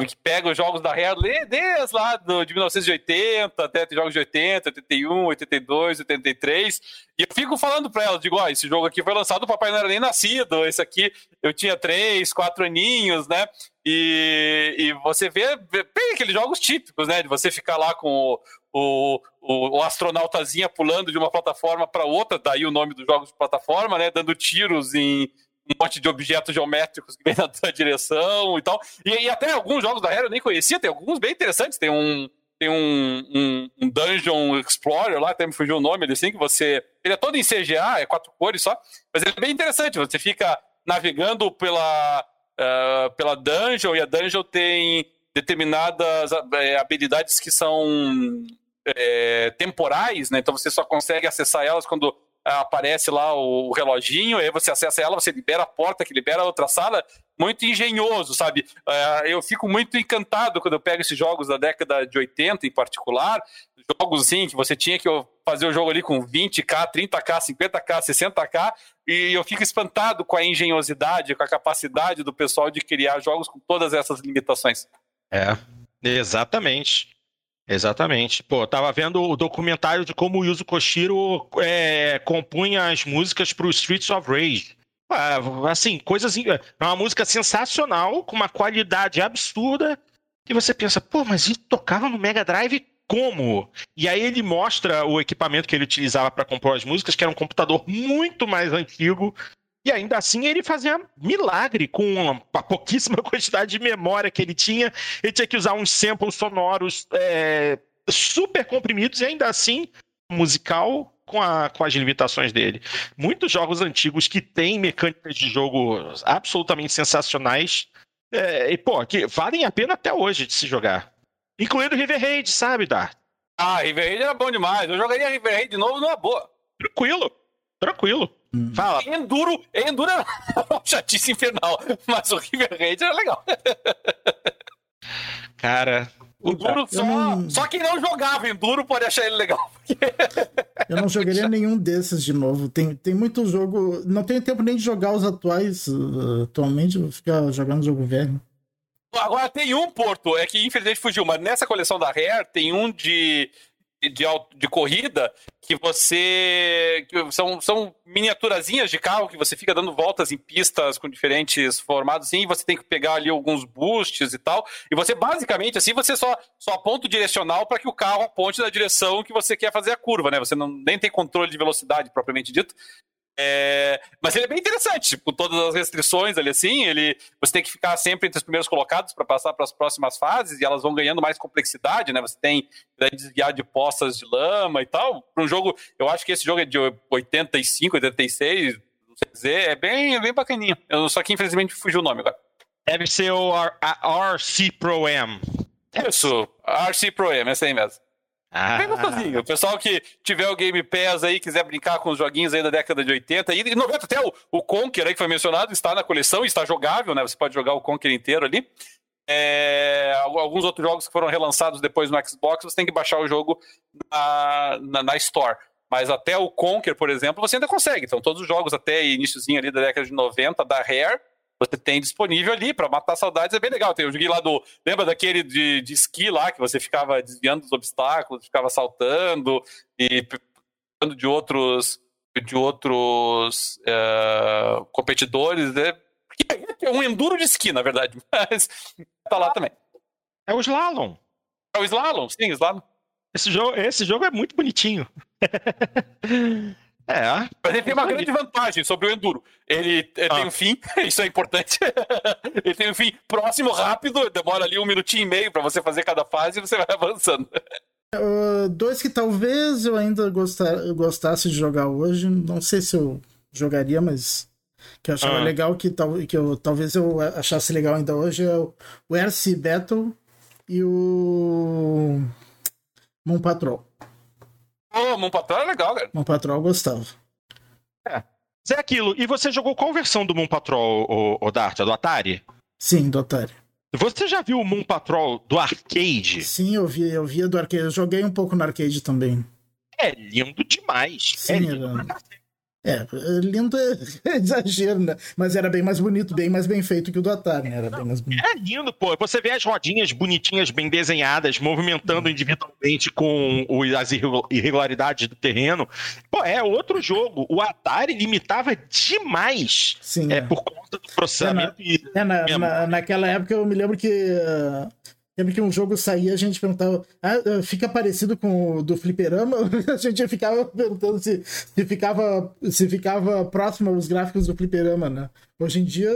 que 0.06 0.16
pega 0.16 0.50
os 0.50 0.58
jogos 0.58 0.82
da 0.82 0.90
Rare 0.90 1.46
desde 1.48 1.96
lá 1.96 2.16
do, 2.18 2.46
de 2.46 2.54
1980 2.54 3.64
até 3.64 3.88
jogos 3.92 4.14
de 4.14 4.20
80, 4.20 4.70
81, 4.70 5.26
82, 5.26 6.00
83. 6.00 6.82
E 7.18 7.24
eu 7.24 7.28
fico 7.34 7.58
falando 7.58 7.90
pra 7.90 8.04
ela, 8.04 8.20
digo, 8.20 8.38
ó, 8.38 8.48
esse 8.48 8.68
jogo 8.68 8.86
aqui 8.86 9.04
foi 9.04 9.14
lançado, 9.14 9.44
o 9.44 9.48
papai 9.48 9.72
não 9.72 9.80
era 9.80 9.88
nem 9.88 10.00
nascido, 10.00 10.66
esse 10.66 10.82
aqui 10.82 11.12
eu 11.42 11.54
tinha 11.54 11.76
três, 11.78 12.34
quatro 12.34 12.66
aninhos, 12.66 13.28
né? 13.28 13.46
E, 13.86 14.76
e 14.78 14.94
você 15.04 15.30
vê, 15.30 15.58
vê 15.72 15.86
aqueles 16.14 16.34
jogos 16.34 16.60
típicos, 16.60 17.08
né? 17.08 17.22
De 17.22 17.28
você 17.28 17.52
ficar 17.52 17.78
lá 17.78 17.94
com 17.94 18.40
o, 18.74 19.22
o, 19.42 19.78
o 19.78 19.84
astronautazinha 19.84 20.70
pulando 20.70 21.12
de 21.12 21.18
uma 21.18 21.32
plataforma 21.32 21.88
para 21.88 22.06
outra, 22.06 22.40
daí 22.40 22.66
o 22.66 22.72
nome 22.72 22.94
dos 22.94 23.06
jogos 23.06 23.30
de 23.30 23.36
plataforma, 23.36 23.98
né? 23.98 24.12
Dando 24.12 24.36
tiros 24.36 24.94
em, 24.94 25.30
um 25.72 25.84
monte 25.84 26.00
de 26.00 26.10
objetos 26.10 26.54
geométricos 26.54 27.16
que 27.16 27.24
vem 27.24 27.36
na 27.38 27.48
tua 27.50 27.72
direção 27.72 28.58
e 28.58 28.62
tal. 28.62 28.80
E, 29.06 29.10
e 29.24 29.30
até 29.30 29.52
alguns 29.52 29.82
jogos 29.82 30.02
da 30.02 30.10
Rare 30.10 30.26
eu 30.26 30.30
nem 30.30 30.42
conhecia, 30.42 30.80
tem 30.80 30.90
alguns 30.90 31.20
bem 31.20 31.32
interessantes. 31.32 31.78
Tem 31.78 31.90
um, 31.90 32.30
tem 32.60 32.70
um, 32.70 33.24
um, 33.34 33.70
um, 33.82 33.90
Dungeon 33.90 34.60
Explorer 34.60 35.20
lá, 35.20 35.32
até 35.32 35.48
me 35.48 35.54
fugiu 35.54 35.78
o 35.78 35.82
nome, 35.82 36.06
ele 36.06 36.14
assim, 36.14 36.32
que 36.32 36.38
você. 36.38 36.84
Ele 37.04 37.14
é 37.14 37.18
todo 37.18 37.36
em 37.36 37.44
CGA, 37.44 38.00
é 38.00 38.06
quatro 38.06 38.32
cores 38.38 38.62
só, 38.62 38.78
mas 39.14 39.24
ele 39.24 39.34
é 39.36 39.42
bem 39.42 39.52
interessante. 39.52 39.98
Você 39.98 40.20
fica 40.20 40.60
navegando 40.86 41.52
pela, 41.52 42.26
uh, 42.60 43.12
pela 43.16 43.36
dungeon 43.36 43.96
e 43.96 44.02
a 44.02 44.06
dungeon 44.06 44.44
tem 44.44 45.12
determinadas 45.34 46.32
uh, 46.32 46.44
habilidades 46.80 47.40
que 47.40 47.50
são 47.50 47.84
uh, 47.84 49.52
temporais, 49.58 50.30
né? 50.30 50.40
Então 50.40 50.56
você 50.56 50.70
só 50.70 50.84
consegue 50.84 51.26
acessar 51.26 51.66
elas 51.66 51.86
quando 51.86 52.16
aparece 52.44 53.12
lá 53.12 53.34
o 53.34 53.72
reloginho, 53.72 54.38
aí 54.38 54.50
você 54.52 54.72
acessa 54.72 55.02
ela, 55.02 55.20
você 55.20 55.32
libera 55.32 55.64
a 55.64 55.68
porta, 55.68 56.04
que 56.04 56.14
libera 56.14 56.44
outra 56.44 56.68
sala, 56.68 57.04
muito 57.40 57.66
engenhoso, 57.66 58.34
sabe? 58.34 58.66
É, 58.88 59.34
eu 59.34 59.42
fico 59.42 59.68
muito 59.68 59.98
encantado 59.98 60.60
quando 60.60 60.74
eu 60.74 60.80
pego 60.80 61.02
esses 61.02 61.18
jogos 61.18 61.48
da 61.48 61.58
década 61.58 62.06
de 62.06 62.18
80 62.18 62.68
em 62.68 62.72
particular, 62.72 63.42
jogos 64.00 64.22
assim, 64.22 64.48
que 64.48 64.56
você 64.56 64.76
tinha 64.76 64.98
que 64.98 65.08
fazer 65.44 65.68
o 65.68 65.74
jogo 65.74 65.90
ali 65.90 66.02
com 66.02 66.26
20k, 66.26 66.92
30k, 66.94 67.40
50k, 67.40 68.00
60k, 68.00 68.74
e 69.08 69.34
eu 69.34 69.44
fico 69.44 69.64
espantado 69.64 70.24
com 70.24 70.38
a 70.38 70.44
engenhosidade, 70.44 71.36
com 71.36 71.44
a 71.44 71.48
capacidade 71.48 72.24
do 72.24 72.34
pessoal 72.34 72.70
de 72.70 72.82
criar 72.82 73.20
jogos 73.20 73.48
com 73.48 73.60
todas 73.60 73.94
essas 73.94 74.20
limitações. 74.20 74.88
É, 75.32 75.58
exatamente. 76.04 77.10
Exatamente. 77.72 78.44
Pô, 78.44 78.68
tava 78.68 78.92
vendo 78.92 79.24
o 79.24 79.38
documentário 79.38 80.04
de 80.04 80.14
como 80.14 80.40
o 80.40 80.46
Yuzo 80.46 80.66
Koshiro 80.66 81.48
é, 81.60 82.20
compunha 82.20 82.90
as 82.90 83.06
músicas 83.06 83.54
para 83.54 83.66
o 83.66 83.70
Streets 83.70 84.10
of 84.10 84.30
Rage. 84.30 84.76
Assim, 85.70 85.98
coisas. 85.98 86.36
É 86.38 86.60
uma 86.82 86.98
música 86.98 87.24
sensacional, 87.24 88.26
com 88.26 88.36
uma 88.36 88.50
qualidade 88.50 89.22
absurda. 89.22 89.98
E 90.50 90.54
você 90.54 90.74
pensa, 90.74 91.00
pô, 91.00 91.24
mas 91.24 91.46
ele 91.46 91.56
tocava 91.56 92.10
no 92.10 92.20
Mega 92.20 92.44
Drive 92.44 92.86
como? 93.08 93.72
E 93.96 94.08
aí 94.10 94.22
ele 94.22 94.44
mostra 94.44 95.06
o 95.06 95.22
equipamento 95.22 95.68
que 95.68 95.76
ele 95.76 95.86
utilizava 95.86 96.30
para 96.30 96.46
compor 96.46 96.76
as 96.76 96.84
músicas, 96.84 97.16
que 97.16 97.24
era 97.24 97.32
um 97.32 97.36
computador 97.36 97.84
muito 97.88 98.46
mais 98.46 98.74
antigo, 98.74 99.34
e 99.84 99.92
ainda 99.92 100.18
assim 100.18 100.46
ele 100.46 100.62
fazia 100.62 101.00
milagre 101.18 101.88
com 101.88 102.40
a 102.54 102.64
pouquíssima 102.64 103.18
quantidade 103.24 103.72
de 103.72 103.84
memória 103.84 104.30
que 104.30 104.42
ele 104.42 104.54
tinha. 104.54 104.94
Ele 105.24 105.34
tinha 105.34 105.48
que 105.48 105.58
usar 105.58 105.74
uns 105.74 105.90
samples 105.90 106.36
sonoros 106.36 107.08
é, 107.14 107.80
super 108.10 108.66
comprimidos 108.66 109.22
e 109.22 109.26
ainda 109.26 109.48
assim 109.48 109.88
musical 110.32 111.14
com, 111.26 111.42
a, 111.42 111.70
com 111.70 111.84
as 111.84 111.94
limitações 111.94 112.52
dele. 112.52 112.82
Muitos 113.18 113.52
jogos 113.52 113.82
antigos 113.82 114.28
que 114.28 114.42
têm 114.42 114.80
mecânicas 114.80 115.36
de 115.36 115.50
jogo 115.50 115.98
absolutamente 116.26 116.94
sensacionais 116.94 117.88
é, 118.32 118.72
e, 118.72 118.78
pô, 118.78 119.06
que 119.06 119.26
valem 119.28 119.66
a 119.66 119.72
pena 119.72 119.94
até 119.94 120.14
hoje 120.14 120.46
de 120.46 120.54
se 120.54 120.68
jogar. 120.68 121.14
Incluindo 121.60 121.96
River 121.96 122.20
Raid, 122.20 122.50
sabe, 122.50 122.86
Dart? 122.86 123.18
Ah, 123.58 123.82
River 123.82 124.04
Raid 124.04 124.24
era 124.24 124.34
bom 124.34 124.52
demais. 124.52 124.90
Eu 124.90 124.98
jogaria 124.98 125.30
River 125.30 125.54
Raid 125.54 125.70
de 125.70 125.78
novo 125.78 126.00
numa 126.00 126.16
boa. 126.16 126.50
Tranquilo, 126.80 127.32
tranquilo. 127.80 128.41
Hum. 128.54 128.74
Fala. 128.76 129.02
Enduro, 129.04 129.64
Enduro 129.74 130.12
era 130.12 130.26
uma 130.70 130.82
chatice 130.84 131.32
infernal, 131.32 131.80
mas 132.06 132.32
o 132.32 132.38
River 132.38 132.76
Raid 132.78 133.04
era 133.04 133.14
legal. 133.14 133.44
Cara. 135.58 136.12
Enduro 136.44 136.88
só, 136.90 137.06
não... 137.06 137.50
só 137.50 137.68
quem 137.68 137.82
não 137.82 138.00
jogava 138.00 138.50
Enduro 138.50 138.84
pode 138.84 139.06
achar 139.06 139.26
ele 139.26 139.36
legal. 139.36 139.72
eu 140.90 140.98
não 140.98 141.08
jogaria 141.08 141.48
nenhum 141.48 141.78
desses 141.78 142.24
de 142.24 142.34
novo. 142.34 142.68
Tem, 142.68 142.96
tem 142.96 143.14
muito 143.14 143.46
jogo. 143.46 144.02
Não 144.06 144.24
tenho 144.24 144.42
tempo 144.42 144.64
nem 144.64 144.76
de 144.76 144.84
jogar 144.84 145.14
os 145.14 145.24
atuais. 145.24 145.88
Uh, 145.88 146.44
atualmente, 146.44 146.98
vou 146.98 147.12
ficar 147.12 147.52
jogando 147.52 147.86
jogo 147.86 148.04
velho. 148.04 148.42
Agora 149.14 149.50
tem 149.50 149.74
um, 149.74 149.92
Porto, 149.92 150.38
é 150.38 150.46
que 150.46 150.66
infelizmente 150.66 151.00
fugiu, 151.00 151.26
mas 151.26 151.40
nessa 151.40 151.68
coleção 151.68 152.00
da 152.00 152.08
Rare 152.08 152.48
tem 152.52 152.72
um 152.72 152.90
de 152.90 153.52
de, 154.10 154.26
de 154.56 154.68
corrida 154.68 155.32
que 155.62 155.76
você. 155.76 157.06
Que 157.10 157.32
são, 157.32 157.62
são 157.62 157.96
miniaturazinhas 158.06 158.90
de 158.90 158.98
carro 158.98 159.28
que 159.28 159.38
você 159.38 159.56
fica 159.56 159.74
dando 159.74 159.94
voltas 159.94 160.32
em 160.32 160.38
pistas 160.38 160.98
com 160.98 161.10
diferentes 161.10 161.80
formatos, 161.80 162.32
e 162.34 162.46
você 162.46 162.66
tem 162.66 162.78
que 162.78 162.84
pegar 162.84 163.14
ali 163.14 163.30
alguns 163.30 163.64
boosts 163.64 164.34
e 164.34 164.38
tal. 164.38 164.66
E 164.92 164.96
você, 164.96 165.14
basicamente, 165.14 165.78
assim, 165.78 165.94
você 165.94 166.16
só, 166.16 166.36
só 166.58 166.74
aponta 166.74 167.08
o 167.08 167.10
direcional 167.10 167.66
para 167.66 167.80
que 167.80 167.88
o 167.88 167.94
carro 167.94 168.24
aponte 168.24 168.60
na 168.60 168.70
direção 168.70 169.24
que 169.24 169.34
você 169.34 169.56
quer 169.56 169.72
fazer 169.72 169.92
a 169.92 169.98
curva, 169.98 170.32
né? 170.32 170.40
Você 170.40 170.56
não, 170.56 170.68
nem 170.68 170.98
tem 170.98 171.10
controle 171.10 171.50
de 171.50 171.58
velocidade 171.58 172.12
propriamente 172.12 172.52
dito. 172.52 172.74
É, 173.38 174.02
mas 174.22 174.36
ele 174.36 174.46
é 174.46 174.48
bem 174.48 174.60
interessante, 174.60 175.18
com 175.18 175.32
todas 175.32 175.58
as 175.70 175.74
restrições 175.74 176.38
ali 176.38 176.50
assim, 176.50 176.86
ele 176.86 177.18
você 177.40 177.54
tem 177.54 177.64
que 177.64 177.72
ficar 177.72 177.96
sempre 177.96 178.28
entre 178.28 178.38
os 178.38 178.44
primeiros 178.44 178.68
colocados 178.68 179.14
para 179.14 179.24
passar 179.24 179.54
para 179.54 179.64
as 179.64 179.72
próximas 179.72 180.18
fases 180.18 180.60
e 180.60 180.66
elas 180.66 180.84
vão 180.84 180.94
ganhando 180.94 181.22
mais 181.22 181.38
complexidade, 181.38 182.12
né? 182.12 182.22
Você 182.22 182.38
tem 182.40 182.64
que 182.64 183.10
desviar 183.10 183.54
de 183.54 183.64
poças 183.64 184.18
de 184.18 184.26
lama 184.26 184.82
e 184.82 184.86
tal. 184.86 185.22
Para 185.34 185.44
um 185.44 185.48
jogo, 185.48 185.76
eu 185.98 186.10
acho 186.10 186.26
que 186.26 186.32
esse 186.32 186.44
jogo 186.44 186.60
é 186.60 186.66
de 186.66 186.78
85, 187.10 187.96
86, 187.96 188.76
não 189.08 189.16
sei 189.16 189.32
dizer, 189.32 189.70
é 189.70 189.76
bem, 189.76 190.16
é 190.16 190.20
bem 190.20 190.34
bacaninho. 190.34 190.78
Eu, 190.90 191.08
só 191.08 191.24
que 191.24 191.34
infelizmente 191.34 191.74
fugiu 191.74 192.02
o 192.02 192.04
nome 192.04 192.20
agora. 192.20 192.36
Deve 192.86 193.08
ser 193.08 193.32
o 193.32 193.54
RC 194.36 194.72
Pro 194.78 195.08
M. 195.08 195.40
Isso, 196.08 196.48
RC 196.90 197.12
Pro 197.12 197.32
M, 197.32 197.50
esse 197.52 197.66
aí 197.66 197.74
mesmo. 197.74 198.02
Ah. 198.52 198.80
O 199.40 199.44
pessoal 199.46 199.78
que 199.78 200.04
tiver 200.22 200.50
o 200.50 200.56
Game 200.58 200.84
Pass 200.84 201.24
aí, 201.24 201.40
quiser 201.40 201.64
brincar 201.64 202.00
com 202.00 202.10
os 202.10 202.18
joguinhos 202.18 202.54
aí 202.54 202.62
da 202.62 202.70
década 202.70 203.02
de 203.02 203.10
80 203.10 203.54
e 203.54 203.76
90, 203.76 204.06
até 204.06 204.20
o, 204.20 204.34
o 204.52 204.62
Conker 204.62 205.08
aí 205.08 205.14
que 205.14 205.18
foi 205.18 205.28
mencionado, 205.28 205.72
está 205.72 205.96
na 205.96 206.04
coleção, 206.04 206.44
está 206.44 206.66
jogável, 206.66 207.16
né? 207.16 207.22
Você 207.22 207.38
pode 207.38 207.54
jogar 207.54 207.74
o 207.74 207.80
Conker 207.80 208.12
inteiro 208.12 208.46
ali. 208.46 208.68
É, 209.26 210.14
alguns 210.18 210.66
outros 210.66 210.86
jogos 210.86 211.08
que 211.08 211.14
foram 211.14 211.28
relançados 211.28 211.80
depois 211.80 212.12
no 212.12 212.20
Xbox, 212.28 212.66
você 212.66 212.76
tem 212.76 212.86
que 212.86 212.92
baixar 212.92 213.20
o 213.20 213.28
jogo 213.28 213.58
na, 214.12 214.80
na, 214.82 215.04
na 215.04 215.16
Store. 215.16 215.56
Mas 215.90 216.10
até 216.10 216.38
o 216.38 216.50
Conker, 216.50 216.96
por 216.96 217.10
exemplo, 217.10 217.42
você 217.42 217.56
ainda 217.56 217.68
consegue. 217.68 218.06
Então, 218.06 218.20
todos 218.20 218.42
os 218.42 218.48
jogos 218.48 218.74
até 218.74 219.06
iníciozinho 219.06 219.60
ali 219.60 219.72
da 219.72 219.82
década 219.82 220.06
de 220.06 220.12
90 220.12 220.66
da 220.66 220.78
Rare, 220.78 221.22
você 221.62 221.78
tem 221.78 222.02
disponível 222.02 222.54
ali 222.54 222.74
para 222.74 222.90
matar 222.90 223.16
saudades, 223.16 223.56
é 223.56 223.60
bem 223.60 223.70
legal. 223.70 223.94
Eu 223.96 224.12
joguei 224.12 224.28
lá 224.28 224.40
do. 224.40 224.64
Lembra 224.84 225.06
daquele 225.06 225.44
de, 225.44 225.80
de 225.82 225.94
esqui 225.94 226.32
lá, 226.32 226.52
que 226.52 226.60
você 226.60 226.80
ficava 226.80 227.22
desviando 227.22 227.62
dos 227.62 227.72
obstáculos, 227.72 228.46
ficava 228.46 228.68
saltando 228.68 229.64
e 229.98 230.28
de 231.16 231.28
outros 231.28 232.02
de 232.44 232.56
outros 232.56 233.80
uh, 233.82 234.86
competidores, 234.86 235.72
né? 235.76 235.96
É 236.82 236.90
um 236.90 237.04
enduro 237.04 237.38
de 237.38 237.44
esqui, 237.44 237.72
na 237.72 237.84
verdade, 237.84 238.18
mas 238.34 238.68
tá 239.30 239.38
lá 239.38 239.52
também. 239.52 239.70
É 240.48 240.56
o 240.56 240.60
slalom. 240.62 241.16
É 241.76 241.80
o 241.80 241.84
slalom, 241.84 242.28
sim, 242.28 242.50
slalom. 242.54 242.82
Esse 243.36 243.52
jogo, 243.52 243.78
esse 243.78 244.04
jogo 244.04 244.26
é 244.26 244.32
muito 244.32 244.56
bonitinho. 244.56 245.08
É. 247.12 247.50
Mas 247.64 247.74
ele 247.74 247.82
tem 247.82 247.94
uma 247.94 248.06
grande 248.06 248.32
vantagem 248.32 248.84
sobre 248.84 249.08
o 249.08 249.12
Enduro. 249.12 249.44
Ele, 249.68 250.10
ele 250.16 250.28
ah. 250.30 250.36
tem 250.36 250.46
um 250.46 250.52
fim, 250.52 250.78
isso 251.06 251.22
é 251.22 251.26
importante. 251.26 251.80
ele 252.64 252.76
tem 252.76 252.90
um 252.90 252.94
fim 252.94 253.14
próximo, 253.28 253.72
rápido, 253.72 254.30
demora 254.30 254.66
ali 254.66 254.80
um 254.80 254.86
minutinho 254.86 255.24
e 255.24 255.26
meio 255.26 255.52
para 255.52 255.62
você 255.62 255.82
fazer 255.82 256.04
cada 256.04 256.26
fase 256.26 256.60
e 256.60 256.62
você 256.62 256.78
vai 256.78 256.88
avançando. 256.90 257.48
Uh, 258.14 258.68
dois 258.70 259.02
que 259.02 259.10
talvez 259.10 259.86
eu 259.86 259.96
ainda 259.96 260.30
gostar, 260.30 260.76
gostasse 260.94 261.50
de 261.50 261.56
jogar 261.56 261.88
hoje, 261.88 262.28
não 262.30 262.60
sei 262.60 262.82
se 262.82 262.96
eu 262.96 263.22
jogaria, 263.54 264.02
mas 264.02 264.50
que 265.02 265.12
eu 265.12 265.16
achava 265.16 265.38
ah. 265.38 265.44
legal, 265.44 265.76
que, 265.76 265.90
tal, 265.90 266.14
que 266.28 266.36
eu, 266.36 266.58
talvez 266.58 266.96
eu 266.96 267.22
achasse 267.22 267.72
legal 267.72 267.96
ainda 267.96 268.16
hoje, 268.16 268.44
é 268.44 268.56
o, 268.58 268.74
o 269.08 269.16
RC 269.16 269.56
Battle 269.56 270.14
e 270.68 270.84
o 270.84 272.22
Moon 273.26 273.40
Patrol. 273.40 273.86
Pô, 274.92 275.18
Moon 275.18 275.30
Patrol 275.30 275.62
é 275.62 275.66
legal, 275.66 275.96
cara. 275.96 276.10
Moon 276.14 276.24
Patrol 276.24 276.58
eu 276.58 276.62
gostava. 276.62 277.06
É. 278.08 278.24
Zé 278.68 278.76
Aquilo, 278.78 279.16
e 279.18 279.26
você 279.26 279.52
jogou 279.52 279.76
qual 279.76 279.94
versão 279.94 280.26
do 280.26 280.36
Moon 280.36 280.48
Patrol, 280.48 281.06
o, 281.10 281.48
o 281.48 281.52
Dart? 281.52 281.80
A 281.80 281.86
do 281.86 281.92
Atari? 281.92 282.44
Sim, 282.78 283.10
do 283.10 283.20
Atari. 283.20 283.54
Você 283.94 284.28
já 284.28 284.42
viu 284.42 284.60
o 284.60 284.66
Moon 284.66 284.84
Patrol 284.84 285.44
do 285.48 285.60
arcade? 285.60 286.44
Sim, 286.44 286.76
eu 286.76 286.88
vi, 286.88 287.10
eu 287.10 287.26
via 287.26 287.48
do 287.48 287.58
arcade. 287.58 287.84
Eu 287.84 287.92
joguei 287.92 288.24
um 288.24 288.32
pouco 288.32 288.56
no 288.56 288.64
arcade 288.64 289.02
também. 289.02 289.46
É 289.98 290.12
lindo 290.12 290.64
demais. 290.64 291.34
Sim, 291.38 291.54
é 291.54 291.60
lindo 291.60 291.88
era-. 291.88 292.18
É, 292.84 293.06
lindo 293.44 293.78
é 293.78 293.98
exagero, 294.38 295.00
né? 295.00 295.16
Mas 295.38 295.56
era 295.56 295.70
bem 295.70 295.84
mais 295.84 296.00
bonito, 296.00 296.34
bem 296.34 296.50
mais 296.50 296.66
bem 296.66 296.82
feito 296.82 297.12
que 297.12 297.20
o 297.20 297.22
do 297.22 297.30
Atari, 297.30 297.70
né? 297.70 297.78
Era 297.78 297.90
bem 297.92 298.04
mais 298.06 298.22
bonito. 298.22 298.44
É 298.44 298.56
lindo, 298.56 298.92
pô. 298.92 299.16
Você 299.20 299.40
vê 299.40 299.52
as 299.52 299.64
rodinhas 299.64 300.12
bonitinhas, 300.12 300.72
bem 300.72 300.90
desenhadas, 300.90 301.60
movimentando 301.60 302.28
individualmente 302.28 303.12
com 303.12 303.68
as 303.98 304.12
irregu- 304.12 304.48
irregularidades 304.50 305.28
do 305.28 305.36
terreno. 305.36 305.88
Pô, 306.32 306.44
é 306.44 306.64
outro 306.64 307.00
jogo. 307.02 307.46
O 307.50 307.62
Atari 307.62 308.16
limitava 308.18 308.76
demais. 308.76 309.98
Sim, 310.02 310.32
É, 310.34 310.38
é. 310.38 310.42
por 310.42 310.64
conta 310.64 310.98
do 310.98 311.14
processamento 311.16 311.76
e 311.80 312.04
É, 312.16 312.24
na, 312.24 312.46
na- 312.58 312.88
naquela 312.88 313.28
época 313.28 313.54
eu 313.54 313.66
me 313.66 313.76
lembro 313.76 313.96
que. 313.96 314.10
ah, 314.44 314.90
Lembro 315.38 315.54
que 315.54 315.62
um 315.62 315.72
jogo 315.72 315.96
saía, 315.96 316.34
a 316.34 316.38
gente 316.38 316.60
perguntava, 316.60 317.06
ah, 317.22 317.36
ah, 317.36 317.64
fica 317.64 317.88
parecido 317.88 318.36
com 318.36 318.78
o 318.78 318.84
do 318.84 318.98
Fliperama? 318.98 319.58
A 319.94 319.98
gente 319.98 320.28
ficava 320.28 320.66
perguntando 320.66 321.20
se, 321.20 321.42
se, 321.46 321.86
ficava, 321.86 322.54
se 322.70 322.90
ficava 322.90 323.46
próximo 323.46 323.90
aos 323.92 324.08
gráficos 324.08 324.48
do 324.48 324.56
Fliperama, 324.56 325.10
né? 325.10 325.30
Hoje 325.58 325.80
em 325.80 325.86
dia, 325.86 326.12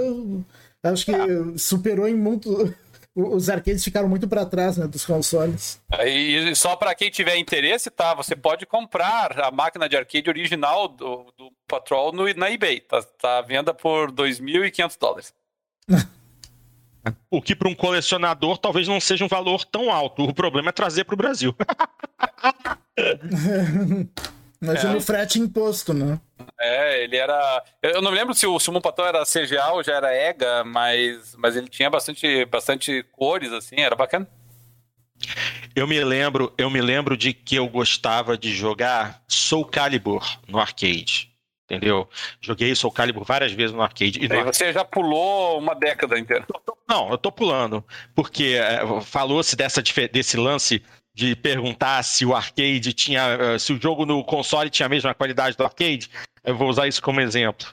acho 0.84 1.06
que 1.06 1.12
superou 1.58 2.08
em 2.08 2.16
muito. 2.16 2.74
Os 3.16 3.50
arcades 3.50 3.82
ficaram 3.82 4.10
muito 4.10 4.28
para 4.28 4.46
trás, 4.46 4.76
né, 4.76 4.86
dos 4.88 5.06
consoles. 5.06 5.80
E 6.06 6.54
só 6.54 6.76
pra 6.76 6.94
quem 6.94 7.10
tiver 7.10 7.38
interesse, 7.38 7.90
tá? 7.90 8.14
Você 8.14 8.36
pode 8.36 8.66
comprar 8.66 9.40
a 9.40 9.50
máquina 9.50 9.88
de 9.88 9.96
arcade 9.96 10.30
original 10.30 10.90
do, 10.90 11.34
do 11.38 11.50
Patrol 11.66 12.12
no, 12.12 12.26
na 12.34 12.52
eBay. 12.52 12.82
Tá, 12.82 13.02
tá 13.02 13.38
à 13.38 13.42
venda 13.42 13.74
por 13.74 14.12
2.500 14.12 14.98
dólares. 15.00 15.34
o 17.30 17.42
que 17.42 17.56
para 17.56 17.70
um 17.70 17.76
colecionador 17.76 18.58
talvez 18.58 18.88
não 18.88 19.00
seja 19.00 19.24
um 19.26 19.28
valor 19.28 19.64
tão 19.66 19.92
alto. 19.92 20.24
O 20.24 20.34
problema 20.34 20.70
é 20.70 20.72
trazer 20.72 21.04
para 21.04 21.14
o 21.16 21.18
Brasil. 21.18 21.56
Imagina 24.62 24.94
É. 24.94 24.98
o 24.98 25.02
frete 25.02 25.40
imposto, 25.40 25.94
né? 25.94 26.20
É, 26.60 27.04
ele 27.04 27.18
era. 27.18 27.64
Eu 27.82 28.02
não 28.02 28.12
me 28.12 28.18
lembro 28.18 28.34
se 28.34 28.48
o, 28.48 28.60
se 28.60 28.70
o 28.70 28.74
Moon 28.74 28.82
Patrol 28.82 29.08
era 29.08 29.24
CGA 29.26 29.72
ou 29.72 29.84
já 29.84 29.96
era 29.96 30.16
EGA, 30.16 30.64
mas, 30.64 31.36
mas 31.38 31.56
ele 31.56 31.68
tinha 31.68 31.90
bastante, 31.90 32.46
bastante 32.46 33.04
cores, 33.12 33.52
assim, 33.52 33.80
era 33.80 33.96
bacana. 33.96 34.28
Eu 35.76 35.88
me 35.88 36.02
lembro, 36.04 36.54
eu 36.58 36.70
me 36.70 36.82
lembro 36.82 37.16
de 37.18 37.34
que 37.34 37.56
eu 37.56 37.68
gostava 37.68 38.38
de 38.38 38.54
jogar 38.54 39.24
Soul 39.28 39.66
Calibur 39.66 40.26
no 40.48 40.60
arcade. 40.60 41.32
Entendeu? 41.70 42.08
Joguei 42.40 42.76
Soul 42.76 42.94
Calibur 42.94 43.24
várias 43.26 43.52
vezes 43.52 43.76
no 43.76 43.82
arcade. 43.82 44.24
E 44.24 44.28
no 44.28 44.36
Aí 44.36 44.44
você 44.44 44.72
já 44.72 44.86
pulou 44.86 45.58
uma 45.58 45.74
década 45.74 46.18
inteira. 46.20 46.46
Não, 46.88 47.10
eu 47.10 47.18
tô 47.18 47.32
pulando. 47.32 47.84
Porque 48.14 48.56
é, 48.60 48.82
falou-se 49.02 49.56
desse 49.56 50.38
lance 50.38 50.84
de 51.16 51.36
perguntar 51.36 52.04
se 52.04 52.24
o 52.26 52.36
arcade 52.36 52.94
tinha. 52.94 53.22
eh, 53.40 53.58
se 53.58 53.74
o 53.74 53.82
jogo 53.82 54.06
no 54.06 54.24
console 54.24 54.70
tinha 54.70 54.86
a 54.86 54.90
mesma 54.90 55.14
qualidade 55.16 55.58
do 55.58 55.64
arcade. 55.64 56.10
Eu 56.44 56.56
vou 56.56 56.70
usar 56.70 56.88
isso 56.88 57.02
como 57.02 57.20
exemplo. 57.20 57.68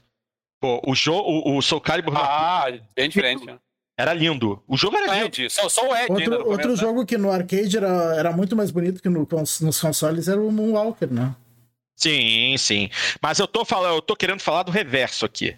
Pô, 0.60 0.81
o, 0.86 0.94
jogo, 0.94 1.28
o, 1.28 1.56
o 1.59 1.62
Soul 1.62 1.81
Calibur 1.81 2.16
arcade 2.16 2.81
Ah, 2.82 2.86
bem 2.94 3.09
diferente. 3.09 3.44
né? 3.44 3.59
era 3.98 4.14
lindo. 4.14 4.62
O 4.66 4.77
jogo 4.77 4.97
era 4.97 5.12
lindo. 5.16 5.27
Ed, 5.27 5.51
só, 5.51 5.69
só 5.69 5.90
o 5.90 5.94
Ed 5.94 6.10
Outro, 6.10 6.31
no 6.31 6.36
começo, 6.39 6.51
outro 6.51 6.70
né? 6.70 6.77
jogo 6.77 7.05
que 7.05 7.19
no 7.19 7.31
arcade 7.31 7.77
era, 7.77 8.14
era 8.16 8.32
muito 8.32 8.56
mais 8.56 8.70
bonito 8.70 9.02
que 9.02 9.09
no 9.09 9.28
nos 9.31 9.81
consoles 9.81 10.28
era 10.28 10.40
o 10.40 10.51
Moonwalker, 10.51 11.12
né? 11.12 11.35
Sim, 12.03 12.57
sim. 12.59 12.91
Mas 13.20 13.39
eu 13.39 13.47
tô 13.47 13.65
falando, 13.65 13.95
eu 13.95 14.03
tô 14.03 14.16
querendo 14.16 14.41
falar 14.41 14.65
do 14.65 14.73
reverso 14.73 15.24
aqui. 15.24 15.57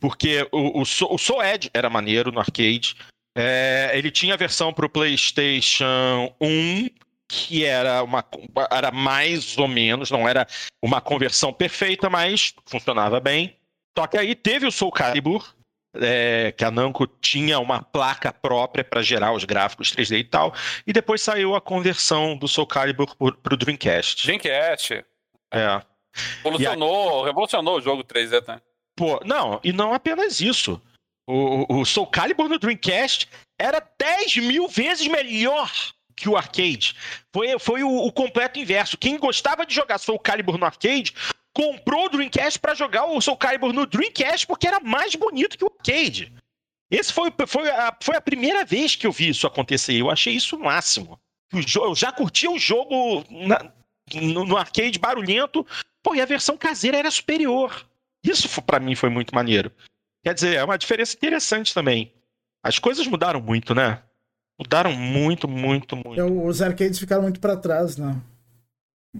Porque 0.00 0.48
o, 0.50 0.80
o, 0.80 0.82
o 0.82 1.18
Soul 1.18 1.44
Edge 1.44 1.70
era 1.74 1.90
maneiro 1.90 2.32
no 2.32 2.40
arcade. 2.40 2.96
É, 3.36 3.90
ele 3.92 4.10
tinha 4.10 4.32
a 4.32 4.38
versão 4.38 4.72
pro 4.72 4.88
PlayStation 4.88 6.34
1, 6.40 6.88
que 7.28 7.62
era 7.62 8.02
uma 8.02 8.24
era 8.70 8.90
mais 8.90 9.58
ou 9.58 9.68
menos, 9.68 10.10
não 10.10 10.26
era 10.26 10.46
uma 10.82 11.02
conversão 11.02 11.52
perfeita, 11.52 12.08
mas 12.08 12.54
funcionava 12.64 13.20
bem. 13.20 13.54
Só 13.98 14.06
que 14.06 14.16
aí 14.16 14.34
teve 14.34 14.66
o 14.66 14.72
Soul 14.72 14.92
Calibur, 14.92 15.54
é, 15.94 16.54
que 16.56 16.64
a 16.64 16.70
Namco 16.70 17.06
tinha 17.06 17.58
uma 17.58 17.82
placa 17.82 18.32
própria 18.32 18.82
para 18.82 19.02
gerar 19.02 19.32
os 19.32 19.44
gráficos 19.44 19.92
3D 19.92 20.20
e 20.20 20.24
tal, 20.24 20.54
e 20.86 20.92
depois 20.94 21.20
saiu 21.20 21.54
a 21.54 21.60
conversão 21.60 22.34
do 22.34 22.48
Soul 22.48 22.66
Calibur 22.66 23.14
para 23.14 23.52
o 23.52 23.56
Dreamcast. 23.58 24.24
Dreamcast. 24.24 25.04
É. 25.56 25.82
Revolucionou, 26.44 27.24
revolucionou 27.24 27.76
o 27.78 27.80
jogo 27.80 28.02
3D, 28.04 28.46
né? 28.46 28.60
Pô, 28.96 29.20
não, 29.24 29.60
e 29.62 29.72
não 29.72 29.92
apenas 29.92 30.40
isso. 30.40 30.80
O, 31.28 31.80
o- 31.80 31.84
Soul 31.84 32.06
Calibur 32.06 32.48
no 32.48 32.58
Dreamcast 32.58 33.28
era 33.58 33.80
10 33.98 34.36
mil 34.36 34.68
vezes 34.68 35.06
melhor 35.08 35.70
que 36.16 36.28
o 36.28 36.36
arcade. 36.36 36.94
Foi, 37.32 37.58
foi 37.58 37.82
o, 37.82 37.90
o 38.06 38.12
completo 38.12 38.58
inverso. 38.58 38.96
Quem 38.96 39.18
gostava 39.18 39.66
de 39.66 39.74
jogar 39.74 39.98
Soul 39.98 40.18
Calibur 40.18 40.56
no 40.56 40.64
arcade 40.64 41.12
comprou 41.52 42.06
o 42.06 42.08
Dreamcast 42.08 42.58
pra 42.58 42.74
jogar 42.74 43.04
o 43.06 43.20
Soul 43.20 43.36
Calibur 43.36 43.72
no 43.72 43.84
Dreamcast 43.86 44.46
porque 44.46 44.66
era 44.68 44.80
mais 44.80 45.14
bonito 45.14 45.58
que 45.58 45.64
o 45.64 45.72
arcade. 45.78 46.32
Esse 46.90 47.12
foi, 47.12 47.30
foi, 47.46 47.68
a, 47.68 47.94
foi 48.00 48.16
a 48.16 48.20
primeira 48.20 48.64
vez 48.64 48.94
que 48.94 49.06
eu 49.06 49.12
vi 49.12 49.28
isso 49.30 49.46
acontecer. 49.46 49.94
Eu 50.00 50.10
achei 50.10 50.32
isso 50.34 50.56
o 50.56 50.60
máximo. 50.60 51.20
Eu 51.52 51.94
já 51.94 52.12
curtia 52.12 52.50
o 52.50 52.58
jogo 52.58 53.24
na- 53.28 53.72
no, 54.14 54.44
no 54.44 54.56
arcade 54.56 54.98
barulhento, 54.98 55.66
pô, 56.02 56.14
e 56.14 56.20
a 56.20 56.26
versão 56.26 56.56
caseira 56.56 56.96
era 56.98 57.10
superior. 57.10 57.86
Isso 58.22 58.60
pra 58.62 58.80
mim 58.80 58.94
foi 58.94 59.08
muito 59.08 59.34
maneiro. 59.34 59.70
Quer 60.24 60.34
dizer, 60.34 60.54
é 60.56 60.64
uma 60.64 60.78
diferença 60.78 61.14
interessante 61.16 61.72
também. 61.72 62.12
As 62.62 62.78
coisas 62.78 63.06
mudaram 63.06 63.40
muito, 63.40 63.74
né? 63.74 64.02
Mudaram 64.58 64.92
muito, 64.92 65.46
muito, 65.46 65.96
muito. 65.96 66.18
Eu- 66.18 66.44
os 66.44 66.60
arcades 66.62 66.98
ficaram 66.98 67.22
muito 67.22 67.38
para 67.40 67.56
trás, 67.56 67.96
né? 67.96 68.16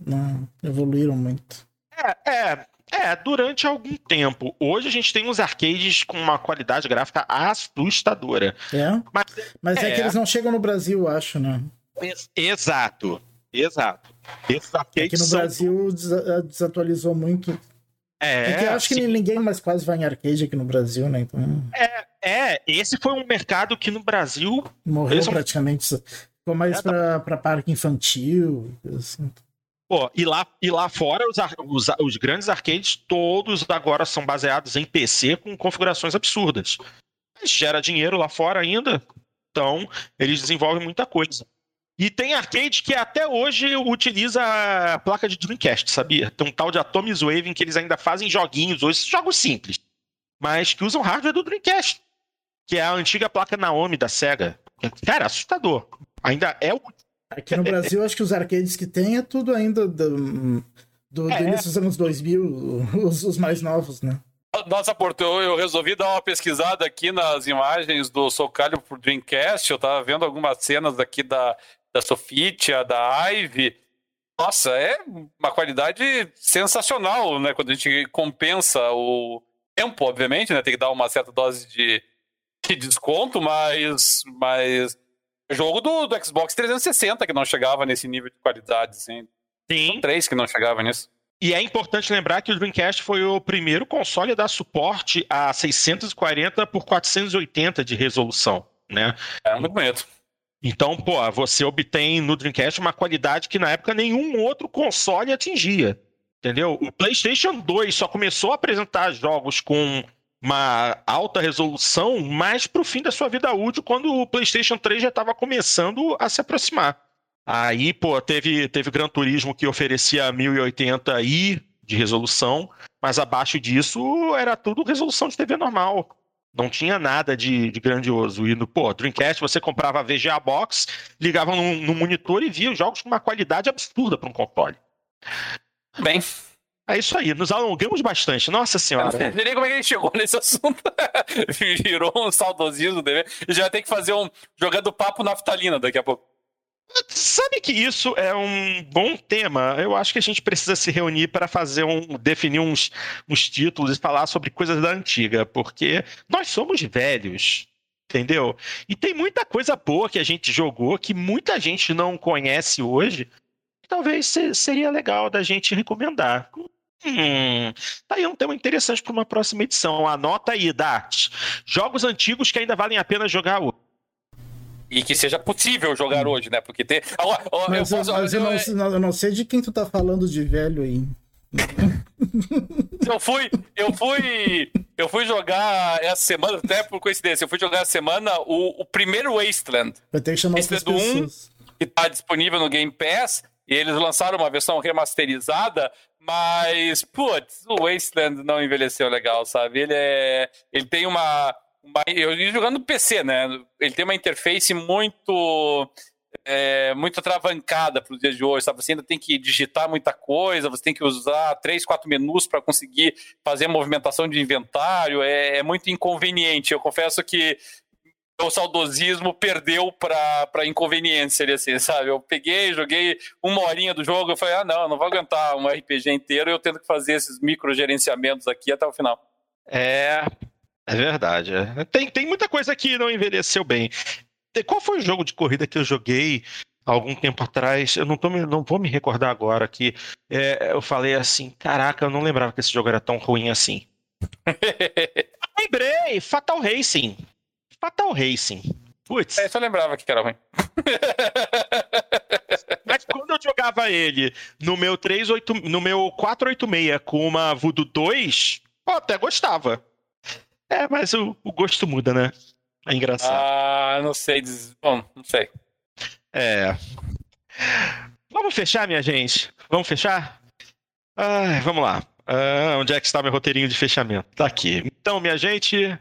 Não 0.04 0.48
evoluíram 0.62 1.16
muito. 1.16 1.66
É, 1.96 2.30
é, 2.30 2.66
é, 2.92 3.16
durante 3.16 3.66
algum 3.66 3.96
tempo. 3.96 4.54
Hoje 4.58 4.88
a 4.88 4.90
gente 4.90 5.12
tem 5.12 5.28
uns 5.28 5.38
arcades 5.40 6.02
com 6.02 6.18
uma 6.20 6.38
qualidade 6.38 6.88
gráfica 6.88 7.24
assustadora. 7.28 8.56
É? 8.72 8.90
Mas, 9.12 9.24
Mas 9.62 9.76
é, 9.78 9.90
É. 9.90 9.94
que 9.94 10.00
eles 10.00 10.14
não 10.14 10.26
chegam 10.26 10.52
no 10.52 10.58
Brasil, 10.58 11.00
eu 11.00 11.08
acho, 11.08 11.38
né? 11.38 11.62
ex- 12.00 12.28
exato, 12.36 13.20
exato. 13.60 14.14
Esses 14.48 14.74
arcades 14.74 15.12
Aqui 15.14 15.18
no 15.18 15.24
são- 15.24 15.38
Brasil 15.38 15.92
desa- 15.92 16.42
desatualizou 16.42 17.14
muito. 17.14 17.58
É, 18.20 18.50
Porque 18.52 18.64
eu 18.64 18.70
acho 18.72 18.88
que 18.88 18.94
sim. 18.94 19.06
ninguém 19.06 19.38
mais 19.38 19.60
quase 19.60 19.84
vai 19.84 19.98
em 19.98 20.04
arcade 20.04 20.44
aqui 20.44 20.56
no 20.56 20.64
Brasil, 20.64 21.08
né? 21.08 21.20
Então 21.20 21.40
é, 22.24 22.60
esse 22.66 22.96
foi 22.96 23.12
um 23.12 23.26
mercado 23.26 23.76
que 23.76 23.90
no 23.90 24.02
Brasil 24.02 24.64
morreu 24.84 25.22
são- 25.22 25.32
praticamente. 25.32 25.86
Ficou 25.86 26.54
mais 26.54 26.78
É, 26.78 26.82
pra, 26.82 27.20
pra 27.20 27.36
parque 27.36 27.70
infantil. 27.70 28.72
Assim. 28.96 29.30
Pô, 29.88 30.10
e 30.14 30.24
lá, 30.24 30.46
e 30.60 30.70
lá 30.70 30.88
fora, 30.88 31.24
os, 31.28 31.36
os, 31.66 31.86
os 32.00 32.16
grandes 32.16 32.48
arcades, 32.48 32.96
todos 32.96 33.64
agora 33.68 34.04
são 34.04 34.24
baseados 34.26 34.74
em 34.76 34.84
PC 34.84 35.36
com 35.36 35.56
configurações 35.56 36.14
absurdas. 36.14 36.78
Mas 37.40 37.50
gera 37.50 37.80
dinheiro 37.82 38.16
lá 38.16 38.28
fora 38.28 38.60
ainda, 38.60 39.00
então 39.50 39.86
eles 40.18 40.40
desenvolvem 40.40 40.82
muita 40.82 41.04
coisa. 41.06 41.46
E 41.98 42.10
tem 42.10 42.34
arcade 42.34 42.82
que 42.82 42.94
até 42.94 43.26
hoje 43.26 43.74
utiliza 43.74 44.42
a 44.42 44.98
placa 44.98 45.26
de 45.28 45.38
Dreamcast, 45.38 45.90
sabia? 45.90 46.30
Tem 46.30 46.46
um 46.46 46.52
tal 46.52 46.70
de 46.70 46.78
Atomic 46.78 47.18
Wave 47.24 47.48
em 47.48 47.54
que 47.54 47.64
eles 47.64 47.76
ainda 47.76 47.96
fazem 47.96 48.28
joguinhos 48.28 48.82
hoje, 48.82 49.08
jogos 49.08 49.36
simples, 49.36 49.80
mas 50.38 50.74
que 50.74 50.84
usam 50.84 51.00
hardware 51.00 51.32
do 51.32 51.42
Dreamcast, 51.42 52.02
que 52.66 52.76
é 52.76 52.82
a 52.82 52.92
antiga 52.92 53.30
placa 53.30 53.56
Naomi 53.56 53.96
da 53.96 54.08
SEGA. 54.08 54.58
Cara, 55.06 55.24
assustador. 55.24 55.86
Ainda 56.22 56.56
é 56.60 56.74
o 56.74 56.80
Aqui 57.30 57.56
no 57.56 57.64
Brasil, 57.64 58.04
acho 58.04 58.14
que 58.14 58.22
os 58.22 58.32
arcades 58.32 58.76
que 58.76 58.86
tem 58.86 59.16
é 59.16 59.22
tudo 59.22 59.52
ainda 59.54 59.88
do, 59.88 60.08
do, 60.60 60.64
do 61.10 61.30
É. 61.30 61.42
início 61.42 61.64
dos 61.64 61.76
anos 61.76 61.96
2000, 61.96 62.88
os, 63.04 63.24
os 63.24 63.36
mais 63.36 63.62
novos, 63.62 64.00
né? 64.00 64.20
Nossa, 64.66 64.94
Porto, 64.94 65.22
eu, 65.22 65.42
eu 65.42 65.56
resolvi 65.56 65.94
dar 65.96 66.12
uma 66.12 66.22
pesquisada 66.22 66.86
aqui 66.86 67.10
nas 67.10 67.46
imagens 67.46 68.08
do 68.08 68.30
Soul 68.30 68.48
Calibur 68.48 68.82
pro 68.82 68.98
Dreamcast. 68.98 69.70
Eu 69.70 69.78
tava 69.78 70.02
vendo 70.04 70.24
algumas 70.24 70.58
cenas 70.64 70.98
aqui 70.98 71.22
da, 71.22 71.56
da 71.96 72.02
Sofitia, 72.02 72.84
da 72.84 73.30
Ivy. 73.30 73.74
Nossa, 74.38 74.70
é 74.70 74.98
uma 75.38 75.50
qualidade 75.50 76.30
sensacional, 76.34 77.40
né? 77.40 77.54
Quando 77.54 77.70
a 77.70 77.74
gente 77.74 78.06
compensa 78.08 78.80
o 78.92 79.42
tempo, 79.74 80.04
obviamente, 80.04 80.52
né? 80.52 80.62
Tem 80.62 80.74
que 80.74 80.78
dar 80.78 80.90
uma 80.90 81.08
certa 81.08 81.32
dose 81.32 81.66
de, 81.68 82.02
de 82.66 82.76
desconto, 82.76 83.40
mas, 83.40 84.22
mas 84.38 84.98
jogo 85.50 85.80
do, 85.80 86.06
do 86.06 86.24
Xbox 86.24 86.54
360 86.54 87.26
que 87.26 87.32
não 87.32 87.46
chegava 87.46 87.86
nesse 87.86 88.06
nível 88.06 88.28
de 88.28 88.36
qualidade, 88.42 88.92
assim. 88.92 89.26
Sim. 89.70 89.92
São 89.92 90.00
três 90.02 90.28
que 90.28 90.34
não 90.34 90.46
chegava 90.46 90.82
nisso. 90.82 91.08
E 91.40 91.54
é 91.54 91.62
importante 91.62 92.12
lembrar 92.12 92.42
que 92.42 92.52
o 92.52 92.58
Dreamcast 92.58 93.02
foi 93.02 93.22
o 93.22 93.40
primeiro 93.40 93.86
console 93.86 94.32
a 94.32 94.34
dar 94.34 94.48
suporte 94.48 95.24
a 95.28 95.52
640 95.52 96.66
por 96.66 96.84
480 96.84 97.84
de 97.84 97.94
resolução, 97.94 98.66
né? 98.90 99.14
É 99.44 99.58
muito 99.58 99.72
bonito. 99.72 100.06
Então, 100.62 100.96
pô, 100.96 101.30
você 101.30 101.64
obtém 101.64 102.20
no 102.20 102.36
Dreamcast 102.36 102.80
uma 102.80 102.92
qualidade 102.92 103.48
que 103.48 103.58
na 103.58 103.70
época 103.70 103.94
nenhum 103.94 104.40
outro 104.42 104.68
console 104.68 105.32
atingia. 105.32 106.00
Entendeu? 106.38 106.78
O 106.80 106.92
PlayStation 106.92 107.60
2 107.60 107.94
só 107.94 108.06
começou 108.06 108.52
a 108.52 108.54
apresentar 108.54 109.12
jogos 109.12 109.60
com 109.60 110.04
uma 110.40 110.98
alta 111.06 111.40
resolução 111.40 112.20
mais 112.20 112.66
pro 112.66 112.84
fim 112.84 113.02
da 113.02 113.10
sua 113.10 113.28
vida 113.28 113.52
útil, 113.52 113.82
quando 113.82 114.12
o 114.12 114.26
PlayStation 114.26 114.76
3 114.76 115.02
já 115.02 115.08
estava 115.08 115.34
começando 115.34 116.16
a 116.20 116.28
se 116.28 116.40
aproximar. 116.40 117.00
Aí, 117.44 117.92
pô, 117.92 118.20
teve, 118.20 118.68
teve 118.68 118.90
Gran 118.90 119.08
Turismo 119.08 119.54
que 119.54 119.66
oferecia 119.66 120.32
1080i 120.32 121.62
de 121.82 121.96
resolução, 121.96 122.68
mas 123.00 123.18
abaixo 123.18 123.58
disso 123.60 124.34
era 124.36 124.56
tudo 124.56 124.82
resolução 124.82 125.28
de 125.28 125.36
TV 125.36 125.56
normal. 125.56 126.16
Não 126.56 126.70
tinha 126.70 126.98
nada 126.98 127.36
de, 127.36 127.70
de 127.70 127.80
grandioso. 127.80 128.46
E 128.46 128.54
no 128.54 128.66
pô, 128.66 128.92
Dreamcast 128.94 129.40
você 129.40 129.60
comprava 129.60 130.00
a 130.00 130.02
VGA 130.02 130.40
Box, 130.40 130.86
ligava 131.20 131.54
no, 131.54 131.74
no 131.76 131.94
monitor 131.94 132.42
e 132.42 132.50
via 132.50 132.70
os 132.70 132.78
jogos 132.78 133.02
com 133.02 133.08
uma 133.08 133.20
qualidade 133.20 133.68
absurda 133.68 134.16
para 134.16 134.28
um 134.28 134.32
console. 134.32 134.76
Bem, 135.98 136.20
é 136.88 136.98
isso 136.98 137.18
aí, 137.18 137.34
nos 137.34 137.50
alongamos 137.50 138.00
bastante, 138.00 138.48
nossa 138.50 138.78
senhora. 138.78 139.08
Eu 139.08 139.12
não 139.12 139.32
sei 139.32 139.44
nem 139.44 139.54
como 139.54 139.66
é 139.66 139.68
que 139.68 139.74
a 139.74 139.76
gente 139.76 139.88
chegou 139.88 140.12
nesse 140.14 140.36
assunto. 140.36 140.82
Virou 141.82 142.12
um 142.16 142.30
saudosismo 142.30 143.02
gente 143.48 143.60
vai 143.60 143.70
ter 143.70 143.82
que 143.82 143.88
fazer 143.88 144.12
um 144.12 144.30
jogando 144.56 144.92
papo 144.92 145.24
naftalina 145.24 145.80
daqui 145.80 145.98
a 145.98 146.02
pouco. 146.02 146.35
Sabe 147.08 147.60
que 147.60 147.72
isso 147.72 148.14
é 148.16 148.34
um 148.34 148.82
bom 148.84 149.16
tema? 149.16 149.76
Eu 149.78 149.94
acho 149.94 150.12
que 150.12 150.18
a 150.18 150.22
gente 150.22 150.40
precisa 150.40 150.76
se 150.76 150.90
reunir 150.90 151.28
para 151.28 151.48
fazer 151.48 151.84
um. 151.84 152.16
definir 152.18 152.60
uns, 152.60 152.90
uns 153.28 153.48
títulos 153.50 153.96
e 153.96 154.00
falar 154.00 154.26
sobre 154.26 154.50
coisas 154.50 154.80
da 154.80 154.90
antiga, 154.90 155.44
porque 155.44 156.04
nós 156.28 156.48
somos 156.48 156.80
velhos. 156.82 157.68
Entendeu? 158.08 158.56
E 158.88 158.94
tem 158.94 159.12
muita 159.12 159.44
coisa 159.44 159.74
boa 159.74 160.08
que 160.08 160.18
a 160.18 160.24
gente 160.24 160.52
jogou 160.52 160.96
que 160.96 161.12
muita 161.12 161.58
gente 161.58 161.92
não 161.92 162.16
conhece 162.16 162.80
hoje. 162.80 163.28
Talvez 163.88 164.32
seria 164.54 164.90
legal 164.90 165.28
da 165.28 165.42
gente 165.42 165.74
recomendar. 165.74 166.48
Hum, 167.04 167.72
tá 168.06 168.14
aí 168.14 168.26
um 168.26 168.34
tema 168.34 168.54
interessante 168.54 169.02
para 169.02 169.12
uma 169.12 169.24
próxima 169.24 169.64
edição. 169.64 170.06
Anota 170.06 170.52
aí, 170.52 170.72
Dart. 170.72 171.28
Jogos 171.64 172.04
antigos 172.04 172.52
que 172.52 172.60
ainda 172.60 172.76
valem 172.76 172.96
a 172.96 173.04
pena 173.04 173.28
jogar 173.28 173.60
hoje 173.60 173.85
e 174.90 175.02
que 175.02 175.14
seja 175.14 175.38
possível 175.38 175.94
jogar 175.96 176.26
hoje, 176.26 176.50
né? 176.50 176.60
Porque 176.60 176.84
tem. 176.84 177.00
mas, 177.68 177.90
eu, 177.90 177.98
posso, 177.98 178.12
mas 178.12 178.32
eu, 178.32 178.40
não, 178.40 178.92
eu, 178.92 179.00
não, 179.00 179.12
sei 179.12 179.30
de 179.32 179.44
quem 179.44 179.60
tu 179.60 179.72
tá 179.72 179.86
falando 179.86 180.28
de 180.28 180.44
velho 180.44 180.82
aí. 180.82 181.02
eu 183.08 183.18
fui, 183.18 183.50
eu 183.74 183.92
fui, 183.92 184.70
eu 184.96 185.08
fui 185.08 185.24
jogar 185.24 186.02
essa 186.02 186.22
semana, 186.22 186.58
até 186.58 186.82
por 186.82 187.00
coincidência, 187.00 187.44
eu 187.44 187.48
fui 187.48 187.58
jogar 187.58 187.78
essa 187.78 187.90
semana 187.90 188.32
o, 188.40 188.82
o 188.82 188.84
primeiro 188.84 189.34
Wasteland. 189.34 189.94
Eu 190.12 190.20
tenho 190.20 190.36
que 190.36 190.42
chamar 190.42 190.56
Wasteland 190.56 190.90
1, 190.90 191.28
que 191.78 191.86
tá 191.86 192.08
disponível 192.08 192.58
no 192.58 192.68
Game 192.68 192.90
Pass, 192.90 193.42
e 193.66 193.74
eles 193.74 193.94
lançaram 193.94 194.38
uma 194.38 194.50
versão 194.50 194.78
remasterizada, 194.78 195.90
mas, 196.20 197.04
putz, 197.04 197.64
o 197.68 197.84
Wasteland 197.84 198.42
não 198.42 198.62
envelheceu 198.62 199.08
legal, 199.08 199.46
sabe? 199.46 199.80
Ele 199.80 199.94
é. 199.94 200.50
Ele 200.72 200.84
tem 200.84 201.06
uma 201.06 201.54
eu 202.06 202.52
jogando 202.52 202.78
no 202.78 202.84
PC, 202.84 203.24
né? 203.24 203.48
Ele 203.80 203.94
tem 203.94 204.04
uma 204.04 204.14
interface 204.14 204.72
muito 204.74 205.90
é, 206.44 206.94
muito 206.94 207.20
travancada 207.22 208.00
para 208.00 208.14
os 208.14 208.20
dias 208.20 208.36
de 208.36 208.44
hoje, 208.44 208.64
sabe? 208.64 208.82
Você 208.82 208.92
ainda 208.92 209.02
tem 209.02 209.18
que 209.18 209.38
digitar 209.38 209.88
muita 209.88 210.12
coisa, 210.12 210.68
você 210.68 210.82
tem 210.82 210.94
que 210.94 211.04
usar 211.04 211.54
três, 211.56 211.84
quatro 211.84 212.08
menus 212.08 212.46
para 212.46 212.60
conseguir 212.60 213.14
fazer 213.44 213.66
a 213.66 213.68
movimentação 213.68 214.28
de 214.28 214.40
inventário, 214.40 215.22
é, 215.22 215.58
é, 215.58 215.62
muito 215.62 215.88
inconveniente. 215.90 216.72
Eu 216.72 216.80
confesso 216.80 217.22
que 217.22 217.58
o 218.40 218.50
saudosismo 218.50 219.32
perdeu 219.32 219.90
para 219.90 220.66
inconveniência, 220.66 221.44
ali, 221.44 221.54
assim, 221.54 221.78
sabe? 221.78 222.10
Eu 222.10 222.20
peguei, 222.20 222.72
joguei 222.74 223.18
uma 223.42 223.62
horinha 223.62 223.94
do 223.94 224.04
jogo, 224.04 224.32
eu 224.32 224.36
falei, 224.36 224.54
ah, 224.54 224.64
não, 224.64 224.88
não 224.88 224.98
vou 224.98 225.06
aguentar 225.06 225.56
um 225.56 225.66
RPG 225.66 226.10
inteiro, 226.10 226.50
eu 226.50 226.58
tendo 226.58 226.78
que 226.78 226.86
fazer 226.86 227.14
esses 227.14 227.40
micro 227.40 227.72
gerenciamentos 227.72 228.46
aqui 228.46 228.70
até 228.70 228.86
o 228.86 228.92
final. 228.92 229.20
É, 229.66 230.24
é 230.86 230.94
verdade. 230.94 231.52
É. 231.54 231.84
Tem, 231.84 232.08
tem 232.08 232.26
muita 232.26 232.48
coisa 232.48 232.74
que 232.76 232.96
não 232.96 233.10
envelheceu 233.10 233.64
bem. 233.64 233.90
Qual 234.66 234.80
foi 234.80 234.98
o 234.98 235.02
jogo 235.02 235.24
de 235.24 235.34
corrida 235.34 235.66
que 235.66 235.76
eu 235.76 235.84
joguei 235.84 236.44
algum 236.84 237.14
tempo 237.14 237.42
atrás? 237.42 237.96
Eu 237.96 238.06
não, 238.06 238.16
tô, 238.16 238.30
não 238.30 238.62
vou 238.62 238.78
me 238.78 238.88
recordar 238.88 239.30
agora 239.30 239.68
que 239.68 239.94
é, 240.30 240.72
eu 240.72 240.80
falei 240.80 241.14
assim: 241.14 241.50
caraca, 241.58 242.06
eu 242.06 242.10
não 242.10 242.22
lembrava 242.22 242.52
que 242.52 242.60
esse 242.60 242.72
jogo 242.72 242.88
era 242.88 243.00
tão 243.00 243.18
ruim 243.18 243.50
assim. 243.50 243.86
Lembrei! 245.58 246.20
Fatal 246.20 246.60
Racing. 246.60 247.16
Fatal 247.80 248.12
Racing. 248.12 248.62
Putz. 249.04 249.38
É, 249.38 249.48
só 249.48 249.58
lembrava 249.58 249.96
que 249.96 250.10
era 250.10 250.22
ruim. 250.22 250.34
Mas 252.84 253.04
quando 253.04 253.30
eu 253.30 253.38
jogava 253.42 253.90
ele 253.90 254.32
no 254.60 254.76
meu 254.76 254.96
38, 254.96 255.54
no 255.68 255.80
meu 255.80 256.10
486 256.12 257.00
com 257.04 257.26
uma 257.26 257.54
Voodoo 257.54 257.84
2, 257.84 258.62
eu 258.88 258.94
até 258.94 259.16
gostava. 259.16 259.82
É, 260.70 260.88
mas 260.88 261.14
o, 261.14 261.36
o 261.44 261.52
gosto 261.52 261.86
muda, 261.86 262.12
né? 262.12 262.32
É 262.86 262.94
engraçado. 262.94 263.32
Ah, 263.32 264.00
não 264.02 264.14
sei. 264.14 264.42
Bom, 264.80 265.04
não 265.14 265.24
sei. 265.24 265.48
É. 266.32 266.76
Vamos 268.30 268.54
fechar, 268.54 268.86
minha 268.86 269.02
gente? 269.02 269.52
Vamos 269.70 269.88
fechar? 269.88 270.40
Ah, 271.16 271.60
vamos 271.62 271.82
lá. 271.82 272.06
Ah, 272.26 272.76
onde 272.78 272.92
é 272.92 273.00
que 273.00 273.06
está 273.06 273.22
meu 273.22 273.32
roteirinho 273.32 273.68
de 273.68 273.76
fechamento? 273.76 274.28
Tá 274.34 274.46
aqui. 274.46 274.82
Então, 275.00 275.20
minha 275.20 275.38
gente, 275.38 275.98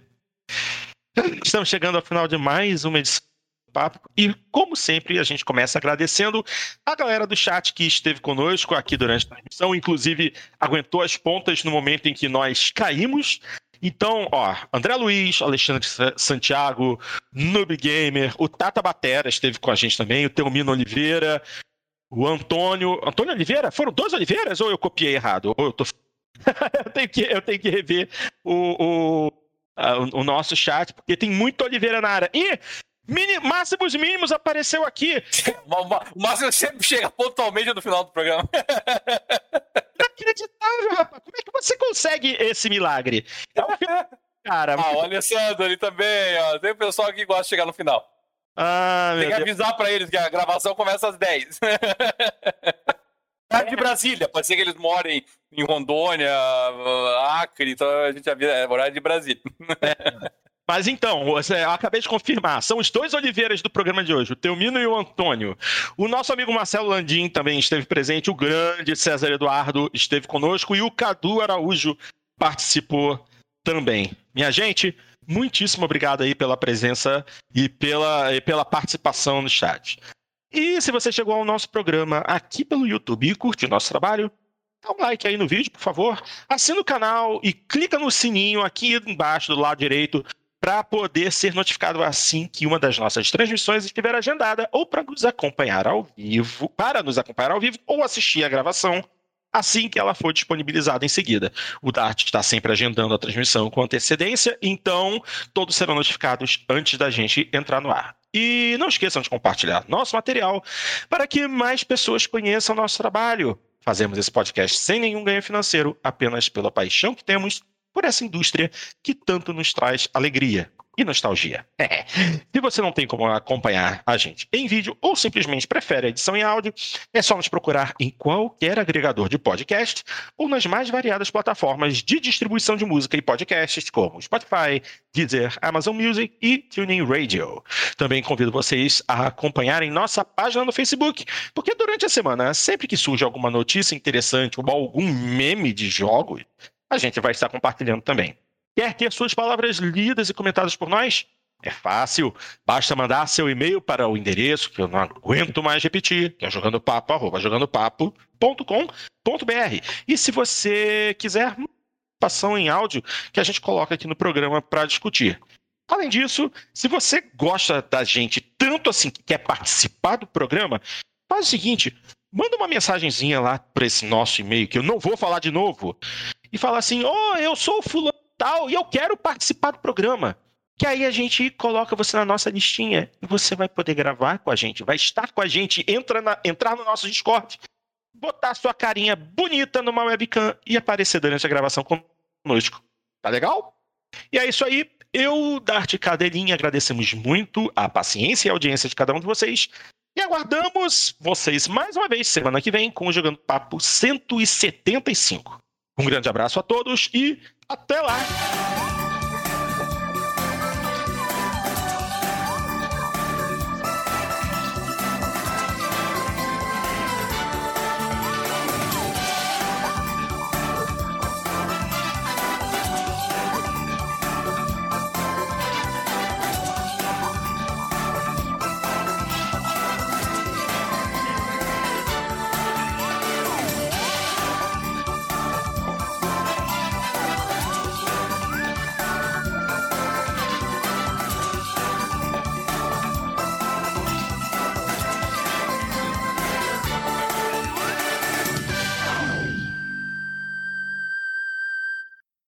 estamos 1.44 1.70
chegando 1.70 1.96
ao 1.96 2.02
final 2.02 2.28
de 2.28 2.38
mais 2.38 2.84
uma 2.84 3.00
edição 3.00 3.22
do 3.68 3.72
Papo. 3.72 4.00
E, 4.18 4.34
como 4.52 4.76
sempre, 4.76 5.20
a 5.20 5.24
gente 5.24 5.46
começa 5.46 5.78
agradecendo 5.78 6.44
a 6.86 6.96
galera 6.96 7.26
do 7.26 7.36
chat 7.36 7.74
que 7.74 7.86
esteve 7.86 8.20
conosco 8.20 8.76
aqui 8.76 8.98
durante 8.98 9.26
a 9.26 9.30
transmissão, 9.30 9.74
inclusive 9.76 10.34
aguentou 10.60 11.02
as 11.02 11.16
pontas 11.16 11.64
no 11.64 11.72
momento 11.72 12.08
em 12.08 12.14
que 12.14 12.28
nós 12.28 12.72
caímos. 12.72 13.40
Então, 13.88 14.28
ó, 14.32 14.56
André 14.74 14.96
Luiz, 14.96 15.44
Alexandre 15.44 15.88
Santiago, 16.18 17.00
Noob 17.32 17.78
Gamer, 17.78 18.34
o 18.40 18.50
Tata 18.50 18.82
Batera 18.82 19.30
esteve 19.30 19.60
com 19.60 19.70
a 19.70 19.76
gente 19.76 19.96
também, 19.96 20.26
o 20.26 20.30
Teomino 20.30 20.72
Oliveira, 20.72 21.40
o 22.10 22.26
Antônio. 22.26 23.00
Antônio 23.08 23.34
Oliveira? 23.34 23.70
Foram 23.70 23.92
dois 23.92 24.12
Oliveiras 24.12 24.60
ou 24.60 24.72
eu 24.72 24.78
copiei 24.80 25.14
errado? 25.14 25.54
Ou 25.56 25.66
eu 25.66 25.72
tô. 25.72 25.84
eu, 26.84 26.92
tenho 26.92 27.10
que, 27.10 27.22
eu 27.22 27.42
tenho 27.44 27.60
que 27.60 27.70
rever 27.70 28.10
o, 28.44 29.28
o, 29.28 29.32
a, 29.76 29.98
o 30.00 30.24
nosso 30.24 30.56
chat, 30.56 30.92
porque 30.92 31.16
tem 31.16 31.30
muito 31.30 31.64
Oliveira 31.64 32.02
na 32.02 32.10
área. 32.10 32.32
E 32.34 32.60
Mini, 33.08 33.40
Máximos 33.40 33.94
Mínimos 33.94 34.32
apareceu 34.32 34.84
aqui. 34.84 35.22
o 36.16 36.20
Máximo 36.20 36.52
sempre 36.52 36.84
chega 36.88 37.10
pontualmente 37.12 37.72
no 37.72 37.82
final 37.84 38.04
do 38.04 38.12
programa. 38.12 38.50
Inacreditável, 40.18 40.90
rapaz. 40.96 41.24
Como 41.24 41.38
é 41.38 41.42
que 41.42 41.52
você 41.52 41.78
consegue 41.78 42.38
esse 42.40 42.70
milagre? 42.70 43.26
É 43.56 43.64
um 43.64 43.68
Cara, 44.46 44.76
ah, 44.76 44.98
o 44.98 45.02
Alessandro 45.02 45.66
ali 45.66 45.76
também, 45.76 46.38
ó. 46.38 46.60
Tem 46.60 46.70
o 46.72 46.76
pessoal 46.76 47.12
que 47.12 47.26
gosta 47.26 47.42
de 47.44 47.50
chegar 47.50 47.66
no 47.66 47.74
final. 47.74 48.08
Ah, 48.56 49.16
Tem 49.20 49.28
que 49.28 49.34
avisar 49.34 49.68
Deus. 49.70 49.78
pra 49.78 49.92
eles 49.92 50.10
que 50.10 50.18
a 50.18 50.30
gravação 50.30 50.76
começa 50.76 51.10
às 51.10 51.18
10. 51.18 51.60
Horário 53.52 53.70
de 53.70 53.76
Brasília, 53.76 54.30
pode 54.30 54.46
ser 54.46 54.56
que 54.56 54.62
eles 54.62 54.76
morem 54.76 55.26
em 55.52 55.64
Rondônia, 55.64 56.32
Acre, 57.42 57.72
então 57.72 57.90
a 57.90 58.12
gente 58.12 58.30
avisa, 58.30 58.52
é 58.52 58.68
horário 58.68 58.94
de 58.94 59.00
Brasília. 59.00 59.42
É. 59.82 60.32
Mas 60.68 60.88
então, 60.88 61.24
eu 61.28 61.70
acabei 61.70 62.02
de 62.02 62.10
confirmar, 62.10 62.62
são 62.64 62.80
os 62.80 62.90
dois 62.90 63.14
Oliveiras 63.14 63.62
do 63.62 63.70
programa 63.70 64.04
de 64.04 64.14
hoje, 64.14 64.34
o 64.34 64.36
Teomino 64.36 64.80
e 64.80 64.88
o 64.88 64.98
Antônio. 64.98 65.56
O 65.96 66.08
nosso 66.08 66.34
amigo 66.34 66.52
Marcelo 66.52 66.90
Landim 66.90 67.30
também 67.30 67.60
esteve 67.60 67.86
presente, 67.86 68.32
o 68.32 68.36
grande 68.36 68.96
César 68.96 69.32
Eduardo 69.32 69.90
esteve 69.94 70.28
conosco 70.28 70.76
e 70.76 70.82
o 70.82 70.90
Cadu 70.90 71.40
Araújo 71.40 71.96
participou 72.40 73.24
também. 73.64 74.12
Minha 74.34 74.52
gente, 74.52 74.98
muitíssimo 75.28 75.86
obrigado 75.86 76.24
aí 76.24 76.34
pela 76.34 76.58
presença 76.58 77.24
e 77.54 77.70
pela, 77.70 78.34
e 78.34 78.42
pela 78.42 78.66
participação 78.66 79.44
no 79.44 79.50
chat. 79.50 80.00
E 80.52 80.82
se 80.82 80.92
você 80.92 81.12
chegou 81.12 81.36
ao 81.36 81.46
nosso 81.46 81.70
programa 81.70 82.20
aqui 82.20 82.66
pelo 82.66 82.88
YouTube 82.88 83.30
e 83.30 83.36
curte 83.36 83.66
o 83.66 83.70
nosso 83.70 83.90
trabalho, 83.90 84.32
dá 84.84 84.92
um 84.92 85.00
like 85.00 85.28
aí 85.28 85.38
no 85.38 85.48
vídeo, 85.48 85.72
por 85.72 85.82
favor. 85.82 86.24
Assina 86.50 86.80
o 86.80 86.86
canal 86.86 87.40
e 87.44 87.54
clica 87.54 88.00
no 88.00 88.10
sininho 88.10 88.64
aqui 88.64 88.96
embaixo 89.06 89.54
do 89.54 89.62
lado 89.62 89.78
direito 89.78 90.26
para 90.66 90.84
poder 90.84 91.32
ser 91.32 91.54
notificado 91.54 92.02
assim 92.02 92.50
que 92.52 92.66
uma 92.66 92.80
das 92.80 92.98
nossas 92.98 93.30
transmissões 93.30 93.86
estiver 93.86 94.16
agendada 94.16 94.68
ou 94.72 94.84
para 94.84 95.04
nos 95.04 95.24
acompanhar 95.24 95.88
ao 95.88 96.08
vivo, 96.18 96.68
para 96.70 97.04
nos 97.04 97.20
acompanhar 97.20 97.52
ao 97.52 97.60
vivo 97.60 97.78
ou 97.86 98.04
assistir 98.04 98.44
a 98.44 98.50
gravação 98.50 99.04
assim 99.54 99.88
que 99.88 100.00
ela 100.00 100.16
for 100.16 100.34
disponibilizada 100.34 101.06
em 101.06 101.08
seguida. 101.08 101.54
O 101.84 101.92
Dart 101.92 102.24
está 102.24 102.42
sempre 102.42 102.72
agendando 102.72 103.14
a 103.14 103.20
transmissão 103.20 103.70
com 103.70 103.84
antecedência, 103.84 104.58
então 104.60 105.22
todos 105.54 105.76
serão 105.76 105.94
notificados 105.94 106.66
antes 106.68 106.98
da 106.98 107.12
gente 107.12 107.48
entrar 107.54 107.80
no 107.80 107.92
ar. 107.92 108.16
E 108.34 108.76
não 108.80 108.88
esqueçam 108.88 109.22
de 109.22 109.30
compartilhar 109.30 109.86
nosso 109.88 110.16
material 110.16 110.64
para 111.08 111.28
que 111.28 111.48
mais 111.48 111.84
pessoas 111.84 112.26
conheçam 112.26 112.76
nosso 112.76 112.98
trabalho. 112.98 113.56
Fazemos 113.82 114.18
esse 114.18 114.32
podcast 114.32 114.80
sem 114.80 115.00
nenhum 115.00 115.24
ganho 115.24 115.44
financeiro, 115.44 115.96
apenas 116.04 116.50
pela 116.50 116.72
paixão 116.72 117.14
que 117.14 117.24
temos 117.24 117.62
por 117.96 118.04
essa 118.04 118.26
indústria 118.26 118.70
que 119.02 119.16
tanto 119.16 119.54
nos 119.54 119.72
traz 119.74 120.10
alegria. 120.14 120.70
e 120.98 121.04
nostalgia. 121.04 121.66
É. 121.78 122.06
Se 122.54 122.62
você 122.62 122.82
não 122.82 122.92
tem 122.92 123.06
como 123.06 123.26
acompanhar 123.26 124.02
a 124.06 124.18
gente 124.18 124.48
em 124.54 124.68
vídeo 124.68 124.98
ou 125.02 125.16
simplesmente 125.16 125.68
prefere 125.68 126.08
a 126.08 126.10
edição 126.10 126.36
em 126.36 126.44
áudio, 126.44 126.74
é 127.14 127.22
só 127.22 127.36
nos 127.36 127.48
procurar 127.48 127.94
em 128.00 128.10
qualquer 128.10 128.80
agregador 128.80 129.28
de 129.28 129.38
podcast 129.38 130.04
ou 130.38 130.48
nas 130.48 130.66
mais 130.66 130.90
variadas 130.90 131.30
plataformas 131.30 131.98
de 131.98 132.20
distribuição 132.20 132.76
de 132.76 132.86
música 132.86 133.18
e 133.18 133.22
podcasts, 133.22 133.90
como 133.90 134.22
Spotify, 134.22 134.82
Deezer, 135.14 135.58
Amazon 135.62 135.96
Music 135.96 136.34
e 136.42 136.60
TuneIn 136.60 137.06
Radio. 137.06 137.64
Também 137.98 138.24
convido 138.24 138.52
vocês 138.52 139.02
a 139.08 139.28
acompanharem 139.28 139.92
nossa 139.92 140.24
página 140.24 140.64
no 140.64 140.72
Facebook, 140.72 141.26
porque 141.54 141.76
durante 141.76 142.06
a 142.06 142.10
semana, 142.10 142.54
sempre 142.54 142.88
que 142.88 142.98
surge 142.98 143.24
alguma 143.24 143.50
notícia 143.50 143.96
interessante 143.96 144.60
ou 144.60 144.70
algum 144.70 145.12
meme 145.12 145.74
de 145.74 145.90
jogos, 145.90 146.44
a 146.92 146.98
gente 146.98 147.20
vai 147.20 147.32
estar 147.32 147.50
compartilhando 147.50 148.02
também. 148.02 148.38
Quer 148.78 148.94
ter 148.94 149.12
suas 149.12 149.34
palavras 149.34 149.78
lidas 149.78 150.30
e 150.30 150.34
comentadas 150.34 150.76
por 150.76 150.90
nós? 150.90 151.26
É 151.64 151.72
fácil, 151.72 152.36
basta 152.66 152.96
mandar 152.96 153.28
seu 153.28 153.50
e-mail 153.50 153.82
para 153.82 154.08
o 154.08 154.18
endereço 154.18 154.70
que 154.70 154.82
eu 154.82 154.88
não 154.88 155.00
aguento 155.00 155.64
mais 155.64 155.82
repetir, 155.82 156.36
que 156.38 156.46
é 156.46 156.52
jogandopapo, 156.52 157.40
jogandopapo.com.br. 157.40 158.14
E 160.08 160.18
se 160.18 160.32
você 160.32 161.16
quiser, 161.18 161.56
participação 162.26 162.58
em 162.58 162.70
áudio 162.70 163.04
que 163.32 163.40
a 163.40 163.44
gente 163.44 163.62
coloca 163.62 163.96
aqui 163.96 164.08
no 164.08 164.16
programa 164.16 164.62
para 164.62 164.86
discutir. 164.86 165.40
Além 165.88 166.10
disso, 166.10 166.52
se 166.74 166.88
você 166.88 167.22
gosta 167.36 167.82
da 167.82 168.04
gente 168.04 168.42
tanto 168.42 168.90
assim 168.90 169.10
que 169.10 169.22
quer 169.22 169.38
participar 169.38 170.16
do 170.18 170.26
programa, 170.26 170.82
faz 171.30 171.48
o 171.48 171.50
seguinte, 171.50 171.96
manda 172.36 172.58
uma 172.58 172.68
mensagenzinha 172.68 173.40
lá 173.40 173.58
para 173.58 173.86
esse 173.86 174.06
nosso 174.06 174.42
e-mail 174.42 174.68
que 174.68 174.78
eu 174.78 174.84
não 174.84 175.00
vou 175.00 175.16
falar 175.16 175.40
de 175.40 175.50
novo 175.50 175.98
e 176.52 176.58
fala 176.58 176.78
assim: 176.78 177.04
"Oh, 177.06 177.38
eu 177.38 177.56
sou 177.56 177.82
fulano 177.82 178.26
tal, 178.38 178.70
e 178.70 178.74
eu 178.74 178.84
quero 178.86 179.18
participar 179.18 179.72
do 179.72 179.80
programa. 179.80 180.38
Que 180.78 180.86
aí 180.86 181.06
a 181.06 181.12
gente 181.12 181.50
coloca 181.52 181.96
você 181.96 182.18
na 182.18 182.26
nossa 182.26 182.50
listinha 182.50 183.10
e 183.22 183.26
você 183.26 183.56
vai 183.56 183.70
poder 183.70 183.94
gravar 183.94 184.40
com 184.40 184.52
a 184.52 184.56
gente, 184.56 184.84
vai 184.84 184.98
estar 184.98 185.32
com 185.32 185.42
a 185.42 185.48
gente, 185.48 185.86
entra 185.88 186.22
na, 186.22 186.38
entrar 186.44 186.76
no 186.76 186.84
nosso 186.84 187.08
Discord, 187.08 187.58
botar 188.14 188.54
sua 188.56 188.74
carinha 188.74 189.16
bonita 189.16 189.82
numa 189.82 190.04
webcam 190.04 190.54
e 190.66 190.76
aparecer 190.76 191.22
durante 191.22 191.46
a 191.46 191.50
gravação 191.50 191.84
conosco. 191.84 192.84
Tá 193.22 193.30
legal? 193.30 193.74
E 194.32 194.38
é 194.38 194.46
isso 194.46 194.66
aí. 194.66 194.92
Eu, 195.14 195.62
Dart 195.62 195.98
Cadelinha, 195.98 196.54
agradecemos 196.54 197.14
muito 197.14 197.72
a 197.74 197.88
paciência 197.88 198.50
e 198.50 198.52
a 198.52 198.54
audiência 198.54 198.90
de 198.90 198.96
cada 198.96 199.14
um 199.14 199.20
de 199.22 199.26
vocês. 199.26 199.70
E 200.18 200.22
aguardamos 200.22 201.14
vocês 201.20 201.68
mais 201.68 201.98
uma 201.98 202.08
vez 202.08 202.30
semana 202.30 202.62
que 202.62 202.72
vem 202.72 202.90
com 202.90 203.08
o 203.08 203.12
Jogando 203.12 203.38
Papo 203.38 203.82
175. 203.82 205.60
Um 205.98 206.06
grande 206.06 206.30
abraço 206.30 206.58
a 206.58 206.64
todos 206.64 207.10
e 207.14 207.38
até 207.68 208.00
lá! 208.02 208.85